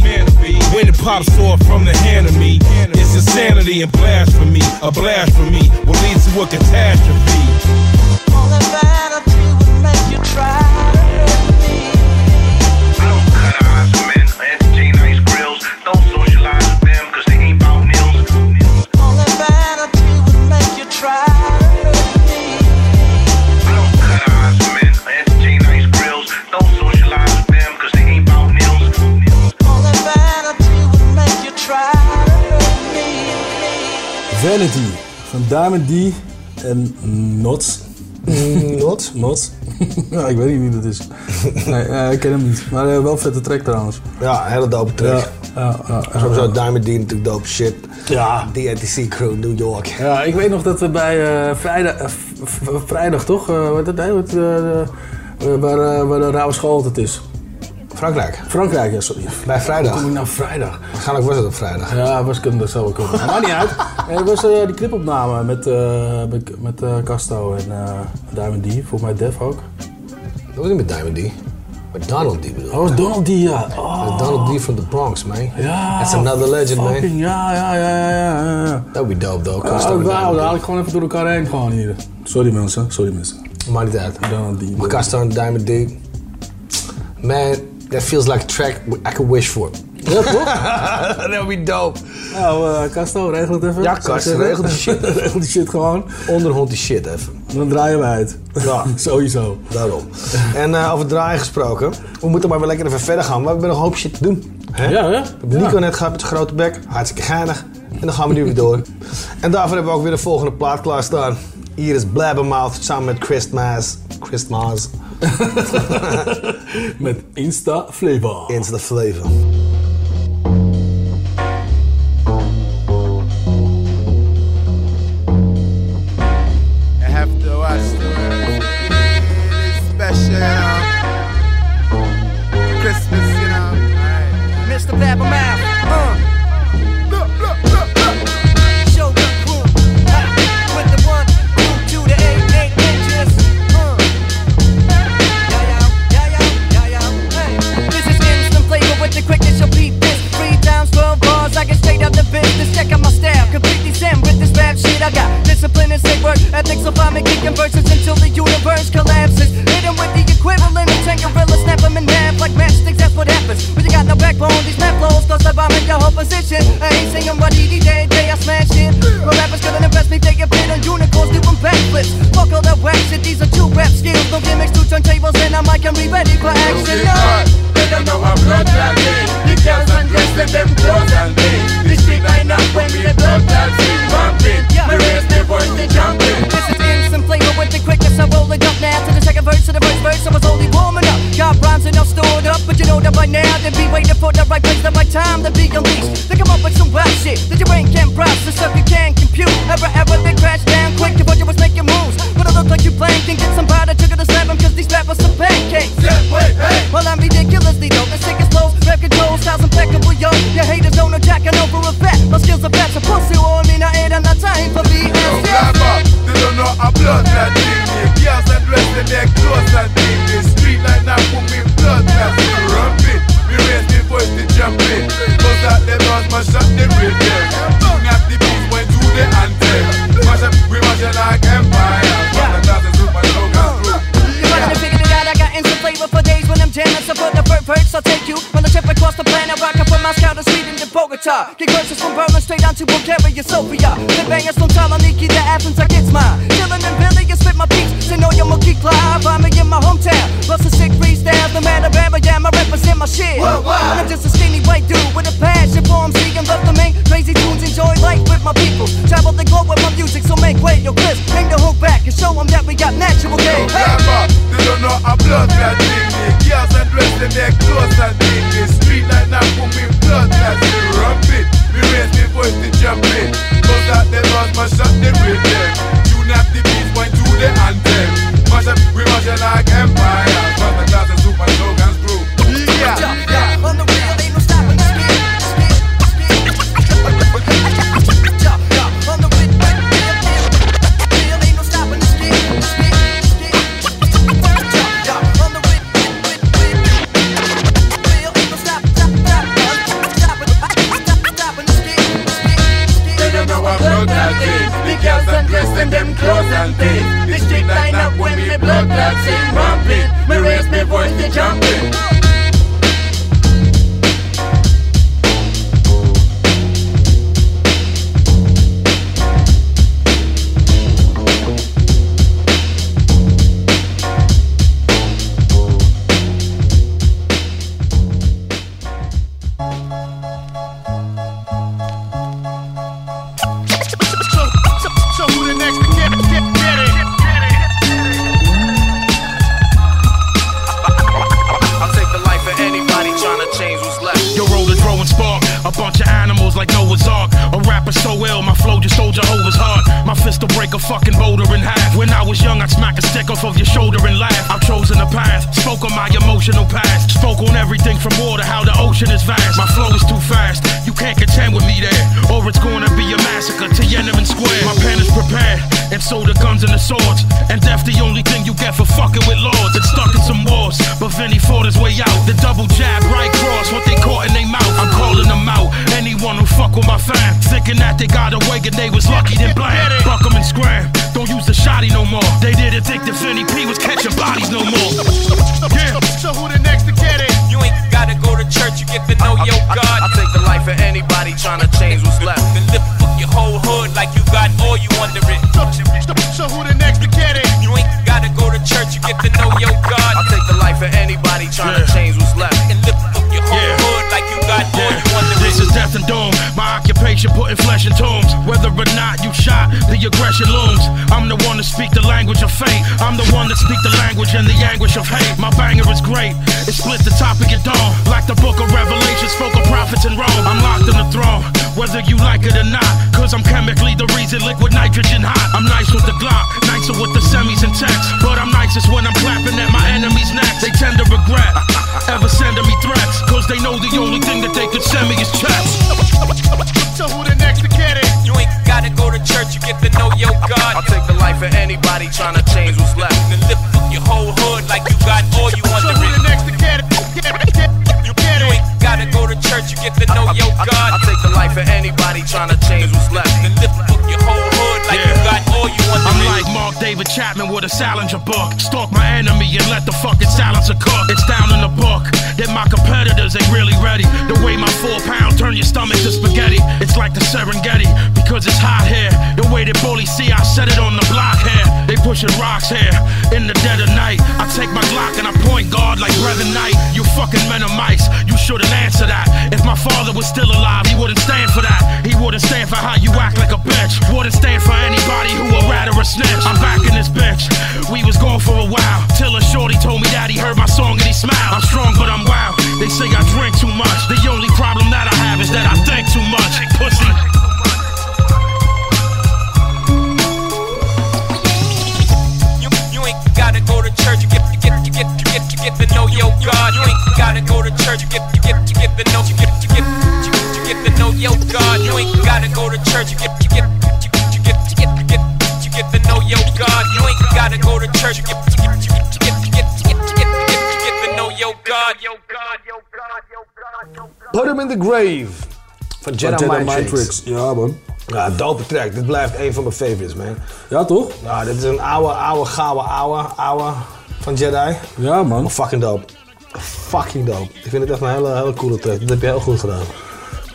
When 0.75 0.89
it 0.89 0.97
pops 0.97 1.31
off 1.39 1.63
from 1.65 1.85
the 1.85 1.95
hand 1.95 2.27
of 2.27 2.37
me, 2.37 2.59
it's 2.61 3.15
insanity 3.15 3.81
and 3.81 3.91
blasphemy. 3.91 4.61
A 4.81 4.91
blasphemy 4.91 5.69
will 5.87 5.99
lead 6.03 6.19
to 6.19 6.41
a 6.41 6.47
catastrophe. 6.47 7.43
Vanity 34.53 34.87
van 35.29 35.41
Diamond 35.47 35.87
D 35.87 35.91
en 36.63 36.95
Knots. 37.39 37.79
Knots? 38.77 39.11
Knots. 39.15 39.51
ja, 40.11 40.27
ik 40.27 40.37
weet 40.37 40.47
niet 40.47 40.59
wie 40.59 40.69
dat 40.69 40.83
is. 40.83 41.07
Nee, 41.65 41.83
eh, 41.83 42.11
ik 42.11 42.19
ken 42.19 42.31
hem 42.31 42.43
niet. 42.43 42.71
Maar 42.71 42.89
eh, 42.89 43.01
wel 43.01 43.17
vette 43.17 43.41
track 43.41 43.61
trouwens. 43.61 44.01
Ja, 44.19 44.43
hele 44.43 44.67
dope 44.67 44.93
track. 44.93 45.29
Ja, 45.55 45.79
ja, 45.87 46.01
ja. 46.13 46.19
Sowieso 46.19 46.51
Diamond 46.51 46.85
D 46.85 46.87
natuurlijk 46.87 47.23
dope 47.23 47.47
shit. 47.47 47.75
Ja. 48.05 48.47
DNTC 48.51 49.07
crew, 49.09 49.33
New 49.33 49.57
York. 49.57 49.85
Ja, 49.85 50.23
ik 50.23 50.35
weet 50.35 50.49
nog 50.49 50.63
dat 50.63 50.79
we 50.79 50.89
bij 50.89 51.47
eh, 51.49 51.55
vrijdag, 51.55 52.11
vrijdag 52.85 53.25
toch? 53.25 53.45
Wat 53.45 53.87
eh, 55.43 55.55
waar, 55.59 56.07
waar 56.07 56.19
de 56.19 56.31
rauwe 56.31 56.53
school 56.53 56.71
altijd 56.71 56.97
is. 56.97 57.21
Frankrijk. 58.03 58.41
Frankrijk, 58.47 58.93
ja, 58.93 58.99
sorry. 58.99 59.23
Bij 59.45 59.61
vrijdag. 59.61 59.95
Kom 59.95 60.05
ik 60.07 60.13
nou 60.13 60.27
vrijdag? 60.27 60.79
Waarschijnlijk 60.91 61.27
was 61.27 61.37
het 61.37 61.45
op 61.45 61.53
vrijdag. 61.53 61.95
Ja, 61.95 62.23
was 62.23 62.39
kunnen 62.39 62.59
dat 62.59 62.69
zo 62.69 62.85
ook 62.85 62.95
kunnen. 62.95 63.25
Maakt 63.25 63.41
niet 63.41 63.55
uit. 63.55 63.75
En 64.09 64.17
er 64.17 64.25
was 64.25 64.45
eh, 64.45 64.65
die 64.65 64.75
clipopname 64.75 65.43
met, 65.43 65.67
eh 65.67 66.23
met, 66.29 66.61
met 66.61 66.81
eh, 66.81 66.95
Casto 67.03 67.55
en 67.55 67.65
Diamond 68.29 68.63
D. 68.63 68.67
Volgens 68.73 69.01
mij 69.01 69.13
Def 69.13 69.39
ook. 69.41 69.59
Dat 70.47 70.55
was 70.55 70.67
niet 70.67 70.75
met 70.75 70.87
Diamond 70.87 71.15
D. 71.15 71.19
Met 71.93 72.09
Donald 72.09 72.41
D 72.41 72.55
bedoel 72.55 72.71
Oh, 72.71 72.77
was 72.77 72.95
Donald 72.95 73.25
D, 73.25 73.27
ja. 73.27 73.67
Oh. 73.77 74.17
Donald 74.17 74.57
D 74.57 74.61
from 74.61 74.75
the 74.75 74.81
Bronx, 74.81 75.25
man. 75.25 75.37
Ja. 75.57 75.99
That's 75.99 76.13
another 76.13 76.49
legend, 76.49 76.77
man. 76.81 76.93
fucking, 76.93 77.19
Ja, 77.19 77.53
ja, 77.53 77.75
ja, 77.75 77.89
ja, 77.99 78.09
ja. 78.09 78.65
ja. 78.65 78.83
That 78.93 79.05
would 79.05 79.07
be 79.07 79.17
dope, 79.17 79.43
though. 79.43 79.65
Ja, 79.65 79.73
Custom 79.73 80.03
wauw, 80.03 80.15
Diamond 80.15 80.35
daar 80.35 80.45
haal 80.45 80.55
ik 80.55 80.61
gewoon 80.61 80.79
even 80.79 80.91
door 80.91 81.01
elkaar 81.01 81.31
heen 81.31 81.45
gewoon 81.45 81.71
hier. 81.71 81.95
Sorry 82.23 82.51
mensen, 82.53 82.85
sorry 82.91 83.13
mensen. 83.13 83.37
Maakt 83.69 83.85
niet 83.85 83.97
uit. 83.97 84.17
Donald 84.29 84.59
D. 84.59 84.77
Maar 84.77 84.87
Custom 84.87 85.21
and 85.21 85.33
Diamond 85.33 85.65
D. 85.65 85.71
Man, 87.21 87.55
that 87.93 88.03
feels 88.03 88.27
like 88.27 88.43
a 88.43 88.45
track 88.45 88.81
I 89.05 89.13
could 89.13 89.29
wish 89.29 89.49
for. 89.49 89.69
Ja, 89.95 90.21
toch? 90.21 90.43
that 91.15 91.29
would 91.29 91.47
be 91.47 91.63
dope. 91.63 91.99
Nou, 92.33 92.83
eh 92.83 92.91
Casto, 92.91 93.29
regel 93.29 93.53
het 93.53 93.63
even. 93.63 93.83
Ja, 93.83 94.01
zeggen. 94.01 94.37
regel 94.37 94.63
die 94.63 94.73
shit. 94.73 95.03
regel 95.19 95.39
die 95.39 95.49
shit 95.49 95.69
gewoon. 95.69 96.05
Onderhond 96.27 96.69
die 96.69 96.77
shit 96.77 97.05
even. 97.05 97.43
Dan 97.53 97.69
draaien 97.69 97.99
we 97.99 98.05
uit. 98.05 98.37
Ja. 98.53 98.83
Sowieso. 98.95 99.57
Daarom. 99.67 100.01
En 100.55 100.75
eh, 100.75 100.93
over 100.93 101.05
draaien 101.05 101.39
gesproken. 101.39 101.93
We 102.21 102.29
moeten 102.29 102.49
maar 102.49 102.59
weer 102.59 102.67
lekker 102.67 102.85
even 102.85 102.99
verder 102.99 103.23
gaan. 103.23 103.41
We 103.41 103.47
hebben 103.47 103.67
nog 103.67 103.77
een 103.77 103.83
hoop 103.83 103.97
shit 103.97 104.13
te 104.13 104.23
doen. 104.23 104.61
Hè? 104.71 104.87
Ja, 104.87 105.05
hè? 105.05 105.11
Ja. 105.11 105.25
Nico 105.45 105.79
net 105.79 105.95
gehad 105.95 106.11
met 106.11 106.21
zijn 106.21 106.33
grote 106.33 106.53
bek. 106.53 106.79
Hartstikke 106.87 107.23
geinig. 107.23 107.65
En 107.91 107.99
dan 107.99 108.13
gaan 108.13 108.27
we 108.27 108.33
nu 108.33 108.43
weer 108.43 108.55
door. 108.55 108.81
En 109.39 109.51
daarvoor 109.51 109.75
hebben 109.75 109.91
we 109.93 109.97
ook 109.97 110.03
weer 110.03 110.15
de 110.15 110.17
volgende 110.17 110.51
plaat 110.53 110.81
klaarstaan. 110.81 111.37
Hier 111.75 111.95
is 111.95 112.05
Blabbermouth 112.05 112.83
samen 112.83 113.05
met 113.05 113.19
Christmas. 113.19 113.97
Christmas. 114.19 114.89
Met 116.99 117.23
Instant 117.33 117.95
Flavor. 117.95 118.49
Instant 118.49 118.81
Flavor. 118.81 119.62
Find 156.91 157.15
me 157.15 157.21
kicking 157.21 157.55
verses 157.55 157.85
until 157.87 158.15
the 158.15 158.29
universe 158.29 158.89
collapses. 158.89 159.49
Hit 159.71 159.83
'em 159.85 159.95
with 159.95 160.11
the 160.15 160.23
equivalent 160.27 160.89
of 160.89 161.05
Hang 161.07 161.19
gorilla, 161.19 161.57
snap 161.63 161.79
them 161.79 161.97
in 161.97 162.07
half 162.07 162.39
like 162.39 162.51
matchsticks, 162.53 162.97
that's 162.97 163.15
what 163.15 163.27
happens. 163.27 163.69
When 163.75 163.85
you 163.85 163.91
got 163.91 164.05
no 164.05 164.15
backbone, 164.15 164.51
these 164.65 164.75
snap 164.75 164.97
flows, 164.99 165.25
cause 165.25 165.45
I'm 165.45 165.71
in 165.71 165.85
your 165.87 165.99
whole 165.99 166.11
position. 166.11 166.61
I 166.81 166.89
ain't 166.89 167.11
singing 167.11 167.39
what 167.39 167.53
he 167.53 167.79
day, 167.79 168.07
day 168.07 168.31
I 168.31 168.35
smash 168.35 168.71
it. 168.71 168.93
My 169.25 169.31
rappers 169.37 169.61
couldn't 169.61 169.83
impress 169.83 170.09
me, 170.09 170.17
they 170.17 170.35
paid 170.35 170.69
on 170.71 170.81
unicorns, 170.83 171.31
doing 171.31 171.57
backflips. 171.63 172.11
Fuck 172.35 172.51
all 172.51 172.61
that 172.61 172.79
whack 172.79 172.99
shit, 173.09 173.23
these 173.23 173.41
are 173.41 173.51
two 173.51 173.67
rap 173.69 173.91
skills. 173.91 174.29
No 174.31 174.39
gimmicks, 174.41 174.71
two 174.71 174.83
turntables, 174.83 175.35
and 175.39 175.55
I 175.55 175.61
mic 175.61 175.81
can 175.83 175.93
be 175.93 176.07
ready 176.07 176.35
for 176.37 176.49
action. 176.49 177.05
No. 177.05 177.72
Don't 177.93 178.05
know 178.09 178.25
I'm 178.25 178.33
blood 178.49 178.65
clot 178.65 178.97
thing. 178.97 179.29
The 179.45 179.53
girls 179.61 179.85
and 179.93 180.09
them 180.49 180.65
clothes 180.81 181.13
and 181.13 181.29
things. 181.37 181.69
The 181.85 181.95
street 182.01 182.25
line 182.25 182.49
up 182.49 182.65
when 182.73 182.89
me 182.89 183.05
blood 183.13 183.45
clot 183.45 183.69
sing 183.77 184.01
bumping. 184.09 184.65
Me 184.89 184.95
raise 184.97 185.25
me 185.29 185.39
voice 185.45 185.69
to 185.77 185.85
jumping. 185.93 186.41
This 186.49 186.73
is 186.73 186.81
instant 186.81 187.25
flavor 187.29 187.52
with. 188.17 188.33
I 188.33 188.37
roll 188.37 188.51
it 188.51 188.63
up 188.63 188.77
now 188.81 189.05
to 189.05 189.13
the 189.13 189.21
second 189.21 189.45
verse. 189.45 189.65
To 189.65 189.71
the 189.71 189.81
first 189.81 190.01
verse, 190.01 190.27
I 190.27 190.31
was 190.33 190.45
only 190.45 190.67
warming 190.69 191.05
up. 191.05 191.19
Got 191.37 191.57
rhymes 191.61 191.85
enough 191.85 192.07
stored 192.07 192.45
up, 192.45 192.61
but 192.65 192.79
you 192.79 192.85
know 192.85 192.99
that 192.99 193.13
by 193.13 193.25
now 193.25 193.57
they 193.59 193.71
be 193.71 193.89
waiting 193.91 194.15
for 194.15 194.31
the 194.31 194.45
right 194.49 194.61
place, 194.61 194.81
the 194.81 194.91
right 194.91 195.09
time 195.09 195.43
to 195.43 195.51
be 195.51 195.69
unleashed. 195.69 196.29
They 196.29 196.35
come 196.35 196.49
up 196.49 196.63
with 196.63 196.77
some 196.77 196.91
wild 196.91 197.09
shit 197.21 197.39
that 197.49 197.57
your 197.57 197.67
brain 197.67 197.91
can't 197.91 198.13
process, 198.13 198.55
so 198.57 198.69
you 198.73 198.83
can't 198.85 199.15
compute. 199.15 199.51
Ever, 199.69 199.89
ever, 199.95 200.17
they 200.21 200.35
crash 200.35 200.63
down 200.65 200.95
quick. 200.97 201.17
Your 201.17 201.25
budget 201.25 201.47
was 201.47 201.57
making 201.57 201.85
moves, 201.85 202.15
but 202.37 202.45
it 202.45 202.53
look 202.53 202.69
like 202.69 202.83
you 202.85 202.91
playing. 202.91 203.21
Can 203.25 203.35
get 203.37 203.51
somebody 203.55 203.95
took 203.95 204.11
it 204.11 204.17
to 204.19 204.25
the 204.25 204.25
slam 204.25 204.49
'em 204.49 204.57
'cause 204.57 204.73
these 204.73 204.89
rappers 204.91 205.17
some 205.17 205.33
pancakes. 205.37 205.93
Well, 206.93 207.07
I'm 207.07 207.19
ridiculously 207.19 207.89
dope. 207.89 208.09
The 208.13 208.19
sickest 208.21 208.51
flows, 208.53 208.73
rap 208.85 209.01
control, 209.01 209.37
styles 209.37 209.63
impeccable, 209.63 210.13
yo. 210.13 210.29
Your 210.53 210.65
haters 210.65 210.93
don't 210.93 211.11
know 211.11 211.19
jack, 211.19 211.41
I 211.47 211.51
know 211.57 211.67
for 211.73 211.81
a 211.81 211.93
fact. 211.93 212.21
My 212.29 212.37
skills 212.37 212.63
are 212.63 212.71
so 212.93 212.99
pussy 213.01 213.35
on 213.37 213.65
me, 213.67 213.81
I 213.81 213.91
ain't 214.05 214.13
on 214.13 214.21
the 214.21 214.35
time 214.37 214.69
for 214.73 214.83
BS. 214.85 215.41
They 216.25 216.39
don't 216.39 216.55
know 216.55 216.69
I'm 216.79 216.93
blood 216.93 217.25
clot 217.25 217.53
thing. 217.57 218.02
The 218.23 218.55
girls 218.71 218.95
and 218.95 219.07
their 219.11 219.27
clothes 219.35 219.73
and 219.75 219.91
things. 219.99 220.31
The 220.31 220.39
street 220.55 220.79
line 220.79 221.11
up 221.11 221.19
put 221.35 221.43
me 221.51 221.59
blood 221.75 222.07
clot 222.07 222.31
sing 222.39 222.71
rumping. 222.71 223.19
Me 223.51 223.55
raise 223.67 223.83
me 223.91 223.99
voice 224.07 224.31
to 224.31 224.47
jumping. 224.55 225.11
Cause 225.11 225.63
out 225.67 225.83
them 225.83 225.99
noise, 226.07 226.31
mash 226.31 226.55
up 226.55 226.63
the 226.71 226.87
rhythm. 227.03 227.19
Tune 227.83 228.07
up 228.07 228.23
the 228.31 228.39
beats, 228.39 228.65
went 228.71 228.87
to 228.87 228.99
the 229.11 229.27
anthem. 229.27 229.83
Mash 230.23 230.39
up, 230.39 230.55
we 230.71 230.79
mash 230.79 231.03
it 231.03 231.11
like 231.19 231.43
empire. 231.51 232.15
From 232.31 232.49
the 232.55 232.59
class 232.63 232.87
and 232.87 232.95
super 232.95 233.23
slogans 233.27 233.75
through. 233.83 234.39
You 234.39 234.47
must 234.47 234.71
have 234.71 234.79
figured 234.79 235.03
it 235.03 235.11
out, 235.11 235.27
I 235.27 235.35
got 235.35 235.51
instant 235.51 235.79
flavor 235.83 236.07
for 236.07 236.23
days 236.23 236.47
when 236.47 236.63
I'm 236.63 236.71
jamming. 236.71 237.03
So 237.03 237.11
put 237.19 237.35
the 237.35 237.43
first 237.43 237.91
I'll 237.91 238.01
take 238.01 238.23
you 238.31 238.39
on 238.55 238.63
the 238.63 238.71
trip 238.71 238.87
across 238.87 239.19
the 239.19 239.27
planet. 239.27 239.59
Rock 239.59 239.75
up 239.83 239.87
to 239.91 239.92
Get 241.23 241.71
verses 241.71 242.03
from 242.03 242.19
Berlin 242.19 242.43
straight 242.43 242.59
down 242.59 242.75
to 242.75 242.85
Bulgaria, 242.85 243.43
Sofia. 243.47 243.95
The 243.95 244.27
bangers 244.27 244.59
from 244.59 244.67
Saloniki 244.75 245.31
to 245.31 245.41
Athens, 245.47 245.79
I 245.79 245.87
get 245.87 246.03
mine. 246.11 246.51
Chillin' 246.51 246.83
and 246.83 246.97
Billy, 246.99 247.23
you 247.23 247.37
spit 247.39 247.55
my 247.55 247.63
beats. 247.63 248.11
Say 248.11 248.19
no, 248.19 248.27
you're 248.35 248.43
Mookie 248.43 248.75
Clive. 248.83 249.23
I'm 249.23 249.39
in 249.47 249.67
my 249.71 249.79
hometown. 249.79 250.27
Plus 250.43 250.67
a 250.67 250.69
sick 250.75 250.91
freestyle, 250.99 251.47
no 251.55 251.61
matter 251.61 251.87
where 251.95 252.11
I 252.11 252.19
am, 252.35 252.45
I 252.45 252.51
represent 252.51 252.99
my 252.99 253.05
shit. 253.05 253.39
And 253.39 253.99
I'm 254.03 254.09
just 254.11 254.25
a 254.27 254.29
skinny 254.35 254.59
white 254.67 254.83
dude 254.91 254.99
with 255.15 255.31
a 255.31 255.35
passion 255.39 255.87
for 255.87 256.03
MC 256.11 256.35
and 256.35 256.45
love 256.45 256.59
to 256.67 256.73
make 256.75 256.91
crazy 257.07 257.31
tunes. 257.31 257.63
Enjoy 257.63 257.95
life 258.03 258.19
with 258.27 258.43
my 258.43 258.51
people. 258.59 258.91
Travel 259.07 259.31
the 259.31 259.47
globe 259.47 259.71
with 259.71 259.79
my 259.79 259.95
music, 259.95 260.27
so 260.27 260.35
make 260.43 260.59
way, 260.59 260.83
yo, 260.83 260.91
Chris. 260.91 261.15
Bring 261.31 261.47
the 261.47 261.55
hook 261.55 261.79
back 261.79 262.03
and 262.03 262.11
show 262.11 262.35
them 262.35 262.51
that 262.51 262.67
we 262.67 262.75
got 262.75 262.99
natural 262.99 263.39
game. 263.39 263.71
Clever, 263.71 264.27
they 264.51 264.59
don't 264.67 264.83
know 264.83 264.99
I'm 265.07 265.15
blood. 265.23 265.47
The 265.47 266.35
girls 266.51 266.67
undressed 266.75 267.23
and 267.23 267.31
their 267.31 267.55
clothes 267.63 267.95
and 267.95 268.11
things. 268.19 268.82
The 268.93 268.99
street 268.99 269.09
line 269.09 269.33
up 269.33 269.41
put 269.57 269.73
me 269.73 269.89
blood 270.05 270.29
clot 270.29 270.53
sing 270.61 270.93
rumping. 271.01 271.49
Me 271.73 271.81
raise 271.81 272.13
me 272.13 272.29
voice 272.29 272.53
to 272.61 272.69
jumping. 272.77 273.33
Cause 273.65 273.89
out 273.89 274.05
them 274.13 274.21
noise, 274.21 274.53
mash 274.53 274.77
up 274.77 274.93
the 275.01 275.09
rhythm. 275.17 275.73
Tune 276.13 276.29
up 276.29 276.45
the 276.53 276.61
beats, 276.61 276.93
point 276.93 277.09
to 277.09 277.25
the 277.41 277.49
anthem. 277.65 278.09
Mash 278.53 278.69
up, 278.69 278.77
we 278.93 279.01
mash 279.01 279.25
it 279.25 279.41
like 279.41 279.65
empire. 279.73 280.29
The 281.09 281.22
things. 306.71 307.03
The 307.27 307.37
street 307.39 307.65
line 307.67 307.95
up 307.95 308.17
when 308.17 308.37
me 308.37 308.57
blood 308.57 308.85
clot 308.87 309.15
sing 309.25 309.55
bumping. 309.55 310.07
Me 310.29 310.37
raise 310.37 310.69
me 310.69 310.83
voice 310.83 311.11
to 311.11 311.29
jumping. 311.29 312.12
Grave. 524.83 525.27
Van 526.01 526.13
Jedi, 526.13 526.45
Mind, 526.45 526.65
Mind 526.65 526.87
Tricks. 526.87 527.21
Ja, 527.25 527.53
man. 527.53 527.77
Ja, 528.07 528.29
dope 528.29 528.65
track. 528.65 528.93
Dit 528.93 529.05
blijft 529.05 529.39
een 529.39 529.53
van 529.53 529.63
mijn 529.63 529.75
favorites, 529.75 530.15
man. 530.15 530.35
Ja, 530.69 530.85
toch? 530.85 531.11
Ja, 531.23 531.43
dit 531.43 531.57
is 531.57 531.63
een 531.63 531.81
oude, 531.81 532.13
oude, 532.13 532.45
gouden, 532.45 532.85
oude, 532.85 533.27
oude 533.35 533.71
van 534.19 534.33
Jedi. 534.33 534.77
Ja, 534.95 535.23
man. 535.23 535.41
Maar 535.41 535.51
fucking 535.51 535.81
dope. 535.81 536.03
Fucking 536.59 537.25
dope. 537.25 537.43
Ik 537.63 537.69
vind 537.69 537.81
het 537.83 537.91
echt 537.91 538.01
een 538.01 538.09
hele, 538.09 538.35
hele 538.35 538.53
coole 538.53 538.79
track. 538.79 538.99
Dat 538.99 539.09
heb 539.09 539.21
je 539.21 539.25
heel 539.25 539.39
goed 539.39 539.59
gedaan. 539.59 539.83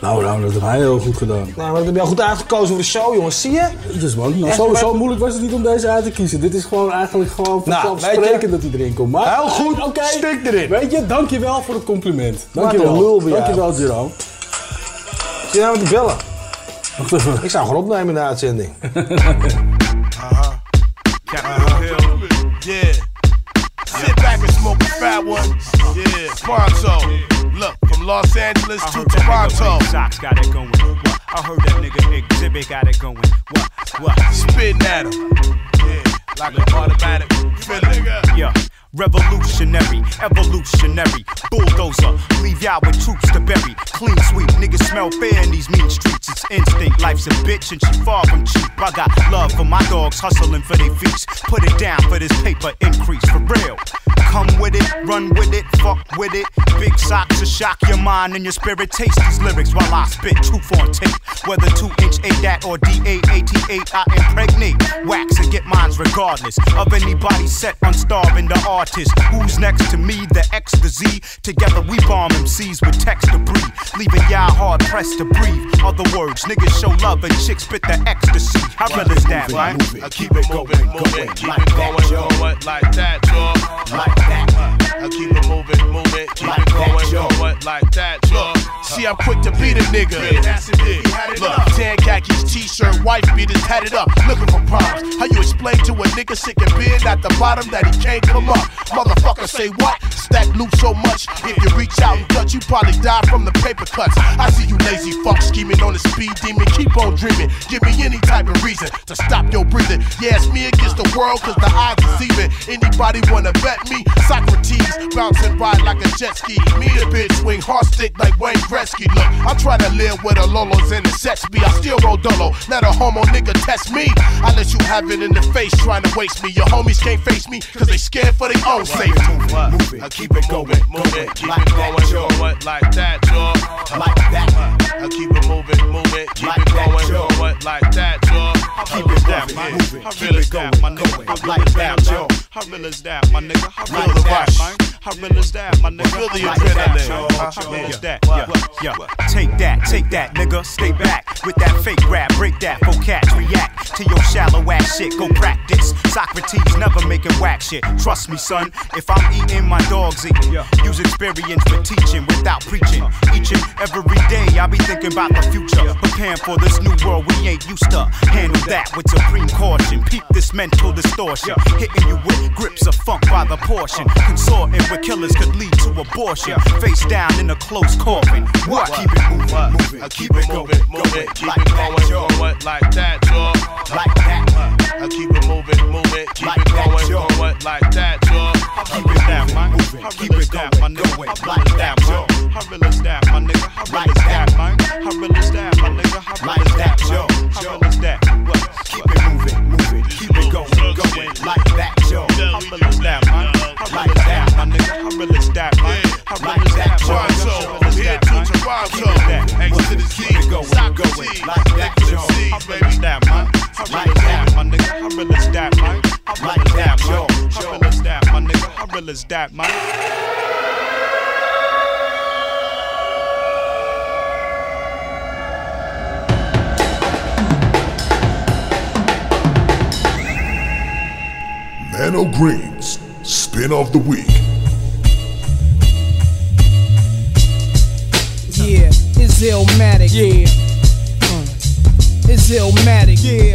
Nou, 0.01 0.23
nou, 0.23 0.41
dat 0.41 0.51
heb 0.51 0.61
hij 0.61 0.77
heel 0.77 0.99
goed 0.99 1.17
gedaan. 1.17 1.37
Nou, 1.55 1.67
maar 1.69 1.73
dat 1.73 1.85
heb 1.85 1.95
je 1.95 2.01
al 2.01 2.07
goed 2.07 2.21
uitgekozen 2.21 2.67
voor 2.67 2.77
de 2.77 2.83
show, 2.83 3.13
jongens. 3.15 3.41
Zie 3.41 3.51
je? 3.51 3.67
Man. 4.17 4.39
Nou, 4.39 4.53
zo, 4.53 4.67
maar- 4.69 4.79
zo 4.79 4.93
moeilijk 4.93 5.21
was 5.21 5.33
het 5.33 5.41
niet 5.41 5.53
om 5.53 5.63
deze 5.63 5.89
uit 5.89 6.03
te 6.03 6.11
kiezen. 6.11 6.39
Dit 6.41 6.53
is 6.53 6.63
gewoon 6.65 6.91
eigenlijk 6.91 7.31
gewoon 7.31 7.61
Nou, 7.65 7.87
vanzelfsprekend 7.87 8.41
je- 8.41 8.49
dat 8.49 8.61
hij 8.61 8.69
erin 8.73 8.93
komt. 8.93 9.11
Maar, 9.11 9.35
Heel 9.35 9.49
goed, 9.49 9.83
oké. 9.85 10.03
stik 10.03 10.39
erin. 10.45 10.69
Weet 10.69 10.91
je, 10.91 11.05
dankjewel 11.05 11.61
voor 11.61 11.73
het 11.75 11.83
compliment. 11.83 12.45
Wat 12.51 12.63
Dankjewel. 12.63 12.93
een 12.93 12.99
lul. 12.99 13.19
Dankjewel, 13.29 13.73
Jerome. 13.73 14.09
Zie 15.51 15.59
je 15.59 15.65
nou 15.65 15.71
met 15.77 15.87
die 15.87 15.97
bellen? 15.97 16.15
Wacht 16.97 17.11
even. 17.13 17.39
Ik 17.43 17.49
zou 17.49 17.67
gewoon 17.67 17.83
opnemen 17.83 18.07
in 18.07 18.13
de 18.13 18.19
uitzending. 18.19 18.73
Capitol 21.25 21.75
Hill. 21.77 21.95
Yeah. 22.59 22.93
Sit 23.83 24.15
back 24.15 24.39
and 24.41 24.51
smoke 24.51 24.83
a 24.83 24.87
fat 24.87 25.23
one. 25.25 25.55
Yeah. 25.95 26.99
Look, 27.53 27.75
from 27.89 28.03
Los 28.05 28.35
Angeles 28.37 28.81
to 28.91 29.03
Xzibit 32.59 32.69
got 32.69 32.87
it 32.87 32.99
going. 32.99 33.15
What? 33.15 33.69
What? 33.99 34.33
Spitting 34.33 34.81
at 34.83 35.05
him. 35.05 35.29
Yeah. 35.79 36.03
Like 36.39 36.57
an 36.57 36.73
automatic 36.73 37.31
feeling. 37.63 38.05
Yeah. 38.37 38.53
Revolutionary, 38.93 40.01
evolutionary, 40.21 41.23
bulldozer. 41.51 42.17
Leave 42.41 42.61
y'all 42.63 42.79
with 42.83 42.99
troops 43.03 43.31
to 43.31 43.39
bury. 43.39 43.75
Clean 43.85 44.17
sweep, 44.29 44.49
niggas 44.57 44.83
smell 44.89 45.11
fair 45.11 45.43
in 45.43 45.51
these 45.51 45.69
mean 45.69 45.89
streets. 45.89 46.28
Instinct, 46.51 47.01
life's 47.01 47.27
a 47.27 47.31
bitch 47.47 47.71
and 47.71 47.81
she 47.83 48.01
far 48.03 48.25
from 48.27 48.45
cheap. 48.45 48.69
I 48.77 48.91
got 48.91 49.09
love 49.31 49.51
for 49.51 49.65
my 49.65 49.81
dogs 49.89 50.19
hustling 50.19 50.61
for 50.61 50.77
their 50.77 50.93
feast. 50.95 51.27
Put 51.47 51.63
it 51.63 51.77
down 51.77 52.01
for 52.03 52.19
this 52.19 52.31
paper 52.41 52.71
increase, 52.81 53.23
for 53.29 53.39
real. 53.39 53.77
Come 54.29 54.47
with 54.59 54.75
it, 54.75 55.07
run 55.07 55.29
with 55.29 55.53
it, 55.53 55.65
fuck 55.79 56.05
with 56.17 56.35
it. 56.35 56.45
Big 56.79 56.97
socks 56.99 57.39
to 57.39 57.47
shock 57.47 57.79
your 57.87 57.97
mind 57.97 58.35
and 58.35 58.45
your 58.45 58.51
spirit. 58.51 58.91
Taste 58.91 59.15
these 59.15 59.41
lyrics 59.41 59.73
while 59.73 59.91
I 59.91 60.05
spit 60.05 60.35
truth 60.43 60.71
on 60.79 60.91
tape. 60.91 61.15
Whether 61.47 61.67
2 61.71 61.89
inch 62.03 62.19
8 62.23 62.41
that 62.43 62.63
or 62.63 62.77
D888, 62.77 63.89
I 63.91 64.03
impregnate. 64.15 64.75
Wax 65.07 65.39
and 65.39 65.51
get 65.51 65.65
mines 65.65 65.97
regardless 65.97 66.59
of 66.77 66.93
anybody 66.93 67.47
set 67.47 67.75
on 67.83 67.93
starving 67.93 68.47
the 68.47 68.63
artist. 68.69 69.17
Who's 69.31 69.57
next 69.57 69.89
to 69.91 69.97
me? 69.97 70.27
The 70.29 70.47
X, 70.53 70.73
the 70.73 70.89
Z. 70.89 71.21
Together 71.41 71.81
we 71.81 71.97
bomb 72.05 72.29
MCs 72.29 72.85
with 72.85 72.99
text 72.99 73.31
debris. 73.31 73.73
Leaving 73.97 74.21
y'all 74.29 74.53
hard 74.53 74.81
pressed 74.85 75.17
to 75.17 75.25
breathe. 75.25 75.65
Other 75.81 76.05
words, 76.15 76.28
niggas 76.35 76.79
show 76.79 76.89
love 77.05 77.23
and 77.23 77.33
chicks 77.39 77.63
spit 77.63 77.81
the 77.81 78.01
ecstasy. 78.07 78.59
How 78.75 78.87
real 78.95 79.11
is 79.11 79.23
that, 79.25 79.51
right? 79.51 79.75
I 80.03 80.09
keep 80.09 80.31
it 80.31 80.45
moving, 80.53 80.85
moving, 80.87 81.29
keep 81.35 81.57
it 81.57 81.69
going, 81.75 82.09
going 82.09 82.59
like 82.65 82.91
that, 82.93 83.19
y'all. 83.27 83.97
Like 83.97 84.15
that. 84.15 84.79
I 85.01 85.09
keep 85.09 85.31
it 85.31 85.47
moving, 85.47 85.91
moving, 85.91 86.27
keep 86.35 86.57
it 86.57 86.71
going, 86.73 87.11
going 87.11 87.59
like 87.61 87.91
that, 87.91 88.19
y'all. 88.31 88.58
See, 88.89 89.05
I'm 89.05 89.15
quick 89.17 89.39
to 89.41 89.51
beat 89.51 89.77
a 89.77 89.85
nigga. 89.93 90.17
Look, 91.39 91.55
tan 91.77 91.95
khakis, 91.97 92.43
t-shirt, 92.51 93.03
wife 93.03 93.23
beaters, 93.35 93.61
it 93.61 93.93
up, 93.93 94.09
looking 94.27 94.47
for 94.47 94.65
problems. 94.65 95.15
How 95.19 95.25
you 95.25 95.37
explain 95.37 95.77
to 95.85 95.93
a 95.93 96.05
nigga 96.17 96.35
sick 96.35 96.57
and 96.59 96.73
being 96.73 96.99
at 97.05 97.21
the 97.21 97.29
bottom 97.39 97.69
that 97.69 97.85
he 97.85 98.01
can't 98.01 98.25
come 98.25 98.49
up? 98.49 98.57
Motherfucker, 98.89 99.47
say 99.47 99.69
what? 99.77 100.01
Stack 100.11 100.47
loot 100.55 100.73
so 100.77 100.95
much. 100.95 101.27
If 101.45 101.55
you 101.61 101.69
reach 101.77 101.93
out 102.01 102.17
and 102.17 102.27
touch, 102.29 102.53
you 102.55 102.59
probably 102.61 102.93
die 103.05 103.21
from 103.29 103.45
the 103.45 103.51
paper 103.61 103.85
cuts. 103.85 104.17
I 104.17 104.49
see 104.49 104.65
you 104.65 104.77
lazy 104.89 105.11
fuck 105.21 105.39
scheming 105.41 105.81
on 105.81 105.93
the 105.93 105.99
speed 105.99 106.33
demon. 106.41 106.65
Keep 106.73 106.97
on 106.97 107.13
dreaming. 107.13 107.51
Give 107.69 107.83
me 107.83 107.93
any 108.01 108.17
type 108.25 108.49
of 108.49 108.57
reason 108.63 108.89
to 109.05 109.15
stop 109.15 109.53
your 109.53 109.65
breathing. 109.65 110.01
Yeah, 110.19 110.41
it's 110.41 110.49
me 110.49 110.65
against 110.65 110.97
the 110.97 111.05
world, 111.13 111.41
cause 111.41 111.55
the 111.61 111.69
odds 111.69 112.01
is 112.17 112.25
even. 112.25 112.49
Anybody 112.65 113.21
wanna 113.29 113.53
bet 113.61 113.85
me? 113.89 114.01
Saukrates, 114.25 115.13
bouncing 115.13 115.57
ride 115.59 115.81
like 115.83 116.01
a 116.01 116.09
jet 116.17 116.37
ski. 116.37 116.57
Me 116.81 116.89
the 116.97 117.05
bitch 117.13 117.33
swing 117.37 117.61
hard 117.61 117.85
stick 117.85 118.17
like 118.17 118.33
Wayne. 118.39 118.57
Look, 118.79 119.27
I 119.43 119.53
try 119.59 119.75
to 119.75 119.89
live 119.91 120.23
with 120.23 120.35
the 120.35 120.47
Lolos 120.47 120.95
and 120.95 121.05
the 121.05 121.11
sets 121.11 121.43
be. 121.49 121.59
I 121.59 121.69
still 121.71 121.97
roll 121.99 122.15
dolo. 122.15 122.55
Let 122.69 122.83
a 122.83 122.91
homo 122.91 123.23
nigga 123.23 123.51
test 123.65 123.91
me. 123.91 124.07
I 124.15 124.53
let 124.55 124.71
you 124.71 124.79
have 124.85 125.11
it 125.11 125.21
in 125.21 125.33
the 125.33 125.41
face 125.51 125.75
trying 125.83 126.03
to 126.03 126.11
waste 126.17 126.41
me. 126.43 126.51
Your 126.51 126.65
homies 126.67 127.01
can't 127.01 127.19
face 127.21 127.49
me 127.49 127.59
cause 127.59 127.87
they 127.89 127.97
scared 127.97 128.35
for 128.35 128.47
their 128.47 128.63
own 128.65 128.85
safety. 128.85 129.19
Move 129.27 129.51
it, 129.51 129.71
move 129.71 129.93
it. 129.95 130.01
I 130.01 130.07
keep 130.07 130.31
it 130.31 130.47
going, 130.47 130.79
moving, 130.87 131.27
keep 131.35 131.51
it 131.51 131.69
going, 131.75 132.07
going 132.07 132.59
like 132.63 132.87
that, 132.95 133.19
y'all. 133.27 133.51
Like 133.99 134.15
that. 134.31 134.47
I 134.95 135.07
keep 135.09 135.27
it 135.27 135.47
moving, 135.49 135.91
moving, 135.91 136.27
keep 136.35 136.55
it 136.55 136.71
going, 136.71 137.07
going 137.11 137.59
like 137.67 137.91
that, 137.91 138.23
y'all. 138.31 138.55
Keep 138.87 139.11
it 139.11 139.27
down, 139.27 139.55
man. 139.59 139.75
How 139.99 140.11
real 140.23 140.37
is 140.39 140.49
that, 140.51 140.79
my 140.79 140.89
nigga? 140.89 141.27
How 141.27 141.35
real 141.43 141.67
is 141.67 141.73
that, 141.75 141.99
man? 142.07 142.27
How 142.49 142.61
real 142.71 142.85
is 142.85 143.01
that, 143.03 143.31
my 143.33 143.41
nigga? 143.41 143.71
How 143.75 144.07
real 144.07 144.15
is 144.15 144.23
that, 144.23 144.55
man? 144.57 144.88
How 145.01 145.11
real 145.21 145.37
is 145.37 145.51
that, 145.53 145.81
my 145.81 145.89
nigga? 145.89 146.27
The 146.33 146.45
Like 146.45 146.59
that, 146.59 146.75
adrenaline. 146.91 147.71
real 147.71 147.89
is 147.89 147.99
that? 148.01 148.19
Yeah, 148.27 148.51
yeah. 148.83 149.27
Take 149.29 149.57
that, 149.57 149.85
take 149.87 150.09
that, 150.09 150.35
nigga. 150.35 150.65
Stay 150.65 150.91
back 150.91 151.25
with 151.45 151.55
that 151.55 151.71
fake 151.83 152.03
rap. 152.09 152.33
Break 152.35 152.59
that, 152.59 152.79
for 152.79 152.91
cats 153.01 153.31
react 153.33 153.95
to 153.95 154.03
your 154.03 154.21
shallow 154.23 154.59
ass 154.69 154.97
shit. 154.97 155.17
Go 155.17 155.29
practice. 155.29 155.93
Saukrates 156.11 156.77
never 156.77 157.05
making 157.07 157.31
whack 157.39 157.61
shit. 157.61 157.83
Trust 157.97 158.29
me, 158.29 158.35
son. 158.37 158.71
If 158.95 159.09
I'm 159.09 159.23
eating, 159.41 159.65
my 159.65 159.79
dog's 159.89 160.25
eating. 160.25 160.51
Use 160.83 160.99
experience 160.99 161.63
for 161.63 161.81
teaching 161.81 162.25
without 162.27 162.61
preaching. 162.67 163.03
Each 163.33 163.51
and 163.55 163.63
every 163.79 164.03
day, 164.27 164.59
I 164.59 164.67
be 164.67 164.77
thinking 164.79 165.13
about 165.13 165.31
the 165.33 165.41
future. 165.47 165.93
Preparing 165.95 166.37
for 166.43 166.57
this 166.57 166.79
new 166.81 166.91
world 167.07 167.25
we 167.31 167.47
ain't 167.47 167.65
used 167.69 167.89
to. 167.91 168.03
Handle 168.35 168.61
that 168.67 168.91
with 168.97 169.09
supreme 169.09 169.47
caution. 169.47 170.03
Peep 170.03 170.23
this 170.31 170.53
mental 170.53 170.91
distortion. 170.91 171.55
Hitting 171.79 172.07
you 172.07 172.19
with 172.25 172.53
grips 172.55 172.85
of 172.85 172.95
funk 172.95 173.23
by 173.29 173.45
the 173.45 173.55
portion. 173.57 174.05
Uh-huh. 174.05 174.27
Consorting 174.27 174.81
with 174.91 175.01
killers 175.01 175.31
could 175.35 175.55
lead 175.55 175.71
to 175.79 175.89
abortion. 175.99 176.59
Face 176.81 177.05
down 177.05 177.31
in 177.39 177.49
a 177.49 177.55
close 177.55 177.95
coffin. 177.95 178.45
What? 178.65 178.91
Keep 178.93 179.11
it 179.13 179.29
moving, 179.29 179.71
moving. 179.71 180.01
I 180.01 180.07
keep 180.09 180.31
it 180.31 180.47
moving, 180.49 180.81
moving, 180.89 181.27
keep 181.35 181.57
it 181.57 181.69
going, 181.69 182.09
going 182.09 182.59
like 182.65 182.89
that, 182.91 183.19
y'all. 183.29 183.53
Like 183.95 184.13
that. 184.15 184.79
I 184.99 185.07
keep 185.07 185.29
it 185.29 185.47
moving, 185.47 185.79
moving, 185.91 186.27
keep 186.33 186.57
it 186.57 186.65
going, 186.71 187.07
going 187.09 187.59
like 187.63 187.91
that, 187.91 188.17
y'all. 188.29 188.53
Keep 188.85 189.11
it 189.11 189.27
down, 189.27 189.53
man. 189.53 189.71
Real 189.99 190.39
is 190.39 190.49
that, 190.49 190.79
my 190.79 190.89
nigga? 190.89 191.19
Is 191.29 191.77
that, 191.77 192.07
man? 192.07 192.51
How 192.51 192.61
real 192.69 192.83
is 192.83 193.01
that, 193.01 193.25
my 193.27 193.39
nigga? 193.39 193.69
How 193.69 193.85
real 193.93 194.09
is 194.09 194.21
that, 194.23 194.57
man? 194.57 194.79
How 194.79 195.11
real 195.11 195.35
is 195.35 195.51
that, 195.51 195.77
my 195.77 195.89
nigga? 195.89 196.19
How 196.19 196.45
real 196.45 196.65
is 196.65 196.75
that, 196.75 196.97
yo? 197.09 197.27
How 197.53 197.61
real 197.69 197.89
is 197.89 197.99
that? 197.99 198.19
What? 198.47 198.61
Keep 198.85 199.05
it 199.05 199.21
moving, 199.29 199.59
moving. 199.69 200.03
Keep 200.09 200.31
it 200.31 200.51
going, 200.51 200.95
going 200.95 201.33
like 201.45 201.65
that, 201.77 201.93
yo. 202.09 202.25
How 202.27 202.59
real 202.59 202.89
is 202.89 202.99
that, 202.99 203.25
man? 203.27 203.58
Like 203.91 204.13
that, 204.13 204.53
my 204.55 204.65
nigga. 204.65 204.91
I 204.91 205.09
really 205.17 205.41
stab, 205.41 205.75
man. 205.77 206.05
I 206.27 206.35
really 206.45 206.69
stab. 206.69 206.99
Toronto, 206.99 207.89
here 207.91 208.19
to 208.19 208.35
Toronto. 208.53 209.09
X 209.59 209.77
to 209.89 209.95
the 209.95 210.05
Z, 210.05 210.49
go, 210.49 210.61
go, 210.93 211.03
like 211.47 211.67
that, 211.75 211.93
yo. 212.05 212.19
I 212.19 212.59
really 212.69 212.91
stab, 212.91 213.25
man. 213.25 213.49
I 213.53 213.85
really 213.89 214.15
stab, 214.15 214.55
my 214.55 214.63
nigga. 214.63 214.89
I 214.93 215.09
really 215.17 215.39
stab, 215.41 215.75
man. 215.77 216.01
I 216.27 216.33
really 216.45 216.69
stab, 216.69 216.99
yo. 217.01 217.25
I 217.29 217.77
really 217.77 217.91
stab, 217.91 218.25
my 218.27 218.39
nigga. 218.39 218.67
I 218.77 218.85
really 218.93 219.15
that, 219.15 219.53
man. 219.53 219.69
Menno 231.91 232.23
Green's 232.31 233.08
spin 233.29 233.71
of 233.71 233.91
the 233.91 233.99
week. 233.99 234.25
Yeah, 238.57 238.89
it's 239.21 239.39
Illmatic. 239.41 240.09
Yeah. 240.11 240.47
Uh, 241.21 241.45
it's 242.27 242.49
Illmatic. 242.49 243.19
Yeah. 243.21 243.53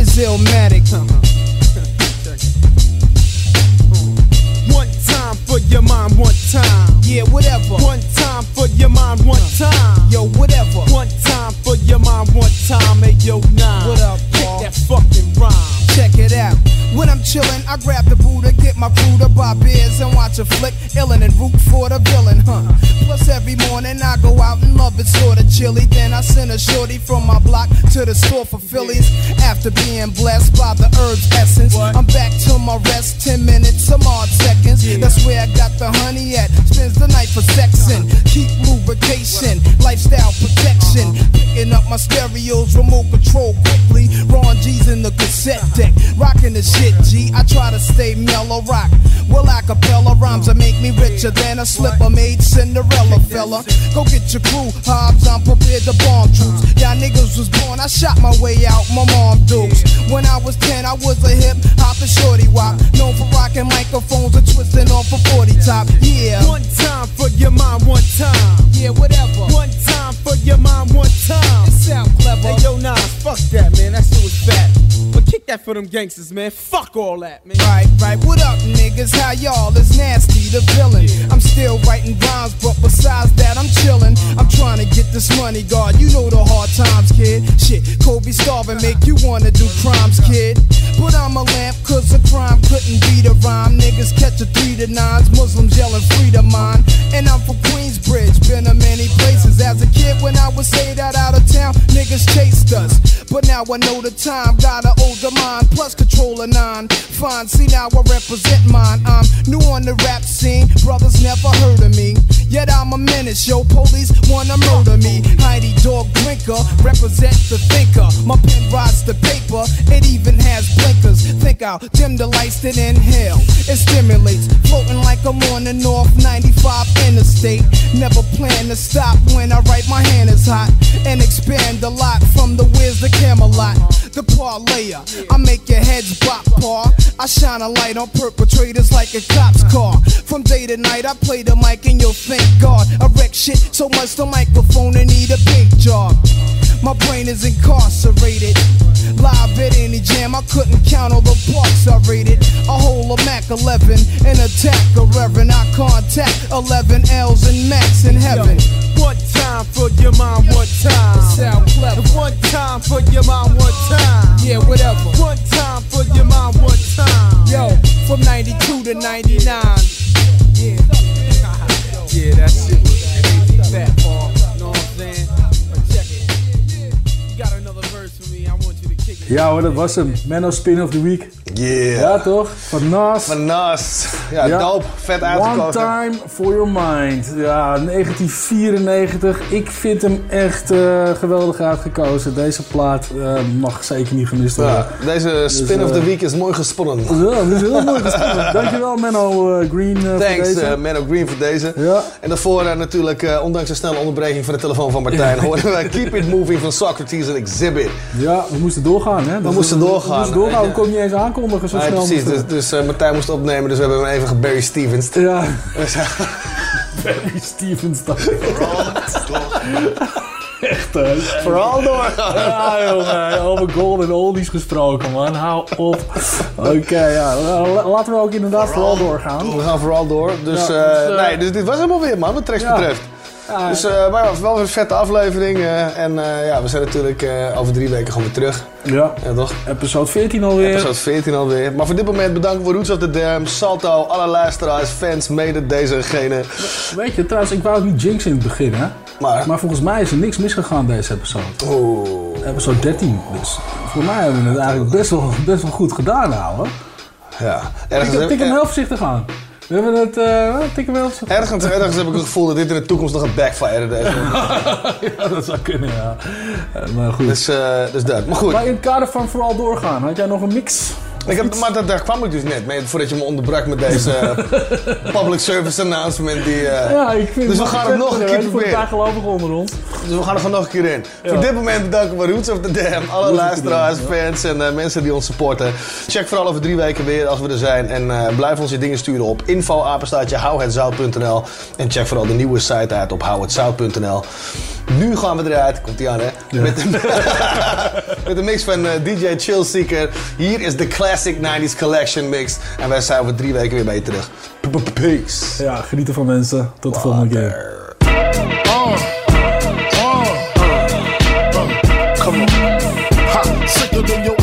It's 0.00 0.16
Illmatic. 0.16 0.86
One 4.72 4.88
time 5.06 5.36
for 5.50 5.58
your 5.66 5.82
mind, 5.82 6.16
one 6.16 6.34
time. 6.52 6.94
Yeah, 7.02 7.24
whatever. 7.24 7.74
One 7.82 8.00
time 8.14 8.44
for 8.54 8.68
your 8.78 8.88
mind, 8.88 9.26
one 9.26 9.42
time. 9.58 9.98
Yo, 10.08 10.28
whatever. 10.38 10.80
One 10.94 11.08
time 11.26 11.52
for 11.64 11.74
your 11.74 11.98
mind, 11.98 12.30
one 12.32 12.50
time. 12.68 13.02
Hey, 13.02 13.16
yo, 13.18 13.40
nine. 13.58 13.88
What 13.88 14.00
up, 14.00 14.20
Kick 14.32 14.46
Paul? 14.46 14.62
that 14.62 14.74
fucking 14.86 15.34
rhyme. 15.34 15.80
Check 15.96 16.14
it 16.18 16.32
out. 16.32 16.56
When 16.94 17.08
I'm 17.08 17.18
chillin', 17.18 17.66
I 17.66 17.76
grab 17.78 18.04
the 18.06 18.16
Buddha, 18.16 18.52
get 18.52 18.76
my 18.76 18.90
to 19.20 19.28
buy 19.28 19.54
beers 19.54 20.00
and 20.00 20.14
watch 20.14 20.38
a 20.38 20.44
flick, 20.44 20.74
illin' 20.96 21.22
and 21.22 21.34
root 21.36 21.52
for 21.70 21.88
the 21.88 21.98
villain, 22.10 22.40
huh? 22.40 22.64
Plus 23.04 23.28
every 23.28 23.56
morning 23.68 24.00
I 24.02 24.16
go 24.22 24.40
out 24.40 24.62
and 24.62 24.74
love 24.76 24.98
it 24.98 25.06
sorta 25.06 25.44
chilly. 25.46 25.84
Then 25.86 26.14
I 26.14 26.22
send 26.22 26.50
a 26.50 26.58
shorty 26.58 26.96
from 26.98 27.26
my 27.26 27.38
block 27.40 27.68
to 27.92 28.04
the 28.04 28.14
store 28.14 28.46
for 28.46 28.58
Phillies. 28.58 29.06
After 29.42 29.70
being 29.70 30.10
blessed 30.10 30.56
by 30.56 30.74
the 30.74 30.88
herbs 30.98 31.28
essence, 31.36 31.76
I'm 31.76 32.06
back 32.06 32.32
to 32.48 32.58
my 32.58 32.76
rest. 32.88 33.20
Ten 33.20 33.44
minutes, 33.44 33.84
some 33.84 34.02
odd 34.06 34.28
seconds. 34.28 34.82
That's 34.98 35.24
where 35.26 35.39
I 35.40 35.46
got 35.56 35.72
the 35.80 35.88
honey 36.04 36.36
at. 36.36 36.52
Spends 36.68 37.00
the 37.00 37.08
night 37.08 37.32
for 37.32 37.40
sexing, 37.40 38.04
keep 38.28 38.52
lubrication, 38.68 39.56
lifestyle 39.80 40.36
protection. 40.36 41.16
Picking 41.32 41.72
up 41.72 41.88
my 41.88 41.96
stereos, 41.96 42.76
remote 42.76 43.08
control 43.08 43.56
quickly. 43.64 44.12
Ron 44.28 44.56
G's 44.60 44.88
in 44.88 45.00
the 45.00 45.10
cassette 45.16 45.64
deck, 45.72 45.96
rocking 46.20 46.52
the 46.52 46.60
shit, 46.60 46.92
G. 47.08 47.32
I 47.32 47.42
try 47.44 47.70
to 47.70 47.80
stay 47.80 48.14
mellow 48.14 48.60
rock. 48.68 48.92
Well, 49.32 49.48
acapella 49.48 50.18
rhymes 50.20 50.46
that 50.46 50.56
make 50.56 50.76
me 50.82 50.90
richer 51.00 51.30
than 51.30 51.58
a 51.58 51.64
slipper 51.64 52.10
made 52.10 52.42
Cinderella 52.42 53.20
fella. 53.32 53.64
Go 53.94 54.04
get 54.04 54.28
your 54.36 54.44
crew, 54.44 54.68
Hobbs, 54.84 55.26
I'm 55.26 55.40
prepared 55.40 55.88
to 55.88 55.96
bomb 56.04 56.28
troops. 56.36 56.68
Y'all 56.76 56.98
niggas 57.00 57.38
was 57.40 57.48
born, 57.48 57.80
I 57.80 57.86
shot 57.86 58.20
my 58.20 58.34
way 58.44 58.60
out, 58.68 58.84
my 58.92 59.08
mom 59.08 59.40
dukes. 59.46 59.88
When 60.12 60.26
I 60.26 60.36
was 60.36 60.56
10, 60.56 60.84
I 60.84 60.92
was 61.00 61.16
a 61.24 61.32
hip 61.32 61.56
hop 61.80 61.96
and 62.02 62.10
shorty 62.10 62.48
wop. 62.48 62.76
Known 62.98 63.14
for 63.14 63.24
rocking 63.32 63.66
microphones 63.66 64.36
and 64.36 64.46
twisting 64.46 64.90
off 64.90 65.08
a 65.12 65.18
40 65.30 65.52
top. 65.64 65.86
Yeah. 66.00 66.46
One 66.46 66.62
time 66.62 67.06
for 67.08 67.28
your 67.28 67.50
mind, 67.50 67.86
one 67.86 68.02
time. 68.18 68.58
Yeah, 68.72 68.90
whatever. 68.90 69.46
One 69.52 69.70
time 69.86 70.14
for 70.14 70.34
your 70.36 70.58
mind, 70.58 70.92
one 70.94 71.10
time. 71.26 71.68
It 71.68 71.72
sound 71.72 72.10
clever. 72.20 72.40
Hey, 72.40 72.56
yo, 72.62 72.76
nah, 72.78 72.94
fuck 72.94 73.38
that, 73.52 73.76
man. 73.78 73.92
That 73.92 74.04
shit 74.04 74.22
was 74.22 74.36
fat. 74.44 74.70
But 75.12 75.26
kick 75.26 75.46
that 75.46 75.64
for 75.64 75.74
them 75.74 75.86
gangsters, 75.86 76.32
man. 76.32 76.50
Fuck 76.50 76.96
all 76.96 77.18
that, 77.20 77.44
man. 77.46 77.56
Right, 77.58 77.86
right. 78.00 78.18
What 78.24 78.40
up, 78.42 78.58
niggas? 78.60 79.14
How 79.16 79.32
y'all? 79.32 79.76
It's 79.76 79.96
nasty, 79.96 80.48
the 80.48 80.60
villain. 80.76 81.06
I'm 81.30 81.40
still 81.40 81.78
writing 81.80 82.18
rhymes, 82.18 82.54
but 82.62 82.76
besides 82.80 83.32
that, 83.34 83.58
I'm 83.58 83.66
chillin'. 83.66 84.16
I'm 84.38 84.48
trying 84.48 84.78
to 84.78 84.86
get 84.94 85.12
this 85.12 85.28
money, 85.36 85.62
God. 85.62 85.98
You 86.00 86.08
know 86.10 86.30
the 86.30 86.42
hard 86.42 86.70
times, 86.70 87.12
kid. 87.12 87.44
Shit, 87.60 87.82
Kobe 88.02 88.30
starving 88.30 88.80
make 88.82 89.04
you 89.04 89.16
wanna 89.22 89.50
do 89.50 89.66
crimes, 89.82 90.20
kid. 90.20 90.58
But 90.98 91.14
I'm 91.14 91.36
a 91.36 91.42
lamp, 91.42 91.76
cause 91.84 92.12
a 92.12 92.20
crime 92.28 92.60
couldn't 92.68 93.00
beat 93.08 93.24
the 93.26 93.34
rhyme. 93.42 93.78
Niggas 93.78 94.16
catch 94.16 94.40
a 94.40 94.46
three 94.46 94.76
to 94.76 94.86
nines, 95.20 95.38
Muslims 95.38 95.76
yelling 95.76 96.02
freedom 96.02 96.48
mine. 96.50 96.82
And 97.12 97.28
I'm 97.28 97.40
from 97.40 97.56
Queensbridge, 97.56 98.48
been 98.48 98.64
to 98.64 98.74
many 98.74 99.08
places. 99.18 99.60
As 99.60 99.82
a 99.82 99.86
kid, 99.86 100.20
when 100.22 100.36
I 100.36 100.48
was 100.48 100.68
say 100.68 100.94
that 100.94 101.16
out 101.16 101.36
of 101.36 101.46
town, 101.50 101.74
niggas 101.90 102.28
chased 102.34 102.72
us. 102.72 103.24
But 103.30 103.46
now 103.46 103.62
I 103.62 103.76
know 103.78 104.00
the 104.00 104.10
time, 104.10 104.56
got 104.56 104.84
an 104.84 104.94
older 105.02 105.30
mind, 105.34 105.70
plus 105.70 105.94
control 105.94 106.40
of 106.42 106.48
nine. 106.50 106.88
Fine, 106.88 107.48
see 107.48 107.66
now 107.66 107.88
I 107.90 108.02
represent 108.06 108.66
mine. 108.70 109.00
I'm 109.06 109.26
new 109.46 109.60
on 109.70 109.82
the 109.82 109.94
rap 110.06 110.22
scene, 110.22 110.66
brothers 110.84 111.22
never 111.22 111.48
heard 111.62 111.82
of 111.82 111.90
me. 111.96 112.16
Yet 112.46 112.70
I'm 112.70 112.92
a 112.92 112.98
menace, 112.98 113.46
yo, 113.46 113.64
police 113.64 114.10
wanna 114.28 114.56
murder 114.70 114.96
me. 114.98 115.22
Heidi 115.42 115.74
dog 115.82 116.10
drinker, 116.22 116.58
represent 116.82 117.34
the 117.50 117.58
thinker. 117.70 118.08
My 118.26 118.36
pen 118.46 118.70
rides 118.72 119.04
the 119.04 119.14
paper, 119.14 119.66
it 119.90 120.06
even 120.06 120.38
has 120.38 120.66
blinkers. 120.78 121.26
Think 121.42 121.62
I'll 121.62 121.78
dim 121.94 122.16
the 122.16 122.26
lights, 122.26 122.62
then 122.62 122.78
inhale. 122.78 123.38
It 123.66 123.78
stimulates, 123.78 124.46
floating 124.68 124.98
like 124.98 125.09
I'm 125.18 125.42
on 125.52 125.64
the 125.64 125.72
North 125.72 126.14
95 126.22 126.86
interstate. 127.08 127.62
Never 127.94 128.22
plan 128.38 128.66
to 128.66 128.76
stop 128.76 129.18
when 129.34 129.50
I 129.52 129.58
write 129.66 129.88
my 129.90 130.00
hand 130.00 130.30
is 130.30 130.46
hot. 130.46 130.70
And 131.04 131.20
expand 131.20 131.82
a 131.82 131.88
lot 131.88 132.22
from 132.32 132.56
the 132.56 132.64
whiz 132.78 133.00
to 133.00 133.10
Camelot. 133.10 133.76
The 134.14 134.22
parlayer, 134.22 135.02
I 135.30 135.36
make 135.36 135.68
your 135.68 135.80
heads 135.80 136.18
bop, 136.20 136.44
paw. 136.62 136.90
I 137.18 137.26
shine 137.26 137.60
a 137.60 137.68
light 137.68 137.96
on 137.96 138.08
perpetrators 138.10 138.92
like 138.92 139.12
a 139.14 139.20
cop's 139.34 139.64
car. 139.72 140.00
From 140.24 140.42
day 140.42 140.66
to 140.66 140.76
night, 140.76 141.04
I 141.04 141.14
play 141.14 141.42
the 141.42 141.56
mic 141.56 141.86
and 141.86 142.00
you'll 142.00 142.12
thank 142.12 142.46
God. 142.60 142.86
I 143.02 143.06
wreck 143.18 143.34
shit 143.34 143.58
so 143.58 143.88
much 143.88 144.14
the 144.14 144.26
microphone 144.26 144.96
and 144.96 145.10
need 145.10 145.30
a 145.30 145.38
big 145.44 145.68
job. 145.76 146.14
My 146.82 146.94
brain 146.94 147.28
is 147.28 147.44
incarcerated. 147.44 148.56
Live 149.20 149.58
at 149.58 149.76
any 149.76 150.00
jam, 150.00 150.34
I 150.34 150.42
couldn't 150.48 150.80
count 150.86 151.12
all 151.12 151.20
the 151.20 151.36
parts 151.52 151.86
I 151.86 151.98
rated. 152.08 152.40
A 152.68 152.72
whole 152.72 153.12
of 153.12 153.20
Mac 153.26 153.50
11 153.50 153.98
and 154.24 154.38
attack 154.38 154.80
a 155.00 155.04
reverend. 155.16 155.50
I 155.50 155.64
contact 155.74 156.52
11 156.52 157.08
L's 157.10 157.48
and 157.48 157.68
Max 157.68 158.04
in 158.04 158.14
heaven. 158.14 158.58
One 159.00 159.16
time 159.32 159.64
for 159.72 159.88
your 160.02 160.12
mind, 160.16 160.46
one 160.52 160.68
time. 160.84 161.20
Sound 161.32 161.66
clever. 161.70 162.02
One 162.12 162.36
time 162.52 162.80
for 162.80 163.00
your 163.10 163.24
mind, 163.24 163.56
one 163.56 163.72
time. 163.88 164.36
Yeah, 164.44 164.58
whatever. 164.68 165.00
One 165.16 165.38
time 165.56 165.82
for 165.88 166.04
your 166.14 166.24
mind, 166.24 166.60
one 166.60 166.78
time. 166.96 167.46
Yo, 167.48 167.70
from 168.06 168.20
92 168.20 168.84
to 168.84 168.94
99. 168.94 169.40
Yeah. 170.54 170.76
Yeah, 172.10 172.34
that 172.34 172.50
shit 172.50 172.80
was 172.82 173.00
crazy 173.22 173.58
fat, 173.72 173.96
Paul. 174.02 174.28
Know 174.58 174.68
what 174.68 174.78
I'm 174.78 174.98
saying? 174.98 175.26
But 175.70 175.80
check 175.94 176.06
it. 176.10 177.30
You 177.30 177.38
got 177.38 177.52
another 177.54 177.82
verse 177.88 178.18
for 178.18 178.28
me. 178.32 178.46
I 178.46 178.54
want 178.54 178.82
you 178.82 178.88
to 178.88 178.94
kick 178.96 179.20
it. 179.20 179.28
Ja 179.30 179.50
hoor, 179.50 179.62
dat 179.62 179.74
was 179.74 179.94
hem. 179.94 180.12
Menno 180.26 180.50
Spin 180.50 180.80
of 180.80 180.90
the 180.90 181.00
Week. 181.00 181.39
Yeah. 181.54 182.00
Ja 182.00 182.18
toch? 182.18 182.50
Van 182.68 182.88
Nas. 182.88 183.24
Van 183.24 183.44
Nas. 183.44 184.06
Ja, 184.30 184.58
dope. 184.58 184.84
Vet 184.96 185.22
uitgekozen. 185.22 185.62
One 185.62 185.72
Time 185.72 186.14
For 186.28 186.46
Your 186.54 186.68
Mind. 186.68 187.32
Ja, 187.36 187.78
1994. 187.78 189.40
Ik 189.50 189.70
vind 189.70 190.02
hem 190.02 190.24
echt 190.28 190.70
eh, 190.70 191.10
geweldig 191.18 191.60
uitgekozen. 191.60 192.34
Deze 192.34 192.62
plaat 192.62 193.06
eh, 193.18 193.34
mag 193.60 193.84
zeker 193.84 194.14
niet 194.14 194.28
gemist 194.28 194.56
worden. 194.56 194.74
Ja, 194.74 194.86
deze 195.12 195.44
spin 195.46 195.78
Dus, 195.78 195.86
of 195.86 195.92
the 195.92 195.98
eh, 195.98 196.04
week 196.04 196.22
is 196.22 196.34
mooi 196.34 196.54
gesponnen. 196.54 196.98
Ja, 196.98 197.44
dat 197.44 197.46
is 197.46 197.60
heel 197.60 197.82
mooi 197.82 198.00
gespeeld. 198.00 198.52
Dankjewel 198.62 198.96
Menno 198.96 199.30
Green 199.72 199.96
eh, 199.96 200.02
voor 200.02 200.18
Thanks, 200.18 200.54
deze. 200.54 200.76
Menno 200.78 201.04
Green, 201.08 201.28
voor 201.28 201.38
deze. 201.38 201.72
Ja. 201.76 202.02
En 202.20 202.28
daarvoor 202.28 202.76
natuurlijk, 202.76 203.40
ondanks 203.42 203.70
een 203.70 203.76
snelle 203.76 203.98
onderbreking 203.98 204.44
van 204.44 204.54
de 204.54 204.60
telefoon 204.60 204.90
van 204.90 205.02
Martijn, 205.02 205.38
horen 205.38 205.64
we 205.64 205.88
Keep 205.88 206.14
It 206.14 206.28
Moving 206.28 206.60
van 206.60 206.72
Socrates 206.72 207.28
en 207.28 207.34
Exhibit. 207.34 207.88
Ja, 208.18 208.44
we 208.50 208.58
moesten 208.58 208.82
doorgaan 208.82 209.28
hè. 209.28 209.40
We 209.40 209.50
moesten 209.50 209.78
doorgaan. 209.78 210.10
We 210.10 210.16
moesten 210.16 210.34
doorgaan, 210.34 210.72
we 210.74 210.86
niet 210.86 210.96
eens 210.96 211.12
aankondigen 211.42 211.68
zo 211.68 211.76
Nee, 211.76 211.86
snel. 211.86 212.04
precies, 212.04 212.24
dus, 212.24 212.46
dus 212.46 212.72
eh, 212.72 212.84
Martijn 212.84 213.14
moest 213.14 213.28
opnemen, 213.30 213.68
dus 213.68 213.78
we 213.78 213.84
hebben 213.84 214.04
hem 214.04 214.14
even 214.16 214.28
gebarry 214.28 214.60
Stevens. 214.60 215.08
Ja. 215.14 215.42
Barry 217.04 217.40
Stevens 217.42 218.04
dan. 218.04 218.16
Echt 220.60 220.94
hè. 220.94 221.16
Vooral 221.42 221.82
doorgaan. 221.82 222.34
Ja 222.34 222.76
jongen, 222.92 223.40
over 223.40 223.70
golden 223.72 224.10
oldies 224.12 224.48
gesproken 224.48 225.10
man. 225.10 225.34
Hou 225.34 225.66
op. 225.76 225.98
Oké, 226.54 227.06
ja. 227.06 227.34
la- 227.36 227.88
Laten 227.88 228.12
we 228.12 228.18
ook 228.18 228.32
inderdaad 228.32 228.68
vooral 228.68 228.96
doorgaan. 228.96 229.56
We 229.56 229.62
gaan 229.62 229.78
vooral 229.78 230.06
door. 230.06 230.32
Dus, 230.44 230.66
Ja, 230.66 230.74
eh, 230.74 231.06
dus, 231.06 231.16
eh, 231.16 231.26
nee, 231.26 231.36
dus 231.38 231.52
dit 231.52 231.64
was 231.64 231.74
helemaal 231.76 232.00
weer, 232.00 232.18
man, 232.18 232.34
wat 232.34 232.46
tracks 232.46 232.62
Ja. 232.62 232.74
betreft. 232.76 233.00
Ja, 233.50 233.68
Dus 233.68 233.84
eh, 233.84 234.10
maar 234.10 234.24
ja, 234.24 234.40
wel 234.40 234.60
een 234.60 234.68
vette 234.68 234.94
aflevering. 234.94 235.58
eh, 235.58 235.98
en 235.98 236.18
eh, 236.18 236.46
ja, 236.46 236.62
we 236.62 236.68
zijn 236.68 236.82
natuurlijk 236.84 237.22
eh, 237.22 237.58
over 237.60 237.72
drie 237.72 237.88
weken 237.88 238.06
gewoon 238.12 238.22
weer 238.22 238.32
terug. 238.32 238.64
Ja. 238.82 239.12
Ja, 239.24 239.32
toch? 239.34 239.52
Episode 239.68 240.06
14 240.06 240.44
alweer. 240.44 240.70
Episode 240.70 240.94
14 240.94 241.34
alweer. 241.34 241.72
Maar 241.72 241.86
voor 241.86 241.94
dit 241.94 242.04
moment 242.04 242.32
bedanken 242.32 242.64
voor 242.64 242.72
Roots 242.74 242.90
of 242.90 242.98
the 242.98 243.10
Dam, 243.10 243.46
Salto, 243.46 244.02
alle 244.02 244.26
luisteraars, 244.26 244.88
fans, 244.90 245.28
mede 245.28 245.66
dezegene. 245.66 246.40
Weet 246.96 247.14
je, 247.14 247.26
trouwens, 247.26 247.52
ik 247.52 247.62
wou 247.62 247.74
het 247.74 247.84
niet 247.84 248.02
jinxen 248.02 248.30
in 248.30 248.36
het 248.36 248.46
begin, 248.46 248.74
hè. 248.74 248.86
Maar, 249.46 249.58
volgens 249.58 249.80
mij 249.80 250.00
is 250.00 250.10
er 250.10 250.16
niks 250.16 250.36
misgegaan 250.38 250.86
deze 250.86 251.14
episode. 251.14 251.44
Oeh. 251.66 252.46
Episode 252.46 252.78
13. 252.78 253.20
Dus 253.40 253.58
voor 253.86 254.04
mij 254.04 254.22
hebben 254.22 254.42
we 254.42 254.48
het 254.48 254.58
eigenlijk 254.58 254.90
best 254.90 255.10
wel, 255.10 255.30
best 255.46 255.62
wel 255.62 255.70
goed 255.72 255.92
gedaan, 255.92 256.32
ouwe. 256.42 256.66
Ja. 257.38 257.60
Ik 257.88 258.28
tik 258.28 258.38
hem 258.38 258.50
heel 258.50 258.64
voorzichtig 258.64 259.02
aan. 259.02 259.24
We 259.70 259.76
hebben 259.76 259.94
het, 259.94 260.16
eh 260.16 260.56
tikken 260.74 260.94
Ergens, 261.26 261.64
ergens 261.64 261.96
heb 261.96 262.06
ik 262.06 262.12
het 262.12 262.22
gevoel 262.22 262.46
dat 262.46 262.56
dit 262.56 262.68
in 262.68 262.74
de 262.74 262.86
toekomst 262.86 263.14
nog 263.14 263.22
een 263.22 263.34
backfire 263.34 263.88
deze. 263.88 264.10
ja, 265.18 265.28
dat 265.28 265.44
zou 265.44 265.58
kunnen, 265.58 265.88
ja. 265.88 266.16
Eh, 266.72 266.88
Maar 266.96 267.12
goed. 267.12 267.26
Dus, 267.26 267.48
eh, 267.48 267.92
dus 267.92 268.04
dat. 268.04 268.26
Maar 268.26 268.36
goed. 268.36 268.52
Maar 268.52 268.66
in 268.66 268.72
het 268.72 268.80
kader 268.80 269.08
van 269.08 269.28
vooral 269.28 269.56
doorgaan, 269.56 270.02
had 270.02 270.16
jij 270.16 270.26
nog 270.26 270.42
een 270.42 270.52
mix? 270.52 270.92
Ik 271.30 271.36
heb, 271.36 271.54
maar 271.54 271.72
dat, 271.72 271.88
daar 271.88 272.02
kwam 272.02 272.24
ik 272.24 272.30
dus 272.30 272.42
net 272.42 272.66
mee, 272.66 272.80
voordat 272.82 273.08
je 273.08 273.14
me 273.14 273.22
onderbrak 273.22 273.66
met 273.66 273.78
deze 273.78 274.10
eh, 274.10 274.38
public 275.20 275.40
service 275.40 275.82
announcement. 275.82 276.44
Die, 276.44 276.68
eh, 276.68 276.90
Ja, 276.90 277.12
ik 277.12 277.28
vind 277.32 277.48
dus 277.48 277.58
we 277.58 277.66
gaan 277.66 277.90
het 277.90 277.98
nog 277.98 278.20
een 278.20 278.26
keer 278.26 278.38
proberen. 278.38 278.72
paar 278.72 278.86
gelovigen 278.86 279.28
onder 279.28 279.50
ons. 279.50 279.72
Dus 280.06 280.16
we 280.16 280.22
gaan 280.22 280.34
er 280.34 280.40
gewoon 280.40 280.56
nog 280.56 280.64
een 280.64 280.70
keer 280.82 280.92
in. 280.92 281.04
Ja. 281.22 281.30
Voor 281.30 281.40
dit 281.40 281.54
moment 281.54 281.82
bedanken 281.82 282.18
we 282.18 282.26
Roots 282.26 282.48
of 282.48 282.60
the 282.60 282.70
Dam. 282.70 283.02
Alle 283.10 283.24
Roots 283.26 283.38
luisteraars, 283.38 283.96
Dam, 283.98 284.06
fans 284.12 284.44
en 284.44 284.66
eh, 284.66 284.72
mensen 284.72 285.02
die 285.02 285.14
ons 285.14 285.26
supporten. 285.26 285.72
Check 286.08 286.28
vooral 286.28 286.48
over 286.48 286.60
drie 286.60 286.76
weken 286.76 287.04
weer 287.04 287.26
als 287.26 287.40
we 287.40 287.48
er 287.48 287.58
zijn. 287.58 287.88
En 287.90 288.34
blijf 288.36 288.58
ons 288.60 288.70
je 288.70 288.78
dingen 288.78 288.98
sturen 288.98 289.24
op 289.24 289.42
info-apenstaatje 289.44 290.36
houhetzout.nl. 290.36 291.42
En 291.76 291.90
check 291.90 292.06
vooral 292.06 292.26
de 292.26 292.32
nieuwe 292.32 292.58
site 292.58 292.94
uit 292.94 293.12
op 293.12 293.22
houhetzout.nl. 293.22 294.22
Nu 294.98 295.16
gaan 295.16 295.36
we 295.36 295.50
eruit, 295.50 295.80
komt 295.80 296.00
ie 296.00 296.08
aan 296.08 296.20
hè, 296.20 296.60
met, 296.60 296.80
een, 296.80 296.90
met 298.26 298.36
een 298.36 298.44
mix 298.44 298.62
van 298.62 298.86
DJ 299.02 299.34
Chillseeker. 299.36 300.10
Hier 300.36 300.60
is 300.60 300.76
de 300.76 300.88
Classic 300.88 301.19
90s 301.26 301.78
Collection 301.78 302.28
mix. 302.28 302.56
En 302.78 302.88
wij 302.88 303.00
zijn 303.00 303.20
over 303.20 303.34
drie 303.34 303.52
weken 303.52 303.74
weer 303.74 303.84
bij 303.84 303.94
je 303.94 304.02
terug. 304.02 304.30
Peace. 304.94 305.62
Ja, 305.62 305.76
genieten 305.76 306.14
van 306.14 306.26
mensen. 306.26 306.72
Tot 306.80 306.94
de 306.94 307.00
volgende 307.00 307.28
keer. 307.28 307.78
Come 312.18 312.42
on. 312.42 312.48
Ha, 313.26 313.66
sicker 313.66 314.02
than 314.02 314.22
your 314.22 314.36
average. 314.36 314.39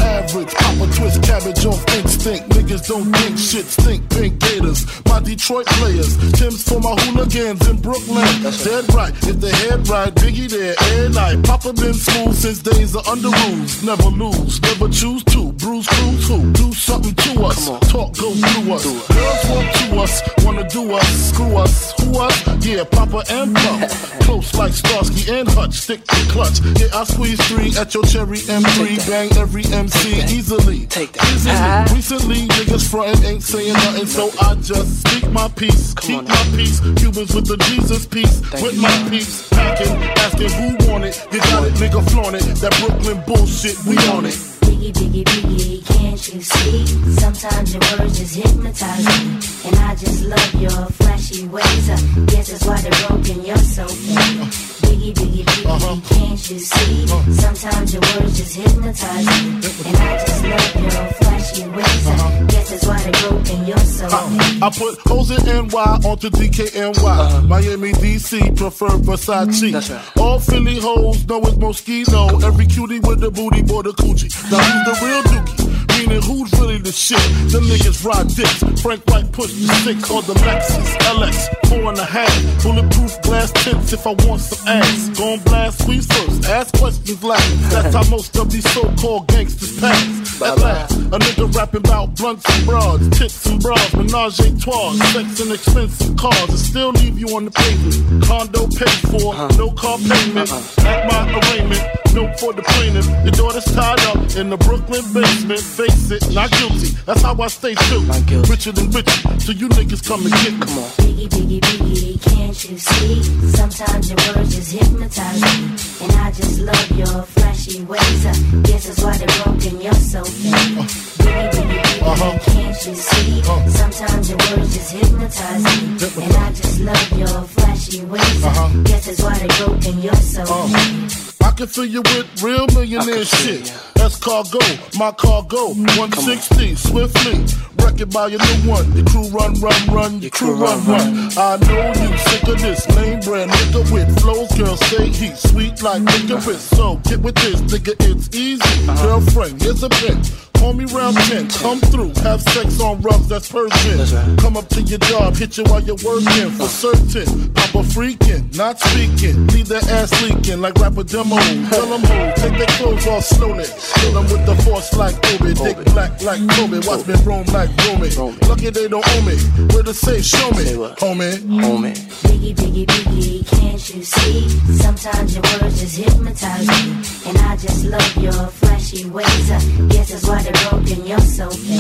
Twist 1.08 1.24
cabbage 1.24 1.66
off 1.66 1.96
instinct. 1.96 2.50
Niggas 2.50 2.88
don't 2.88 3.10
think 3.16 3.38
shit 3.38 3.66
stink. 3.66 4.10
Pink 4.10 4.40
Gators, 4.40 4.86
my 5.06 5.22
Detroit 5.22 5.66
players. 5.80 6.18
Tim's 6.34 6.68
for 6.68 6.82
my 6.82 6.96
hooligans 7.00 7.66
in 7.66 7.80
Brooklyn. 7.80 8.28
Dead 8.44 8.84
right, 8.94 9.14
if 9.24 9.40
the 9.40 9.50
head 9.64 9.88
right, 9.88 10.14
Biggie 10.16 10.50
there, 10.50 10.76
every 10.78 11.14
night. 11.14 11.46
Papa 11.46 11.72
been 11.72 11.94
smooth 11.94 12.36
since 12.36 12.60
days 12.60 12.94
of 12.94 13.06
Underoos. 13.06 13.86
Never 13.86 14.10
lose, 14.10 14.62
never 14.62 14.90
choose 14.90 15.24
to. 15.26 15.54
Bruise, 15.54 15.88
cruise, 15.88 16.28
who? 16.28 16.52
Do 16.52 16.74
something 16.74 17.16
to 17.16 17.44
us. 17.46 17.68
Talk, 17.90 18.18
go 18.18 18.34
through 18.34 18.74
us. 18.74 18.84
Girls 18.84 19.50
want 19.50 19.76
to 19.76 20.00
us, 20.02 20.22
wanna 20.44 20.68
do 20.70 20.92
us, 20.92 21.30
screw 21.30 21.56
us. 21.56 21.94
Who 22.02 22.20
us? 22.20 22.66
Yeah, 22.66 22.84
Papa 22.84 23.24
and 23.30 23.56
Puff. 23.56 24.20
Close 24.28 24.54
like 24.56 24.74
Starsky 24.74 25.32
and 25.32 25.48
Hutch, 25.48 25.74
stick 25.74 26.04
to 26.06 26.16
clutch. 26.32 26.60
Yeah, 26.60 26.88
I 26.94 27.06
squeeze 27.06 27.40
three 27.48 27.72
at 27.78 27.94
your 27.94 28.04
cherry 28.04 28.40
M3. 28.40 29.08
Bang 29.08 29.32
every 29.38 29.64
MC 29.66 30.20
easily. 30.36 30.88
Take 30.98 31.12
that. 31.14 31.92
Easily. 31.94 31.96
Recently, 31.96 32.48
niggas 32.58 32.90
frontin' 32.90 33.24
ain't 33.24 33.44
saying 33.44 33.74
nothing, 33.74 34.08
so 34.08 34.32
I 34.42 34.56
just 34.56 35.06
speak 35.06 35.30
my 35.30 35.48
peace. 35.50 35.94
Keep 35.94 36.24
my 36.24 36.44
peace. 36.56 36.80
Cubans 36.98 37.36
with 37.36 37.46
the 37.46 37.58
Jesus 37.70 38.08
peace. 38.08 38.42
with 38.60 38.82
my 38.82 38.90
peace. 39.08 39.48
Packing, 39.50 39.94
asking 40.26 40.50
who 40.58 40.90
want 40.90 41.04
it. 41.06 41.24
You 41.32 41.38
got 41.38 41.68
it, 41.68 41.74
nigga, 41.74 42.02
flaunt 42.10 42.36
it. 42.38 42.42
That 42.62 42.74
Brooklyn 42.82 43.22
bullshit, 43.28 43.78
we 43.86 43.96
on 44.10 44.26
it. 44.26 44.34
Biggie, 44.66 44.92
biggie, 44.92 45.24
biggie, 45.24 45.86
can't 45.86 46.34
you 46.34 46.42
see? 46.42 46.86
Sometimes 47.14 47.74
your 47.76 47.84
words 48.00 48.18
just 48.18 48.36
hypnotize 48.36 49.06
me. 49.06 49.70
And 49.70 49.76
I 49.86 49.94
just 49.94 50.26
love 50.26 50.56
your 50.56 50.86
flashy 50.98 51.46
ways. 51.48 51.90
I 51.92 52.02
guess 52.26 52.50
that's 52.50 52.66
why 52.66 52.82
they're 52.82 53.08
broken, 53.08 53.46
you're 53.46 53.58
so 53.58 53.88
fake. 53.88 54.77
Biggie, 54.88 55.14
biggie, 55.14 55.44
biggie, 55.44 55.66
uh-huh. 55.66 56.00
can't 56.08 56.50
you 56.50 56.60
see? 56.60 57.04
Uh-huh. 57.04 57.34
Sometimes 57.34 57.94
your 57.94 58.02
words 58.02 58.38
just 58.38 58.56
hypnotize 58.56 59.26
me. 59.26 59.60
And 59.88 59.98
I 59.98 60.18
just 60.18 60.44
love 60.44 60.76
your 60.82 61.08
flashy 61.20 61.68
ways. 61.68 62.08
I 62.08 62.14
uh-huh. 62.14 62.46
guess 62.48 62.70
that's 62.70 62.86
why 62.88 63.04
they're 63.04 63.30
broken, 63.30 63.66
you're 63.66 63.78
so 63.78 64.08
fake. 64.08 64.64
I 64.64 64.70
put 64.70 65.00
hoes 65.02 65.32
in 65.32 65.68
NY 65.68 66.00
onto 66.08 66.30
DKNY. 66.30 67.48
Miami, 67.48 67.92
DC, 67.92 68.58
prefer 68.58 68.88
Versace. 68.88 69.72
Mm-hmm. 69.72 70.20
All 70.20 70.40
Philly 70.40 70.80
hoes 70.80 71.28
know 71.28 71.42
it's 71.42 71.58
Moschino. 71.58 72.42
Every 72.44 72.66
cutie 72.66 73.00
with 73.00 73.20
the 73.20 73.30
booty, 73.30 73.62
boy, 73.64 73.82
the 73.82 73.92
Coogi. 73.92 74.30
Now 74.50 74.60
who's 74.60 75.00
the 75.00 75.06
real 75.06 75.24
dookie? 75.24 75.77
Meaning 75.98 76.22
who's 76.22 76.52
really 76.60 76.78
the 76.78 76.92
shit? 76.92 77.20
Them 77.52 77.64
niggas 77.64 78.06
ride 78.06 78.28
dicks. 78.30 78.82
Frank 78.82 79.04
White 79.10 79.32
push 79.32 79.52
the 79.54 79.68
six 79.84 80.12
or 80.12 80.22
the 80.22 80.34
Lexus 80.34 80.90
LX. 81.10 81.68
Four 81.68 81.90
and 81.90 81.98
a 81.98 82.06
half. 82.06 82.64
Bulletproof 82.64 83.22
glass 83.24 83.52
tips 83.64 83.94
if 83.94 84.06
I 84.06 84.14
want 84.26 84.42
some 84.42 84.68
ass. 84.68 85.10
Gon' 85.18 85.40
blast 85.40 85.82
squeeze 85.82 86.06
first. 86.06 86.46
Ask 86.46 86.78
questions 86.78 87.24
last. 87.24 87.72
That's 87.72 87.96
how 87.96 88.04
most 88.10 88.38
of 88.38 88.52
these 88.52 88.70
so-called 88.72 89.28
gangsters 89.28 89.80
pass. 89.80 90.42
At 90.42 90.60
last, 90.60 90.92
a 90.94 91.18
nigga 91.18 91.52
rapping 91.56 91.80
about 91.80 92.16
blunts 92.16 92.46
and 92.48 92.66
broads, 92.68 93.10
tits 93.18 93.46
and 93.48 93.60
bras, 93.60 93.96
menage 93.96 94.40
a 94.40 94.60
trois, 94.60 94.94
sex 95.12 95.40
and 95.40 95.52
expensive 95.52 96.16
cars, 96.16 96.50
and 96.50 96.60
still 96.60 96.92
leave 96.92 97.18
you 97.18 97.36
on 97.36 97.46
the 97.46 97.52
pavement. 97.52 98.24
Condo 98.24 98.68
paid 98.68 99.00
for, 99.10 99.34
uh-huh. 99.34 99.48
no 99.58 99.72
car 99.72 99.98
payment. 99.98 100.52
Uh-huh. 100.52 100.88
At 100.88 101.08
my 101.10 101.40
arraignment, 101.40 101.82
note 102.14 102.40
for 102.40 102.54
the 102.54 102.62
plaintiff. 102.62 103.08
Your 103.26 103.32
daughter's 103.32 103.66
tied 103.74 104.00
up 104.02 104.36
in 104.36 104.52
the 104.52 104.58
Brooklyn 104.58 105.02
basement. 105.12 105.62
Face 105.88 106.12
it, 106.12 106.34
not 106.34 106.52
guilty. 106.52 106.90
That's 107.06 107.22
how 107.22 107.40
I 107.40 107.48
stay 107.48 107.74
true. 107.76 108.02
Richer 108.50 108.72
than 108.74 108.92
rich, 108.92 109.10
so 109.40 109.52
you 109.54 109.70
niggas 109.70 110.06
come 110.06 110.22
and 110.26 110.34
get 110.34 110.54
me. 110.54 110.60
Come 110.60 110.80
on. 110.80 110.90
Biggie, 111.00 111.30
biggie, 111.30 111.62
biggie, 111.62 112.22
can't 112.22 112.70
you 112.70 112.78
see? 112.78 113.24
Sometimes 113.56 114.10
your 114.10 114.20
words 114.36 114.56
just 114.56 114.72
hypnotize 114.74 115.42
me. 115.42 116.04
And 116.04 116.12
I 116.12 116.32
just 116.32 116.60
love 116.60 116.92
your 116.92 117.24
flashy 117.24 117.84
ways. 117.84 118.26
I 118.26 118.34
guess 118.64 118.88
that's 118.88 119.04
why 119.04 119.18
they're 119.18 119.44
broken, 119.44 119.82
you're 119.82 119.94
so 119.94 120.24
fake. 120.24 120.54
Uh, 120.54 120.84
biggie, 121.24 121.52
biggie, 121.56 121.80
biggie, 121.80 122.02
uh-huh. 122.02 122.40
can't 122.44 122.86
you 122.86 122.96
see? 122.96 123.40
Uh-huh. 123.42 123.70
Sometimes 123.70 124.30
your 124.30 124.38
words 124.38 124.74
just 124.74 124.92
hypnotize 124.92 125.64
me. 125.64 126.24
And 126.26 126.34
I 126.36 126.52
just 126.52 126.80
love 126.82 127.12
your 127.18 127.42
flashy 127.56 128.04
ways. 128.06 128.44
I 128.44 128.50
uh-huh. 128.50 128.84
guess 128.84 129.06
that's 129.06 129.24
why 129.24 129.38
they're 129.38 129.66
broken, 129.66 130.02
you're 130.02 130.16
so 130.16 130.46
fake. 130.46 131.27
I 131.48 131.52
can 131.52 131.68
fill 131.68 131.86
you 131.86 132.02
with 132.02 132.44
real 132.44 132.68
millionaire 132.68 133.24
shit. 133.24 133.74
That's 133.96 134.18
cargo, 134.18 134.60
my 135.00 135.12
cargo. 135.14 135.70
160, 135.70 136.76
swiftly. 136.76 137.40
Wreck 137.80 138.02
it 138.02 138.12
by 138.12 138.28
your 138.28 138.42
new 138.42 138.70
one. 138.70 138.92
Your 138.92 139.06
crew 139.06 139.30
run, 139.30 139.54
run, 139.62 139.88
run. 139.88 140.20
Your 140.22 140.30
crew 140.30 140.56
run, 140.56 140.84
run. 140.86 141.32
I 141.38 141.56
know 141.56 141.88
you 142.04 142.18
sick 142.18 142.44
of 142.44 142.62
this 142.62 142.86
lame 142.98 143.22
brand 143.22 143.50
nigga 143.50 143.92
with 143.94 144.20
flows. 144.20 144.52
Girl, 144.58 144.76
say 144.76 145.08
he 145.08 145.34
sweet 145.36 145.82
like 145.82 146.02
licorice. 146.02 146.62
So 146.62 146.98
get 147.06 147.22
with 147.22 147.36
this, 147.36 147.62
nigga, 147.62 147.96
it's 148.02 148.36
easy. 148.36 148.86
Girlfriend, 149.02 149.62
here's 149.62 149.84
a 149.84 149.90
bitch. 149.90 150.47
Call 150.60 150.74
me 150.74 150.86
round 150.86 151.18
10, 151.18 151.50
come 151.50 151.80
through, 151.80 152.12
have 152.24 152.42
sex 152.42 152.80
on 152.82 153.02
rugs, 153.02 153.28
that's 153.28 153.52
Persian. 153.52 154.38
Come 154.38 154.58
up 154.58 154.68
to 154.70 154.82
your 154.82 155.00
job, 155.00 155.36
hit 155.36 155.58
you 155.58 155.64
while 155.66 155.82
you're 155.82 155.98
working, 156.04 156.50
for 156.52 156.68
certain. 156.68 157.54
Papa 157.54 157.84
freaking, 157.84 158.56
not 158.58 158.80
speaking, 158.80 159.48
leave 159.48 159.68
their 159.68 159.84
ass 159.90 160.12
leaking 160.24 160.62
like 160.62 160.76
rapper 160.76 161.04
demo. 161.04 161.38
Tell 161.70 161.86
them 161.86 162.02
who, 162.02 162.42
take 162.42 162.58
their 162.58 162.74
clothes 162.78 163.08
off 163.08 163.24
slowly. 163.24 163.66
Kill 163.96 164.14
them 164.14 164.24
with 164.32 164.46
the 164.46 164.56
force 164.64 164.94
like 164.96 165.16
Obi, 165.34 165.54
dick 165.54 165.78
black 165.94 166.22
like 166.22 166.42
Kobe, 166.56 166.80
watch 166.88 167.08
me 167.08 167.16
roam 167.24 167.46
like 167.48 167.70
Romy. 167.88 168.10
Lucky 168.48 168.70
they 168.70 168.88
don't 168.88 169.06
owe 169.08 169.22
me, 169.22 169.38
where 169.74 169.84
to 169.84 169.94
say, 169.94 170.22
show 170.22 170.50
me, 170.52 170.66
homie. 170.98 171.38
Homie. 171.62 171.96
Biggie, 172.24 172.56
biggie, 172.56 172.86
biggie, 172.86 173.48
can't 173.48 173.96
you 173.96 174.04
see? 174.04 174.50
Sometimes 174.78 175.36
your 175.36 175.44
words 175.62 175.80
just 175.80 175.98
hypnotize 175.98 176.68
me. 176.68 177.30
And 177.30 177.38
I 177.40 177.56
just 177.58 177.86
love 177.86 178.18
your 178.18 178.48
flashy 178.48 179.06
ways. 179.10 179.52
I 179.52 179.60
guess 179.90 180.12
that's 180.12 180.28
why 180.28 180.47
broken, 180.54 181.06
you're 181.06 181.20
so 181.20 181.50
fake. 181.50 181.80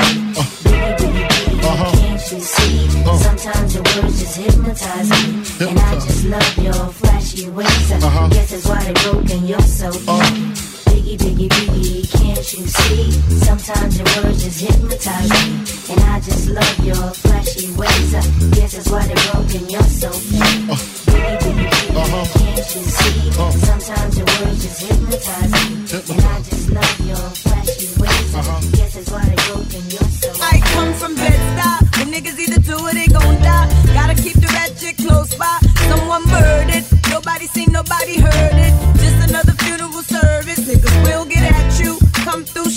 Biggie, 0.68 0.98
biggie, 0.98 1.28
biggie, 1.28 1.98
can't 2.00 2.32
you 2.32 2.40
see? 2.40 2.90
Sometimes 3.18 3.74
your 3.76 3.84
words 3.84 4.20
just 4.20 4.38
hypnotize 4.38 5.10
me. 5.10 5.70
And 5.70 5.80
I 5.80 5.94
just 5.96 6.26
love 6.26 6.58
your 6.58 6.74
flashy 6.74 7.50
ways. 7.50 7.92
I 7.92 8.30
guess 8.30 8.52
that's 8.52 8.68
why 8.68 8.84
they're 8.84 9.12
broken, 9.12 9.48
you're 9.48 9.60
so 9.62 9.92
fake. 9.92 10.78
Biggie, 10.88 11.18
biggie, 11.18 11.50
biggie, 11.50 12.04
uh-huh. 12.04 12.18
can't 12.18 12.54
you 12.54 12.66
see? 12.68 13.08
Uh. 13.08 13.46
Sometimes 13.48 13.98
your 13.98 14.08
words 14.24 14.44
just 14.44 14.60
hypnotize 14.62 15.30
me. 15.30 15.94
And 15.94 16.00
I 16.02 16.20
just 16.20 16.50
love 16.50 16.80
your 16.86 17.06
flashy 17.24 17.72
ways. 17.74 18.16
I 18.16 18.22
guess 18.56 18.74
that's 18.74 18.90
why 18.90 19.06
they're 19.08 19.32
broken, 19.32 19.70
you're 19.70 19.82
so 19.84 20.10
fake. 20.10 20.68
Biggie, 21.08 21.38
biggie, 21.44 21.70
biggie, 21.70 22.34
can't 22.34 22.76
you 22.76 22.84
see? 22.84 23.32
Sometimes 23.66 24.18
your 24.18 24.28
words 24.28 24.64
just 24.64 24.82
hypnotize 24.82 25.52
me. 25.52 25.78
And 26.14 26.22
I 26.26 26.42
just 26.44 26.70
love 26.72 27.00
your 27.08 27.30
flashy 27.44 27.77
I 30.42 30.60
come 30.74 30.94
from 30.94 31.16
Bed-Stuy. 31.16 31.98
When 31.98 32.08
niggas 32.14 32.38
either 32.40 32.60
do 32.60 32.78
they 32.94 33.08
gon' 33.08 33.42
die. 33.42 33.68
Gotta 33.94 34.16
keep 34.16 34.36
the 34.36 34.48
close 34.98 35.34
by. 35.36 35.58
Someone. 35.90 36.24
Nobody 37.10 37.48
seen, 37.48 37.72
nobody 37.72 38.20
heard 38.20 38.56
it. 38.56 38.74
Just 39.00 39.30
another 39.30 39.54
funeral 39.54 40.04
service. 40.04 40.60
Niggas 40.60 41.04
will 41.04 41.26
get 41.26 41.44
at 41.52 41.80
you. 41.80 41.98
Come 42.26 42.44
through 42.44 42.70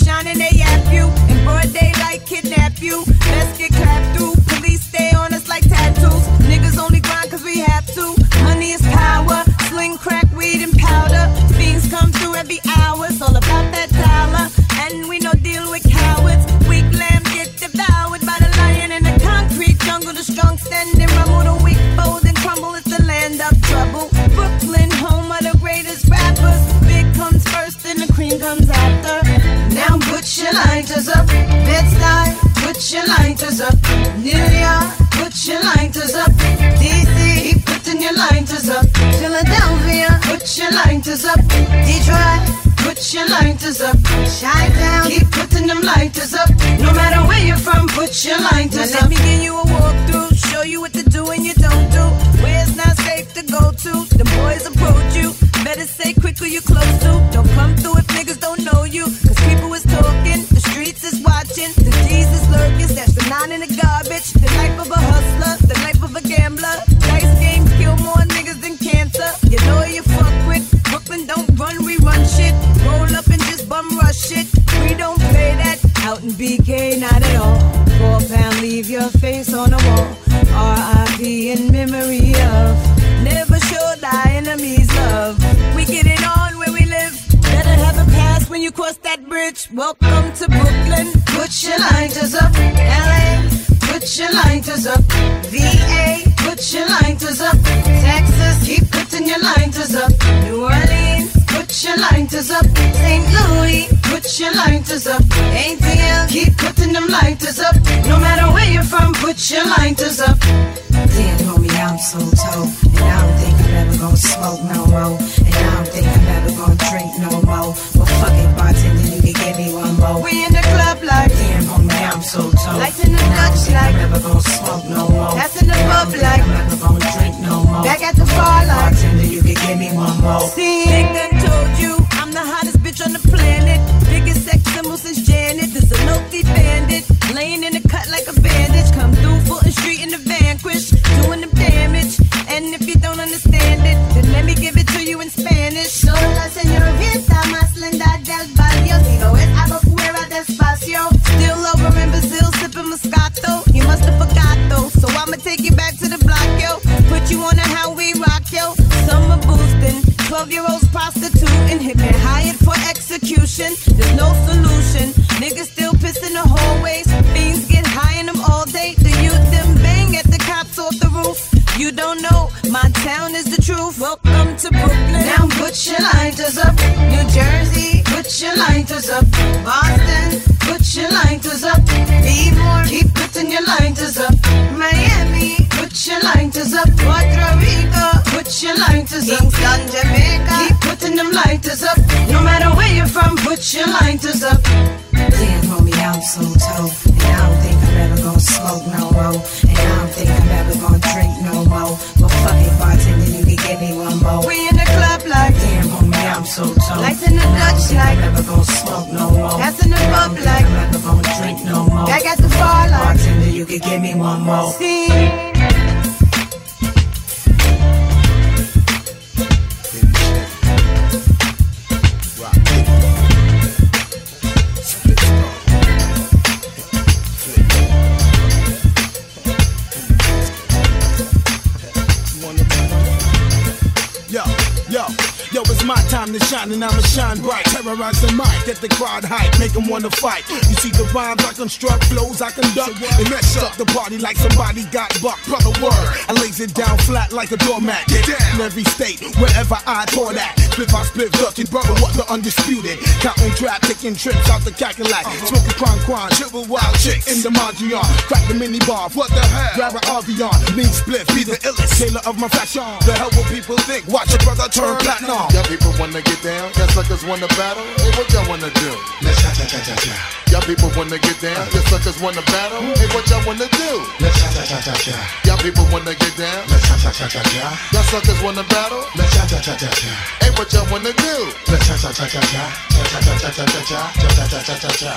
Bob, 258.87 259.13
what 259.13 259.29
the 259.29 259.41
hell? 259.41 259.73
Grab 259.77 259.93
an 259.93 260.03
Avion, 260.09 260.57
mean 260.75 260.89
split, 260.89 261.27
be 261.35 261.43
the 261.45 261.57
illest 261.61 261.93
sailor 262.01 262.21
of 262.25 262.39
my 262.39 262.47
fashion. 262.49 262.85
The 263.05 263.13
hell 263.13 263.29
will 263.37 263.45
people 263.45 263.77
think? 263.85 264.07
Watch 264.07 264.33
your 264.33 264.41
brother 264.41 264.65
turn 264.73 264.97
platinum. 264.97 265.45
Y'all 265.53 265.65
people 265.69 265.93
wanna 266.01 266.21
get 266.21 266.41
down, 266.41 266.71
y'all 266.73 266.89
suckers 266.89 267.23
wanna 267.25 267.47
battle. 267.53 267.85
Hey, 268.01 268.11
what 268.17 268.27
y'all 268.33 268.47
wanna 268.49 268.73
do? 268.73 268.91
Let's 269.21 269.37
cha 269.41 269.53
cha 269.53 269.65
cha 269.69 269.79
cha 269.85 269.95
cha. 270.01 270.15
Y'all 270.49 270.65
people 270.65 270.89
wanna 270.97 271.17
get 271.21 271.37
down, 271.39 271.61
y'all 271.69 271.85
suckers 271.93 272.17
wanna 272.19 272.41
battle. 272.49 272.81
Hey, 272.97 273.07
what 273.13 273.23
y'all 273.29 273.45
wanna 273.45 273.69
do? 273.69 273.91
Let's 274.19 274.35
cha 274.41 274.49
cha 274.49 274.63
cha 274.65 274.77
cha 274.81 274.93
cha. 274.97 275.17
Y'all 275.45 275.61
people 275.61 275.85
wanna 275.93 276.13
get 276.17 276.33
down, 276.37 276.61
let's 276.69 276.81
cha 276.89 276.95
cha 276.97 277.11
cha 277.13 277.27
cha 277.29 277.41
cha. 277.45 277.65
Y'all 277.93 278.03
suckers 278.09 278.39
wanna 278.41 278.63
battle, 278.65 279.05
let's 279.13 279.29
cha 279.35 279.45
cha 279.45 279.59
cha 279.61 279.75
cha 279.77 279.89
cha. 279.93 280.11
Hey, 280.41 280.51
what 280.57 280.73
y'all 280.73 280.87
wanna 280.89 281.13
do? 281.13 281.35
Let's 281.69 281.85
cha 281.85 281.95
cha 282.01 282.09
cha 282.17 282.25
cha 282.25 282.41
cha 282.41 282.63
cha 282.97 283.19
cha 283.21 283.33
cha 283.37 283.49
cha 283.51 283.61
cha 283.61 283.77
cha 283.77 284.01
cha 284.17 284.41
cha 284.41 284.45
cha 284.49 284.59
cha 284.65 284.75
cha 284.79 284.91
cha. 284.97 285.13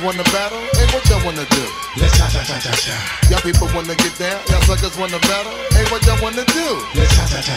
Suckers 0.00 0.16
wanna 0.16 0.24
battle. 0.32 0.58
Hey, 0.72 0.86
what 0.94 1.08
y'all 1.08 1.24
wanna 1.24 1.44
do? 1.50 1.64
Let's 1.96 2.16
cha 2.16 2.28
cha 2.28 2.42
cha 2.42 2.58
cha 2.58 2.72
cha. 2.72 3.28
Y'all 3.30 3.40
people 3.40 3.68
wanna 3.74 3.94
get 3.94 4.16
down, 4.18 4.40
y'all 4.48 4.62
suckers 4.62 4.96
wanna 4.96 5.18
battle. 5.20 5.69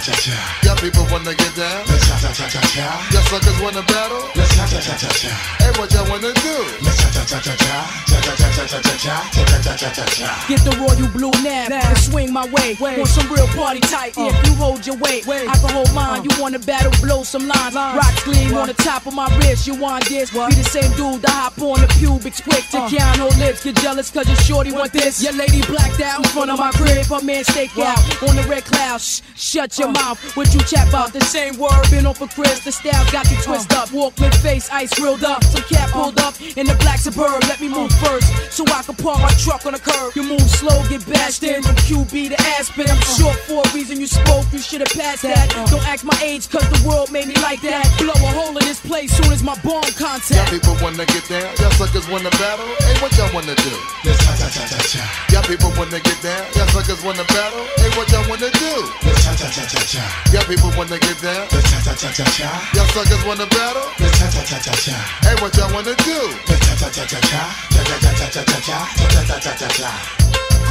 Cha 0.03 0.11
cha 0.11 0.11
cha 0.11 0.11
cha 0.11 0.13
cha. 0.19 0.59
Y'all 0.63 0.75
people 0.77 1.05
wanna 1.11 1.33
get 1.33 1.55
down, 1.55 1.85
Let's 1.87 2.07
cha 2.07 2.17
cha 2.19 2.31
cha 2.33 2.47
cha 2.49 2.61
cha. 2.61 3.07
y'all 3.13 3.23
suckers 3.23 3.59
wanna 3.61 3.81
battle. 3.83 4.19
Let's 4.35 4.55
cha 4.55 4.67
cha 4.67 4.79
cha 4.81 4.95
cha 4.97 5.09
cha. 5.15 5.29
Hey, 5.63 5.71
what 5.79 5.91
y'all 5.93 6.03
wanna 6.11 6.33
do? 6.33 6.55
Let's 6.83 6.97
cha 6.99 7.09
cha 7.09 7.23
cha 7.23 7.39
cha 7.39 7.55
cha. 7.55 7.75
Cha 8.07 8.19
cha 8.19 8.35
cha 8.35 8.49
cha 8.51 8.65
cha 8.67 8.79
cha 8.81 8.95
cha. 8.99 9.15
Cha 9.31 9.59
cha 9.63 9.75
cha 9.77 9.89
cha 9.95 10.05
cha. 10.05 10.45
Get 10.49 10.59
the 10.67 10.75
royal 10.75 11.07
blue 11.15 11.31
nap 11.43 11.71
and 11.71 11.97
swing 11.97 12.33
my 12.33 12.45
way. 12.51 12.75
Want 12.79 13.07
some 13.07 13.31
real 13.31 13.47
party 13.55 13.79
tight? 13.79 14.13
If 14.17 14.35
you 14.47 14.55
hold 14.55 14.85
your 14.85 14.97
weight, 14.97 15.27
I 15.27 15.55
can 15.55 15.69
hold 15.71 15.93
mine. 15.93 16.23
You 16.23 16.31
wanna 16.41 16.59
battle, 16.59 16.91
blow 17.01 17.23
some 17.23 17.47
lines. 17.47 17.75
Rocks 17.75 18.23
gleam 18.23 18.55
on 18.55 18.67
the 18.67 18.73
top 18.73 19.07
of 19.07 19.13
my 19.13 19.27
wrist. 19.39 19.67
You 19.67 19.75
want 19.75 20.05
this? 20.09 20.31
Be 20.31 20.53
the 20.53 20.63
same 20.67 20.91
dude 20.99 21.21
that 21.21 21.31
hop 21.31 21.61
on 21.61 21.79
the 21.79 21.87
pubic 21.99 22.35
quick 22.43 22.67
to 22.71 22.79
count 22.91 23.17
her 23.23 23.31
lips. 23.39 23.63
Get 23.63 23.75
jealous 23.77 24.11
cause 24.11 24.27
your 24.27 24.37
shorty 24.43 24.71
want 24.73 24.91
this. 24.91 25.23
Your 25.23 25.33
lady 25.33 25.61
blacked 25.63 26.01
out 26.01 26.19
in 26.19 26.29
front 26.31 26.51
of 26.51 26.59
my 26.59 26.71
crib. 26.71 27.05
Her 27.07 27.21
man 27.23 27.43
stake 27.45 27.77
out 27.77 27.99
on 28.27 28.35
the 28.35 28.43
red 28.49 28.65
cloud. 28.65 28.99
Shh, 28.99 29.21
shut 29.35 29.77
your 29.79 29.92
mouth. 29.93 30.17
What 30.35 30.53
you 30.53 30.59
chat 30.61 30.89
about? 30.89 31.13
The 31.13 31.21
same 31.21 31.57
word. 31.57 31.83
Been 31.89 32.05
on 32.05 32.13
for 32.13 32.27
Chris. 32.27 32.59
The 32.63 32.71
style 32.71 33.05
got 33.11 33.29
you 33.31 33.37
twist 33.41 33.71
up. 33.73 33.91
Walk 33.91 34.17
with 34.19 34.33
face, 34.41 34.69
ice 34.71 34.93
grilled 34.99 35.23
up. 35.23 35.43
Some 35.45 35.63
cap 35.63 35.89
pulled 35.91 36.19
up 36.19 36.39
in 36.57 36.65
the 36.67 36.75
black 36.83 36.99
suburb. 36.99 37.41
Let 37.49 37.59
me 37.61 37.69
move 37.69 37.91
first 38.03 38.27
so 38.51 38.63
I 38.67 38.83
can 38.83 38.95
park 38.95 39.19
my 39.19 39.33
truck 39.39 39.65
on 39.65 39.73
the 39.73 39.79
curb. 39.79 40.15
You 40.15 40.23
move 40.23 40.47
slow, 40.59 40.77
get 40.89 41.05
bashed 41.07 41.43
in 41.43 41.63
from 41.63 41.75
QB 41.87 42.35
to 42.35 42.37
Aspen. 42.57 42.89
I'm 42.89 43.01
short 43.17 43.37
for 43.47 43.61
a 43.63 43.67
reason 43.73 43.99
you 43.99 44.07
spoke. 44.07 44.45
You 44.51 44.59
should 44.59 44.81
have 44.81 44.93
passed 44.93 45.23
that. 45.23 45.55
Uh. 45.55 45.65
Don't 45.67 45.87
ask 45.87 46.03
my 46.03 46.17
age 46.21 46.49
cause 46.49 46.67
the 46.69 46.87
world 46.87 47.11
made 47.11 47.27
me 47.27 47.35
like 47.41 47.61
that. 47.61 47.85
Blow 47.97 48.13
a 48.13 48.31
hole 48.33 48.57
in 48.57 48.65
this 48.65 48.79
place 48.79 49.11
soon 49.15 49.31
as 49.31 49.43
my 49.43 49.55
bomb 49.63 49.83
Y'all 49.83 50.45
people 50.47 50.75
wanna 50.81 51.05
get 51.05 51.27
down, 51.27 51.47
y'all 51.59 51.71
suckers 51.71 52.07
wanna 52.09 52.29
battle. 52.31 52.65
Hey, 52.87 52.95
what 53.01 53.11
y'all 53.17 53.33
wanna 53.33 53.55
do? 53.55 53.73
Let's 54.05 54.23
cha 54.23 54.33
cha 54.35 54.47
cha 54.49 54.63
cha 54.65 54.79
cha. 54.83 55.03
Y'all 55.31 55.43
people 55.43 55.71
wanna 55.77 55.99
get 55.99 56.21
down, 56.21 56.45
y'all 56.55 56.67
suckers 56.67 57.03
wanna 57.03 57.23
battle. 57.25 57.65
Hey, 57.77 57.89
what 57.97 58.09
y'all 58.11 58.23
wanna 58.29 58.49
do? 58.49 58.73
Let's 59.05 59.23
cha 59.23 59.35
cha 59.35 59.49
cha 59.51 59.65
cha 59.67 59.82
cha. 59.85 60.03
Y'all 60.33 60.43
people 60.45 60.71
wanna 60.77 60.97
get 60.99 61.17
down, 61.21 61.47
Let's 61.51 61.69
cha 61.71 61.79
cha 61.83 61.93
cha 61.95 62.09
cha 62.11 62.25
cha. 62.37 62.49
y'all 62.75 62.87
suckers 62.93 63.23
wanna 63.25 63.45
battle. 63.47 63.83
Let's 63.99 64.17
cha 64.19 64.27
cha 64.31 64.41
cha 64.43 64.57
cha 64.59 64.73
cha. 64.73 64.97
Hey, 65.25 65.35
what 65.41 65.55
y'all 65.57 65.71
wanna 65.73 65.95
do? 65.95 66.19
Let's 66.47 66.61
cha 66.67 66.75
cha 66.75 66.89
cha 66.89 67.05
cha 67.05 67.19
cha. 67.21 67.43
Cha 67.73 67.81
cha 67.83 67.97
cha 67.99 68.11
cha 68.17 68.27
cha 68.29 68.43
cha 68.43 68.59
cha. 68.67 68.77
Cha 69.11 69.21
cha 69.27 69.37
cha 69.39 69.53
cha 69.59 69.67
cha. 69.77 69.91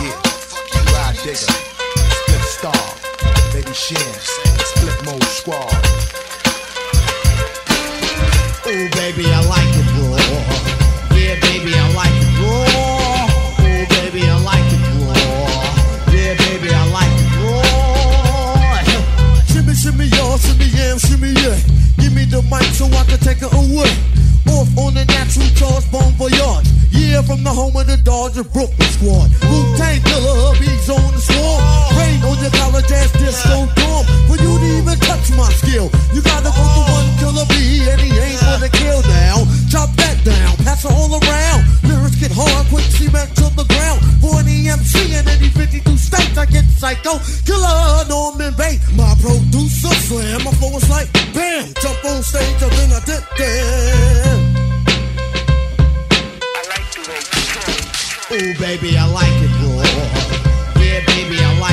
Yeah, 0.03 0.17
ride 0.93 1.19
digger, 1.25 1.53
split 2.17 2.45
star, 2.57 2.85
baby 3.53 3.73
Shin, 3.73 4.13
split 4.73 4.99
mode 5.05 5.25
squad. 5.25 5.73
Ooh, 8.67 8.89
baby, 8.97 9.27
I 9.27 9.41
like 9.47 9.72
the 22.33 22.41
mic 22.49 22.65
so 22.73 22.89
I 22.89 23.05
can 23.05 23.21
take 23.21 23.45
it 23.45 23.53
away. 23.53 23.93
Off 24.57 24.73
on 24.81 24.97
the 24.97 25.05
natural 25.05 25.47
charge, 25.53 25.85
bon 25.93 26.09
voyage. 26.17 26.67
Yeah, 26.91 27.21
from 27.21 27.45
the 27.45 27.53
home 27.53 27.77
of 27.77 27.87
the 27.87 28.01
Dodger 28.01 28.43
Brooklyn 28.43 28.89
squad. 28.89 29.29
Wu 29.53 29.59
Tang 29.77 30.01
Killer, 30.01 30.35
hubby's 30.49 30.89
on 30.89 31.13
the 31.13 31.21
swarm. 31.21 31.61
Rain 32.01 32.19
on 32.25 32.41
your 32.41 32.53
college 32.57 32.91
ass 32.91 33.13
disco 33.13 33.69
dorm. 33.77 34.05
For 34.27 34.37
you 34.41 34.49
to 34.49 34.69
even 34.81 34.97
touch 35.05 35.29
my 35.37 35.49
skill, 35.61 35.93
you 36.17 36.25
gotta 36.25 36.49
go 36.49 36.65
to 36.65 36.83
one 36.89 37.09
killer 37.21 37.47
B, 37.53 37.85
and 37.85 38.01
he 38.01 38.11
ain't 38.17 38.41
gonna 38.41 38.73
kill 38.73 39.05
now. 39.05 39.45
Chop 39.69 39.93
that 40.01 40.17
down, 40.25 40.57
pass 40.65 40.85
it 40.85 40.91
all 40.91 41.13
around. 41.13 41.92
Get 42.21 42.33
hard, 42.35 42.67
quick 42.69 42.85
cement 42.97 43.31
to 43.37 43.47
the 43.57 43.65
ground. 43.65 44.01
For 44.21 44.41
an 44.41 44.47
EMC 44.47 45.15
in 45.19 45.29
any 45.29 45.49
52 45.49 45.97
states, 45.97 46.37
I 46.39 46.47
get 46.47 46.65
psycho. 46.65 47.19
Killer 47.45 48.05
Norman 48.09 48.55
Bates, 48.57 48.91
my 48.97 49.15
producer 49.21 49.95
slam. 50.07 50.45
My 50.45 50.53
flow 50.53 50.77
is 50.77 50.89
like 50.91 51.13
bam, 51.35 51.73
jump 51.81 52.05
on 52.05 52.23
stage, 52.23 52.63
and 52.63 52.73
then 52.73 52.93
I. 52.93 53.03
Ooh, 58.33 58.55
baby, 58.59 58.97
I 58.97 59.05
like 59.13 59.29
it 59.45 59.53
raw. 59.61 59.85
Yeah, 60.81 61.05
baby, 61.05 61.37
I 61.45 61.59
like 61.61 61.72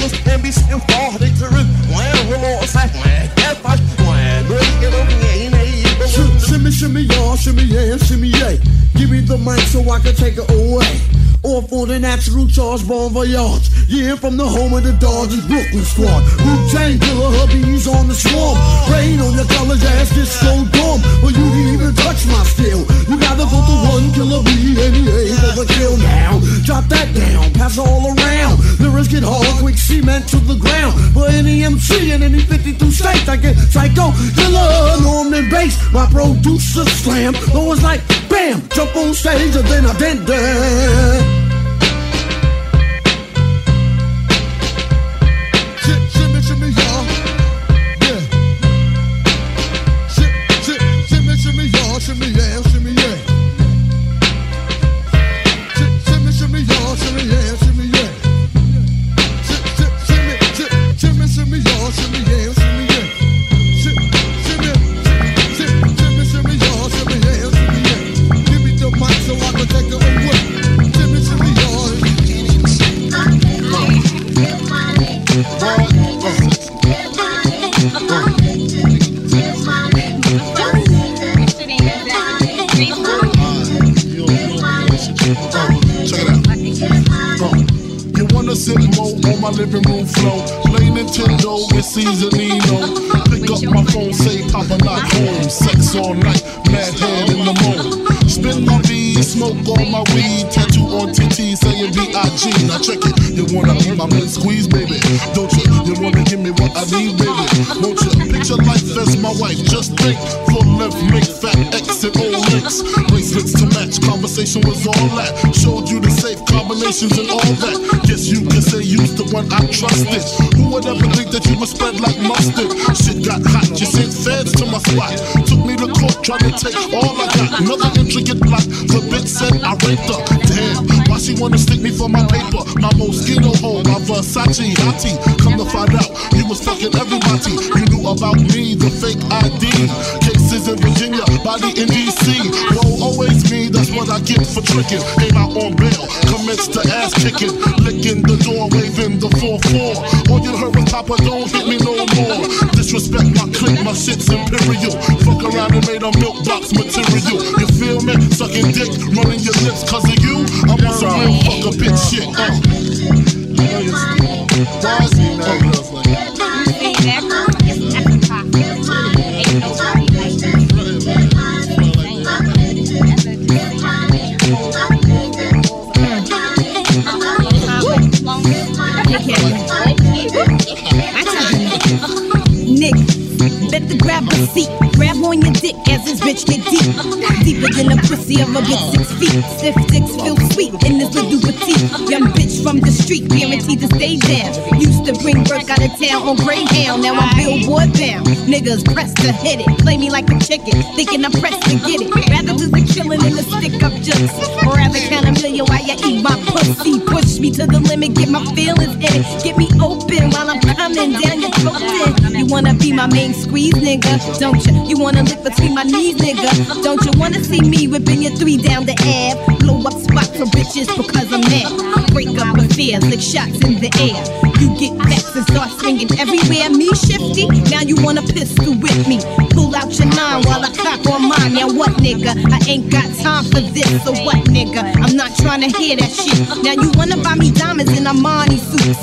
Länsdet 0.00 0.12
och 0.12 0.18
stämbis 0.18 0.56
en 0.56 0.80
farlig 0.80 1.38
tur 1.38 1.50
Län 1.50 2.34
och 2.34 2.40
låsa 2.42 2.80
Län 3.04 3.56
fast 3.62 3.82
Län 3.98 4.44
Län 4.48 4.94
och 5.00 5.12
nej 5.22 5.48
nej 5.52 5.84
Shimmy, 6.48 6.70
shimmy, 6.72 7.00
y'all, 7.00 7.36
shimmy, 7.36 7.62
yeah, 7.62 7.98
shimmy, 7.98 8.28
yeah. 8.28 8.79
Give 8.96 9.10
me 9.10 9.20
the 9.20 9.38
mic 9.38 9.60
so 9.68 9.80
I 9.90 10.00
can 10.00 10.14
take 10.14 10.36
it 10.36 10.50
away. 10.50 11.20
Off 11.42 11.72
on 11.72 11.88
the 11.88 11.98
natural 11.98 12.46
charge, 12.46 12.86
bon 12.86 13.12
voyage. 13.12 13.70
Yeah, 13.88 14.14
from 14.14 14.36
the 14.36 14.44
home 14.44 14.74
of 14.74 14.84
the 14.84 14.92
Dodgers, 14.92 15.40
Brooklyn 15.48 15.84
squad. 15.84 16.20
Wu 16.44 16.52
Tang 16.68 17.00
Killer, 17.00 17.32
hubby's 17.40 17.88
on 17.88 18.08
the 18.08 18.14
swarm. 18.14 18.60
Rain 18.92 19.18
on 19.24 19.32
your 19.32 19.48
college 19.56 19.80
ass, 19.96 20.12
disco 20.12 20.68
dorm. 20.68 21.00
For 21.24 21.32
you 21.32 21.40
to 21.40 21.60
even 21.72 21.94
touch 21.96 22.28
my 22.28 22.44
steel. 22.44 22.84
you 23.08 23.16
gotta 23.16 23.48
go 23.48 23.56
to 23.56 23.76
one 23.88 24.12
killer 24.12 24.44
B, 24.44 24.76
and 24.84 24.92
he 24.92 25.02
ain't 25.08 25.40
gonna 25.40 25.64
kill 25.64 25.96
now. 25.96 26.36
Drop 26.62 26.84
that 26.92 27.08
down, 27.16 27.48
pass 27.56 27.78
all 27.78 28.12
around. 28.12 28.60
Lyrics 28.78 29.08
get 29.08 29.24
hard, 29.24 29.48
quick 29.64 29.80
cement 29.80 30.28
to 30.28 30.36
the 30.44 30.60
ground. 30.60 30.92
For 31.16 31.24
any 31.26 31.64
MC 31.64 32.12
in 32.12 32.22
any 32.22 32.40
52 32.44 32.92
states, 32.92 33.28
I 33.28 33.36
get 33.40 33.56
psycho 33.56 34.12
killer, 34.36 35.00
Norman 35.00 35.48
Bates. 35.48 35.80
My 35.90 36.04
producer 36.04 36.84
slam, 37.00 37.32
though 37.56 37.72
it's 37.72 37.82
like 37.82 38.04
bam, 38.28 38.60
jump 38.84 38.96
on 38.96 39.12
stage 39.14 39.56
and 39.56 39.68
then 39.68 39.84
I 39.84 39.92
Seasonino. 91.90 92.78
Pick 93.34 93.50
up 93.50 93.66
my 93.66 93.82
phone, 93.90 94.12
say 94.14 94.46
Papa 94.46 94.78
not 94.86 95.02
home. 95.10 95.50
Sex 95.50 95.96
all 95.96 96.14
night, 96.14 96.38
mad 96.70 96.94
head 96.94 97.30
in 97.34 97.42
the 97.42 97.54
moon. 97.66 98.06
Spin 98.30 98.64
my 98.64 98.78
V, 98.86 99.18
smoke 99.26 99.58
all 99.66 99.84
my 99.90 100.06
weed. 100.14 100.46
Tattoo 100.54 100.86
on 100.86 101.10
TT 101.10 101.58
saying 101.58 101.90
B.I.G. 101.90 102.46
Now 102.70 102.78
check 102.78 103.02
it. 103.02 103.34
You 103.34 103.42
wanna 103.50 103.74
be 103.74 103.90
my 103.98 104.06
man 104.06 104.30
squeeze, 104.30 104.70
baby? 104.70 105.02
Don't 105.34 105.50
you? 105.50 105.66
You 105.82 105.98
wanna 105.98 106.22
give 106.30 106.38
me 106.38 106.54
what 106.54 106.70
I 106.78 106.86
need, 106.94 107.18
baby? 107.18 107.42
Won't 107.82 107.98
you? 108.06 108.38
Picture 108.38 108.62
life 108.62 108.86
as 108.94 109.18
my 109.18 109.34
wife. 109.42 109.58
Just 109.66 109.98
think. 109.98 110.14
Full 110.46 110.62
left, 110.78 110.94
make 111.10 111.26
fat 111.26 111.58
X 111.74 112.06
and 112.06 112.14
O 112.22 112.38
links. 112.54 112.86
Bracelets 113.10 113.50
to 113.58 113.66
match. 113.74 113.98
Conversation 114.06 114.62
was 114.62 114.86
all 114.86 115.10
that. 115.18 115.34
Showed 115.58 115.90
you 115.90 115.98
the 115.98 116.10
safe 116.14 116.38
combinations 116.46 117.18
and 117.18 117.34
all 117.34 117.50
that. 117.66 118.06
Guess 118.06 118.30
you 118.30 118.46
can 118.46 118.62
say 118.62 118.78
you's 118.78 119.18
the 119.18 119.26
one 119.34 119.50
I 119.50 119.66
trusted. 119.74 120.22
Trying 126.30 126.54
to 126.54 126.62
take 126.62 126.78
all 126.94 127.18
I 127.18 127.26
got. 127.34 127.60
Another 127.60 127.90
intricate 127.98 128.38
plot. 128.38 128.62
The 128.86 129.02
bitch 129.10 129.26
said 129.26 129.58
I 129.66 129.74
raped 129.82 130.06
her. 130.06 130.20
Damn. 130.46 130.86
Why 131.10 131.18
she 131.18 131.34
wanna 131.34 131.58
stick 131.58 131.82
me 131.82 131.90
for 131.90 132.08
my 132.08 132.22
paper. 132.30 132.62
My 132.78 132.90
Moschino 132.94 133.50
hole, 133.58 133.82
my 133.82 133.98
Versace 134.06 134.70
hottie. 134.86 135.18
Come 135.42 135.58
to 135.58 135.66
find 135.66 135.90
out, 135.90 136.06
you 136.38 136.46
was 136.46 136.62
fucking 136.62 136.94
everybody. 136.94 137.58
You 137.74 137.84
knew 137.90 138.06
about 138.06 138.38
me, 138.38 138.78
the 138.78 138.90
fake 139.02 139.18
ID. 139.42 139.74
Cases 140.22 140.70
in 140.70 140.78
Virginia, 140.78 141.24
body 141.42 141.74
in 141.74 141.90
DC. 141.90 142.30
Whoa, 142.78 143.10
always 143.10 143.50
me, 143.50 143.66
that's 143.66 143.90
what 143.90 144.06
I 144.10 144.20
get 144.22 144.46
for 144.46 144.62
tricking. 144.62 145.02
Came 145.18 145.34
out 145.34 145.50
on 145.58 145.74
bail, 145.74 146.06
commenced 146.30 146.78
to 146.78 146.82
ass 146.94 147.10
kicking. 147.18 147.58
Licking 147.82 148.22
the 148.22 148.38
door, 148.46 148.70
waving 148.70 149.18
the 149.18 149.30
4-4. 149.42 150.30
All 150.30 150.38
you 150.38 150.54
heard 150.54 150.76
was 150.76 150.86
Papa, 150.90 151.16
don't 151.26 151.50
hit 151.50 151.66
me 151.66 151.79
dick, 158.84 158.92
running 159.16 159.40
your 159.40 159.54
lips 159.64 159.88
cause 159.88 160.04
of 160.04 160.18
you. 160.24 160.44
I'm 160.64 160.80
on 160.86 160.92
some 160.94 161.20
real 161.20 161.34
fuck 161.44 161.66
a 161.66 161.76
bitch 161.76 161.98
shit. 162.10 162.26
Uh. 162.28 162.50
I 163.58 163.64
know 163.66 163.80
you're 163.80 163.92
Why 163.92 164.98
is 165.04 165.12
he 165.12 165.36
mad 165.36 165.64
at 165.64 165.76
us 165.78 165.92
like 165.92 166.04
that? 166.06 166.30
Nick, 182.66 182.96
better 183.70 183.96
grab 183.98 184.26
a 184.28 184.34
seat. 184.46 184.89
Grab 185.00 185.16
on 185.24 185.40
your 185.40 185.56
dick 185.56 185.80
as 185.88 186.04
this 186.04 186.20
bitch 186.20 186.44
get 186.44 186.60
deep. 186.68 186.92
Deeper 187.40 187.72
than 187.72 187.88
the 187.88 187.96
pussy 188.04 188.36
of 188.44 188.52
a 188.52 188.60
bitch 188.60 188.84
six 188.92 189.08
feet. 189.16 189.40
Stiff 189.56 189.72
dicks 189.88 190.12
feel 190.12 190.36
sweet 190.52 190.76
in 190.84 191.00
this 191.00 191.16
little 191.16 191.40
petite. 191.40 191.88
Young 192.04 192.28
bitch 192.36 192.60
from 192.60 192.84
the 192.84 192.92
street, 192.92 193.24
guaranteed 193.32 193.80
to 193.80 193.88
stay 193.96 194.20
down. 194.20 194.52
Used 194.76 195.08
to 195.08 195.16
bring 195.24 195.40
work 195.48 195.72
out 195.72 195.80
of 195.80 195.88
town 195.96 196.20
on 196.28 196.36
Greyhound. 196.44 197.00
Now 197.00 197.16
I'm 197.16 197.32
billboard 197.32 197.96
bound. 197.96 198.28
Niggas 198.44 198.84
pressed 198.92 199.16
to 199.24 199.32
hit 199.32 199.64
it. 199.64 199.72
Play 199.80 199.96
me 199.96 200.10
like 200.10 200.28
a 200.28 200.36
chicken, 200.36 200.76
thinking 200.92 201.24
I'm 201.24 201.32
pressed 201.32 201.64
to 201.72 201.80
get 201.80 202.04
it. 202.04 202.12
Rather 202.28 202.52
lose 202.52 202.68
the 202.68 202.84
killing 202.84 203.24
than 203.24 203.40
a 203.40 203.44
stick 203.48 203.80
up 203.80 203.96
just. 204.04 204.36
Or 204.68 204.76
rather 204.76 205.00
count 205.08 205.24
a 205.24 205.32
million 205.32 205.64
while 205.64 205.80
you 205.80 205.96
eat 205.96 206.20
my 206.20 206.36
pussy. 206.52 207.00
Push 207.00 207.40
me 207.40 207.48
to 207.56 207.64
the 207.64 207.80
limit, 207.80 208.20
get 208.20 208.28
my 208.28 208.44
feelings 208.52 209.00
in 209.00 209.16
it. 209.16 209.24
Get 209.40 209.56
me 209.56 209.72
open 209.80 210.28
while 210.28 210.52
I'm 210.52 210.60
coming 210.76 211.16
down 211.16 211.40
your 211.40 211.56
throat. 211.64 211.80
You 212.36 212.44
wanna 212.52 212.74
be 212.74 212.92
my 212.92 213.08
main 213.08 213.32
squeeze, 213.32 213.80
nigga? 213.80 214.12
Don't 214.36 214.60
you? 214.68 214.89
You 214.90 214.98
wanna 214.98 215.22
lick 215.22 215.44
between 215.44 215.76
my 215.76 215.84
knees, 215.84 216.16
nigga? 216.16 216.50
Don't 216.82 216.98
you 217.06 217.12
wanna 217.14 217.38
see 217.44 217.60
me 217.60 217.86
whipping 217.86 218.22
your 218.22 218.34
three 218.34 218.56
down 218.56 218.86
the 218.86 218.98
ab? 219.06 219.38
Blow 219.60 219.78
up 219.86 219.94
spots 219.94 220.34
for 220.34 220.50
bitches 220.50 220.90
because 220.90 221.30
I'm 221.30 221.46
mad. 221.46 222.10
Break 222.10 222.34
up 222.42 222.58
affairs 222.58 223.06
like 223.06 223.22
shots 223.22 223.62
in 223.62 223.78
the 223.78 223.86
air. 224.02 224.18
You 224.58 224.74
get 224.74 224.98
vexed 225.06 225.36
and 225.36 225.46
start 225.46 225.70
swinging 225.78 226.10
everywhere. 226.18 226.74
Me 226.74 226.90
shifty, 226.90 227.46
now 227.70 227.86
you 227.86 228.02
wanna 228.02 228.22
pistol 228.34 228.74
with 228.82 229.06
me. 229.06 229.22
Pull 229.54 229.76
out 229.78 229.94
your 229.94 230.10
nine 230.10 230.42
while 230.42 230.58
I 230.58 230.74
cock 230.74 231.06
on 231.06 231.22
mine. 231.22 231.54
Now 231.54 231.70
what, 231.70 231.94
nigga? 232.02 232.34
I 232.50 232.58
ain't 232.66 232.90
got 232.90 233.06
time 233.22 233.44
for 233.46 233.62
this. 233.62 233.86
So 234.02 234.10
what, 234.26 234.42
nigga? 234.50 234.82
I'm 235.06 235.14
not 235.14 235.30
trying 235.38 235.62
to 235.62 235.70
hear 235.70 236.02
that 236.02 236.10
shit. 236.10 236.34
Now 236.66 236.74
you 236.74 236.90
wanna 236.98 237.16
buy 237.22 237.36
me 237.36 237.52
diamonds 237.52 237.96
in 237.96 238.10
Armani 238.10 238.58
suits. 238.58 238.98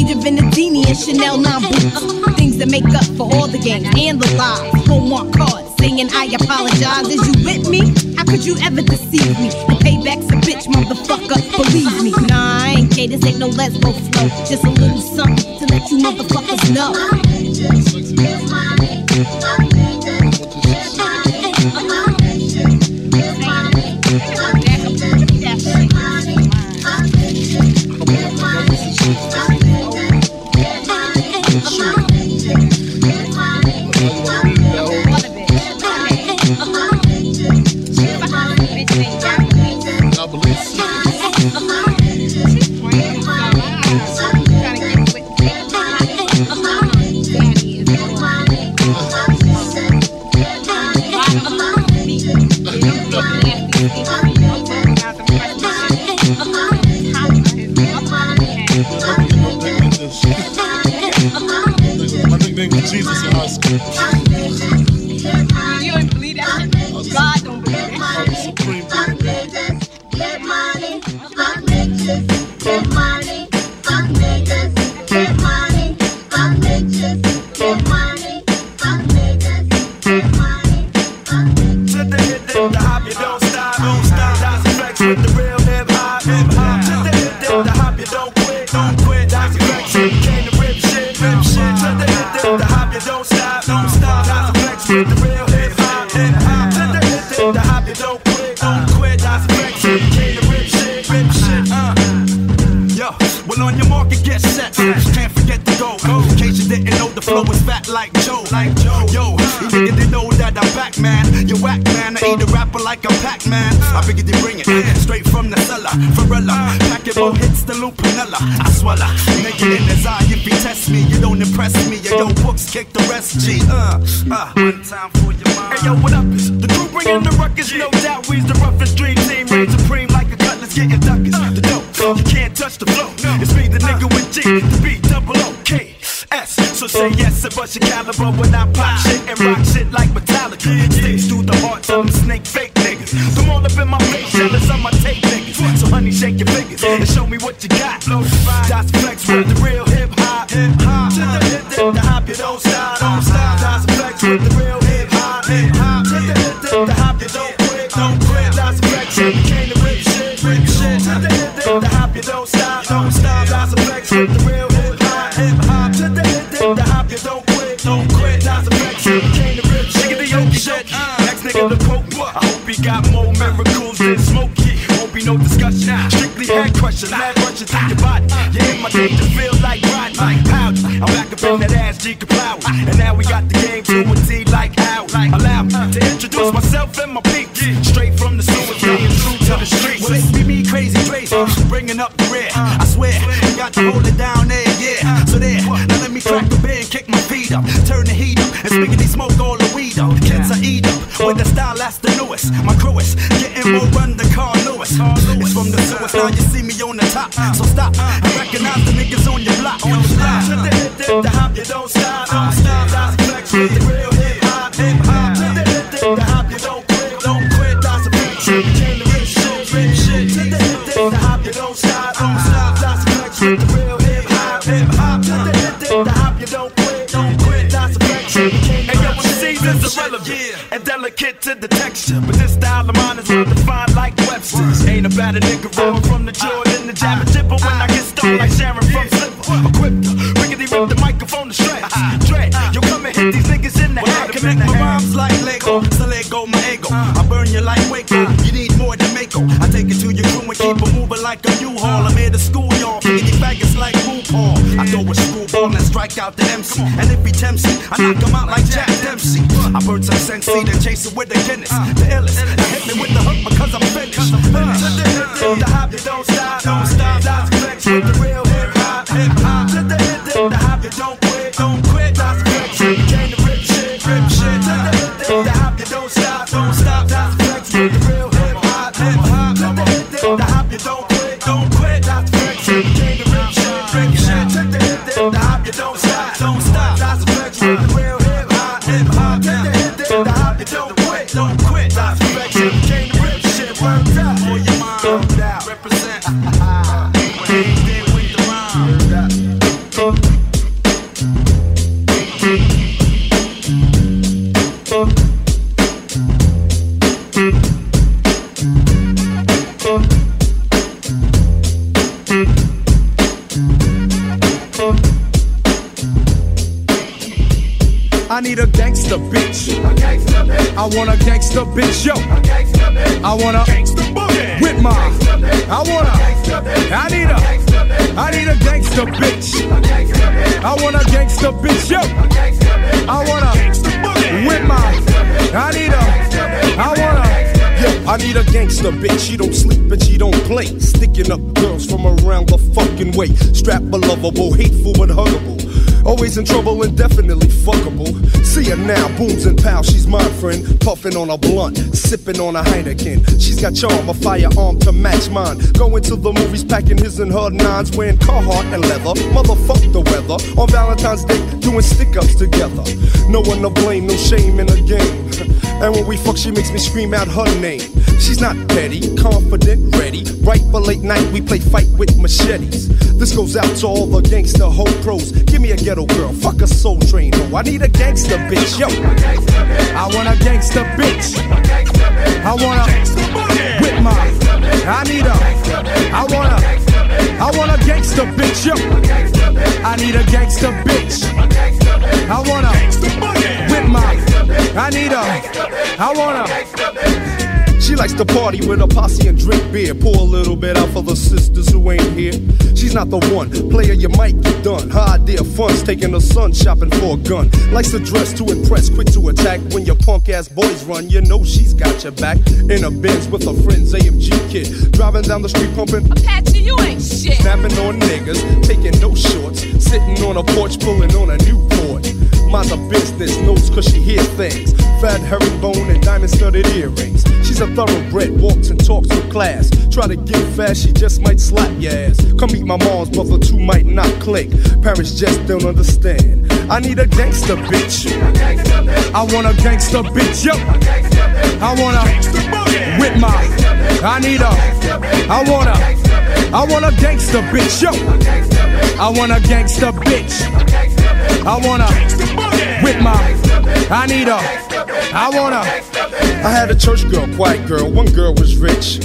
Of 0.00 0.24
Venedini 0.24 0.86
and 0.88 0.96
Chanel 0.96 1.36
9 1.36 1.60
boots. 1.60 2.34
Things 2.36 2.56
that 2.56 2.70
make 2.70 2.88
up 2.96 3.04
for 3.18 3.28
all 3.36 3.46
the 3.46 3.58
games 3.58 3.86
and 3.98 4.18
the 4.18 4.34
lies. 4.34 4.86
Homework 4.88 5.36
cards 5.36 5.76
saying 5.78 6.08
I 6.12 6.24
apologize. 6.40 7.06
Is 7.06 7.20
you 7.28 7.44
with 7.44 7.68
me? 7.68 7.92
How 8.16 8.24
could 8.24 8.42
you 8.44 8.56
ever 8.64 8.80
deceive 8.80 9.38
me? 9.38 9.50
The 9.68 9.76
payback's 9.84 10.32
a 10.32 10.36
bitch, 10.40 10.66
motherfucker. 10.72 11.36
Believe 11.52 12.02
me. 12.02 12.12
Nah, 12.28 12.64
I 12.64 12.76
ain't 12.78 12.90
gay. 12.96 13.08
This 13.08 13.24
ain't 13.26 13.38
no 13.38 13.50
lesbo 13.50 13.92
flow. 13.92 14.28
Just 14.48 14.64
a 14.64 14.70
little 14.70 15.02
something 15.02 15.58
to 15.58 15.66
let 15.66 15.90
you 15.90 15.98
motherfuckers 15.98 16.64
know. 16.74 16.96
Don't 280.84 281.09
Puffing 351.00 351.16
on 351.16 351.30
a 351.30 351.38
blunt, 351.38 351.78
sipping 351.96 352.38
on 352.40 352.56
a 352.56 352.62
Heineken. 352.62 353.26
She's 353.40 353.58
got 353.58 353.74
charm, 353.74 354.10
a 354.10 354.12
firearm 354.12 354.78
to 354.80 354.92
match 354.92 355.30
mine. 355.30 355.58
Going 355.72 356.02
to 356.02 356.14
the 356.14 356.30
movies, 356.30 356.62
packing 356.62 356.98
his 356.98 357.20
and 357.20 357.32
her 357.32 357.48
nines, 357.48 357.96
wearing 357.96 358.18
Carhartt 358.18 358.70
and 358.74 358.82
leather. 358.82 359.18
Motherfuck 359.32 359.80
the 359.94 360.00
weather. 360.02 360.60
On 360.60 360.68
Valentine's 360.68 361.24
Day, 361.24 361.40
doing 361.60 361.80
stick 361.80 362.18
ups 362.18 362.34
together. 362.34 362.84
No 363.30 363.40
one 363.40 363.62
to 363.62 363.70
blame, 363.70 364.08
no 364.08 364.16
shame 364.16 364.60
in 364.60 364.66
the 364.66 364.76
game. 364.82 365.60
And 365.82 365.94
when 365.94 366.06
we 366.06 366.18
fuck, 366.18 366.36
she 366.36 366.50
makes 366.50 366.70
me 366.70 366.78
scream 366.78 367.14
out 367.14 367.26
her 367.28 367.60
name. 367.60 367.80
She's 368.20 368.38
not 368.38 368.54
petty, 368.68 369.16
confident, 369.16 369.96
ready. 369.96 370.24
Right 370.42 370.60
for 370.70 370.78
late 370.80 371.00
night, 371.00 371.26
we 371.32 371.40
play 371.40 371.58
fight 371.58 371.88
with 371.96 372.18
machetes. 372.18 372.88
This 373.16 373.34
goes 373.34 373.56
out 373.56 373.74
to 373.78 373.86
all 373.86 374.06
the 374.06 374.20
gangster 374.20 374.66
ho 374.66 374.84
pros. 375.02 375.32
Give 375.32 375.62
me 375.62 375.70
a 375.70 375.76
ghetto 375.76 376.04
girl, 376.04 376.32
fuck 376.34 376.60
a 376.60 376.66
soul 376.66 377.00
train 377.00 377.32
hoe. 377.32 377.56
I 377.56 377.62
need 377.62 377.80
a 377.80 377.88
gangster 377.88 378.36
bitch, 378.36 378.78
yo. 378.78 378.88
I 379.96 380.06
want 380.14 380.28
a 380.28 380.44
gangster 380.44 380.84
bitch. 381.00 381.38
I 382.44 382.52
want 382.52 382.80
a 382.80 383.80
with 383.80 384.02
my. 384.02 384.20
I 384.86 385.04
need 385.04 385.24
a. 385.24 385.34
I 386.12 386.26
want 386.28 386.52
a. 386.52 386.80
I 387.40 387.50
want 387.56 387.70
a 387.72 387.86
gangster 387.86 388.24
bitch, 388.36 388.66
yo. 388.66 388.74
I 389.82 389.96
need 389.96 390.14
a 390.14 390.24
gangster 390.30 390.72
bitch. 390.84 391.24
I 392.28 392.38
want 392.48 392.66
a 392.66 393.72
with 393.72 393.88
my. 393.88 394.29
I 394.76 394.90
need 394.90 395.12
a. 395.12 395.20
I 395.98 396.12
want 396.16 396.48
a. 396.48 397.80
She 397.80 397.96
likes 397.96 398.12
to 398.14 398.24
party 398.24 398.66
with 398.66 398.80
a 398.80 398.86
posse 398.86 399.26
and 399.26 399.36
drink 399.38 399.72
beer. 399.72 399.94
Pour 399.94 400.14
a 400.14 400.22
little 400.22 400.56
bit 400.56 400.76
out 400.76 400.88
for 400.90 401.02
the 401.02 401.16
sisters 401.16 401.68
who 401.70 401.90
ain't 401.90 402.12
here. 402.12 402.34
She's 402.80 402.94
not 402.94 403.10
the 403.10 403.18
one. 403.36 403.50
Player, 403.68 403.92
you 403.92 404.08
might 404.08 404.40
get 404.40 404.64
done. 404.64 404.88
Her 404.88 405.04
idea 405.20 405.44
fun's 405.44 405.82
taking 405.82 406.14
her 406.14 406.20
son 406.20 406.54
shopping 406.54 406.90
for 406.90 407.12
a 407.12 407.16
gun. 407.18 407.50
Likes 407.72 407.90
to 407.90 407.98
dress 407.98 408.32
to 408.38 408.44
impress, 408.46 408.88
quick 408.88 409.12
to 409.12 409.28
attack. 409.28 409.60
When 409.74 409.84
your 409.84 409.96
punk 409.96 410.30
ass 410.30 410.48
boys 410.48 410.82
run, 410.84 411.10
you 411.10 411.20
know 411.20 411.44
she's 411.44 411.74
got 411.74 412.02
your 412.02 412.12
back. 412.12 412.38
In 412.72 412.82
a 412.82 412.90
Benz 412.90 413.28
with 413.28 413.44
her 413.44 413.52
friends, 413.62 413.92
AMG 413.92 414.32
kid. 414.48 414.92
Driving 414.92 415.22
down 415.22 415.42
the 415.42 415.50
street 415.50 415.74
pumping. 415.74 416.10
Apache, 416.10 416.58
you 416.58 416.74
ain't 416.80 417.02
shit. 417.02 417.36
Snapping 417.42 417.76
on 417.84 418.00
niggas, 418.00 418.40
taking 418.66 418.98
no 418.98 419.14
shorts. 419.14 419.60
Sitting 419.84 420.24
on 420.24 420.38
a 420.38 420.42
porch, 420.56 420.80
pulling 420.80 421.14
on 421.16 421.28
a 421.28 421.36
Newport. 421.44 422.08
Mind 422.50 422.70
the 422.70 422.78
business, 422.90 423.36
knows 423.42 423.68
cause 423.70 423.84
she 423.84 424.00
hear 424.00 424.22
things. 424.40 424.72
Fat 425.00 425.20
herringbone 425.20 425.90
and 425.90 426.02
diamond 426.02 426.30
studded 426.30 426.66
earrings. 426.68 427.22
She's 427.46 427.60
a 427.60 427.66
thoroughbred, 427.74 428.40
walks 428.40 428.70
and 428.70 428.84
talks 428.84 429.08
with 429.08 429.30
class. 429.30 429.70
Try 429.90 430.08
to 430.08 430.16
get 430.16 430.42
fast, 430.56 430.84
she 430.84 430.92
just 430.92 431.20
might 431.20 431.38
slap 431.38 431.70
your 431.80 431.92
ass. 431.92 432.18
Come 432.38 432.52
meet 432.52 432.64
my 432.70 432.84
mom's, 432.84 433.10
but 433.10 433.24
the 433.24 433.36
two 433.36 433.58
might 433.58 433.84
not 433.84 434.06
click. 434.20 434.48
Parents 434.80 435.18
just 435.18 435.44
don't 435.48 435.64
understand. 435.64 436.46
I 436.70 436.78
need 436.78 437.00
a 437.00 437.06
gangster 437.06 437.56
bitch. 437.56 438.06
I 439.12 439.24
want 439.34 439.48
a 439.48 439.60
gangster 439.60 440.02
bitch, 440.02 440.44
yo. 440.44 440.52
I 441.60 441.74
want 441.80 441.96
a 441.98 443.00
with 443.00 443.20
my. 443.20 443.42
I 444.06 444.20
need 444.20 444.40
a. 444.40 444.52
I 445.28 445.42
want 445.50 445.68
a. 445.68 446.54
I 446.54 446.64
want 446.64 446.84
a 446.84 446.96
gangster 447.00 447.42
bitch, 447.50 447.82
yo. 447.82 447.90
I 449.02 449.10
want 449.10 449.32
a 449.32 449.40
gangster 449.48 449.90
bitch. 449.90 450.40
I 451.44 451.56
want 451.66 451.82
a 451.82 451.90
with 452.84 453.02
my. 453.02 453.18
I 453.90 454.06
need 454.06 454.28
a. 454.28 454.38
I 455.12 455.28
want 455.34 455.56
a. 455.56 456.46
I 456.46 456.50
had 456.52 456.70
a 456.70 456.76
church 456.76 457.02
girl, 457.10 457.26
quiet 457.34 457.66
girl. 457.66 457.90
One 457.90 458.06
girl 458.12 458.32
was 458.34 458.56
rich. 458.56 459.00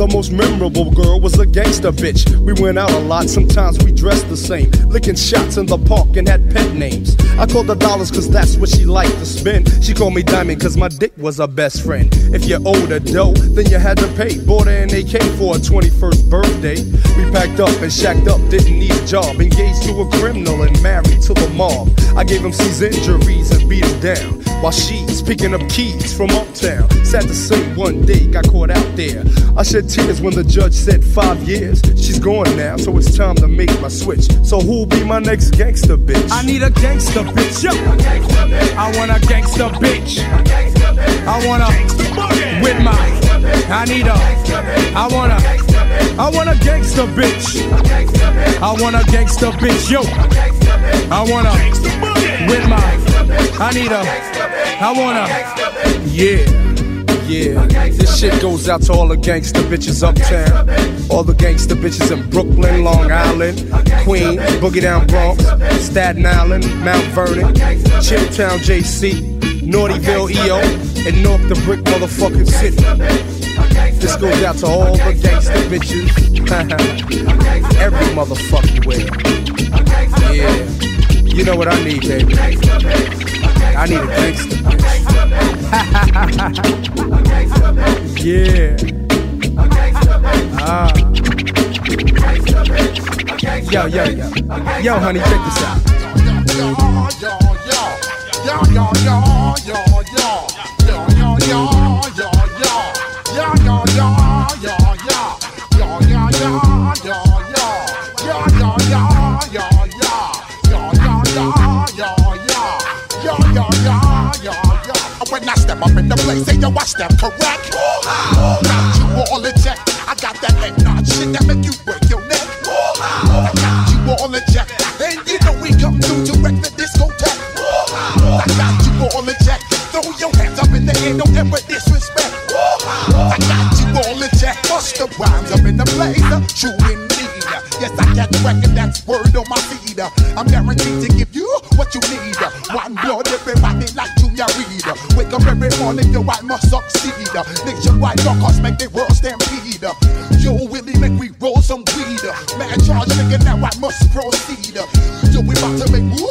The 0.00 0.08
most 0.08 0.32
memorable 0.32 0.90
girl 0.90 1.20
was 1.20 1.38
a 1.38 1.44
gangster 1.44 1.92
bitch. 1.92 2.24
We 2.40 2.54
went 2.54 2.78
out 2.78 2.90
a 2.90 3.00
lot, 3.00 3.28
sometimes 3.28 3.84
we 3.84 3.92
dressed 3.92 4.30
the 4.30 4.36
same. 4.38 4.70
Licking 4.88 5.14
shots 5.14 5.58
in 5.58 5.66
the 5.66 5.76
park 5.76 6.16
and 6.16 6.26
had 6.26 6.50
pet 6.50 6.72
names. 6.72 7.14
I 7.38 7.44
called 7.44 7.68
her 7.68 7.74
dollars 7.74 8.10
cause 8.10 8.26
that's 8.30 8.56
what 8.56 8.70
she 8.70 8.86
liked 8.86 9.12
to 9.18 9.26
spend. 9.26 9.68
She 9.84 9.92
called 9.92 10.14
me 10.14 10.22
diamond 10.22 10.58
cause 10.62 10.74
my 10.74 10.88
dick 10.88 11.12
was 11.18 11.36
her 11.36 11.46
best 11.46 11.84
friend. 11.84 12.08
If 12.34 12.46
you 12.46 12.56
owed 12.64 12.88
her 12.88 12.98
dough, 12.98 13.34
then 13.52 13.66
you 13.66 13.76
had 13.76 13.98
to 13.98 14.08
pay. 14.16 14.38
Bought 14.38 14.68
her 14.68 14.72
an 14.72 14.88
AK 14.88 15.20
for 15.36 15.52
her 15.52 15.60
21st 15.60 16.30
birthday. 16.30 16.80
We 17.20 17.30
packed 17.30 17.60
up 17.60 17.82
and 17.82 17.92
shacked 17.92 18.26
up, 18.26 18.40
didn't 18.48 18.78
need 18.78 18.92
a 18.92 19.06
job. 19.06 19.38
Engaged 19.38 19.82
to 19.82 20.00
a 20.00 20.08
criminal 20.12 20.62
and 20.62 20.82
married 20.82 21.20
to 21.28 21.34
the 21.34 21.52
mob. 21.54 21.90
I 22.16 22.24
gave 22.24 22.42
him 22.42 22.54
C's 22.54 22.80
injuries 22.80 23.50
and 23.50 23.68
beat 23.68 23.84
him 23.84 24.00
down. 24.00 24.40
While 24.62 24.72
she's 24.72 25.20
picking 25.20 25.52
up 25.52 25.68
keys 25.68 26.16
from 26.16 26.30
uptown. 26.30 26.88
Sad 27.04 27.24
to 27.24 27.34
say, 27.34 27.60
one 27.74 28.06
day 28.06 28.26
got 28.26 28.48
caught 28.48 28.70
out 28.70 28.96
there. 28.96 29.24
I 29.56 29.62
shed 29.62 29.89
tears 29.90 30.20
when 30.20 30.34
the 30.34 30.44
judge 30.44 30.72
said 30.72 31.04
five 31.04 31.42
years. 31.48 31.82
She's 31.96 32.18
gone 32.18 32.56
now, 32.56 32.76
so 32.76 32.96
it's 32.96 33.16
time 33.16 33.34
to 33.36 33.48
make 33.48 33.70
my 33.80 33.88
switch. 33.88 34.30
So 34.44 34.60
who'll 34.60 34.86
be 34.86 35.02
my 35.04 35.18
next 35.18 35.50
gangster 35.50 35.96
bitch? 35.96 36.30
I 36.30 36.42
need 36.42 36.62
a 36.62 36.70
gangster 36.70 37.22
bitch, 37.22 37.64
yo. 37.64 37.72
I 38.78 38.96
want 38.96 39.10
a 39.10 39.26
gangster 39.26 39.68
bitch. 39.82 40.20
I 41.26 41.46
want 41.46 41.62
a 41.62 41.70
with 42.62 42.80
my. 42.82 42.94
I 43.68 43.84
need 43.86 44.06
a. 44.06 44.14
I 44.96 45.08
want 45.10 45.32
a. 45.32 46.20
I 46.20 46.30
want 46.30 46.48
a 46.50 46.64
gangster 46.64 47.06
bitch. 47.18 47.60
I 48.62 48.72
want 48.80 48.94
a 48.94 49.04
gangster 49.10 49.50
bitch, 49.50 49.90
yo. 49.90 50.02
I 51.10 51.22
want 51.28 51.46
a 51.46 51.54
with 52.46 52.68
my. 52.68 52.78
I 53.58 53.72
need 53.72 53.90
a. 53.90 54.02
I 54.80 54.92
want 54.96 55.18
a. 55.18 56.08
Yeah. 56.08 56.69
Yeah, 57.30 57.64
this 57.90 58.18
shit 58.18 58.42
goes 58.42 58.68
out 58.68 58.82
to 58.82 58.92
all 58.92 59.06
the 59.06 59.16
gangster 59.16 59.60
bitches 59.60 60.02
uptown, 60.02 60.68
all 61.08 61.22
the 61.22 61.32
gangster 61.32 61.76
bitches 61.76 62.10
in 62.10 62.28
Brooklyn, 62.28 62.82
Long 62.82 63.12
Island, 63.12 63.56
Queens, 64.02 64.40
Boogie 64.58 64.82
Down 64.82 65.06
Bronx, 65.06 65.44
Staten 65.80 66.26
Island, 66.26 66.64
Mount 66.84 67.04
Vernon, 67.14 67.54
Chilltown 68.02 68.58
JC, 68.58 69.12
Naughtyville 69.60 70.28
EO, 70.28 70.58
and 71.06 71.22
North 71.22 71.48
the 71.48 71.54
Brick 71.64 71.78
motherfucking 71.82 72.48
city. 72.48 72.82
This 74.00 74.16
goes 74.16 74.42
out 74.42 74.56
to 74.56 74.66
all 74.66 74.96
the 74.96 75.16
gangster 75.22 75.52
bitches, 75.70 76.10
every 77.78 78.06
motherfucking 78.16 78.86
way. 78.86 79.06
Yeah, 80.34 81.32
you 81.32 81.44
know 81.44 81.54
what 81.54 81.68
I 81.68 81.80
need, 81.84 82.00
baby. 82.00 83.39
I 83.80 83.86
need 83.86 83.96
a 83.96 84.06
gangster. 84.08 84.56
yeah. 88.22 88.76
Ah. 90.60 90.92
Yo, 93.70 93.86
yo, 93.86 94.04
yo. 94.04 94.26
Yo, 94.82 94.98
honey, 94.98 95.20
check 95.20 95.40
this 95.46 95.62
out. 95.64 95.78
Yo, 96.58 96.76
yo, 97.22 97.32
yo. 97.64 97.80
Yo, 98.44 98.56
yo, 98.74 98.84
yo. 99.02 99.16
Yo, 99.64 99.78
yo. 100.86 101.09
Step 115.70 115.86
up 115.86 115.94
in 116.02 116.08
the 116.10 116.18
place, 116.26 116.42
say 116.42 116.58
yo, 116.58 116.66
watch 116.66 116.98
them, 116.98 117.06
correct. 117.14 117.70
Got 117.70 118.90
you 118.98 119.06
all 119.22 119.38
in 119.38 119.54
check. 119.62 119.78
I 120.02 120.18
got 120.18 120.34
that 120.42 120.58
nod 120.82 121.06
shit 121.06 121.30
that 121.30 121.46
make 121.46 121.62
you 121.62 121.70
break 121.86 122.02
your 122.10 122.18
neck. 122.26 122.42
I 122.66 123.54
got 123.54 123.86
you 123.86 124.02
all 124.18 124.34
in 124.34 124.42
check. 124.50 124.66
And 124.98 125.22
you 125.30 125.38
know 125.46 125.54
we 125.62 125.70
come 125.78 126.02
through 126.02 126.26
to 126.26 126.34
wreck 126.42 126.58
the 126.58 126.74
discotheque. 126.74 127.38
I 127.54 128.50
got 128.58 128.82
you 128.82 129.14
all 129.14 129.22
in 129.22 129.38
check. 129.46 129.62
Throw 129.94 130.02
your 130.18 130.34
hands 130.42 130.58
up 130.58 130.74
in 130.74 130.90
the 130.90 130.94
air, 131.06 131.14
don't 131.14 131.38
ever 131.38 131.62
disrespect. 131.62 132.34
I 132.50 133.38
got 133.38 133.70
you 133.78 133.94
all 133.94 134.18
in 134.18 134.30
check. 134.42 134.58
Bust 134.66 134.98
the 134.98 135.06
rhymes 135.22 135.54
up 135.54 135.62
in 135.62 135.78
the 135.78 135.86
place. 135.94 136.18
True 136.50 136.74
indeed. 136.90 137.46
Yes, 137.78 137.94
I 137.94 138.10
got 138.18 138.26
the 138.34 138.42
record, 138.42 138.74
that's 138.74 139.06
word 139.06 139.30
on 139.38 139.46
my 139.46 139.62
feed. 139.70 140.02
I'm 140.34 140.50
guaranteed 140.50 140.98
to 140.98 141.08
give 141.14 141.30
you 141.30 141.46
what 141.78 141.94
you 141.94 142.02
need. 142.10 142.34
One 142.74 142.98
blood, 142.98 143.30
everybody 143.30 143.86
like 143.94 144.10
Junior 144.18 144.50
Reid. 144.58 144.69
Every 145.62 145.76
morning, 145.84 146.10
yo, 146.10 146.24
I 146.24 146.40
must 146.40 146.70
succeed. 146.70 147.12
Nationwide 147.66 148.24
rockers 148.24 148.60
make 148.62 148.78
the 148.78 148.88
world 148.96 149.12
stampede. 149.12 149.84
Yo, 150.40 150.56
Willie, 150.56 150.96
make 150.96 151.12
we 151.20 151.28
roll 151.36 151.60
some 151.60 151.84
weed. 151.96 152.24
Man, 152.56 152.80
charge 152.80 153.12
nigga, 153.12 153.44
now 153.44 153.60
I 153.60 153.68
must 153.76 154.08
proceed. 154.08 154.72
Yo, 154.72 155.40
we 155.44 155.52
about 155.60 155.76
to 155.84 155.92
make 155.92 156.00
moves, 156.08 156.29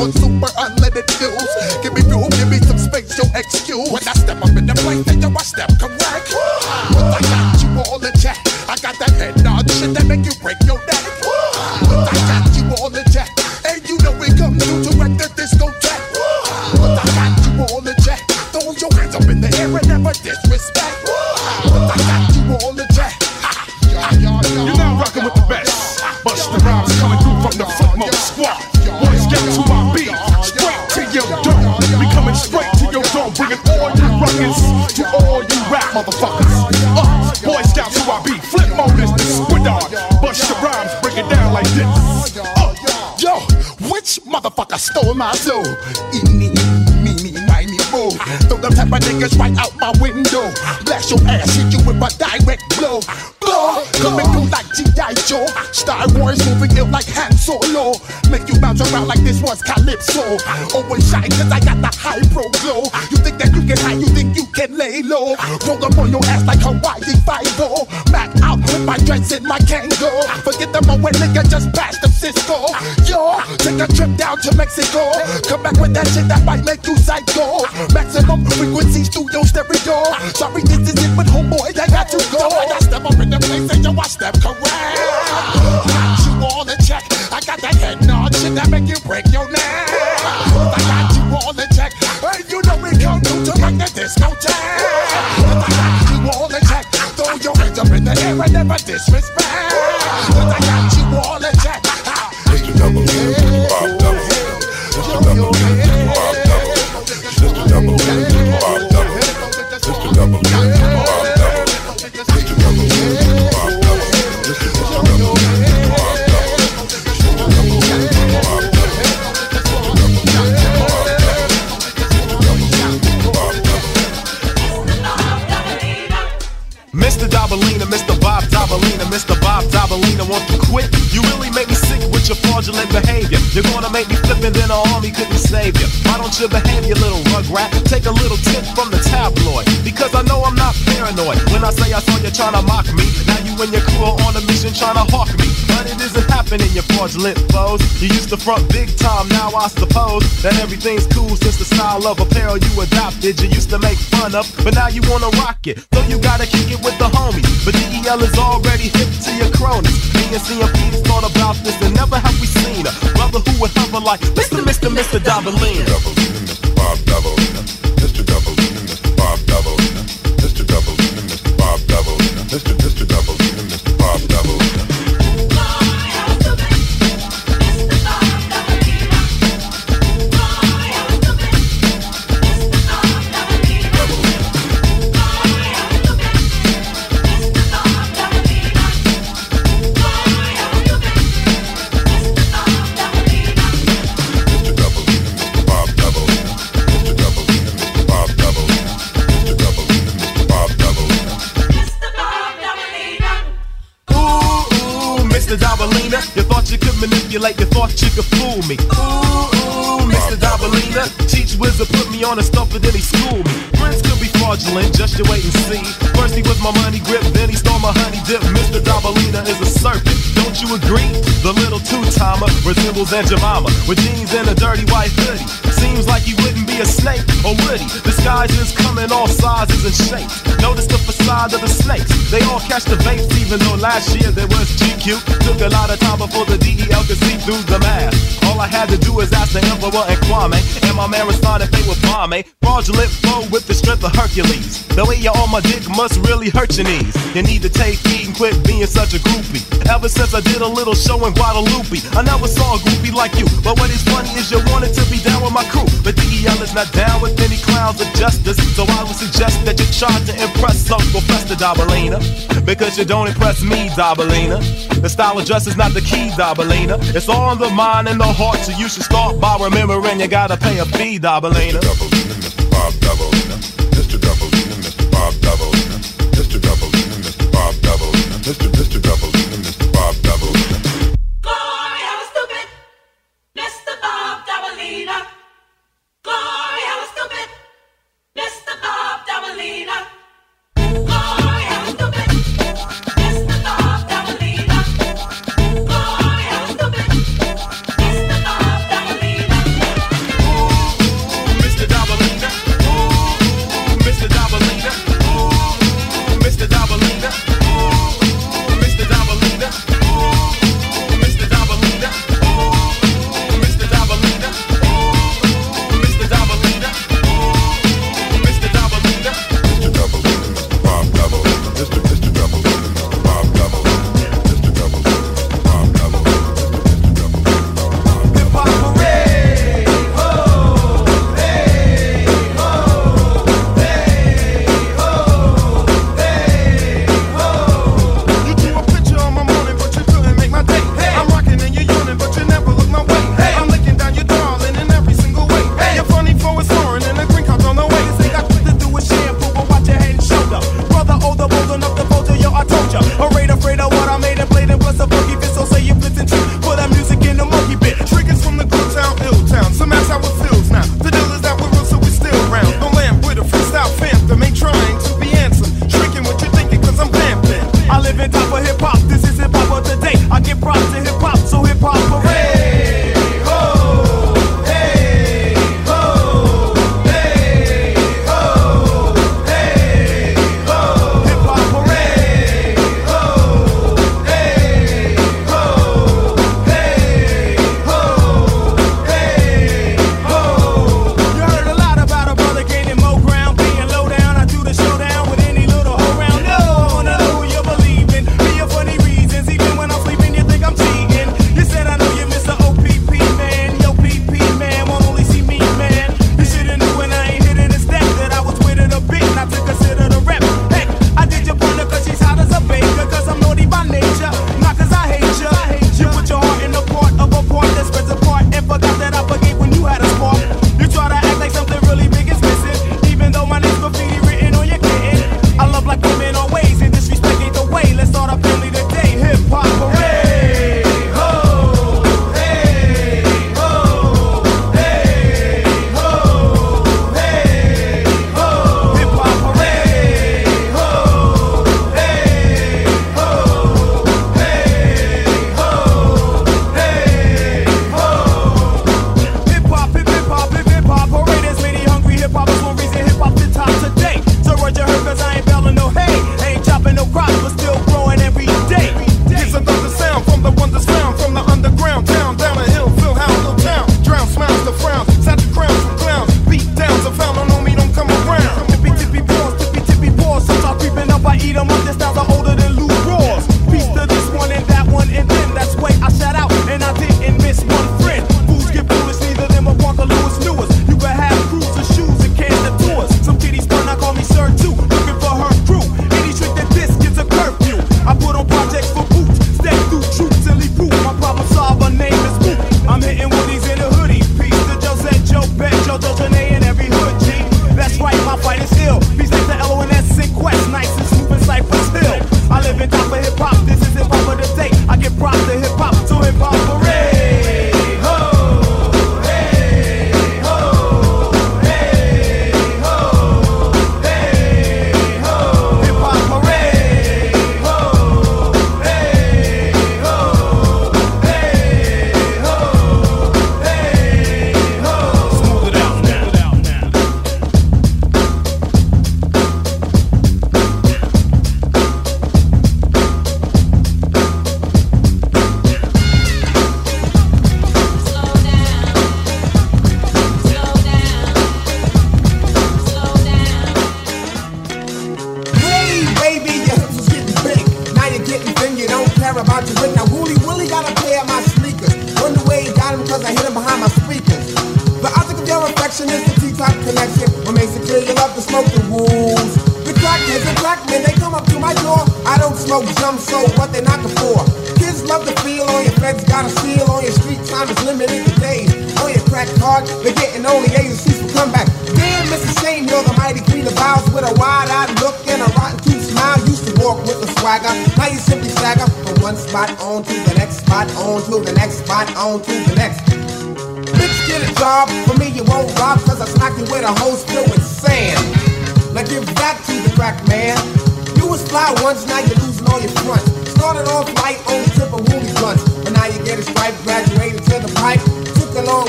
on 0.00 0.12
super 0.12 0.46
unleaded 0.46 0.79
was 60.00 60.14
Calypso. 60.14 60.76
Always 60.76 61.10
shine 61.10 61.30
cause 61.30 61.52
I 61.52 61.60
got 61.60 61.80
the 61.80 61.92
high 61.96 62.20
pro 62.32 62.48
glow. 62.60 62.82
You 63.10 63.16
think 63.18 63.38
that 63.38 63.52
you 63.54 63.62
can 63.66 63.76
hide, 63.78 64.00
you 64.00 64.06
think 64.08 64.36
you 64.36 64.46
can 64.46 64.76
lay 64.76 65.02
low. 65.02 65.36
Roll 65.66 65.84
up 65.84 65.98
on 65.98 66.10
your 66.10 66.24
ass 66.26 66.44
like 66.46 66.60
Hawaii 66.60 67.16
5 67.24 68.12
Back 68.12 68.30
out 68.42 68.58
with 68.58 68.84
my 68.84 68.96
dress 68.98 69.32
in 69.32 69.44
my 69.44 69.58
Kangol. 69.60 70.24
Forget 70.42 70.72
the 70.72 70.82
moment, 70.86 71.16
nigga, 71.16 71.48
just 71.48 71.72
pass 71.72 71.98
the 72.00 72.08
Cisco. 72.08 72.68
Yo, 73.06 73.40
take 73.58 73.80
a 73.80 73.86
trip 73.92 74.16
down 74.16 74.38
to 74.42 74.54
Mexico. 74.56 75.12
Come 75.48 75.62
back 75.62 75.78
with 75.80 75.94
that 75.94 76.06
shit 76.08 76.26
that 76.28 76.44
might 76.44 76.64
make 76.64 76.79
you 147.00 147.08
fraudulent 147.08 147.52
foes. 147.52 148.02
You 148.02 148.08
used 148.08 148.28
to 148.30 148.36
front 148.36 148.68
big 148.72 148.96
time, 148.96 149.28
now 149.28 149.50
I 149.54 149.68
suppose 149.68 150.22
that 150.42 150.58
everything's 150.60 151.06
cool 151.06 151.34
since 151.36 151.56
the 151.56 151.64
style 151.64 152.06
of 152.06 152.20
apparel 152.20 152.58
you 152.58 152.80
adopted. 152.80 153.40
You 153.40 153.48
used 153.48 153.70
to 153.70 153.78
make 153.78 153.96
fun 153.96 154.34
of, 154.34 154.44
but 154.64 154.74
now 154.74 154.88
you 154.88 155.00
wanna 155.08 155.30
rock 155.40 155.66
it. 155.66 155.80
So 155.94 156.00
you 156.08 156.18
gotta 156.18 156.46
kick 156.46 156.70
it 156.70 156.80
with 156.84 156.96
the 156.98 157.08
homies. 157.08 157.64
But 157.64 157.74
DEL 157.74 158.22
is 158.22 158.36
already 158.38 158.88
hip 158.92 159.08
to 159.24 159.30
your 159.36 159.50
cronies. 159.52 160.12
Me 160.14 160.24
and 160.36 160.42
CMP's 160.42 161.00
thought 161.02 161.24
about 161.24 161.56
this 161.64 161.80
and 161.82 161.94
never 161.94 162.18
have 162.18 162.36
we 162.40 162.46
seen 162.46 162.86
a 162.86 162.92
brother 163.16 163.40
who 163.40 163.60
would 163.60 163.72
hover 163.76 164.00
like 164.00 164.20
Mr. 164.36 164.60
Mr. 164.60 164.88
Mr. 164.92 165.18
Dobalina. 165.18 166.29
Fraudulent, 214.60 214.94
just 214.94 215.18
you 215.18 215.24
wait 215.30 215.44
and 215.44 215.54
see. 215.64 215.82
First 216.16 216.34
he 216.34 216.42
was 216.42 216.60
my 216.60 216.72
money 216.84 217.00
grip, 217.00 217.22
then 217.32 217.48
he 217.48 217.56
stole 217.56 217.78
my 217.78 217.92
honey 217.96 218.20
dip. 218.28 218.42
Mr. 218.52 218.80
Dobalina 218.80 219.40
is 219.48 219.60
a 219.60 219.66
serpent, 219.66 220.16
don't 220.36 220.56
you 220.60 220.74
agree? 220.76 221.08
The 221.40 221.52
little 221.56 221.80
two-timer 221.80 222.48
resembles 222.68 223.12
Aunt 223.12 223.28
Jemima 223.28 223.72
with 223.88 223.98
jeans 224.04 224.32
and 224.34 224.48
a 224.48 224.54
dirty 224.54 224.84
white 224.92 225.12
hoodie. 225.24 225.46
Seems 225.72 226.06
like 226.06 226.22
he 226.22 226.34
wouldn't 226.44 226.66
be 226.68 226.80
a 226.80 226.84
snake, 226.84 227.24
or 227.40 227.56
he? 227.56 227.88
Disguises 228.04 228.72
come 228.76 228.98
in 228.98 229.12
all 229.12 229.28
sizes 229.28 229.84
and 229.84 229.96
shapes. 229.96 230.44
Notice 230.60 230.86
the 230.86 230.98
facade 230.98 231.54
of 231.54 231.60
the 231.60 231.68
snakes. 231.68 232.12
They 232.30 232.42
all 232.52 232.60
catch 232.60 232.84
the 232.84 233.00
vapes, 233.00 233.32
even 233.40 233.58
though 233.64 233.80
last 233.80 234.12
year 234.12 234.30
there 234.30 234.48
was 234.48 234.68
GQ. 234.76 235.24
Took 235.48 235.60
a 235.64 235.72
lot 235.72 235.88
of 235.88 235.98
time 236.00 236.18
before 236.18 236.44
the 236.44 236.58
DEL 236.60 237.04
could 237.08 237.16
see 237.16 237.40
through 237.40 237.64
the 237.64 237.78
mask. 237.80 238.44
All 238.44 238.60
I 238.60 238.68
had 238.68 238.90
to 238.90 238.98
do 238.98 239.14
was 239.14 239.32
ask 239.32 239.52
the 239.56 239.64
Emperor 239.72 240.04
and 240.04 240.20
Kwame, 240.28 240.60
and 240.84 240.96
my 240.96 241.08
man 241.08 241.26
responded 241.26 241.72
they 241.72 241.82
were 241.88 241.96
bombe. 242.04 242.44
Fraudulent 242.70 243.10
flow 243.26 243.42
with 243.50 243.66
the 243.66 243.74
strength 243.74 244.06
of 244.06 244.14
Hercules. 244.14 244.86
The 244.94 245.02
way 245.02 245.18
you're 245.18 245.34
on 245.34 245.50
my 245.50 245.58
dick 245.58 245.82
must 245.90 246.22
really 246.30 246.54
hurt 246.54 246.78
your 246.78 246.86
knees. 246.86 247.10
You 247.34 247.42
need 247.42 247.66
to 247.66 247.68
take 247.68 247.98
heed 248.06 248.30
and 248.30 248.36
quit 248.38 248.54
being 248.62 248.86
such 248.86 249.10
a 249.10 249.18
groupie. 249.18 249.66
Ever 249.90 250.06
since 250.06 250.38
I 250.38 250.40
did 250.40 250.62
a 250.62 250.70
little 250.70 250.94
show 250.94 251.18
in 251.26 251.34
Guadalupe, 251.34 251.98
I 252.14 252.22
never 252.22 252.46
saw 252.46 252.78
a 252.78 252.78
groupie 252.78 253.10
like 253.10 253.34
you. 253.34 253.50
But 253.66 253.74
what 253.82 253.90
is 253.90 254.06
funny 254.06 254.30
is 254.38 254.54
you 254.54 254.62
wanted 254.70 254.94
to 254.94 255.02
be 255.10 255.18
down 255.18 255.42
with 255.42 255.50
my 255.50 255.66
crew. 255.66 255.82
But 256.06 256.14
DEL 256.14 256.62
is 256.62 256.70
not 256.70 256.86
down 256.94 257.18
with 257.18 257.34
any 257.42 257.58
clowns 257.58 257.98
of 257.98 258.06
justice. 258.14 258.62
So 258.78 258.86
I 258.86 259.02
would 259.02 259.18
suggest 259.18 259.66
that 259.66 259.74
you 259.74 259.86
try 259.90 260.14
to 260.30 260.32
impress 260.38 260.86
Uncle 260.94 261.26
Fester 261.26 261.58
Dobalina. 261.58 262.22
Because 262.62 262.94
you 262.96 263.04
don't 263.04 263.26
impress 263.26 263.66
me, 263.66 263.90
Dobalina. 263.98 264.62
The 265.02 265.10
style 265.10 265.36
of 265.36 265.44
dress 265.44 265.66
is 265.66 265.74
not 265.76 265.90
the 265.90 266.06
key, 266.06 266.30
Dobalina. 266.38 267.02
It's 267.18 267.28
all 267.28 267.50
in 267.50 267.58
the 267.58 267.70
mind 267.74 268.06
and 268.06 268.20
the 268.20 268.30
heart, 268.30 268.62
so 268.62 268.70
you 268.78 268.88
should 268.88 269.02
start 269.02 269.42
by 269.42 269.58
remembering 269.58 270.22
you 270.22 270.28
gotta 270.28 270.56
pay 270.56 270.78
a 270.78 270.86
fee, 270.86 271.18
Dobalina. 271.18 272.29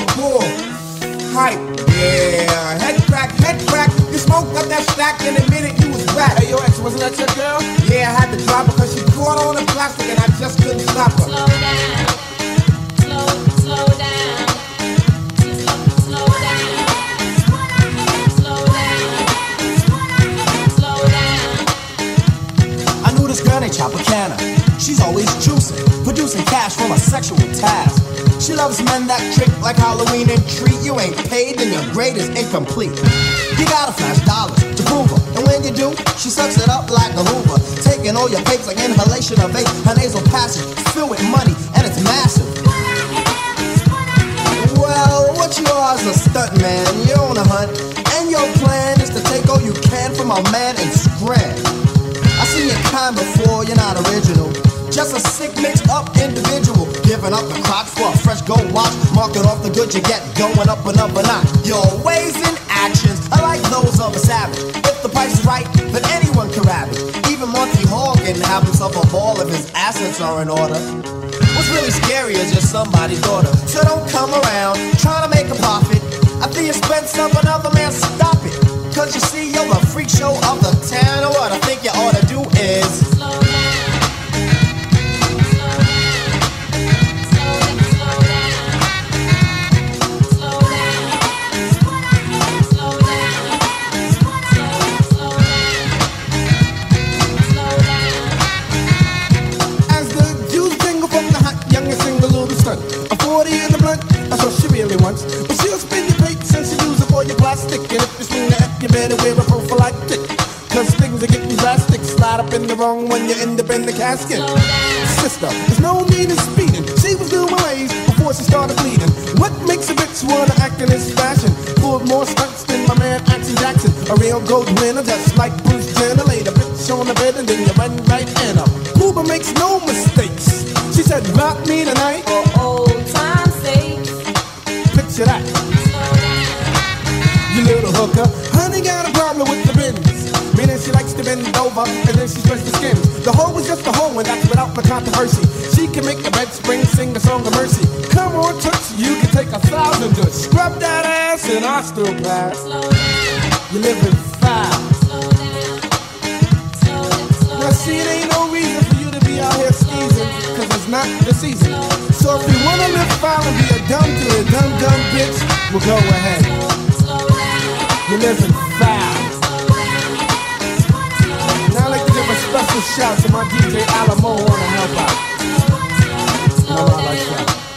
Took 0.02 0.16
a 0.16 0.20
long 0.20 0.40
pull. 0.40 0.42
Hype, 1.32 1.58
yeah. 1.96 2.78
Head 2.78 3.02
crack, 3.06 3.30
head 3.38 3.60
crack. 3.68 3.90
You 4.10 4.18
smoked 4.18 4.54
up 4.56 4.66
that 4.66 4.82
stack 4.82 5.20
and 5.22 5.36
admitted 5.38 5.82
you 5.82 5.90
was 5.90 6.04
back. 6.14 6.38
Hey, 6.38 6.50
yo, 6.50 6.56
ex, 6.58 6.78
wasn't 6.78 7.02
that 7.02 7.16
your 7.18 7.28
girl? 7.38 7.62
Yeah, 7.88 8.10
I 8.10 8.20
had 8.20 8.36
to 8.36 8.44
drop 8.44 8.66
her 8.66 8.72
cause 8.72 8.94
she 8.94 9.04
caught 9.12 9.38
on 9.38 9.54
the 9.54 9.62
plastic 9.72 10.08
and 10.10 10.18
I 10.18 10.26
just 10.38 10.60
couldn't 10.60 10.80
stop 10.80 11.12
her. 11.12 11.30
Slow 11.30 11.46
down. 11.46 12.06
Slow, 12.98 13.26
slow 13.62 13.86
down. 13.96 14.48
Slow 16.02 16.26
down. 16.26 16.86
Slow 18.36 18.58
down 18.66 19.06
Slow 20.76 20.98
down 21.06 21.62
I 23.06 23.14
knew 23.16 23.26
this 23.28 23.40
girl 23.40 23.60
named 23.60 23.72
Tropicana. 23.72 24.36
She's 24.80 25.00
always 25.00 25.28
juicing, 25.38 25.78
producing 26.04 26.44
cash 26.44 26.74
from 26.74 26.90
a 26.92 26.98
sexual 26.98 27.38
task. 27.54 28.01
She 28.42 28.58
loves 28.58 28.82
men 28.82 29.06
that 29.06 29.22
trick 29.38 29.54
like 29.62 29.78
Halloween 29.78 30.26
and 30.26 30.42
treat 30.50 30.82
you 30.82 30.98
ain't 30.98 31.14
paid, 31.30 31.62
then 31.62 31.70
your 31.70 31.86
grade 31.94 32.18
is 32.18 32.26
incomplete. 32.34 32.90
You 33.54 33.64
gotta 33.70 33.94
flash 33.94 34.18
dollars 34.26 34.58
to 34.58 34.82
prove 34.82 35.06
her, 35.14 35.22
and 35.38 35.46
when 35.46 35.62
you 35.62 35.70
do, 35.70 35.94
she 36.18 36.26
sucks 36.26 36.58
it 36.58 36.66
up 36.66 36.90
like 36.90 37.14
a 37.14 37.22
Hoover, 37.22 37.62
taking 37.86 38.18
all 38.18 38.26
your 38.26 38.42
papes 38.42 38.66
like 38.66 38.82
inhalation 38.82 39.38
of 39.38 39.54
vape. 39.54 39.70
Her 39.86 39.94
nasal 39.94 40.26
passage 40.26 40.66
filled 40.90 41.14
with 41.14 41.22
money, 41.30 41.54
and 41.78 41.86
it's 41.86 42.02
massive. 42.02 42.50
Well, 44.74 45.38
what 45.38 45.54
you 45.54 45.66
are 45.70 45.94
is 45.94 46.10
a 46.10 46.14
stunt 46.18 46.58
man. 46.58 46.82
You're 47.06 47.22
on 47.22 47.38
a 47.38 47.46
hunt, 47.46 47.70
and 48.18 48.26
your 48.26 48.42
plan 48.58 48.98
is 48.98 49.14
to 49.14 49.22
take 49.22 49.46
all 49.46 49.62
you 49.62 49.70
can 49.86 50.18
from 50.18 50.34
a 50.34 50.42
man 50.50 50.74
and 50.82 50.90
scram. 50.90 51.62
I 52.26 52.42
seen 52.50 52.66
your 52.74 52.82
kind 52.90 53.14
before, 53.14 53.62
you're 53.62 53.78
not 53.78 54.02
original. 54.10 54.50
Just 54.90 55.14
a 55.14 55.20
sick 55.22 55.54
mixed 55.62 55.88
up 55.88 56.10
individual. 56.18 56.71
Giving 57.22 57.38
up 57.38 57.46
the 57.54 57.62
crotch 57.62 57.86
for 57.94 58.10
a 58.10 58.18
fresh 58.18 58.42
gold 58.42 58.66
watch. 58.74 58.90
Marking 59.14 59.46
off 59.46 59.62
the 59.62 59.70
good 59.70 59.94
you 59.94 60.02
get, 60.02 60.18
going 60.34 60.66
up 60.66 60.82
another 60.82 61.22
notch. 61.22 61.46
Your 61.62 61.86
ways 62.02 62.34
and 62.34 62.58
actions 62.66 63.30
are 63.30 63.38
like 63.46 63.62
those 63.70 64.02
of 64.02 64.10
a 64.10 64.18
savage. 64.18 64.58
If 64.82 65.06
the 65.06 65.08
price 65.08 65.38
is 65.38 65.46
right, 65.46 65.62
then 65.94 66.02
anyone 66.10 66.50
can 66.50 66.66
it. 66.66 66.98
Even 67.30 67.46
Monty 67.54 67.86
Hall 67.86 68.18
can 68.18 68.34
have 68.50 68.66
himself 68.66 68.98
a 68.98 69.06
ball 69.14 69.38
if 69.38 69.46
his 69.54 69.70
assets 69.70 70.20
are 70.20 70.42
in 70.42 70.50
order. 70.50 70.74
What's 71.54 71.70
really 71.70 71.94
scary 71.94 72.34
is 72.34 72.50
you're 72.50 72.58
somebody's 72.58 73.22
daughter. 73.22 73.54
So 73.70 73.86
don't 73.86 74.02
come 74.10 74.34
around 74.34 74.82
trying 74.98 75.22
to 75.22 75.30
make 75.30 75.46
a 75.46 75.54
profit 75.62 76.02
at 76.42 76.50
the 76.50 76.74
expense 76.74 77.14
of 77.22 77.30
another 77.38 77.70
man. 77.70 77.92
Stop 77.92 78.42
it. 78.42 78.58
Cause 78.98 79.14
you 79.14 79.22
see, 79.22 79.46
you're 79.46 79.70
the 79.70 79.78
freak 79.94 80.10
show 80.10 80.34
of 80.50 80.58
the 80.58 80.74
town. 80.90 81.22
And 81.22 81.30
what 81.38 81.54
I 81.54 81.58
think 81.62 81.86
you 81.86 81.94
ought 81.94 82.18
to 82.18 82.26
do 82.26 82.42
is. 82.58 83.11
Plastic. 107.78 107.92
And 107.92 108.20
if 108.20 108.34
you 108.34 108.48
the 108.48 108.56
F, 108.60 108.82
you 108.82 108.88
better 108.88 109.16
wear 109.22 109.32
a 109.32 109.44
prophylactic. 109.44 110.20
Cause 110.72 110.88
things 110.96 111.22
are 111.22 111.26
getting 111.26 111.54
drastic. 111.56 112.00
Slide 112.00 112.40
up 112.40 112.52
in 112.52 112.66
the 112.66 112.74
wrong 112.74 113.08
when 113.08 113.28
you 113.28 113.34
end 113.36 113.60
up 113.60 113.70
in 113.70 113.84
the 113.84 113.92
casket. 113.92 114.40
Sister, 115.20 115.48
there's 115.48 115.80
no 115.80 116.04
need 116.08 116.30
in 116.30 116.36
speeding. 116.36 116.84
She 116.96 117.14
was 117.14 117.28
doing 117.28 117.52
ways 117.68 117.92
before 118.08 118.32
she 118.32 118.42
started 118.42 118.76
bleeding. 118.80 119.12
What 119.36 119.52
makes 119.68 119.90
a 119.90 119.94
bitch 119.94 120.24
wanna 120.24 120.54
act 120.64 120.80
in 120.80 120.88
this 120.88 121.12
fashion? 121.12 121.52
Pulled 121.76 122.08
more 122.08 122.24
stunts 122.24 122.64
than 122.64 122.86
my 122.88 122.98
man 122.98 123.20
Action 123.28 123.56
Jackson. 123.56 123.92
A 124.08 124.16
real 124.16 124.40
gold 124.48 124.68
winner, 124.80 125.02
just 125.02 125.36
like 125.36 125.52
Bruce 125.64 125.92
Jenner. 125.92 126.24
Laid 126.24 126.48
a 126.48 126.52
bitch 126.52 126.88
on 126.88 127.06
the 127.06 127.14
bed 127.14 127.36
and 127.36 127.46
then 127.46 127.60
you 127.60 127.72
run 127.76 127.92
right 128.08 128.28
in 128.48 128.56
her. 128.56 128.68
Cuba 128.96 129.22
makes 129.28 129.52
no 129.54 129.78
mistakes. 129.84 130.72
She 130.96 131.02
said, 131.04 131.26
rock 131.36 131.60
me 131.66 131.84
tonight. 131.84 132.24
For 132.24 132.81
bend 141.36 141.56
over 141.56 141.84
and 141.86 142.14
then 142.18 142.28
she 142.28 142.40
spreads 142.40 142.64
the 142.64 142.76
skin. 142.76 142.96
The 143.24 143.32
hoe 143.32 143.56
is 143.58 143.66
just 143.66 143.86
a 143.86 143.92
hoe 143.92 144.16
and 144.18 144.26
that's 144.26 144.46
without 144.48 144.74
the 144.74 144.82
controversy. 144.82 145.42
She 145.74 145.86
can 145.88 146.04
make 146.04 146.22
the 146.22 146.30
bed 146.30 146.48
spring 146.48 146.84
sing 146.84 147.12
the 147.12 147.20
song 147.20 147.46
of 147.46 147.52
mercy. 147.54 147.86
Come 148.10 148.36
on, 148.36 148.60
Toots, 148.60 148.98
you 148.98 149.16
can 149.16 149.30
take 149.30 149.48
a 149.48 149.60
thousand 149.60 150.14
to 150.16 150.30
scrub 150.30 150.78
that 150.80 151.04
ass 151.06 151.48
and 151.48 151.64
I 151.64 151.80
still 151.82 152.12
pass. 152.20 152.58
You 153.72 153.80
live 153.80 153.96
living 154.02 154.18
fast. 154.40 155.08
Now 157.60 157.70
see, 157.70 157.96
it 157.96 158.08
ain't 158.08 158.30
no 158.32 158.50
reason 158.52 158.82
for 158.84 158.96
you 159.00 159.10
to 159.10 159.20
be 159.24 159.40
out 159.40 159.54
here 159.56 159.72
skeezing, 159.72 160.28
cause 160.56 160.68
it's 160.76 160.88
not 160.88 161.06
the 161.24 161.32
season. 161.32 161.72
So 162.12 162.36
if 162.36 162.44
you 162.50 162.58
wanna 162.66 162.88
live 162.92 163.12
foul 163.22 163.40
and 163.40 163.56
be 163.56 163.66
a 163.72 163.80
dumb 163.88 164.10
to 164.20 164.28
a 164.36 164.44
dumb 164.52 164.70
dumb 164.82 165.00
bitch, 165.14 165.38
well 165.72 165.84
go 165.86 165.96
ahead. 165.96 166.44
You're 168.10 168.20
living 168.20 168.52
foul. 168.52 168.61
Special 172.52 172.80
shout 172.82 173.18
to 173.18 173.32
my 173.32 173.44
DJ 173.44 173.80
Alamo 173.96 174.28
wanna 174.28 174.66
help 174.76 174.98
out. 176.68 177.71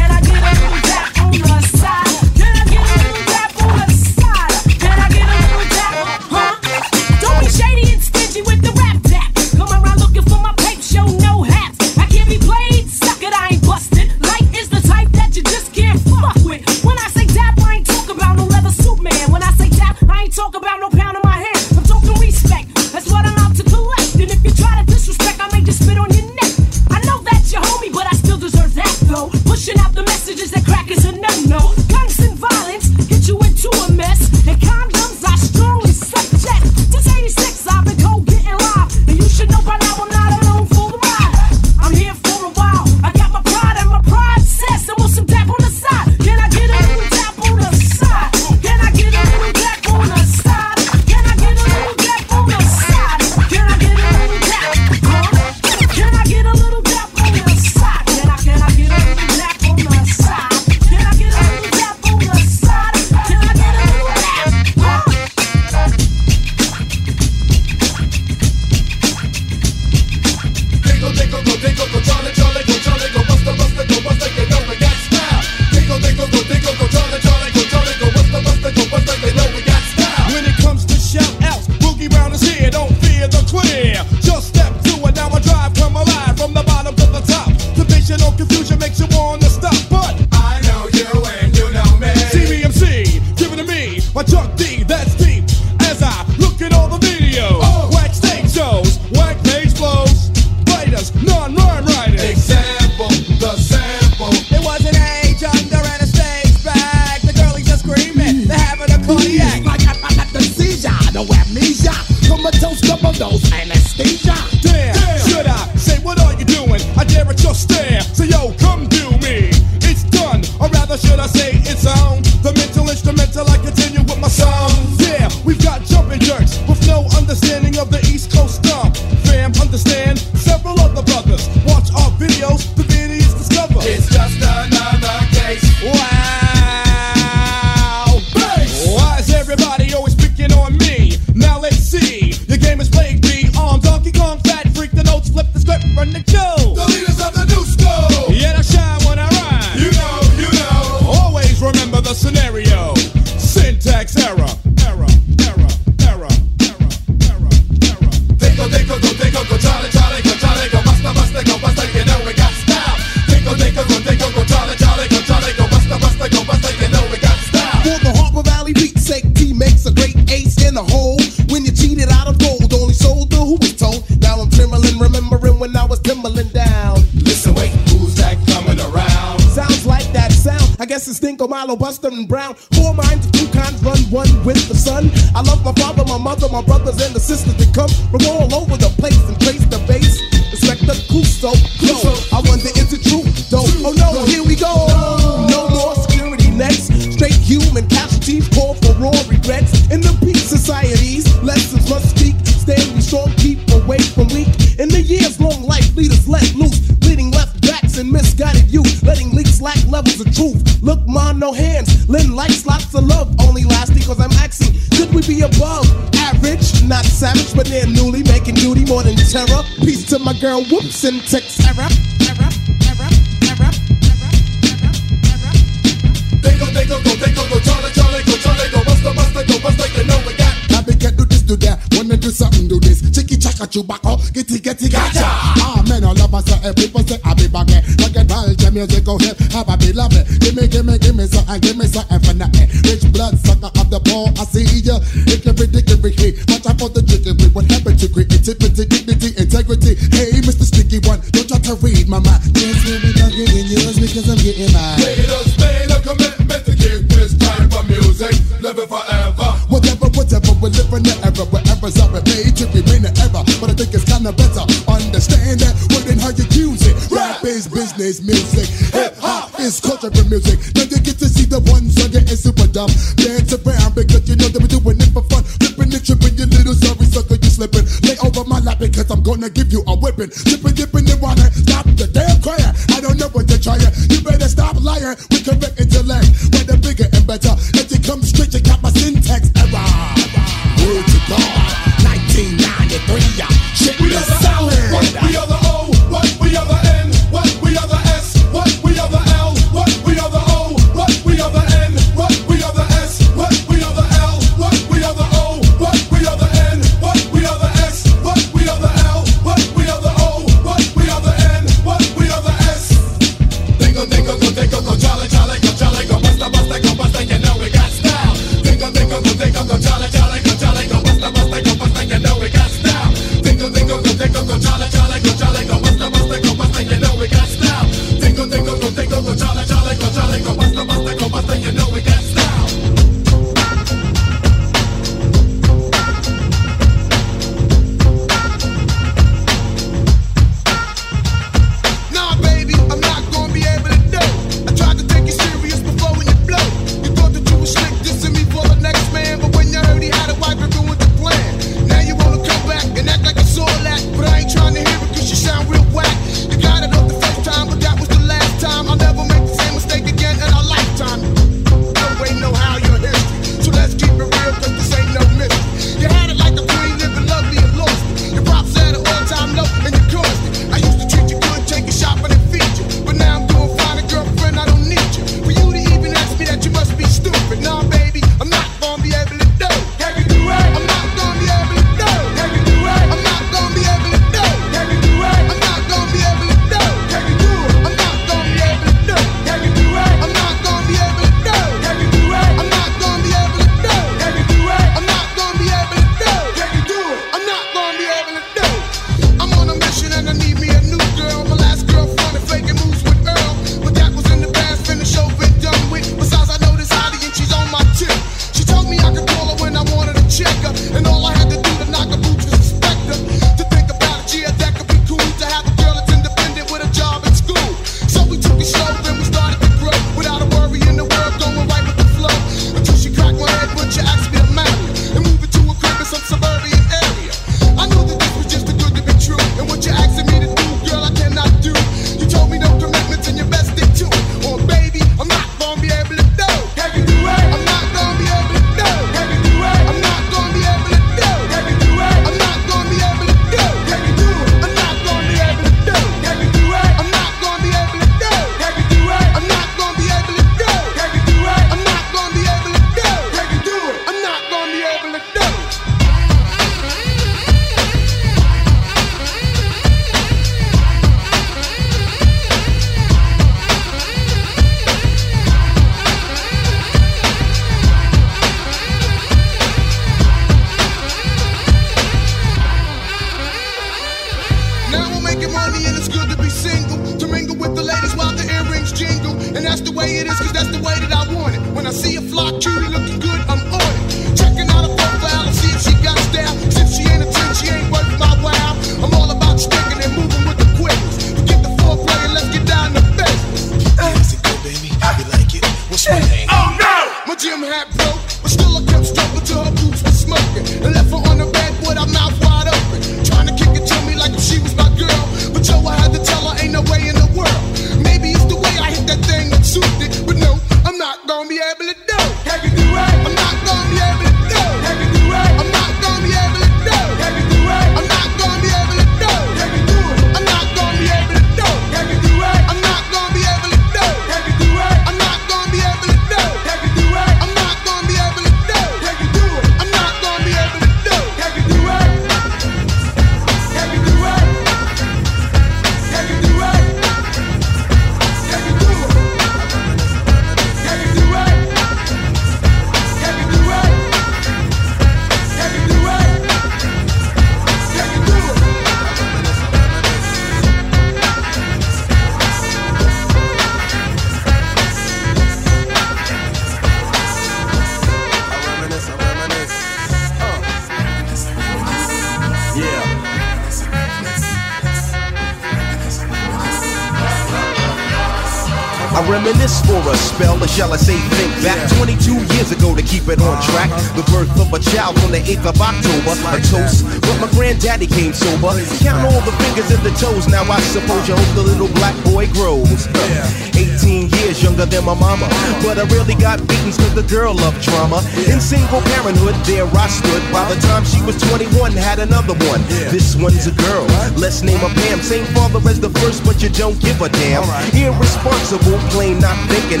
One's 593.42 593.66
a 593.66 593.72
girl. 593.72 594.06
Let's 594.36 594.62
name 594.62 594.78
her 594.78 594.88
Pam. 594.88 595.20
Same 595.20 595.44
father 595.54 595.78
as 595.88 596.00
the 596.00 596.10
first, 596.20 596.44
but 596.44 596.62
you 596.62 596.68
don't 596.68 596.98
give 597.00 597.20
a 597.20 597.28
damn. 597.28 597.64
Irresponsible, 597.94 598.98
plain 599.10 599.38
not 599.38 599.56
thinking. 599.68 600.00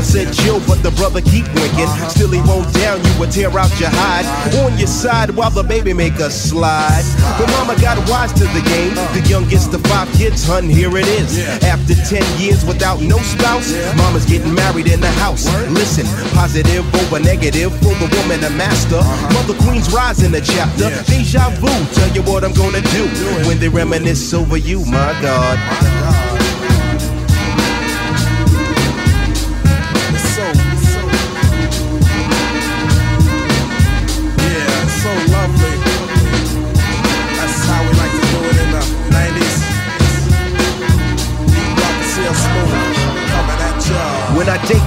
Papa 0.00 0.12
said 0.12 0.32
chill, 0.32 0.60
but 0.60 0.82
the 0.82 0.90
brother 0.92 1.20
keep 1.20 1.44
winking. 1.52 1.88
Still 2.08 2.30
he 2.30 2.40
won't 2.48 2.72
down 2.72 3.04
you 3.04 3.12
or 3.20 3.26
tear 3.26 3.50
out 3.58 3.68
your 3.78 3.90
hide. 3.92 4.24
On 4.64 4.78
your 4.78 4.86
side 4.86 5.30
while 5.30 5.50
the 5.50 5.62
baby 5.62 5.92
make 5.92 6.14
a 6.14 6.30
slide. 6.30 7.04
But 7.38 7.50
mama 7.52 7.78
got 7.80 7.98
wise 8.08 8.32
to 8.34 8.44
the 8.56 8.62
game. 8.64 8.94
The 9.12 9.20
youngest 9.28 9.74
of 9.74 9.82
five 9.82 10.08
kids, 10.12 10.46
hun, 10.46 10.70
here 10.70 10.96
it 10.96 11.06
is. 11.06 11.38
After 11.64 11.94
10 11.94 12.40
years 12.40 12.64
without 12.64 13.02
no 13.02 13.18
spouse, 13.18 13.72
mama's 13.96 14.24
getting 14.24 14.54
married 14.54 14.86
in 14.86 15.00
the 15.00 15.12
house. 15.20 15.44
Listen, 15.68 16.06
positive 16.32 16.84
over 16.94 17.20
negative 17.20 17.70
for 17.80 17.92
the 18.00 18.08
woman 18.16 18.42
a 18.44 18.50
master. 18.56 19.02
Mother 19.36 19.54
Queen's 19.64 19.92
rise 19.92 20.22
in 20.22 20.32
the 20.32 20.40
chapter. 20.40 20.88
Deja 21.12 21.50
vu, 21.60 21.68
tell 21.92 22.08
you 22.16 22.22
what 22.22 22.42
I'm 22.42 22.54
gonna 22.54 22.80
do 22.80 23.04
when 23.46 23.58
they 23.58 23.68
reminisce 23.68 24.32
over 24.32 24.56
you, 24.56 24.80
my 24.86 25.12
God. 25.20 25.89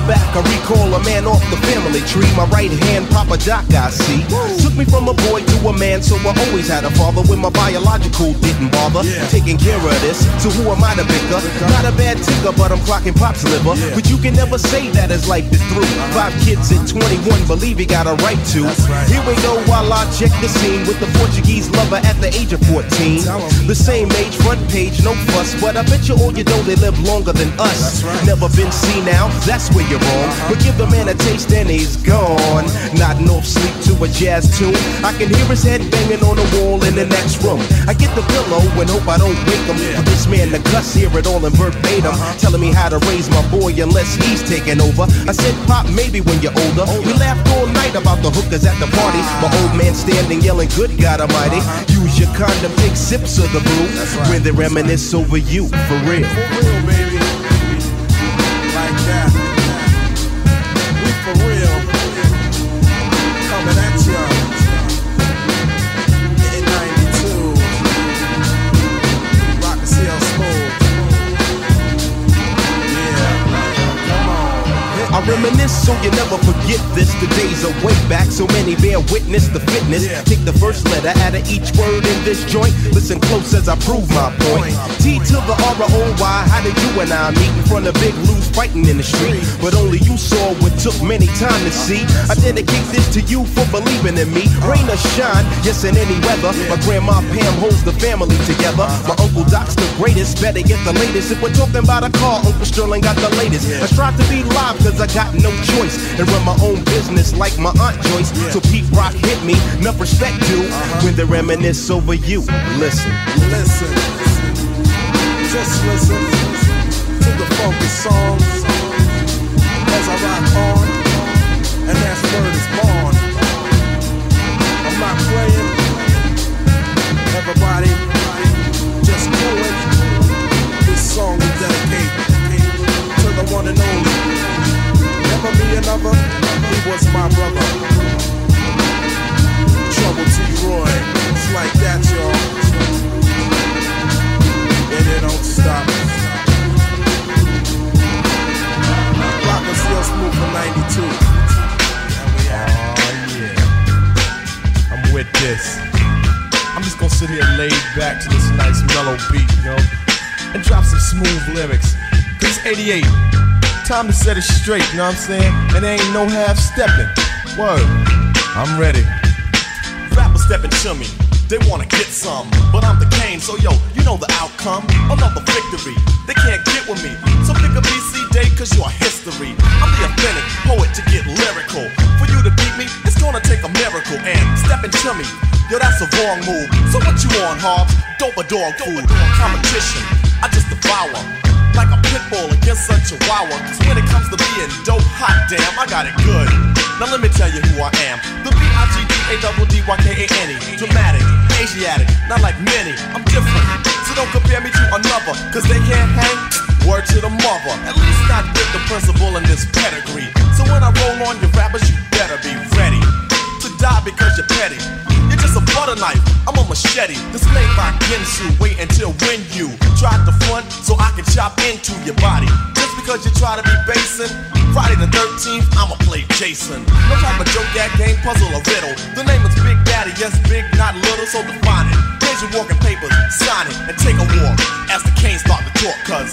Back, 0.08 0.36
I 0.36 0.42
recall 0.60 0.94
a 0.94 1.04
man 1.04 1.26
off 1.26 1.42
the 1.50 1.63
family 1.94 2.08
tree. 2.10 2.36
My 2.36 2.46
right 2.50 2.72
hand, 2.90 3.08
Papa 3.10 3.38
Doc, 3.38 3.66
I 3.74 3.90
see. 3.90 4.24
Took 4.62 4.76
me 4.76 4.86
from 4.86 5.08
a 5.08 5.14
boy 5.30 5.42
to 5.42 5.58
a 5.68 5.74
man, 5.78 6.02
so 6.02 6.16
I 6.18 6.34
always 6.48 6.68
had 6.68 6.84
a 6.84 6.92
father 6.92 7.22
when 7.24 7.40
my 7.40 7.50
biological 7.50 8.34
didn't 8.42 8.72
bother. 8.72 9.04
Taking 9.30 9.58
care 9.58 9.78
of 9.78 10.02
this, 10.02 10.26
so 10.42 10.50
who 10.50 10.70
am 10.70 10.84
I 10.84 10.96
to 10.96 11.06
bicker? 11.06 11.42
Not 11.70 11.86
a 11.86 11.94
bad 11.96 12.18
ticker, 12.18 12.54
but 12.58 12.72
I'm 12.72 12.80
clocking 12.90 13.16
pop's 13.16 13.44
liver. 13.44 13.76
But 13.94 14.10
you 14.10 14.18
can 14.18 14.34
never 14.34 14.58
say 14.58 14.90
that 14.92 15.12
as 15.12 15.28
life 15.28 15.46
is 15.52 15.62
through. 15.70 15.86
Five 16.14 16.34
kids 16.42 16.72
at 16.72 16.88
21, 16.88 17.48
believe 17.48 17.78
he 17.78 17.86
got 17.86 18.08
a 18.08 18.16
right 18.24 18.42
to. 18.54 18.62
Here 19.12 19.24
we 19.28 19.36
go 19.44 19.62
while 19.70 19.92
I 19.94 20.10
check 20.18 20.34
the 20.42 20.50
scene 20.50 20.86
with 20.88 21.00
the 21.00 21.10
Portuguese 21.20 21.70
lover 21.72 22.02
at 22.02 22.18
the 22.22 22.34
age 22.34 22.54
of 22.54 22.62
14. 22.68 23.68
The 23.68 23.76
same 23.76 24.12
age, 24.14 24.36
front 24.42 24.62
page, 24.70 25.04
no 25.04 25.14
fuss. 25.34 25.60
But 25.62 25.78
I 25.78 25.84
bet 25.84 26.08
you 26.08 26.16
all 26.16 26.34
you 26.34 26.44
know 26.44 26.62
they 26.64 26.76
live 26.76 26.98
longer 27.04 27.34
than 27.34 27.52
us. 27.60 28.04
Never 28.26 28.50
been 28.50 28.72
seen 28.72 29.06
now, 29.06 29.28
that's 29.46 29.70
where 29.74 29.86
you're 29.90 30.00
wrong. 30.00 30.30
But 30.50 30.60
give 30.64 30.78
the 30.78 30.88
man 30.88 31.08
a 31.10 31.14
taste 31.14 31.52
and 31.54 31.70
he's 31.84 31.98
gone. 31.98 32.66
Not 32.96 33.20
off 33.28 33.46
sleep 33.46 33.76
to 33.88 33.94
a 34.04 34.08
jazz 34.08 34.48
tune. 34.58 34.76
I 35.04 35.12
can 35.20 35.28
hear 35.28 35.46
his 35.52 35.64
head 35.64 35.84
banging 35.92 36.24
on 36.24 36.40
the 36.40 36.48
wall 36.56 36.80
in 36.84 36.96
the 36.96 37.06
next 37.06 37.44
room. 37.44 37.60
I 37.88 37.94
get 37.94 38.16
the 38.16 38.24
pillow 38.32 38.64
and 38.80 38.90
hope 38.90 39.08
I 39.08 39.18
don't 39.20 39.36
wake 39.44 39.68
him. 39.68 39.78
For 40.00 40.04
this 40.08 40.26
man 40.28 40.52
the 40.52 40.60
cuss, 40.72 40.94
hear 40.96 41.12
it 41.12 41.28
all 41.28 41.44
in 41.46 41.52
verbatim. 41.54 42.16
Telling 42.40 42.62
me 42.62 42.72
how 42.72 42.88
to 42.90 43.00
raise 43.12 43.30
my 43.30 43.44
boy 43.52 43.76
unless 43.76 44.16
he's 44.16 44.42
taking 44.48 44.80
over. 44.80 45.04
I 45.28 45.34
said, 45.36 45.54
Pop, 45.68 45.86
maybe 45.92 46.22
when 46.22 46.40
you're 46.42 46.56
older. 46.56 46.88
We 47.04 47.14
laughed 47.20 47.48
all 47.52 47.68
night 47.68 47.96
about 47.96 48.24
the 48.24 48.32
hookers 48.32 48.64
at 48.66 48.80
the 48.80 48.88
party. 48.96 49.22
My 49.44 49.52
old 49.62 49.76
man 49.76 49.94
standing 49.94 50.42
yelling, 50.42 50.70
Good 50.76 50.96
God 51.00 51.20
Almighty. 51.20 51.60
Use 51.92 52.20
your 52.20 52.32
condom, 52.40 52.72
take 52.80 52.96
sips 52.96 53.38
of 53.38 53.52
the 53.52 53.60
brew. 53.60 53.88
When 54.32 54.44
they 54.44 54.52
reminisce 54.52 55.14
over 55.14 55.38
you, 55.38 55.68
for 55.68 55.98
real. 56.08 56.24
Like 56.24 57.43
reminisce 75.28 75.74
so 75.74 75.94
you 76.02 76.12
never 76.12 76.38
forget 76.44 76.82
this. 76.96 77.14
The 77.22 77.28
days 77.40 77.64
are 77.64 77.76
way 77.86 77.96
back, 78.10 78.28
so 78.32 78.48
many 78.48 78.76
bear 78.76 79.00
witness 79.12 79.48
the 79.48 79.60
fitness. 79.60 80.08
Take 80.24 80.44
the 80.46 80.54
first 80.54 80.86
letter 80.90 81.14
out 81.24 81.36
of 81.36 81.44
each 81.50 81.72
word 81.78 82.06
in 82.06 82.18
this 82.24 82.44
joint. 82.46 82.74
Listen 82.92 83.20
close 83.20 83.54
as 83.54 83.68
I 83.68 83.76
prove 83.84 84.08
my 84.12 84.32
point. 84.52 84.76
T 85.00 85.20
to 85.20 85.38
the 85.48 85.56
R 85.56 85.76
O 85.80 86.02
Y. 86.20 86.38
How 86.50 86.62
did 86.64 86.76
you 86.76 86.92
and 87.02 87.12
I 87.12 87.32
meet 87.32 87.54
in 87.58 87.64
front 87.66 87.88
of 87.88 87.94
Big 87.96 88.16
Lou's 88.28 88.48
fighting 88.52 88.86
in 88.88 88.98
the 88.98 89.04
street? 89.04 89.44
But 89.62 89.76
only 89.76 90.00
you 90.00 90.18
saw 90.18 90.54
what 90.62 90.74
took 90.80 90.96
many 91.02 91.28
time 91.40 91.62
to 91.64 91.72
see. 91.72 92.04
I 92.30 92.36
dedicate 92.36 92.86
this 92.92 93.08
to 93.16 93.22
you 93.22 93.46
for 93.56 93.66
believing 93.72 94.18
in 94.18 94.30
me. 94.34 94.46
Uh-huh. 94.46 94.72
Rain 94.74 94.86
or 94.90 95.00
shine, 95.16 95.46
yes, 95.64 95.84
in 95.84 95.96
any 95.98 96.18
weather. 96.28 96.52
My 96.68 96.80
grandma 96.84 97.22
Pam 97.32 97.54
holds 97.60 97.84
the 97.84 97.94
family 97.94 98.38
together. 98.46 98.84
Uh-huh. 98.84 99.14
My 99.14 99.16
uncle 99.24 99.46
Doc's 99.48 99.76
the 99.76 99.88
greatest, 99.98 100.42
better 100.42 100.62
get 100.62 100.80
the 100.84 100.94
latest. 100.94 101.32
If 101.32 101.42
we're 101.42 101.54
talking 101.54 101.84
about 101.84 102.04
a 102.04 102.12
car, 102.20 102.42
Uncle 102.44 102.66
Sterling 102.66 103.02
got 103.02 103.16
the 103.18 103.30
latest. 103.38 103.68
I 103.82 103.88
strive 103.88 104.18
to 104.18 104.26
be 104.30 104.44
live 104.44 104.78
cause 104.80 105.00
I 105.00 105.08
got 105.14 105.34
no 105.36 105.52
choice. 105.62 105.96
And 106.20 106.28
run 106.30 106.44
my 106.44 106.58
own 106.62 106.84
business 106.86 107.36
like 107.38 107.58
my 107.60 107.70
Aunt 107.80 108.02
Joyce. 108.02 108.34
So 108.52 108.60
Pete 108.60 108.90
Rock 108.92 109.14
hit 109.14 109.42
me, 109.46 109.54
enough 109.80 110.00
respect 110.00 110.40
due. 110.48 110.66
Uh-huh. 110.66 111.06
When 111.06 111.16
they 111.16 111.24
reminisce 111.24 111.90
over 111.90 112.14
you, 112.16 112.42
listen. 112.82 113.14
Listen. 113.54 113.94
Just 115.54 115.86
listen 115.86 116.18
to 116.18 117.30
the 117.38 117.46
funky 117.62 117.92
songs 117.94 118.42
as 119.94 120.06
I 120.10 120.16
rock 120.26 120.50
on, 120.66 120.88
and 121.88 121.98
that's 122.02 122.24
word 122.34 122.54
is 122.58 122.68
born. 122.74 123.14
I'm 124.82 124.98
not 125.00 125.18
playing. 125.30 125.70
Everybody, 127.38 127.92
just 129.06 129.30
do 129.30 129.50
it. 129.62 129.76
This 130.88 131.14
song 131.14 131.38
we 131.38 131.46
dedicate 131.62 132.12
to 133.22 133.28
the 133.38 133.54
one 133.54 133.68
and 133.68 133.80
only 133.80 134.33
never 135.44 135.58
be 135.58 135.76
another. 135.76 136.16
He 136.16 136.90
was 136.90 137.06
my 137.12 137.28
brother. 137.30 137.60
Trouble 139.92 140.26
T. 140.26 140.38
Roy, 140.64 140.88
it's 141.36 141.48
like 141.54 141.74
that, 141.84 142.00
y'all. 142.12 142.36
And 144.96 145.08
it 145.08 145.22
don't 145.22 145.44
stop. 145.44 145.86
Rock 149.48 149.64
and 149.68 149.78
still 149.78 150.04
smooth 150.04 150.34
from 150.34 150.54
92. 150.54 151.02
Oh 152.56 153.20
yeah, 153.40 153.56
I'm 154.92 155.14
with 155.14 155.32
this. 155.42 155.78
I'm 156.76 156.84
just 156.84 156.98
gonna 157.00 157.10
sit 157.10 157.30
here 157.30 157.44
laid 157.58 157.72
back 157.98 158.22
to 158.24 158.30
this 158.30 158.50
nice 158.52 158.82
mellow 158.96 159.18
beat, 159.32 159.50
you 159.58 159.64
know, 159.66 159.78
and 160.54 160.64
drop 160.64 160.86
some 160.86 161.00
smooth 161.00 161.56
lyrics. 161.56 161.96
Cause 162.40 162.60
88 162.66 163.06
Time 163.84 164.08
to 164.08 164.16
set 164.16 164.40
it 164.40 164.48
straight, 164.48 164.80
you 164.96 165.04
know 165.04 165.12
what 165.12 165.20
I'm 165.20 165.28
saying? 165.28 165.54
And 165.76 165.84
there 165.84 166.00
ain't 166.00 166.14
no 166.16 166.24
half 166.24 166.56
stepping. 166.56 167.04
Word. 167.60 167.84
I'm 168.56 168.80
ready. 168.80 169.04
Rappers 170.16 170.48
stepping 170.48 170.72
to 170.72 170.96
me. 170.96 171.04
They 171.52 171.60
wanna 171.68 171.84
get 171.92 172.08
some, 172.08 172.48
but 172.72 172.88
I'm 172.88 172.96
the 172.96 173.12
Kane, 173.20 173.44
so 173.44 173.60
yo, 173.60 173.76
you 173.92 174.00
know 174.08 174.16
the 174.16 174.32
outcome. 174.40 174.88
Another 175.12 175.44
victory. 175.44 176.00
They 176.24 176.34
can't 176.40 176.64
get 176.64 176.88
with 176.88 177.04
me. 177.04 177.12
So 177.44 177.52
pick 177.60 177.76
a 177.76 177.84
BC 177.84 178.24
day, 178.32 178.48
cause 178.56 178.72
you're 178.72 178.88
history. 178.88 179.52
I'm 179.52 179.92
the 180.00 180.08
authentic 180.08 180.48
poet 180.64 180.88
to 180.96 181.04
get 181.12 181.28
lyrical. 181.28 181.84
For 182.24 182.26
you 182.32 182.40
to 182.40 182.56
beat 182.56 182.76
me, 182.80 182.88
it's 183.04 183.20
gonna 183.20 183.44
take 183.44 183.68
a 183.68 183.72
miracle. 183.84 184.16
And 184.24 184.44
stepping 184.64 184.96
to 184.96 185.12
me, 185.12 185.28
yo, 185.68 185.76
that's 185.76 186.00
a 186.00 186.08
wrong 186.24 186.40
move. 186.48 186.72
So 186.88 187.04
what 187.04 187.20
you 187.20 187.30
on, 187.52 187.60
Hobbs? 187.60 187.92
Dope 188.16 188.40
or 188.40 188.48
dog 188.48 188.80
food? 188.80 189.04
Competition, 189.36 190.08
I 190.40 190.48
just 190.56 190.72
devour 190.72 191.52
like 191.76 191.90
a 191.90 191.98
pit 192.10 192.22
bull 192.30 192.50
against 192.54 192.90
a 192.90 192.98
chihuahua. 193.02 193.58
Cause 193.68 193.80
when 193.86 193.98
it 193.98 194.06
comes 194.10 194.30
to 194.30 194.38
being 194.38 194.70
dope, 194.86 195.04
hot 195.18 195.50
damn, 195.50 195.78
I 195.78 195.86
got 195.86 196.06
it 196.06 196.16
good. 196.26 196.50
Now 197.02 197.10
let 197.10 197.22
me 197.22 197.30
tell 197.30 197.50
you 197.50 197.62
who 197.74 197.82
I 197.82 197.90
am. 198.10 198.20
The 198.46 198.52
B-I-G-D-A-D-D-Y-K-A-N-E. 198.54 200.78
Dramatic, 200.78 201.24
Asiatic, 201.58 202.08
not 202.30 202.42
like 202.42 202.58
many. 202.62 202.94
I'm 203.14 203.24
different. 203.30 203.66
So 204.06 204.14
don't 204.16 204.30
compare 204.30 204.62
me 204.62 204.70
to 204.70 204.84
another, 204.94 205.34
cause 205.50 205.66
they 205.66 205.80
can't 205.90 206.12
hang. 206.14 206.38
Word 206.88 207.06
to 207.16 207.22
the 207.24 207.30
mother. 207.32 207.76
At 207.88 207.96
least 207.96 208.24
not 208.28 208.44
with 208.52 208.68
the 208.76 208.80
principal 208.92 209.38
in 209.38 209.44
this 209.48 209.64
pedigree. 209.72 210.28
So 210.58 210.64
when 210.68 210.84
I 210.84 210.92
roll 210.92 211.24
on 211.28 211.40
your 211.40 211.50
rappers, 211.56 211.88
you 211.90 211.96
better 212.12 212.36
be 212.44 212.52
ready 212.76 213.00
to 213.64 213.70
die 213.80 214.02
because 214.04 214.36
you're 214.38 214.48
petty. 214.48 214.80
Just 215.44 215.60
a 215.60 215.64
butter 215.76 216.00
knife, 216.00 216.24
I'm 216.48 216.56
a 216.56 216.64
machete. 216.64 217.20
This 217.36 217.44
made 217.52 217.68
by 217.76 217.92
Ginsu. 218.08 218.48
Wait 218.64 218.80
until 218.80 219.12
when 219.28 219.44
you 219.52 219.76
try 220.00 220.16
to 220.16 220.34
front 220.48 220.72
so 220.72 220.96
I 220.96 221.12
can 221.20 221.28
chop 221.36 221.60
into 221.68 221.92
your 222.08 222.16
body. 222.24 222.48
Just 222.80 222.96
because 222.96 223.28
you 223.28 223.32
try 223.36 223.60
to 223.60 223.64
be 223.68 223.76
basing. 223.84 224.32
Friday 224.72 224.96
the 224.96 225.12
13th, 225.12 225.68
I'ma 225.76 226.00
play 226.08 226.24
Jason. 226.40 226.82
No 227.12 227.16
type 227.20 227.44
of 227.44 227.48
joke, 227.52 227.68
that 227.76 227.92
game, 228.00 228.16
puzzle, 228.24 228.50
or 228.56 228.64
riddle. 228.66 228.96
The 229.14 229.28
name 229.28 229.44
is 229.46 229.54
Big 229.62 229.78
Daddy, 229.86 230.16
yes, 230.18 230.34
big, 230.50 230.66
not 230.80 230.96
little, 230.96 231.28
so 231.28 231.44
define 231.44 231.92
it. 231.92 232.00
Here's 232.24 232.42
your 232.42 232.50
walking 232.58 232.80
papers, 232.80 233.14
sign 233.38 233.68
it, 233.68 233.78
and 233.86 233.96
take 234.00 234.16
a 234.16 234.26
walk 234.42 234.58
as 234.90 235.04
the 235.04 235.14
canes 235.20 235.46
start 235.46 235.62
to 235.62 235.72
talk, 235.78 236.00
cause. 236.08 236.32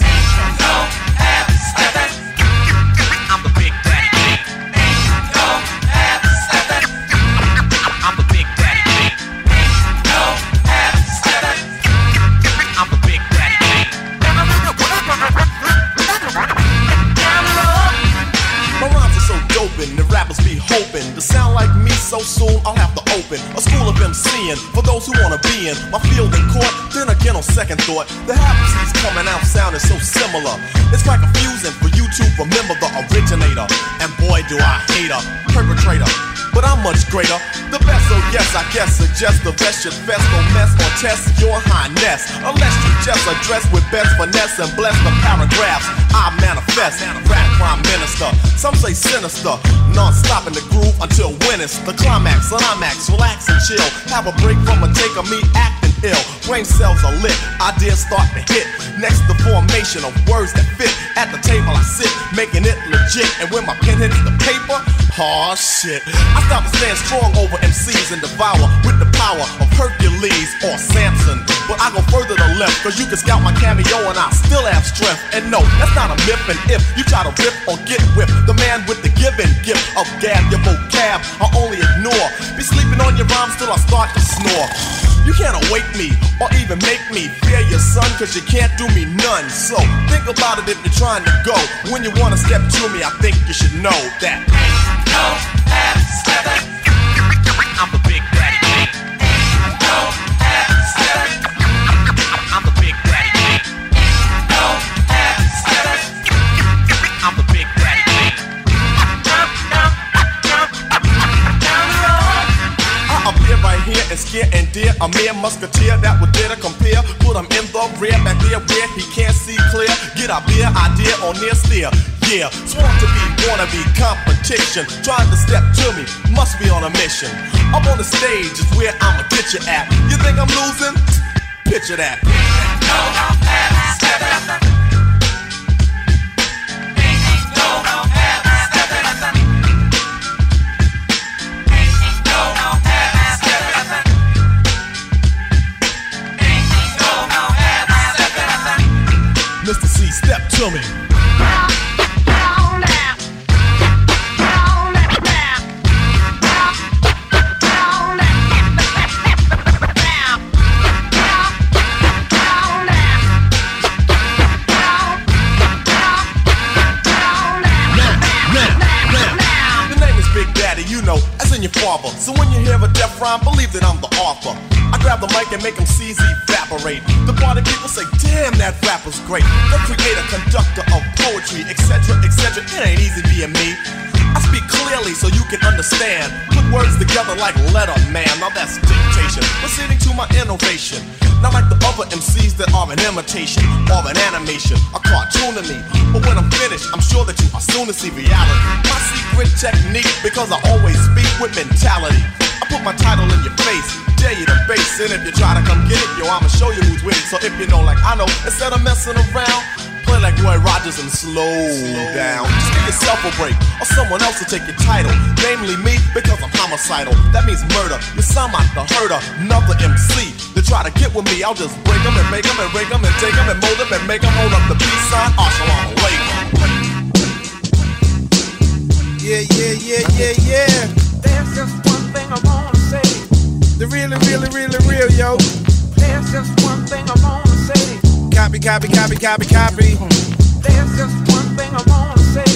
Open 23.31 23.55
a 23.55 23.61
school 23.61 23.87
of 23.87 23.95
MCing 23.95 24.57
for 24.75 24.81
those 24.83 25.05
who 25.05 25.13
wanna 25.21 25.39
be 25.39 25.69
in 25.69 25.75
my 25.91 25.99
field 26.11 26.33
in 26.35 26.43
court. 26.49 26.71
Then 26.93 27.09
again, 27.09 27.35
on 27.35 27.43
second 27.43 27.81
thought, 27.83 28.07
the 28.27 28.35
half 28.35 28.61
coming 29.01 29.27
out 29.27 29.43
sounding 29.45 29.79
so 29.79 29.97
similar. 29.99 30.55
It's 30.91 31.03
quite 31.03 31.19
confusing 31.19 31.71
for 31.81 31.89
you 31.95 32.05
to 32.05 32.23
remember 32.37 32.75
the 32.79 32.89
originator. 33.09 33.65
And 33.99 34.11
boy, 34.17 34.43
do 34.47 34.57
I 34.59 34.83
hate 34.93 35.11
a 35.11 35.19
perpetrator. 35.53 36.40
But 36.53 36.67
I'm 36.67 36.83
much 36.83 37.07
greater. 37.09 37.39
The 37.71 37.79
best, 37.87 38.03
so 38.11 38.15
yes, 38.35 38.51
I 38.51 38.63
guess 38.75 38.99
suggest 38.99 39.43
the 39.43 39.55
best 39.55 39.83
should 39.83 39.95
fest 40.03 40.23
no 40.35 40.39
mess 40.51 40.71
or 40.75 40.91
test 40.99 41.31
your 41.39 41.55
highness. 41.71 42.27
Unless 42.43 42.75
you 42.83 42.91
just 43.07 43.23
address 43.23 43.63
with 43.71 43.83
best 43.91 44.11
finesse 44.19 44.59
and 44.59 44.71
bless 44.75 44.95
the 45.07 45.11
paragraphs 45.23 45.87
I 46.11 46.35
manifest. 46.43 46.99
Rap 47.31 47.47
prime 47.55 47.81
minister, 47.87 48.27
some 48.59 48.75
say 48.75 48.91
sinister. 48.91 49.55
Non-stop 49.95 50.47
in 50.47 50.53
the 50.53 50.63
groove 50.71 50.95
until 50.99 51.31
when 51.47 51.63
it's 51.63 51.79
the 51.87 51.93
climax. 51.93 52.51
Climax, 52.51 53.09
relax 53.09 53.47
and 53.47 53.59
chill. 53.63 53.87
Have 54.11 54.27
a 54.27 54.35
break 54.43 54.59
from 54.67 54.83
a 54.83 54.89
take 54.91 55.15
of 55.15 55.29
me 55.31 55.39
acting 55.55 55.90
ill. 56.03 56.23
Brain 56.45 56.65
cells 56.65 57.03
are 57.03 57.15
lit, 57.21 57.35
ideas 57.61 58.01
start 58.05 58.27
to 58.33 58.41
hit. 58.53 58.65
Next, 58.97 59.21
the 59.29 59.37
formation 59.41 60.05
of 60.05 60.13
words 60.29 60.53
that 60.53 60.65
fit. 60.77 60.91
At 61.17 61.29
the 61.33 61.41
table 61.41 61.73
I 61.73 61.83
sit, 61.83 62.11
making 62.35 62.65
it 62.65 62.77
legit. 62.89 63.29
And 63.41 63.49
when 63.53 63.65
my 63.65 63.77
pen 63.81 63.97
hits 64.01 64.17
the 64.25 64.33
paper, 64.41 64.77
oh 65.17 65.53
shit. 65.57 66.01
I 66.07 66.39
stop 66.47 66.65
and 66.65 66.73
stand 66.77 66.97
strong 67.01 67.29
over 67.37 67.57
MCs 67.61 68.13
and 68.13 68.21
devour 68.21 68.65
with 68.85 68.97
the 68.97 69.09
power 69.17 69.45
of 69.61 69.67
Hercules 69.77 70.49
or 70.65 70.75
Samson. 70.77 71.41
But 71.69 71.81
I 71.81 71.93
go 71.93 72.01
further 72.09 72.35
to 72.37 72.47
left, 72.57 72.81
cause 72.83 72.97
you 72.99 73.05
can 73.05 73.17
scout 73.17 73.41
my 73.41 73.53
cameo 73.57 74.09
and 74.09 74.17
I 74.17 74.29
still 74.33 74.65
have 74.65 74.85
strength. 74.85 75.21
And 75.33 75.49
no, 75.49 75.61
that's 75.77 75.93
not 75.93 76.11
a 76.13 76.17
myth. 76.25 76.41
And 76.49 76.59
if 76.71 76.81
you 76.97 77.03
try 77.05 77.23
to 77.23 77.33
rip 77.41 77.55
or 77.69 77.77
get 77.85 78.01
whipped, 78.17 78.33
the 78.49 78.57
man 78.57 78.83
with 78.89 79.01
the 79.05 79.11
given 79.17 79.49
gift 79.61 79.83
of 79.97 80.05
gab, 80.21 80.45
your 80.49 80.61
vocab, 80.65 81.21
I 81.41 81.47
only 81.57 81.79
ignore. 81.79 82.27
Be 82.57 82.63
sleeping 82.63 82.99
on 83.01 83.17
your 83.17 83.27
rhymes 83.29 83.55
till 83.57 83.71
I 83.71 83.77
start 83.77 84.13
to 84.13 84.21
snore. 84.21 84.69
You 85.25 85.33
can't 85.33 85.55
awake 85.67 85.85
me 85.95 86.11
or 86.41 86.49
even 86.57 86.79
make 86.79 87.03
me 87.11 87.29
fear 87.45 87.61
your 87.69 87.79
son, 87.79 88.09
cause 88.17 88.35
you 88.35 88.41
can't 88.41 88.75
do 88.77 88.87
me 88.95 89.05
none. 89.05 89.49
So 89.49 89.77
think 90.09 90.25
about 90.25 90.57
it 90.57 90.67
if 90.67 90.81
you're 90.83 90.93
trying 90.93 91.23
to 91.23 91.33
go. 91.45 91.55
When 91.91 92.03
you 92.03 92.11
wanna 92.17 92.37
step 92.37 92.61
to 92.61 92.89
me, 92.89 93.03
I 93.03 93.11
think 93.21 93.35
you 93.47 93.53
should 93.53 93.73
know 93.81 93.99
that. 94.21 94.41
I'm 95.13 96.80
and 114.11 114.19
scare 114.19 114.49
and 114.51 114.67
dear 114.75 114.91
a 114.99 115.07
mere 115.15 115.33
musketeer 115.33 115.95
that 116.03 116.19
would 116.19 116.35
dare 116.35 116.51
to 116.51 116.59
compare. 116.59 116.99
Put 117.23 117.39
him 117.39 117.47
in 117.55 117.63
the 117.71 117.83
rear, 117.95 118.19
back 118.27 118.35
there 118.43 118.59
where 118.59 118.87
he 118.91 119.03
can't 119.15 119.31
see 119.31 119.55
clear. 119.71 119.87
Get 120.19 120.27
a 120.27 120.43
beer 120.51 120.67
idea 120.67 121.15
on 121.23 121.39
near 121.39 121.55
steer. 121.55 121.87
Yeah, 122.27 122.51
sworn 122.67 122.91
to 122.99 123.07
be, 123.07 123.23
wanna 123.47 123.67
be 123.71 123.79
competition. 123.95 124.83
Trying 125.07 125.31
to 125.31 125.37
step 125.39 125.63
to 125.63 125.87
me, 125.95 126.03
must 126.35 126.59
be 126.59 126.67
on 126.67 126.83
a 126.83 126.91
mission. 126.99 127.31
Up 127.71 127.87
on 127.87 127.97
the 127.97 128.03
stage 128.03 128.51
is 128.59 128.67
where 128.75 128.91
I'ma 128.99 129.23
get 129.31 129.47
you 129.55 129.63
at. 129.63 129.87
You 130.11 130.19
think 130.19 130.35
I'm 130.35 130.51
losing? 130.59 130.95
Picture 131.63 131.95
that. 131.95 132.19
Mr. 133.95 134.67
C, 134.67 134.70
step 150.31 150.47
to 150.47 150.71
me. 150.71 151.00
See 198.01 198.09
reality. 198.17 198.57
My 198.89 198.97
secret 199.13 199.53
technique, 199.61 200.09
because 200.25 200.49
I 200.49 200.57
always 200.73 200.97
speak 200.97 201.29
with 201.37 201.53
mentality. 201.53 202.17
I 202.57 202.65
put 202.65 202.81
my 202.81 202.97
title 202.97 203.29
in 203.29 203.45
your 203.45 203.53
face, 203.61 203.89
dare 204.17 204.33
you 204.33 204.49
to 204.49 204.57
face 204.65 204.97
it. 204.97 205.13
If 205.13 205.21
you 205.21 205.29
try 205.37 205.53
to 205.53 205.61
come 205.61 205.85
get 205.85 206.01
it, 206.01 206.09
yo, 206.17 206.25
I'ma 206.25 206.49
show 206.49 206.73
you 206.73 206.81
who's 206.81 207.05
winning. 207.05 207.21
So 207.29 207.37
if 207.37 207.53
you 207.61 207.69
know, 207.69 207.85
like 207.85 208.01
I 208.01 208.17
know, 208.17 208.25
instead 208.41 208.73
of 208.73 208.81
messing 208.81 209.13
around, 209.13 209.61
play 210.01 210.17
like 210.17 210.33
Roy 210.41 210.57
Rogers 210.65 210.97
and 210.97 211.13
slow 211.13 211.61
down. 212.17 212.49
Just 212.49 212.73
give 212.73 212.85
yourself 212.89 213.21
a 213.21 213.31
break, 213.37 213.53
or 213.77 213.85
someone 213.93 214.25
else 214.25 214.41
will 214.41 214.49
take 214.49 214.65
your 214.65 214.81
title. 214.81 215.13
Namely 215.45 215.77
me, 215.85 216.01
because 216.17 216.41
I'm 216.41 216.49
homicidal. 216.57 217.13
That 217.37 217.45
means 217.45 217.61
murder. 217.77 218.01
You 218.17 218.25
sound 218.25 218.57
like 218.57 218.65
the 218.73 218.81
herder, 218.97 219.21
another 219.45 219.77
MC. 219.77 220.33
To 220.57 220.61
try 220.65 220.81
to 220.81 220.91
get 220.97 221.13
with 221.13 221.29
me, 221.29 221.45
I'll 221.45 221.53
just 221.53 221.77
break 221.85 222.01
'em 222.01 222.17
and 222.17 222.29
make 222.33 222.49
'em 222.49 222.57
and 222.57 222.73
rig 222.73 222.89
'em 222.89 223.05
and 223.05 223.13
take 223.21 223.37
'em 223.37 223.45
and 223.45 223.61
mold 223.61 223.77
'em 223.77 223.93
and 223.93 224.03
make 224.09 224.25
'em 224.25 224.33
hold 224.41 224.57
up 224.57 224.65
the 224.65 224.77
peace 224.81 225.05
sign. 225.13 225.29
Assalamu 225.37 225.93
alaikum. 226.01 226.30
Yeah, 229.21 229.45
yeah, 229.53 229.73
yeah, 229.77 230.01
yeah, 230.17 230.33
yeah. 230.49 230.87
There's 231.21 231.53
just 231.53 231.77
one 231.85 232.09
thing 232.09 232.25
I 232.33 232.41
wanna 232.41 232.75
say. 232.89 233.05
The 233.77 233.85
really, 233.85 234.17
really, 234.25 234.49
really 234.49 234.81
real, 234.89 235.11
yo. 235.13 235.37
There's 235.93 236.31
just 236.31 236.49
one 236.65 236.81
thing 236.87 237.05
I 237.05 237.13
wanna 237.21 237.53
say. 237.69 238.01
Copy, 238.33 238.57
copy, 238.57 238.87
copy, 238.87 239.15
copy, 239.17 239.45
copy. 239.45 239.93
There's 240.65 240.97
just 240.97 241.13
one 241.29 241.53
thing 241.53 241.69
I 241.69 241.83
wanna 241.85 242.17
say. 242.33 242.49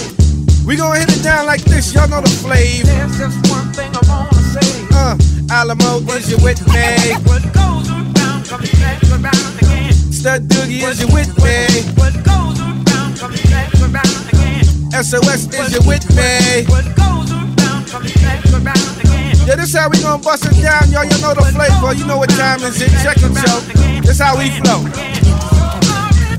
We 0.65 0.75
gonna 0.75 0.97
hit 0.97 1.15
it 1.15 1.21
down 1.21 1.45
like 1.45 1.61
this, 1.65 1.93
y'all 1.93 2.09
know 2.09 2.21
the 2.21 2.33
flavor. 2.41 2.87
There's 2.87 3.15
just 3.15 3.37
one 3.53 3.71
thing 3.71 3.91
I 3.93 4.01
wanna 4.09 4.33
say. 4.49 4.87
Uh, 4.89 5.15
Alamo, 5.53 6.01
is 6.17 6.31
you 6.31 6.37
with 6.41 6.65
me? 6.73 7.13
What 7.29 7.45
goes 7.53 7.93
around 7.93 8.41
comes 8.49 8.71
back 8.81 9.03
around 9.13 9.53
again. 9.61 9.93
Stud 9.93 10.49
Doogie, 10.49 10.81
is 10.81 10.99
you 10.99 11.13
with 11.13 11.29
me? 11.45 11.85
What 12.01 12.17
goes 12.25 12.57
around 12.59 12.84
SOS, 15.03 15.51
is 15.51 15.73
you 15.75 15.81
with 15.83 16.07
me? 16.15 16.63
What 16.71 16.87
goes 16.95 17.27
around 17.27 17.83
comes 17.91 18.13
back 18.23 18.39
around 18.47 18.95
again. 19.03 19.35
Yeah, 19.43 19.59
this 19.59 19.75
how 19.75 19.89
we 19.89 19.99
gonna 19.99 20.23
bust 20.23 20.45
it 20.45 20.55
down, 20.63 20.87
y'all. 20.89 21.03
You 21.03 21.19
know 21.19 21.35
the 21.35 21.43
flavor. 21.51 21.93
You 21.93 22.05
know 22.07 22.17
what 22.17 22.29
time 22.29 22.63
is 22.63 22.79
it? 22.79 22.95
Check 23.03 23.17
it, 23.19 23.27
yo. 23.27 23.59
This 24.07 24.19
how 24.19 24.37
we 24.37 24.47
flow. 24.63 24.87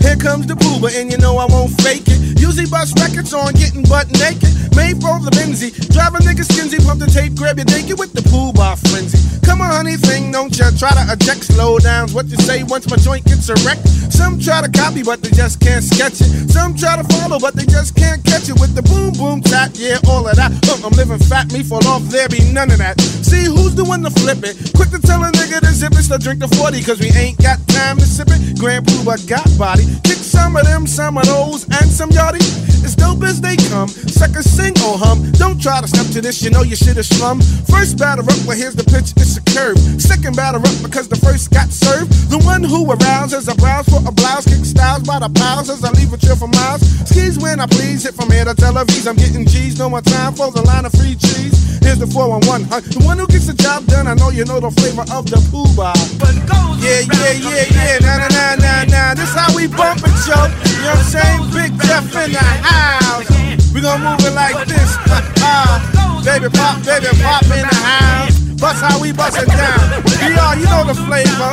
Here 0.00 0.16
comes 0.16 0.46
the 0.46 0.56
Puba, 0.56 0.88
and 0.96 1.12
you 1.12 1.18
know 1.18 1.36
I 1.36 1.44
won't 1.44 1.70
fake 1.82 2.08
it. 2.08 2.40
Usually 2.40 2.64
bust 2.64 2.98
records 2.98 3.34
on 3.34 3.52
getting 3.52 3.82
butt 3.82 4.08
naked. 4.12 4.48
Made 4.72 5.04
for 5.04 5.20
the 5.20 5.32
Benzie. 5.36 5.76
Drive 5.92 6.14
a 6.14 6.18
nigga 6.24 6.40
skinsy, 6.48 6.80
pump 6.80 7.00
the 7.00 7.12
tape, 7.12 7.34
grab 7.34 7.58
your 7.58 7.66
naked 7.66 7.98
with 7.98 8.14
the 8.14 8.22
pool 8.22 8.54
bar 8.54 8.76
frenzy. 8.76 9.20
Come 9.47 9.62
on, 9.62 9.70
honey, 9.70 9.97
thing, 9.97 10.33
don't 10.33 10.50
you 10.58 10.66
try 10.76 10.91
to 10.91 11.07
eject 11.15 11.44
slow 11.44 11.78
downs. 11.78 12.12
What 12.12 12.26
you 12.26 12.36
say 12.36 12.65
once 12.65 12.91
my 12.91 12.97
joint 12.97 13.25
gets 13.25 13.49
erect? 13.49 13.86
Some 14.10 14.41
try 14.41 14.60
to 14.60 14.68
copy, 14.68 15.02
but 15.02 15.23
they 15.23 15.31
just 15.31 15.60
can't 15.60 15.84
sketch 15.84 16.20
it. 16.20 16.50
Some 16.50 16.75
try 16.75 16.97
to 16.97 17.05
follow, 17.15 17.39
but 17.39 17.55
they 17.55 17.65
just 17.65 17.94
can't 17.94 18.23
catch 18.25 18.49
it 18.49 18.58
with 18.58 18.75
the 18.75 18.83
boom 18.83 19.12
boom 19.15 19.41
tap. 19.41 19.70
Yeah, 19.75 19.99
all 20.08 20.26
of 20.26 20.34
that. 20.34 20.50
Look, 20.66 20.83
I'm 20.84 20.92
living 20.99 21.18
fat, 21.18 21.52
me 21.52 21.62
fall 21.62 21.86
off, 21.86 22.02
there 22.10 22.28
be 22.28 22.42
none 22.52 22.70
of 22.73 22.78
that. 22.78 23.00
See 23.00 23.44
who's 23.47 23.75
the 23.75 23.84
one 23.84 24.02
to 24.02 24.10
flip 24.10 24.42
it? 24.42 24.58
Quick 24.75 24.91
to 24.91 24.99
tell 24.99 25.23
a 25.23 25.31
nigga 25.31 25.60
to 25.60 25.73
zip 25.73 25.92
it, 25.92 26.02
so 26.02 26.18
drink 26.18 26.41
the 26.41 26.49
40, 26.49 26.83
cause 26.83 26.99
we 26.99 27.08
ain't 27.15 27.39
got 27.39 27.62
time 27.68 27.99
to 27.99 28.07
sip 28.07 28.28
it. 28.31 28.58
Grand 28.58 28.84
Puba 28.86 29.16
got 29.28 29.47
body. 29.57 29.86
Kick 30.02 30.18
some 30.18 30.57
of 30.57 30.65
them, 30.65 30.86
some 30.86 31.18
of 31.18 31.25
those, 31.26 31.65
and 31.81 31.86
some 31.86 32.10
yachty. 32.10 32.42
As 32.84 32.94
dope 32.94 33.23
as 33.25 33.41
they 33.41 33.57
come, 33.68 33.89
suckers 33.89 34.47
sing 34.47 34.75
or 34.86 34.97
hum. 34.97 35.33
Don't 35.33 35.60
try 35.60 35.81
to 35.81 35.89
step 35.89 36.07
to 36.15 36.20
this, 36.20 36.42
you 36.42 36.50
know 36.50 36.62
you 36.62 36.76
should 36.76 36.97
have 36.97 37.07
slum. 37.07 37.41
First 37.66 37.99
batter 37.99 38.23
up, 38.23 38.39
well 38.47 38.57
here's 38.57 38.76
the 38.76 38.84
pitch, 38.84 39.10
it's 39.16 39.35
a 39.36 39.42
curve. 39.52 39.78
Second 40.00 40.36
batter 40.36 40.58
up 40.58 40.76
because 40.82 41.08
the 41.08 41.16
first 41.16 41.50
got 41.50 41.68
served. 41.70 42.10
The 42.31 42.39
one 42.39 42.65
who 42.65 42.89
arouses 42.89 43.48
a 43.48 43.55
browse 43.55 43.89
for 43.89 44.00
a 44.06 44.12
blouse, 44.12 44.44
kick 44.44 44.65
styles 44.65 45.02
by 45.05 45.18
the 45.18 45.28
piles 45.28 45.70
as 45.70 45.84
I 45.84 45.90
leave 45.92 46.12
a 46.12 46.16
chill 46.16 46.36
for 46.36 46.48
miles. 46.48 46.82
Skis 47.08 47.39
when 47.39 47.60
I 47.60 47.66
please, 47.66 48.05
hit 48.05 48.15
from 48.15 48.31
here 48.31 48.44
to 48.44 48.55
Tel 48.55 48.74
Aviv. 48.74 49.06
I'm 49.06 49.16
getting 49.16 49.47
G's, 49.47 49.78
no 49.78 49.89
more 49.89 50.02
time 50.02 50.34
for 50.34 50.50
the 50.50 50.62
line 50.62 50.84
of 50.84 50.92
free 50.92 51.15
cheese. 51.15 51.55
Here's 51.84 51.98
the 51.98 52.06
411, 52.06 52.66
huh? 52.66 52.81
The 52.81 53.05
one 53.05 53.18
who 53.18 53.26
gets 53.26 53.47
the 53.47 53.55
job 53.55 53.86
done, 53.86 54.06
I 54.06 54.15
know 54.15 54.31
you 54.31 54.44
know 54.44 54.58
the 54.60 54.70
flavor 54.70 55.06
of 55.12 55.31
the 55.31 55.39
Puba. 55.52 55.94
Yeah, 56.82 57.02
yeah, 57.06 57.32
yeah, 57.32 57.66
yeah, 57.73 57.98
nah, 58.02 58.16
nah, 58.16 58.28
nah, 58.28 58.55
nah, 58.58 58.84
nah. 58.84 59.15
This 59.15 59.32
how 59.34 59.55
we 59.55 59.66
bump 59.66 60.02
it, 60.02 60.16
yo. 60.26 60.34
You 60.34 60.82
know 60.82 60.94
what 60.94 60.98
I'm 60.98 61.05
saying? 61.05 61.42
Big 61.55 61.73
Jeff 61.86 62.10
in 62.15 62.32
the 62.32 62.42
house. 62.42 63.28
We 63.73 63.81
gon' 63.81 64.02
move 64.02 64.20
it 64.24 64.34
like 64.34 64.66
this. 64.66 64.97
Uh, 65.08 66.23
baby 66.24 66.48
pop, 66.50 66.82
baby 66.84 67.06
pop 67.23 67.44
in 67.44 67.62
the 67.66 67.76
house. 67.86 68.55
Bust 68.58 68.82
how 68.82 69.00
we 69.00 69.12
bust 69.12 69.36
it 69.38 69.48
down. 69.48 70.02
VR, 70.04 70.56
you 70.58 70.64
know 70.64 70.84
the 70.84 70.94
flavor. 70.94 71.52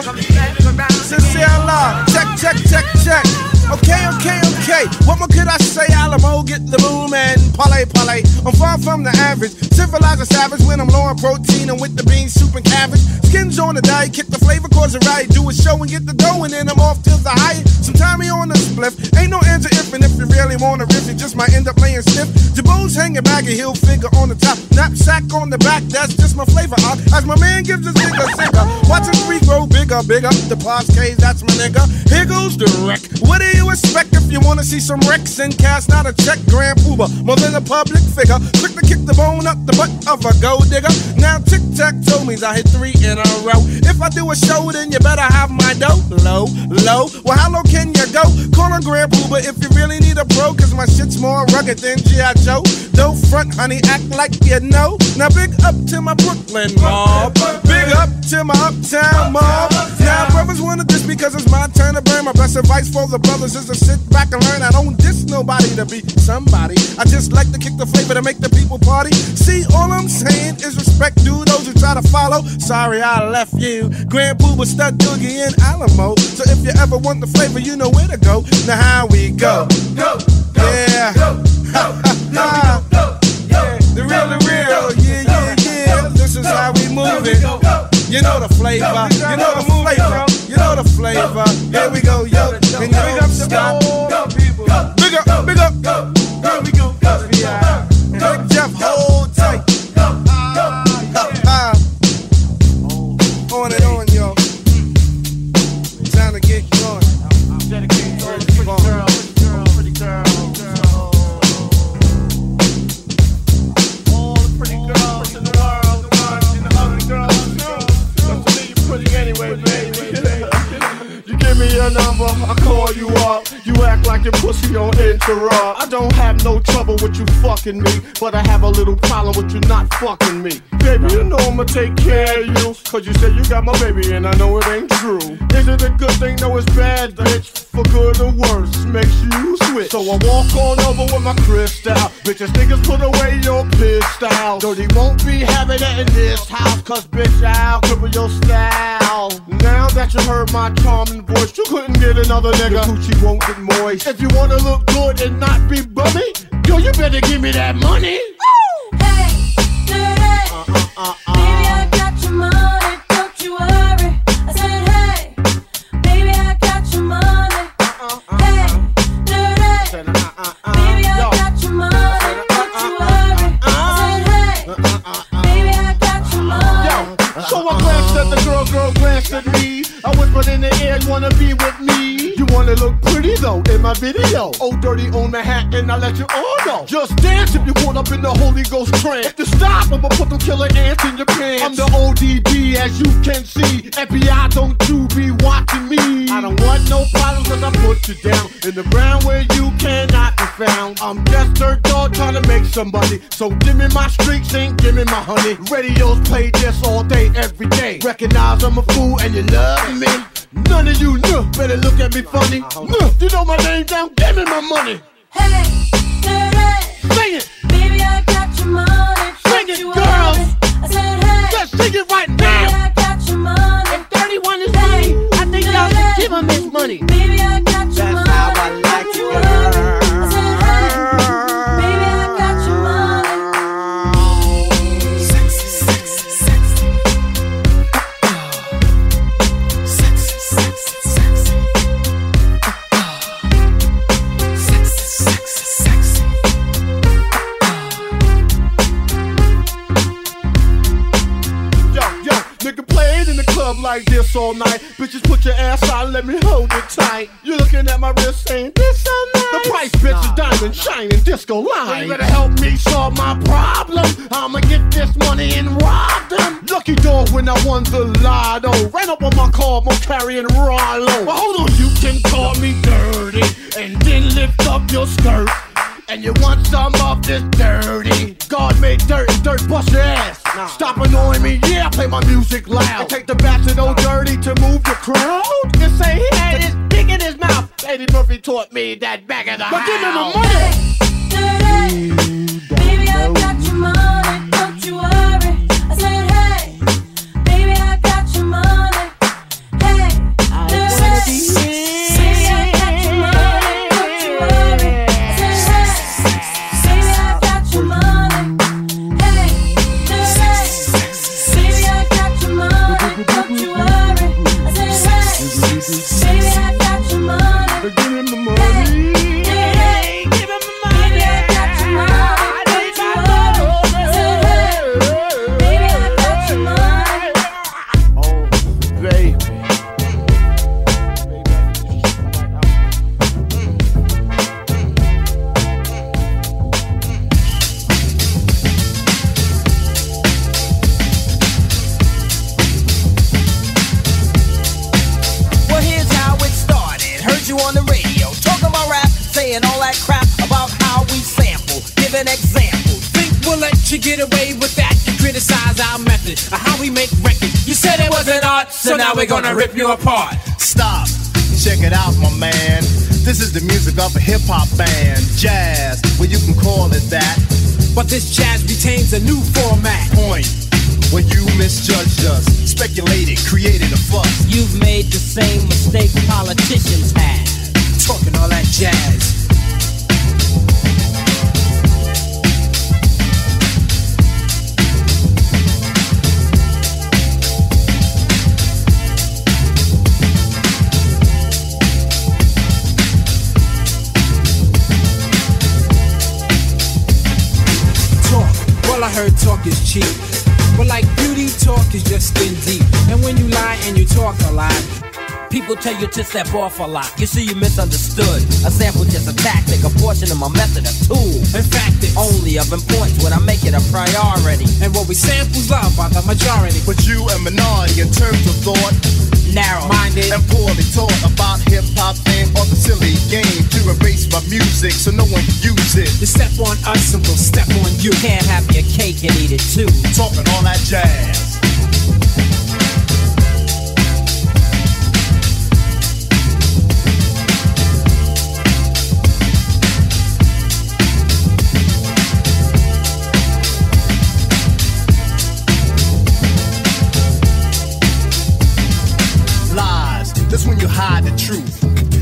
Sincere 0.91 1.47
love. 1.65 2.07
Check, 2.07 2.27
check, 2.37 2.55
check, 2.69 2.85
check. 3.03 3.62
Okay, 3.73 4.05
okay, 4.21 4.37
okay. 4.61 4.85
What 5.09 5.17
more 5.17 5.27
could 5.27 5.49
I 5.49 5.57
say? 5.57 5.89
Alamo, 5.97 6.43
get 6.43 6.61
the 6.69 6.77
boom 6.77 7.09
and 7.13 7.41
parlay, 7.57 7.85
parlay. 7.89 8.21
I'm 8.45 8.53
far 8.53 8.77
from 8.77 9.01
the 9.01 9.09
average. 9.17 9.57
Civilized 9.73 10.29
savage 10.29 10.61
when 10.61 10.79
I'm 10.79 10.89
low 10.93 11.09
on 11.09 11.17
protein 11.17 11.73
and 11.73 11.81
with 11.81 11.97
the 11.97 12.05
beans, 12.05 12.37
soup 12.37 12.53
and 12.53 12.63
cabbage. 12.63 13.01
Skins 13.25 13.57
on 13.57 13.73
the 13.73 13.81
diet, 13.81 14.13
kick 14.13 14.27
the 14.27 14.37
flavor, 14.37 14.69
cause 14.69 14.93
it 14.93 15.03
right. 15.09 15.27
Do 15.27 15.49
a 15.49 15.53
show 15.53 15.73
and 15.81 15.89
get 15.89 16.05
the 16.05 16.13
dough 16.13 16.45
and 16.45 16.53
then 16.53 16.69
I'm 16.69 16.77
off 16.77 17.01
till 17.01 17.17
the 17.17 17.33
high. 17.33 17.65
Sometime 17.81 18.19
me 18.21 18.29
on 18.29 18.49
the 18.49 18.55
spliff. 18.61 18.93
Ain't 19.17 19.31
no 19.31 19.41
answer 19.41 19.73
if 19.73 19.89
and 19.89 20.03
if 20.05 20.13
you 20.21 20.29
really 20.29 20.55
wanna 20.61 20.85
riff, 20.85 21.09
you 21.09 21.17
just 21.17 21.35
might 21.35 21.53
end 21.57 21.67
up 21.67 21.75
playing 21.75 22.05
stiff. 22.05 22.29
Jabos 22.53 22.93
hanging 22.93 23.25
back, 23.25 23.49
a 23.49 23.53
heel 23.57 23.73
figure 23.73 24.13
on 24.21 24.29
the 24.29 24.37
top. 24.37 24.61
Knapsack 24.77 25.33
on 25.33 25.49
the 25.49 25.57
back, 25.57 25.81
that's 25.89 26.13
just 26.13 26.37
my 26.37 26.45
flavor. 26.45 26.77
Uh, 26.85 27.17
as 27.17 27.25
my 27.25 27.37
man 27.41 27.63
gives 27.63 27.85
his 27.89 27.97
nigga 27.97 28.29
singer. 28.37 28.65
Watching 28.85 29.17
three 29.25 29.41
grow 29.41 29.65
bigger, 29.65 30.05
bigger. 30.05 30.29
The 30.45 30.57
Cage, 30.93 31.17
that's 31.17 31.41
my 31.41 31.53
nigga. 31.57 31.83
Here 32.13 32.25
goes 32.25 32.55
the 32.55 32.69
wreck. 32.85 33.01
What 33.25 33.41
do 33.41 33.49
you 33.49 33.62
expect 33.69 34.15
if 34.15 34.31
you 34.31 34.39
wanna 34.39 34.63
see 34.63 34.79
some 34.79 34.99
wrecks 35.01 35.39
and 35.39 35.57
cast 35.57 35.89
not 35.89 36.05
a 36.05 36.13
check? 36.13 36.39
Grand 36.49 36.79
Puba, 36.79 37.07
more 37.23 37.35
than 37.35 37.55
a 37.55 37.61
public 37.61 38.03
figure. 38.15 38.39
Quick 38.59 38.73
to 38.79 38.83
kick 38.85 39.05
the 39.05 39.13
bone 39.13 39.47
up 39.47 39.57
the 39.65 39.73
butt 39.73 39.91
of 40.07 40.23
a 40.25 40.33
gold 40.41 40.69
digger. 40.69 40.91
Now 41.17 41.39
tic 41.39 41.61
tac 41.75 41.95
toe 42.05 42.23
means 42.23 42.43
I 42.43 42.55
hit 42.55 42.69
three 42.69 42.95
in 43.03 43.17
a 43.17 43.29
row. 43.43 43.59
If 43.83 44.01
I 44.01 44.09
do 44.09 44.29
a 44.31 44.35
show, 44.35 44.71
then 44.71 44.91
you 44.91 44.99
better 44.99 45.21
have 45.21 45.51
my 45.51 45.73
dough. 45.75 45.99
Low, 46.23 46.45
low. 46.87 47.09
Well, 47.25 47.37
how 47.37 47.51
low 47.51 47.63
can 47.63 47.89
you 47.93 48.07
go? 48.13 48.23
Call 48.55 48.71
on 48.71 48.81
Grand 48.81 49.11
Puba 49.11 49.43
if 49.43 49.59
you 49.59 49.69
really 49.75 49.99
need 49.99 50.17
a 50.17 50.25
pro, 50.25 50.53
cause 50.53 50.73
my 50.73 50.85
shit's 50.85 51.19
more 51.19 51.43
rugged 51.51 51.79
than 51.79 51.97
G.I. 51.99 52.33
Joe. 52.45 52.63
Don't 52.93 53.17
front, 53.27 53.53
honey, 53.55 53.81
act 53.89 54.07
like 54.09 54.33
you 54.45 54.59
know. 54.61 54.97
Now 55.17 55.29
big 55.29 55.51
up 55.65 55.75
to 55.91 56.01
my 56.01 56.13
Brooklyn 56.13 56.71
mob. 56.79 57.35
Big 57.67 57.91
up 57.91 58.09
to 58.29 58.43
my 58.43 58.55
uptown 58.63 59.33
mob. 59.33 59.71
Now 59.99 60.29
brothers 60.31 60.61
wanna 60.61 60.85
diss 60.85 61.03
because 61.03 61.35
it's 61.35 61.49
my 61.51 61.67
turn 61.75 61.95
to 61.95 62.01
burn. 62.01 62.25
My 62.25 62.33
best 62.33 62.55
advice 62.55 62.87
for 62.87 63.07
the 63.07 63.19
brothers 63.19 63.42
is 63.43 63.65
to 63.67 63.75
sit 63.75 63.99
back 64.09 64.31
and 64.31 64.41
learn. 64.45 64.61
I 64.61 64.71
don't 64.71 64.95
diss 64.95 65.25
nobody 65.25 65.67
to 65.75 65.85
be 65.85 65.99
somebody. 66.15 66.75
I 66.97 67.03
just 67.03 67.33
like 67.33 67.51
to 67.51 67.59
kick 67.59 67.75
the 67.75 67.85
flavor 67.85 68.13
to 68.13 68.21
make 68.21 68.37
the 68.39 68.47
people 68.49 68.79
party. 68.79 69.11
See, 69.11 69.65
all 69.75 69.91
I'm 69.91 70.07
saying 70.07 70.63
is 70.63 70.77
respect 70.77 71.17
to 71.25 71.43
those 71.43 71.67
who 71.67 71.73
try 71.73 71.93
to 71.93 72.01
follow. 72.07 72.41
Sorry 72.59 73.01
I 73.01 73.27
left 73.27 73.53
you. 73.55 73.91
Grand 74.07 74.39
Puba, 74.39 74.65
Stud 74.65 74.97
Doogie, 74.97 75.43
and 75.45 75.55
Alamo. 75.63 76.15
So 76.15 76.43
if 76.47 76.63
you 76.63 76.71
ever 76.79 76.97
want 76.97 77.19
the 77.19 77.27
flavor, 77.27 77.59
you 77.59 77.75
know 77.75 77.89
where 77.89 78.07
to 78.07 78.17
go. 78.17 78.45
Now 78.65 78.77
how 78.79 79.07
we 79.07 79.31
go? 79.31 79.67
Go, 79.95 80.17
go, 80.55 80.63
yeah. 80.63 81.13
Go, 81.13 81.43
go, 81.73 82.01
go, 82.31 83.17
go, 83.49 83.67
The 83.97 84.05
real, 84.07 84.29
the 84.29 84.37
real, 84.45 84.93
yeah, 85.03 85.25
yeah, 85.25 85.55
yeah. 85.57 86.09
This 86.09 86.35
is 86.37 86.45
how 86.45 86.71
we 86.71 86.87
move 86.87 87.25
it. 87.27 87.41
You 88.13 88.21
know 88.21 88.39
the 88.39 88.47
flavor, 88.53 89.09
you 89.09 89.37
know 89.41 89.57
the 89.57 89.65
flavor, 89.65 90.21
know 90.63 90.81
the 90.81 90.89
flavor. 90.89 91.43
Here 91.71 91.89
we 91.89 92.01
go, 92.01 92.25
yo. 92.25 92.51
And 92.53 92.65
you 92.65 92.79
big 92.79 92.93
up 92.95 93.29
stop. 93.29 93.81
Big 94.97 95.13
up, 95.13 95.45
big 95.45 95.57
up. 95.85 96.22
Your 121.83 121.91
number, 121.91 122.25
I 122.25 122.55
call 122.63 122.91
you 122.93 123.09
up. 123.27 123.47
You 123.65 123.73
act 123.83 124.07
like 124.07 124.23
your 124.23 124.33
pussy 124.33 124.75
on 124.75 124.97
interrupt. 124.97 125.81
I 125.81 125.85
don't 125.89 126.11
have 126.13 126.43
no 126.43 126.59
trouble 126.59 126.95
with 127.01 127.17
you 127.17 127.25
fucking 127.41 127.81
me, 127.81 127.99
but 128.19 128.33
I 128.35 128.41
have 128.47 128.63
a 128.63 128.69
little 128.69 128.95
problem 128.95 129.35
with 129.35 129.53
you 129.53 129.59
not 129.61 129.93
fucking 129.95 130.41
me. 130.41 130.61
Baby, 130.79 131.13
you 131.13 131.23
know 131.23 131.37
I'ma 131.37 131.63
take 131.63 131.95
care 131.97 132.41
of 132.41 132.47
you. 132.47 132.75
Cause 132.85 133.05
you 133.05 133.13
said 133.15 133.35
you 133.35 133.43
got 133.45 133.63
my 133.63 133.77
baby, 133.79 134.13
and 134.13 134.25
I 134.25 134.33
know 134.37 134.57
it 134.59 134.67
ain't 134.67 134.89
true. 134.91 135.37
Is 135.57 135.67
it 135.67 135.83
a 135.83 135.89
good 135.89 136.15
thing? 136.21 136.37
No, 136.37 136.55
it's 136.57 136.65
bad, 136.75 137.15
bitch. 137.15 137.49
For 137.73 137.83
good 137.83 138.19
or 138.21 138.31
worse, 138.31 138.85
makes 138.85 139.21
you 139.23 139.57
switch. 139.67 139.91
So 139.91 139.99
I 140.01 140.17
walk 140.23 140.55
on 140.55 140.79
over 140.81 141.13
with 141.13 141.23
my 141.23 141.35
crystal. 141.43 141.95
Bitches, 142.23 142.51
niggas, 142.57 142.83
put 142.83 143.01
away 143.01 143.39
your 143.43 143.65
pistol. 143.71 144.59
Dirty 144.59 144.87
won't 144.95 145.25
be 145.25 145.39
having 145.39 145.81
it 145.81 145.99
in 145.99 146.07
this 146.13 146.47
house, 146.47 146.81
cause 146.83 147.07
bitch, 147.07 147.43
I'll 147.43 147.81
cripple 147.81 148.13
your 148.13 148.29
style. 148.29 149.02
Now 149.13 149.89
that 149.89 150.11
you 150.11 150.21
heard 150.21 150.51
my 150.51 150.71
charming 150.81 151.23
voice, 151.23 151.55
you 151.55 151.63
couldn't 151.65 151.99
get 151.99 152.17
another 152.17 152.51
nigga. 152.53 152.83
The 152.83 153.13
coochie 153.13 153.23
won't 153.23 153.41
get 153.41 153.59
moist. 153.59 154.07
If 154.07 154.19
you 154.19 154.27
wanna 154.33 154.57
look 154.57 154.87
good 154.87 155.21
and 155.21 155.39
not 155.39 155.69
be 155.69 155.85
bummy, 155.85 156.33
yo, 156.67 156.79
you 156.79 156.91
better 156.93 157.21
give 157.21 157.39
me 157.39 157.51
that 157.51 157.75
money. 157.75 158.32
Video. 184.03 184.51
Oh, 184.59 184.75
dirty 184.81 185.07
on 185.15 185.31
Manhattan, 185.31 185.89
I 185.89 185.95
let 185.95 186.17
you 186.17 186.25
all 186.29 186.57
know. 186.65 186.85
Just 186.85 187.15
dance 187.17 187.55
if 187.55 187.65
you 187.65 187.73
caught 187.73 187.95
up 187.95 188.11
in 188.11 188.21
the 188.21 188.31
Holy 188.31 188.63
Ghost 188.63 188.93
trance. 188.95 189.27
If 189.27 189.39
you 189.39 189.45
stop, 189.45 189.89
I'ma 189.91 190.09
put 190.09 190.29
them 190.29 190.39
killer 190.39 190.67
ants 190.75 191.05
in 191.05 191.15
your 191.15 191.25
pants. 191.25 191.63
I'm 191.63 191.75
the 191.75 191.87
ODB, 192.03 192.75
as 192.75 192.99
you 192.99 193.09
can 193.23 193.45
see. 193.45 193.89
FBI, 193.91 194.49
don't 194.51 194.75
you 194.89 195.07
be 195.15 195.31
watching 195.43 195.87
me. 195.87 196.27
I 196.27 196.41
don't 196.41 196.59
want 196.59 196.89
no 196.89 197.05
problems, 197.13 197.47
cause 197.47 197.63
I 197.63 197.71
put 197.85 198.07
you 198.09 198.15
down 198.15 198.47
in 198.67 198.75
the 198.75 198.83
ground 198.91 199.23
where 199.23 199.43
you 199.55 199.71
cannot 199.79 200.35
be 200.35 200.47
found. 200.65 200.99
I'm 200.99 201.23
just 201.25 201.53
dirt 201.53 201.81
dog 201.83 202.13
trying 202.13 202.35
to 202.35 202.45
make 202.45 202.65
somebody. 202.65 203.21
So 203.31 203.51
give 203.63 203.77
me 203.77 203.87
my 203.93 204.09
streaks 204.09 204.53
and 204.53 204.77
give 204.77 204.95
me 204.95 205.05
my 205.05 205.23
honey. 205.23 205.55
Radios 205.71 206.19
play 206.27 206.51
this 206.51 206.83
all 206.83 207.05
day, 207.05 207.31
every 207.35 207.67
day. 207.67 207.99
Recognize 208.03 208.63
I'm 208.63 208.77
a 208.77 208.83
fool 208.83 209.21
and 209.21 209.33
you 209.33 209.43
love 209.43 209.97
me. 209.97 210.42
None 210.55 210.87
of 210.87 211.01
you 211.01 211.17
know, 211.19 211.43
better 211.57 211.77
look 211.77 211.99
at 211.99 212.13
me 212.13 212.21
funny. 212.21 212.59
Nuh, 212.59 213.11
you 213.19 213.29
know 213.29 213.45
my 213.45 213.57
name 213.57 213.85
now, 213.89 214.09
give 214.09 214.35
me 214.35 214.43
my 214.45 214.61
money. 214.61 215.01
Hey, 215.31 215.63
dirty. 216.21 217.13
Sing 217.13 217.35
it. 217.37 217.49
Baby, 217.67 218.01
I 218.01 218.21
got 218.25 218.55
your 218.59 218.67
money. 218.67 219.33
Sing 219.47 219.69
it, 219.69 219.81
girls. 219.81 220.37
I 220.83 220.87
said, 220.89 221.23
hey. 221.23 221.47
Just 221.51 221.77
sing 221.77 221.93
it 221.93 222.11
right 222.11 222.27
Baby, 222.27 222.43
now. 222.43 222.85
I 222.85 222.93
got 222.95 223.27
your 223.27 223.37
money. 223.37 223.89
If 223.93 224.07
31 224.09 224.61
is 224.61 224.73
money, 224.73 225.29
I 225.33 225.45
think 225.45 225.65
y'all 225.65 225.89
should 225.89 226.21
give 226.21 226.31
him 226.31 226.49
his 226.49 226.71
money. 226.71 226.97
Baby, 227.03 227.41
I 227.41 227.59
got 227.61 227.91
your 227.95 228.11
money. 228.11 228.32
Like 253.93 254.05
this 254.05 254.35
all 254.35 254.55
night. 254.55 254.79
Bitches 254.97 255.23
put 255.23 255.45
your 255.45 255.53
ass 255.53 255.83
out, 255.89 256.09
let 256.09 256.25
me 256.25 256.35
hold 256.41 256.71
it 256.73 256.89
tight. 256.89 257.29
You're 257.43 257.57
looking 257.57 257.87
at 257.87 257.99
my 257.99 258.09
wrist 258.17 258.47
saying 258.47 258.71
this 258.75 259.03
so 259.03 259.15
nice. 259.35 259.51
The 259.51 259.69
price, 259.69 259.91
bitch, 260.01 260.25
is 260.25 260.31
diamond 260.35 260.75
shining 260.75 261.19
disco 261.23 261.59
line. 261.59 262.03
You 262.03 262.09
better 262.09 262.23
help 262.23 262.59
me 262.59 262.75
solve 262.75 263.15
my 263.15 263.39
problem. 263.45 264.05
I'ma 264.31 264.61
get 264.61 264.89
this 264.89 265.15
money 265.17 265.53
and 265.53 265.69
rob 265.81 266.27
them. 266.29 266.65
Lucky 266.71 266.95
dog 266.95 267.29
when 267.29 267.47
I 267.47 267.55
won 267.67 267.83
the 267.83 268.05
lotto. 268.23 268.71
Ran 268.89 269.09
up 269.11 269.21
on 269.21 269.35
my 269.35 269.51
car, 269.51 269.81
more 269.81 269.93
carrying 270.01 270.47
Rollo. 270.47 271.25
Well, 271.25 271.37
hold 271.37 271.69
on, 271.69 271.75
you 271.77 271.89
can 272.01 272.19
call 272.23 272.55
me 272.55 272.73
dirty 272.81 273.43
and 273.77 274.01
then 274.01 274.33
lift 274.33 274.65
up 274.65 274.91
your 274.91 275.05
skirt. 275.05 275.49
And 276.09 276.23
you 276.23 276.33
want 276.41 276.65
some 276.67 276.93
of 277.01 277.25
this 277.25 277.41
dirty? 277.51 278.35
God 278.49 278.79
made 278.79 278.99
dirt 279.07 279.29
and 279.31 279.43
dirt 279.43 279.67
bust 279.67 279.91
your 279.91 280.01
ass. 280.01 280.39
Stop 280.73 280.97
annoying 280.97 281.41
me, 281.41 281.59
yeah, 281.67 281.87
I 281.87 281.89
play 281.89 282.07
my 282.07 282.23
music 282.25 282.67
loud. 282.67 282.83
I 283.01 283.05
take 283.05 283.25
the 283.25 283.35
back 283.35 283.63
to 283.63 283.79
old 283.79 283.97
dirty 283.97 284.37
to 284.41 284.49
move 284.61 284.83
the 284.83 284.97
crowd. 285.01 285.43
And 285.81 285.91
say 285.97 286.15
he 286.19 286.37
had 286.37 286.61
his 286.61 286.75
dick 286.89 287.09
in 287.09 287.19
his 287.19 287.37
mouth. 287.37 287.71
Eddie 287.85 288.05
Murphy 288.13 288.37
taught 288.39 288.71
me 288.71 288.95
that 288.95 289.27
back 289.27 289.47
of 289.47 289.57
the 289.57 289.65
But 289.71 289.81
house. 289.81 289.87
give 289.87 290.01
me 290.01 290.11
my 290.13 291.89
money. 291.89 292.29
Dirty. 292.29 292.42
You 353.93 353.99
get 354.01 354.17
away 354.17 354.57
with 354.57 354.73
that? 354.73 354.97
You 355.05 355.13
criticize 355.21 355.77
our 355.77 355.99
method 356.01 356.41
of 356.49 356.57
how 356.57 356.73
we 356.81 356.89
make 356.89 357.13
records. 357.21 357.67
You 357.69 357.77
said 357.77 358.01
it 358.01 358.09
wasn't 358.09 358.43
art, 358.43 358.73
so 358.73 358.97
now 358.97 359.13
we're 359.13 359.29
gonna 359.29 359.53
rip 359.53 359.77
you 359.77 359.91
apart. 359.91 360.33
Stop. 360.57 361.05
Check 361.61 361.85
it 361.85 361.93
out, 361.93 362.17
my 362.17 362.33
man. 362.33 362.81
This 363.21 363.37
is 363.37 363.53
the 363.53 363.61
music 363.61 364.01
of 364.01 364.15
a 364.15 364.19
hip 364.19 364.41
hop 364.49 364.65
band. 364.73 365.21
Jazz, 365.37 366.01
well, 366.17 366.25
you 366.25 366.41
can 366.41 366.57
call 366.57 366.89
it 366.89 367.05
that. 367.13 367.37
But 367.93 368.09
this 368.09 368.33
jazz 368.33 368.65
retains 368.65 369.13
a 369.13 369.21
new 369.21 369.37
format. 369.53 370.09
Point. 370.17 370.49
When 371.13 371.29
you 371.29 371.45
misjudged 371.61 372.25
us, 372.25 372.49
speculated, 372.65 373.37
created 373.45 373.93
a 373.93 374.01
fuss. 374.09 374.49
You've 374.49 374.73
made 374.81 375.13
the 375.13 375.21
same 375.21 375.69
mistake 375.69 376.09
politicians 376.25 377.13
have. 377.13 377.45
Talking 378.01 378.33
all 378.41 378.49
that 378.49 378.65
jazz. 378.73 379.45
Well, 399.03 399.11
I 399.11 399.15
heard 399.15 399.37
talk 399.37 399.67
is 399.67 399.83
cheap. 399.83 400.07
But 400.77 400.87
like 400.87 401.03
beauty, 401.17 401.49
talk 401.59 401.93
is 401.93 402.03
just 402.03 402.29
skin 402.29 402.55
deep. 402.63 402.87
And 403.11 403.21
when 403.21 403.35
you 403.35 403.49
lie 403.49 403.77
and 403.83 403.97
you 403.97 404.05
talk 404.05 404.33
a 404.47 404.51
lot, 404.53 404.71
People 405.53 405.77
tell 405.77 405.93
you 406.01 406.09
to 406.09 406.23
step 406.25 406.49
off 406.57 406.79
a 406.79 406.83
lot. 406.83 407.13
You 407.21 407.29
see, 407.29 407.45
you 407.45 407.53
misunderstood. 407.53 408.41
A 408.65 408.73
sample 408.73 409.05
just 409.05 409.29
a 409.29 409.35
tactic, 409.37 409.85
a 409.85 409.93
portion 410.01 410.33
of 410.33 410.41
my 410.41 410.49
method, 410.49 410.81
a 410.81 410.93
tool. 411.05 411.37
In 411.53 411.61
fact, 411.61 412.01
it's 412.01 412.17
only 412.17 412.57
of 412.57 412.73
importance 412.73 413.21
when 413.21 413.37
I 413.37 413.39
make 413.45 413.61
it 413.61 413.77
a 413.77 413.83
priority. 413.93 414.65
And 414.81 414.89
what 414.97 415.05
we 415.05 415.13
sample's 415.13 415.69
loved 415.69 415.93
by 415.93 416.09
the 416.09 416.25
majority. 416.25 416.81
But 416.89 417.05
you 417.05 417.21
a 417.29 417.37
minority 417.37 418.01
in 418.01 418.09
terms 418.09 418.41
of 418.49 418.57
thought. 418.65 418.97
Narrow 419.53 419.85
minded 419.85 420.33
and 420.33 420.41
poorly 420.49 420.81
taught 420.89 421.13
about 421.21 421.61
hip 421.69 421.85
hop 422.01 422.17
and 422.33 422.49
all 422.57 422.65
the 422.65 422.73
silly 422.73 423.13
game 423.29 423.61
to 423.77 423.93
erase 423.93 424.25
my 424.33 424.41
music 424.49 424.97
so 424.97 425.13
no 425.13 425.29
one 425.29 425.45
can 425.45 425.77
use 425.77 425.93
it. 426.01 426.09
You 426.17 426.25
step 426.25 426.49
on 426.65 426.81
us 426.89 427.13
and 427.13 427.21
we'll 427.29 427.37
step 427.37 427.69
on 427.85 427.93
you. 428.01 428.09
Can't 428.25 428.41
have 428.49 428.65
your 428.73 428.89
cake 428.89 429.21
and 429.21 429.37
eat 429.37 429.53
it 429.53 429.61
too. 429.61 429.85
Talking 430.17 430.49
all 430.49 430.65
that 430.65 430.81
jazz. 430.81 431.62
That's 450.53 450.67
when 450.67 450.79
you 450.79 450.87
hide 450.87 451.23
the 451.23 451.35
truth. 451.35 451.79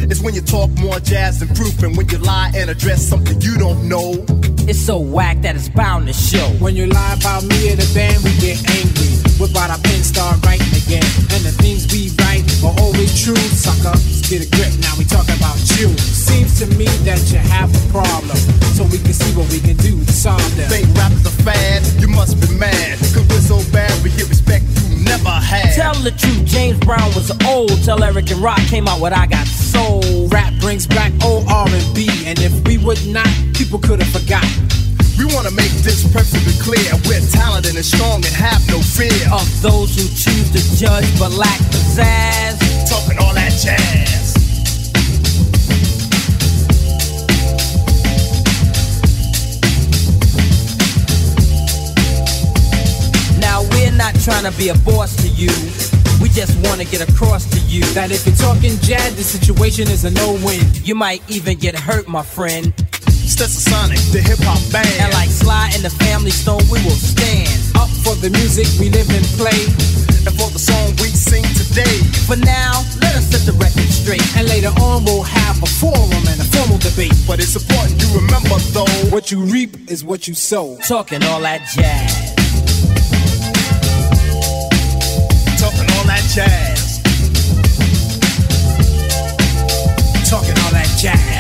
It's 0.10 0.22
when 0.22 0.34
you 0.34 0.40
talk 0.40 0.70
more 0.80 1.02
jazz 1.02 1.42
than 1.42 1.50
proof, 1.50 1.84
and 1.84 1.98
when 1.98 2.08
you 2.08 2.18
lie 2.20 2.50
and 2.56 2.70
address 2.70 3.06
something 3.06 3.42
you 3.42 3.58
don't 3.58 3.90
know. 3.90 4.24
It's 4.70 4.80
so 4.80 5.00
whack 5.00 5.42
that 5.42 5.58
it's 5.58 5.68
bound 5.68 6.08
to 6.08 6.14
show. 6.14 6.48
When 6.64 6.74
you 6.74 6.88
lie 6.88 7.16
about 7.16 7.44
me 7.44 7.74
or 7.74 7.76
the 7.76 7.92
band, 7.94 8.24
we 8.24 8.32
get 8.40 8.58
angry. 8.70 9.31
Whip 9.42 9.58
out 9.58 9.74
our 9.74 9.82
pen, 9.82 10.04
start 10.06 10.38
writing 10.46 10.70
again. 10.78 11.02
And 11.34 11.42
the 11.42 11.50
things 11.66 11.90
we 11.90 12.14
write 12.22 12.46
are 12.62 12.78
always 12.78 13.10
true, 13.18 13.34
sucker. 13.50 13.90
Let's 13.90 14.22
get 14.30 14.46
a 14.46 14.50
grip, 14.54 14.70
now 14.86 14.94
we 15.02 15.04
talking 15.04 15.34
about 15.34 15.58
you. 15.82 15.90
Seems 15.98 16.62
to 16.62 16.70
me 16.78 16.86
that 17.10 17.18
you 17.34 17.42
have 17.50 17.74
a 17.74 17.84
problem. 17.90 18.38
So 18.78 18.86
we 18.86 19.02
can 19.02 19.18
see 19.18 19.34
what 19.34 19.50
we 19.50 19.58
can 19.58 19.82
do 19.82 19.98
to 19.98 20.14
solve 20.14 20.46
them. 20.54 20.70
Think 20.70 20.94
rap 20.94 21.10
is 21.18 21.26
a 21.26 21.34
fad? 21.42 21.82
You 21.98 22.08
must 22.08 22.38
be 22.38 22.54
mad. 22.54 23.02
Cause 23.18 23.26
we're 23.34 23.42
so 23.42 23.58
bad, 23.74 23.90
we 24.06 24.14
get 24.14 24.30
respect 24.30 24.62
you 24.78 25.02
never 25.10 25.34
had. 25.34 25.74
Tell 25.74 25.92
Tell 25.92 26.04
the 26.06 26.12
truth, 26.12 26.46
James 26.46 26.78
Brown 26.86 27.10
was 27.18 27.34
old. 27.50 27.74
Tell 27.84 28.04
Eric 28.04 28.30
and 28.30 28.46
Rak 28.46 28.62
came 28.70 28.88
out 28.88 29.02
with 29.02 29.12
I 29.12 29.26
Got 29.26 29.48
Soul. 29.48 30.28
Rap 30.30 30.54
brings 30.62 30.86
back 30.86 31.12
old 31.26 31.50
R&B, 31.50 32.08
and 32.30 32.38
if 32.38 32.54
we 32.68 32.78
would 32.78 33.06
not, 33.08 33.28
people 33.54 33.80
could 33.80 34.02
have 34.02 34.14
forgotten. 34.14 34.70
We 35.22 35.36
wanna 35.36 35.52
make 35.52 35.70
this 35.86 36.02
perfectly 36.12 36.54
clear. 36.58 36.98
We're 37.06 37.22
talented 37.30 37.76
and 37.76 37.86
strong 37.86 38.26
and 38.26 38.34
have 38.34 38.68
no 38.70 38.82
fear 38.82 39.14
of 39.32 39.46
those 39.62 39.94
who 39.94 40.10
choose 40.18 40.50
to 40.50 40.62
judge 40.76 41.06
but 41.20 41.32
lack 41.32 41.60
pizzazz. 41.70 42.58
Talking 42.90 43.20
all 43.20 43.32
that 43.36 43.52
jazz. 43.52 44.34
Now 53.40 53.62
we're 53.78 53.92
not 53.92 54.16
trying 54.26 54.52
to 54.52 54.58
be 54.58 54.70
a 54.70 54.78
boss 54.80 55.16
to 55.18 55.28
you. 55.28 55.54
We 56.20 56.30
just 56.30 56.58
wanna 56.68 56.86
get 56.86 57.08
across 57.08 57.46
to 57.52 57.60
you 57.68 57.84
that 57.94 58.10
if 58.10 58.26
you're 58.26 58.36
talking 58.38 58.76
jazz, 58.80 59.16
the 59.16 59.24
situation 59.24 59.88
is 59.88 60.04
a 60.04 60.10
no-win. 60.10 60.66
You 60.84 60.96
might 60.96 61.22
even 61.30 61.60
get 61.60 61.76
hurt, 61.78 62.08
my 62.08 62.24
friend. 62.24 62.74
Stetsasonic, 63.32 63.96
the 63.96 64.12
Sonic, 64.12 64.12
the 64.12 64.22
hip 64.22 64.40
hop 64.44 64.60
band. 64.76 64.92
And 65.00 65.14
like 65.14 65.30
Sly 65.30 65.72
and 65.74 65.84
the 65.84 65.90
Family 66.04 66.32
Stone, 66.32 66.68
we 66.68 66.84
will 66.84 67.00
stand 67.00 67.48
up 67.80 67.88
for 68.04 68.14
the 68.20 68.30
music 68.30 68.68
we 68.76 68.92
live 68.92 69.08
and 69.08 69.24
play. 69.40 69.72
And 70.28 70.36
for 70.36 70.52
the 70.52 70.60
song 70.60 70.92
we 71.00 71.08
sing 71.16 71.48
today. 71.56 72.04
For 72.28 72.36
now, 72.36 72.84
let 73.00 73.16
us 73.16 73.32
set 73.32 73.48
the 73.48 73.56
record 73.56 73.88
straight. 73.88 74.22
And 74.36 74.52
later 74.52 74.76
on, 74.84 75.06
we'll 75.08 75.24
have 75.24 75.64
a 75.64 75.70
forum 75.80 76.12
and 76.28 76.44
a 76.44 76.48
formal 76.52 76.78
debate. 76.84 77.16
But 77.26 77.40
it's 77.40 77.56
important 77.56 78.04
you 78.04 78.20
remember, 78.20 78.60
though, 78.76 78.92
what 79.16 79.32
you 79.32 79.40
reap 79.48 79.90
is 79.90 80.04
what 80.04 80.28
you 80.28 80.36
sow. 80.36 80.76
Talking 80.84 81.24
all 81.32 81.40
that 81.40 81.64
jazz. 81.72 82.36
Talking 85.56 85.88
all 85.96 86.06
that 86.12 86.24
jazz. 86.36 87.00
Talking 90.28 90.58
all 90.68 90.72
that 90.76 90.92
jazz. 91.00 91.31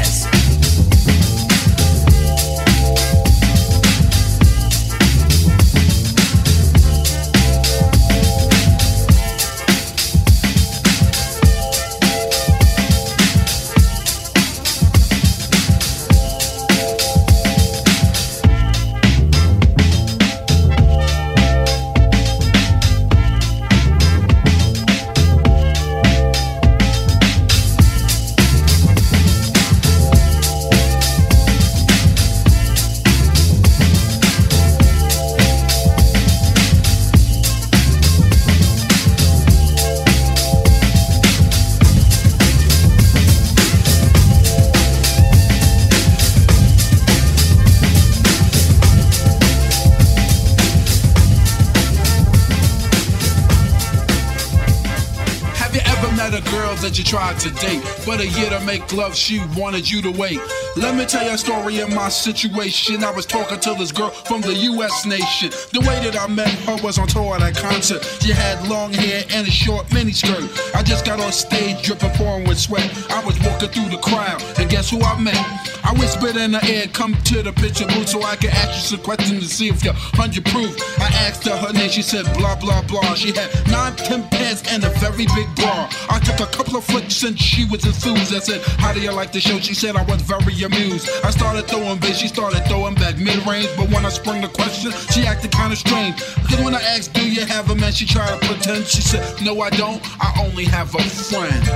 To 57.41 57.49
date. 57.59 57.83
But 58.05 58.19
a 58.19 58.27
year 58.27 58.49
to 58.51 58.59
make 58.61 58.93
love, 58.93 59.15
she 59.15 59.41
wanted 59.57 59.89
you 59.89 60.01
to 60.03 60.11
wait. 60.11 60.39
Let 60.77 60.95
me 60.95 61.05
tell 61.05 61.25
you 61.25 61.33
a 61.33 61.37
story 61.37 61.79
of 61.79 61.89
my 61.93 62.07
situation. 62.09 63.03
I 63.03 63.11
was 63.11 63.25
talking 63.25 63.59
to 63.59 63.73
this 63.73 63.91
girl 63.91 64.11
from 64.11 64.41
the 64.41 64.53
US 64.53 65.05
nation. 65.05 65.49
The 65.73 65.79
way 65.81 65.97
that 66.05 66.15
I 66.15 66.27
met 66.27 66.49
her 66.49 66.77
was 66.83 66.99
on 66.99 67.07
tour 67.07 67.35
at 67.35 67.41
a 67.41 67.59
concert. 67.59 68.03
She 68.21 68.31
had 68.31 68.67
long 68.67 68.93
hair 68.93 69.23
and 69.31 69.47
a 69.47 69.51
short 69.51 69.87
miniskirt. 69.87 70.75
I 70.75 70.83
just 70.83 71.03
got 71.03 71.19
on 71.19 71.31
stage 71.31 71.81
dripping, 71.83 72.11
pouring 72.11 72.47
with 72.47 72.59
sweat. 72.59 72.89
I 73.09 73.25
was 73.25 73.39
walking 73.39 73.69
through 73.69 73.89
the 73.89 73.97
crowd, 73.97 74.41
and 74.59 74.69
guess 74.69 74.89
who 74.91 75.01
I 75.01 75.19
met? 75.19 75.70
I 75.91 75.93
whispered 75.99 76.37
in 76.37 76.53
her 76.53 76.65
ear, 76.71 76.87
come 76.93 77.13
to 77.27 77.43
the 77.43 77.51
picture 77.51 77.85
booth 77.85 78.07
so 78.07 78.23
I 78.23 78.37
can 78.37 78.49
ask 78.51 78.71
you 78.79 78.95
some 78.95 79.03
questions 79.03 79.43
to 79.43 79.53
see 79.53 79.67
if 79.67 79.83
you're 79.83 79.93
100 80.15 80.45
proof. 80.45 80.71
I 80.97 81.11
asked 81.27 81.43
her 81.43 81.57
her 81.57 81.73
name, 81.73 81.89
she 81.89 82.01
said 82.01 82.23
blah 82.39 82.55
blah 82.55 82.81
blah. 82.83 83.13
She 83.13 83.35
had 83.35 83.51
nine, 83.67 83.97
ten 83.97 84.23
pants 84.29 84.63
and 84.71 84.85
a 84.85 84.89
very 85.03 85.27
big 85.35 85.51
bra. 85.59 85.91
I 86.07 86.23
took 86.23 86.39
a 86.39 86.47
couple 86.47 86.77
of 86.77 86.85
flicks 86.85 87.23
and 87.23 87.37
she 87.37 87.65
was 87.65 87.83
enthused. 87.83 88.33
I 88.33 88.39
said, 88.39 88.61
How 88.79 88.93
do 88.93 89.01
you 89.01 89.11
like 89.11 89.33
the 89.33 89.41
show? 89.41 89.59
She 89.59 89.73
said 89.73 89.97
I 89.97 90.03
was 90.03 90.21
very 90.21 90.63
amused. 90.63 91.09
I 91.25 91.29
started 91.29 91.67
throwing 91.67 91.99
bass, 91.99 92.19
she 92.19 92.29
started 92.29 92.63
throwing 92.71 92.95
back 92.95 93.17
mid 93.19 93.45
range. 93.45 93.67
But 93.75 93.91
when 93.91 94.05
I 94.05 94.09
sprung 94.15 94.39
the 94.39 94.47
question, 94.47 94.93
she 95.11 95.27
acted 95.27 95.51
kinda 95.51 95.75
strange. 95.75 96.15
Because 96.39 96.63
when 96.63 96.73
I 96.73 96.81
asked, 96.83 97.11
Do 97.11 97.29
you 97.29 97.45
have 97.45 97.69
a 97.69 97.75
man? 97.75 97.91
She 97.91 98.05
tried 98.05 98.31
to 98.39 98.47
pretend. 98.47 98.87
She 98.87 99.01
said, 99.01 99.27
No, 99.43 99.59
I 99.59 99.69
don't. 99.71 99.99
I 100.23 100.31
only 100.39 100.63
have 100.71 100.95
a 100.95 101.03
friend. 101.03 101.67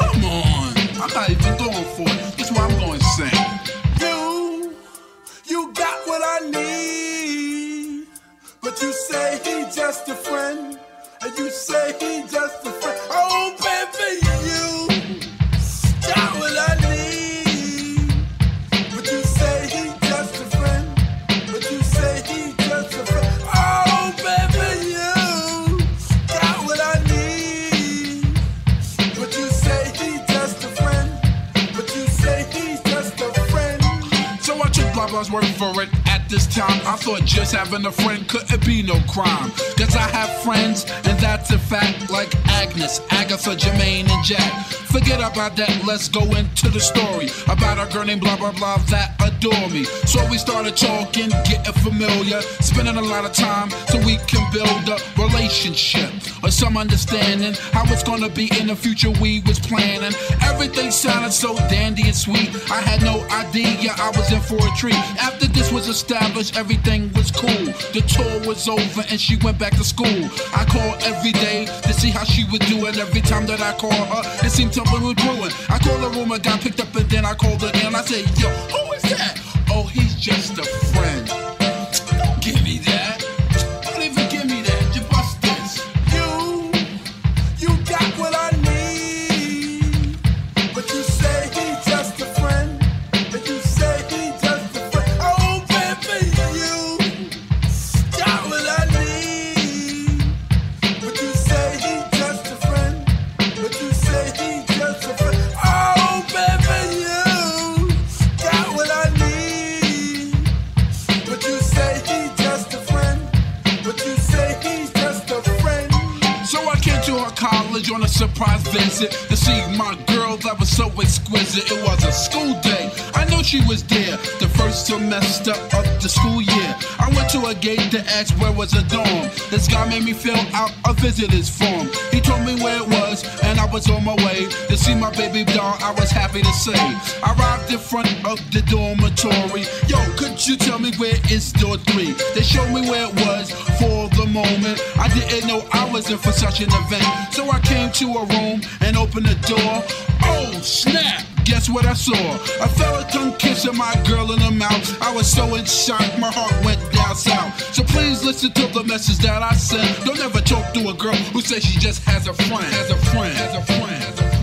Come 0.00 0.24
on. 0.24 0.72
I'm 1.02 1.12
not 1.14 1.28
even 1.30 1.58
going 1.58 1.84
for 1.96 2.08
it. 2.08 2.36
That's 2.38 2.52
why 2.52 2.62
I'm 2.62 2.78
going 2.78 2.91
you 8.82 8.92
say 8.92 9.40
he 9.44 9.64
just 9.70 10.08
a 10.08 10.14
friend. 10.14 10.78
And 11.22 11.38
you 11.38 11.50
say 11.50 11.92
he 12.00 12.22
just 12.22 12.66
a 12.66 12.70
friend. 12.70 12.98
Oh, 13.10 13.54
baby, 13.62 14.10
you 14.50 14.70
got 16.08 16.30
what 16.40 16.56
I 16.68 16.74
need. 16.90 18.12
But 18.90 19.04
you 19.10 19.22
say 19.22 19.68
just 20.00 20.34
a 20.42 20.56
friend. 20.56 20.86
But 21.28 21.70
you 21.70 21.80
say 21.94 22.22
just 22.58 22.94
a 22.94 23.06
friend. 23.06 23.42
Oh, 23.54 24.12
you 24.90 25.12
got 26.26 26.56
what 26.66 26.80
I 26.80 26.96
need. 27.12 28.26
But 29.16 29.30
you 29.38 29.46
say 29.62 29.92
just 30.26 30.64
a 30.64 30.68
friend. 30.68 31.08
But 31.76 31.94
you 31.94 32.06
say 32.08 32.38
just 32.84 33.20
a 33.20 33.32
friend. 33.52 33.82
So 34.40 34.60
I 34.60 34.68
took 34.70 35.30
word 35.30 35.46
for 35.60 35.82
it. 35.82 36.01
This 36.32 36.46
time, 36.46 36.80
I 36.86 36.96
thought 36.96 37.26
just 37.26 37.54
having 37.54 37.84
a 37.84 37.92
friend 37.92 38.26
couldn't 38.26 38.64
be 38.64 38.82
no 38.82 38.98
crime. 39.06 39.50
Cause 39.76 39.94
I 39.94 40.08
have 40.16 40.42
friends, 40.42 40.86
and 41.04 41.20
that's 41.20 41.50
a 41.50 41.58
fact, 41.58 42.10
like 42.10 42.34
Agnes, 42.48 43.02
Agatha, 43.10 43.50
Jermaine, 43.50 44.08
and 44.08 44.24
Jack. 44.24 44.64
Forget 44.92 45.20
about 45.20 45.56
that, 45.56 45.84
let's 45.86 46.08
go 46.08 46.22
into 46.34 46.70
the 46.70 46.80
story 46.80 47.28
about 47.52 47.76
a 47.76 47.92
girl 47.92 48.04
named 48.06 48.22
blah 48.22 48.36
blah 48.36 48.52
blah 48.52 48.78
that 48.88 49.12
adore 49.20 49.68
me. 49.68 49.84
So 49.84 50.26
we 50.30 50.38
started 50.38 50.74
talking, 50.74 51.28
getting 51.44 51.74
familiar, 51.84 52.40
spending 52.60 52.96
a 52.96 53.02
lot 53.02 53.26
of 53.26 53.32
time 53.32 53.68
so 53.88 53.98
we 53.98 54.16
can 54.28 54.44
build 54.52 54.88
a 54.88 54.96
relationship 55.20 56.12
or 56.42 56.50
some 56.50 56.78
understanding 56.78 57.54
how 57.72 57.84
it's 57.92 58.02
gonna 58.02 58.28
be 58.28 58.50
in 58.58 58.68
the 58.68 58.76
future 58.76 59.10
we 59.20 59.42
was 59.46 59.58
planning. 59.58 60.14
Everything 60.42 60.90
sounded 60.90 61.32
so 61.32 61.56
dandy 61.68 62.04
and 62.04 62.16
sweet. 62.16 62.48
I 62.70 62.80
had 62.80 63.02
no 63.02 63.20
idea 63.28 63.92
I 63.96 64.12
was 64.16 64.32
in 64.32 64.40
for 64.40 64.56
a 64.56 64.70
treat. 64.76 65.02
After 65.20 65.46
this 65.46 65.70
was 65.72 65.88
established, 65.88 66.21
everything 66.56 67.12
was 67.14 67.30
cool. 67.30 67.64
The 67.92 68.02
tour 68.06 68.48
was 68.48 68.68
over 68.68 69.02
and 69.10 69.20
she 69.20 69.36
went 69.42 69.58
back 69.58 69.72
to 69.76 69.84
school. 69.84 70.06
I 70.54 70.64
called 70.64 71.02
every 71.02 71.32
day 71.32 71.66
to 71.66 71.92
see 71.92 72.10
how 72.10 72.24
she 72.24 72.44
was 72.44 72.60
doing. 72.60 72.96
Every 72.96 73.20
time 73.20 73.46
that 73.46 73.60
I 73.60 73.72
called 73.76 73.94
her, 73.94 74.46
it 74.46 74.50
seemed 74.50 74.74
something 74.74 75.02
was 75.02 75.14
brewing. 75.14 75.52
I 75.68 75.78
called 75.78 76.02
the 76.02 76.10
room, 76.18 76.32
I 76.32 76.38
got 76.38 76.60
picked 76.60 76.80
up, 76.80 76.94
and 76.94 77.08
then 77.10 77.24
I 77.24 77.34
called 77.34 77.60
her 77.62 77.70
and 77.74 77.96
I 77.96 78.02
said, 78.02 78.26
Yo, 78.38 78.48
who 78.48 78.92
is 78.92 79.02
that? 79.02 79.40
Oh, 79.70 79.84
he's 79.84 80.14
just 80.14 80.58
a 80.58 80.64
friend. 80.64 81.41
Surprise 118.12 118.62
visit 118.68 119.10
to 119.28 119.36
see 119.36 119.58
my 119.76 119.96
girl 120.06 120.36
that 120.38 120.56
was 120.60 120.68
so 120.68 120.86
exquisite. 121.00 121.70
It 121.72 121.82
was 121.82 122.04
a 122.04 122.12
school 122.12 122.52
day. 122.60 122.90
I 123.14 123.24
knew 123.24 123.42
she 123.42 123.60
was 123.66 123.82
there. 123.84 124.16
The 124.38 124.48
first 124.58 124.86
semester 124.86 125.52
of 125.52 125.84
the 126.02 126.08
school 126.08 126.42
year. 126.42 126.70
I 126.98 127.08
went 127.16 127.30
to 127.30 127.46
a 127.46 127.54
gate 127.54 127.90
to 127.92 128.00
ask 128.18 128.34
where 128.40 128.52
was 128.52 128.70
the 128.72 128.82
dorm. 128.92 129.30
This 129.50 129.66
guy 129.66 129.88
made 129.88 130.04
me 130.04 130.12
fill 130.12 130.38
out 130.52 130.72
a 130.84 130.92
visitor's 130.92 131.48
form. 131.48 131.88
He 132.12 132.20
told 132.20 132.44
me 132.44 132.54
where 132.62 132.76
it 132.76 132.88
was, 132.88 133.24
and 133.42 133.58
I 133.58 133.66
was 133.66 133.88
on 133.90 134.04
my 134.04 134.14
way 134.26 134.46
to 134.68 134.76
see 134.76 134.94
my 134.94 135.10
baby 135.16 135.44
doll. 135.44 135.76
I 135.80 135.92
was 135.92 136.10
happy 136.10 136.42
to 136.42 136.52
say. 136.52 136.76
I 136.76 137.34
arrived 137.36 137.72
in 137.72 137.78
front 137.78 138.08
of 138.26 138.38
the 138.52 138.62
dormitory. 138.68 139.64
Yo, 139.88 139.98
could 140.16 140.36
you 140.46 140.56
tell 140.56 140.78
me 140.78 140.92
where 140.96 141.16
is 141.30 141.52
door 141.52 141.78
three? 141.78 142.12
They 142.34 142.42
showed 142.42 142.70
me 142.72 142.82
where 142.88 143.08
it 143.08 143.14
was 143.26 143.50
for 143.80 144.08
the 144.20 144.26
moment. 144.26 144.80
I 144.98 145.08
didn't 145.08 145.48
know 145.48 145.64
I 145.72 145.90
was 145.90 146.10
in 146.10 146.18
for 146.18 146.32
such 146.32 146.60
an 146.60 146.68
event. 146.70 147.06
So 147.32 147.50
I 147.50 147.60
came 147.60 147.90
to 147.92 148.01
a 148.08 148.24
room 148.24 148.60
and 148.80 148.96
opened 148.96 149.26
the 149.26 149.34
door. 149.46 149.84
Oh, 150.22 150.60
snap! 150.62 151.24
Guess 151.44 151.68
what 151.68 151.86
I 151.86 151.94
saw? 151.94 152.34
A 152.64 152.68
fella 152.68 153.04
tongue 153.10 153.36
kissing 153.36 153.76
my 153.76 153.94
girl 154.08 154.32
in 154.32 154.38
the 154.38 154.50
mouth. 154.50 155.02
I 155.02 155.14
was 155.14 155.30
so 155.30 155.54
in 155.54 155.64
shock, 155.64 156.06
my 156.18 156.30
heart 156.30 156.52
went 156.64 156.80
down 156.92 157.16
south. 157.16 157.74
So 157.74 157.82
please 157.82 158.24
listen 158.24 158.52
to 158.52 158.66
the 158.68 158.84
message 158.84 159.18
that 159.18 159.42
I 159.42 159.52
sent. 159.54 160.04
Don't 160.04 160.20
ever 160.20 160.40
talk 160.40 160.72
to 160.74 160.88
a 160.88 160.94
girl 160.94 161.14
who 161.32 161.40
says 161.40 161.64
she 161.64 161.78
just 161.78 162.04
has 162.04 162.28
a 162.28 162.34
friend, 162.34 162.64
has 162.64 162.90
a 162.90 162.96
friend, 162.96 163.34
has 163.34 163.54
a 163.54 163.62
friend, 163.62 164.02
has 164.04 164.20
a 164.20 164.28
friend. 164.28 164.41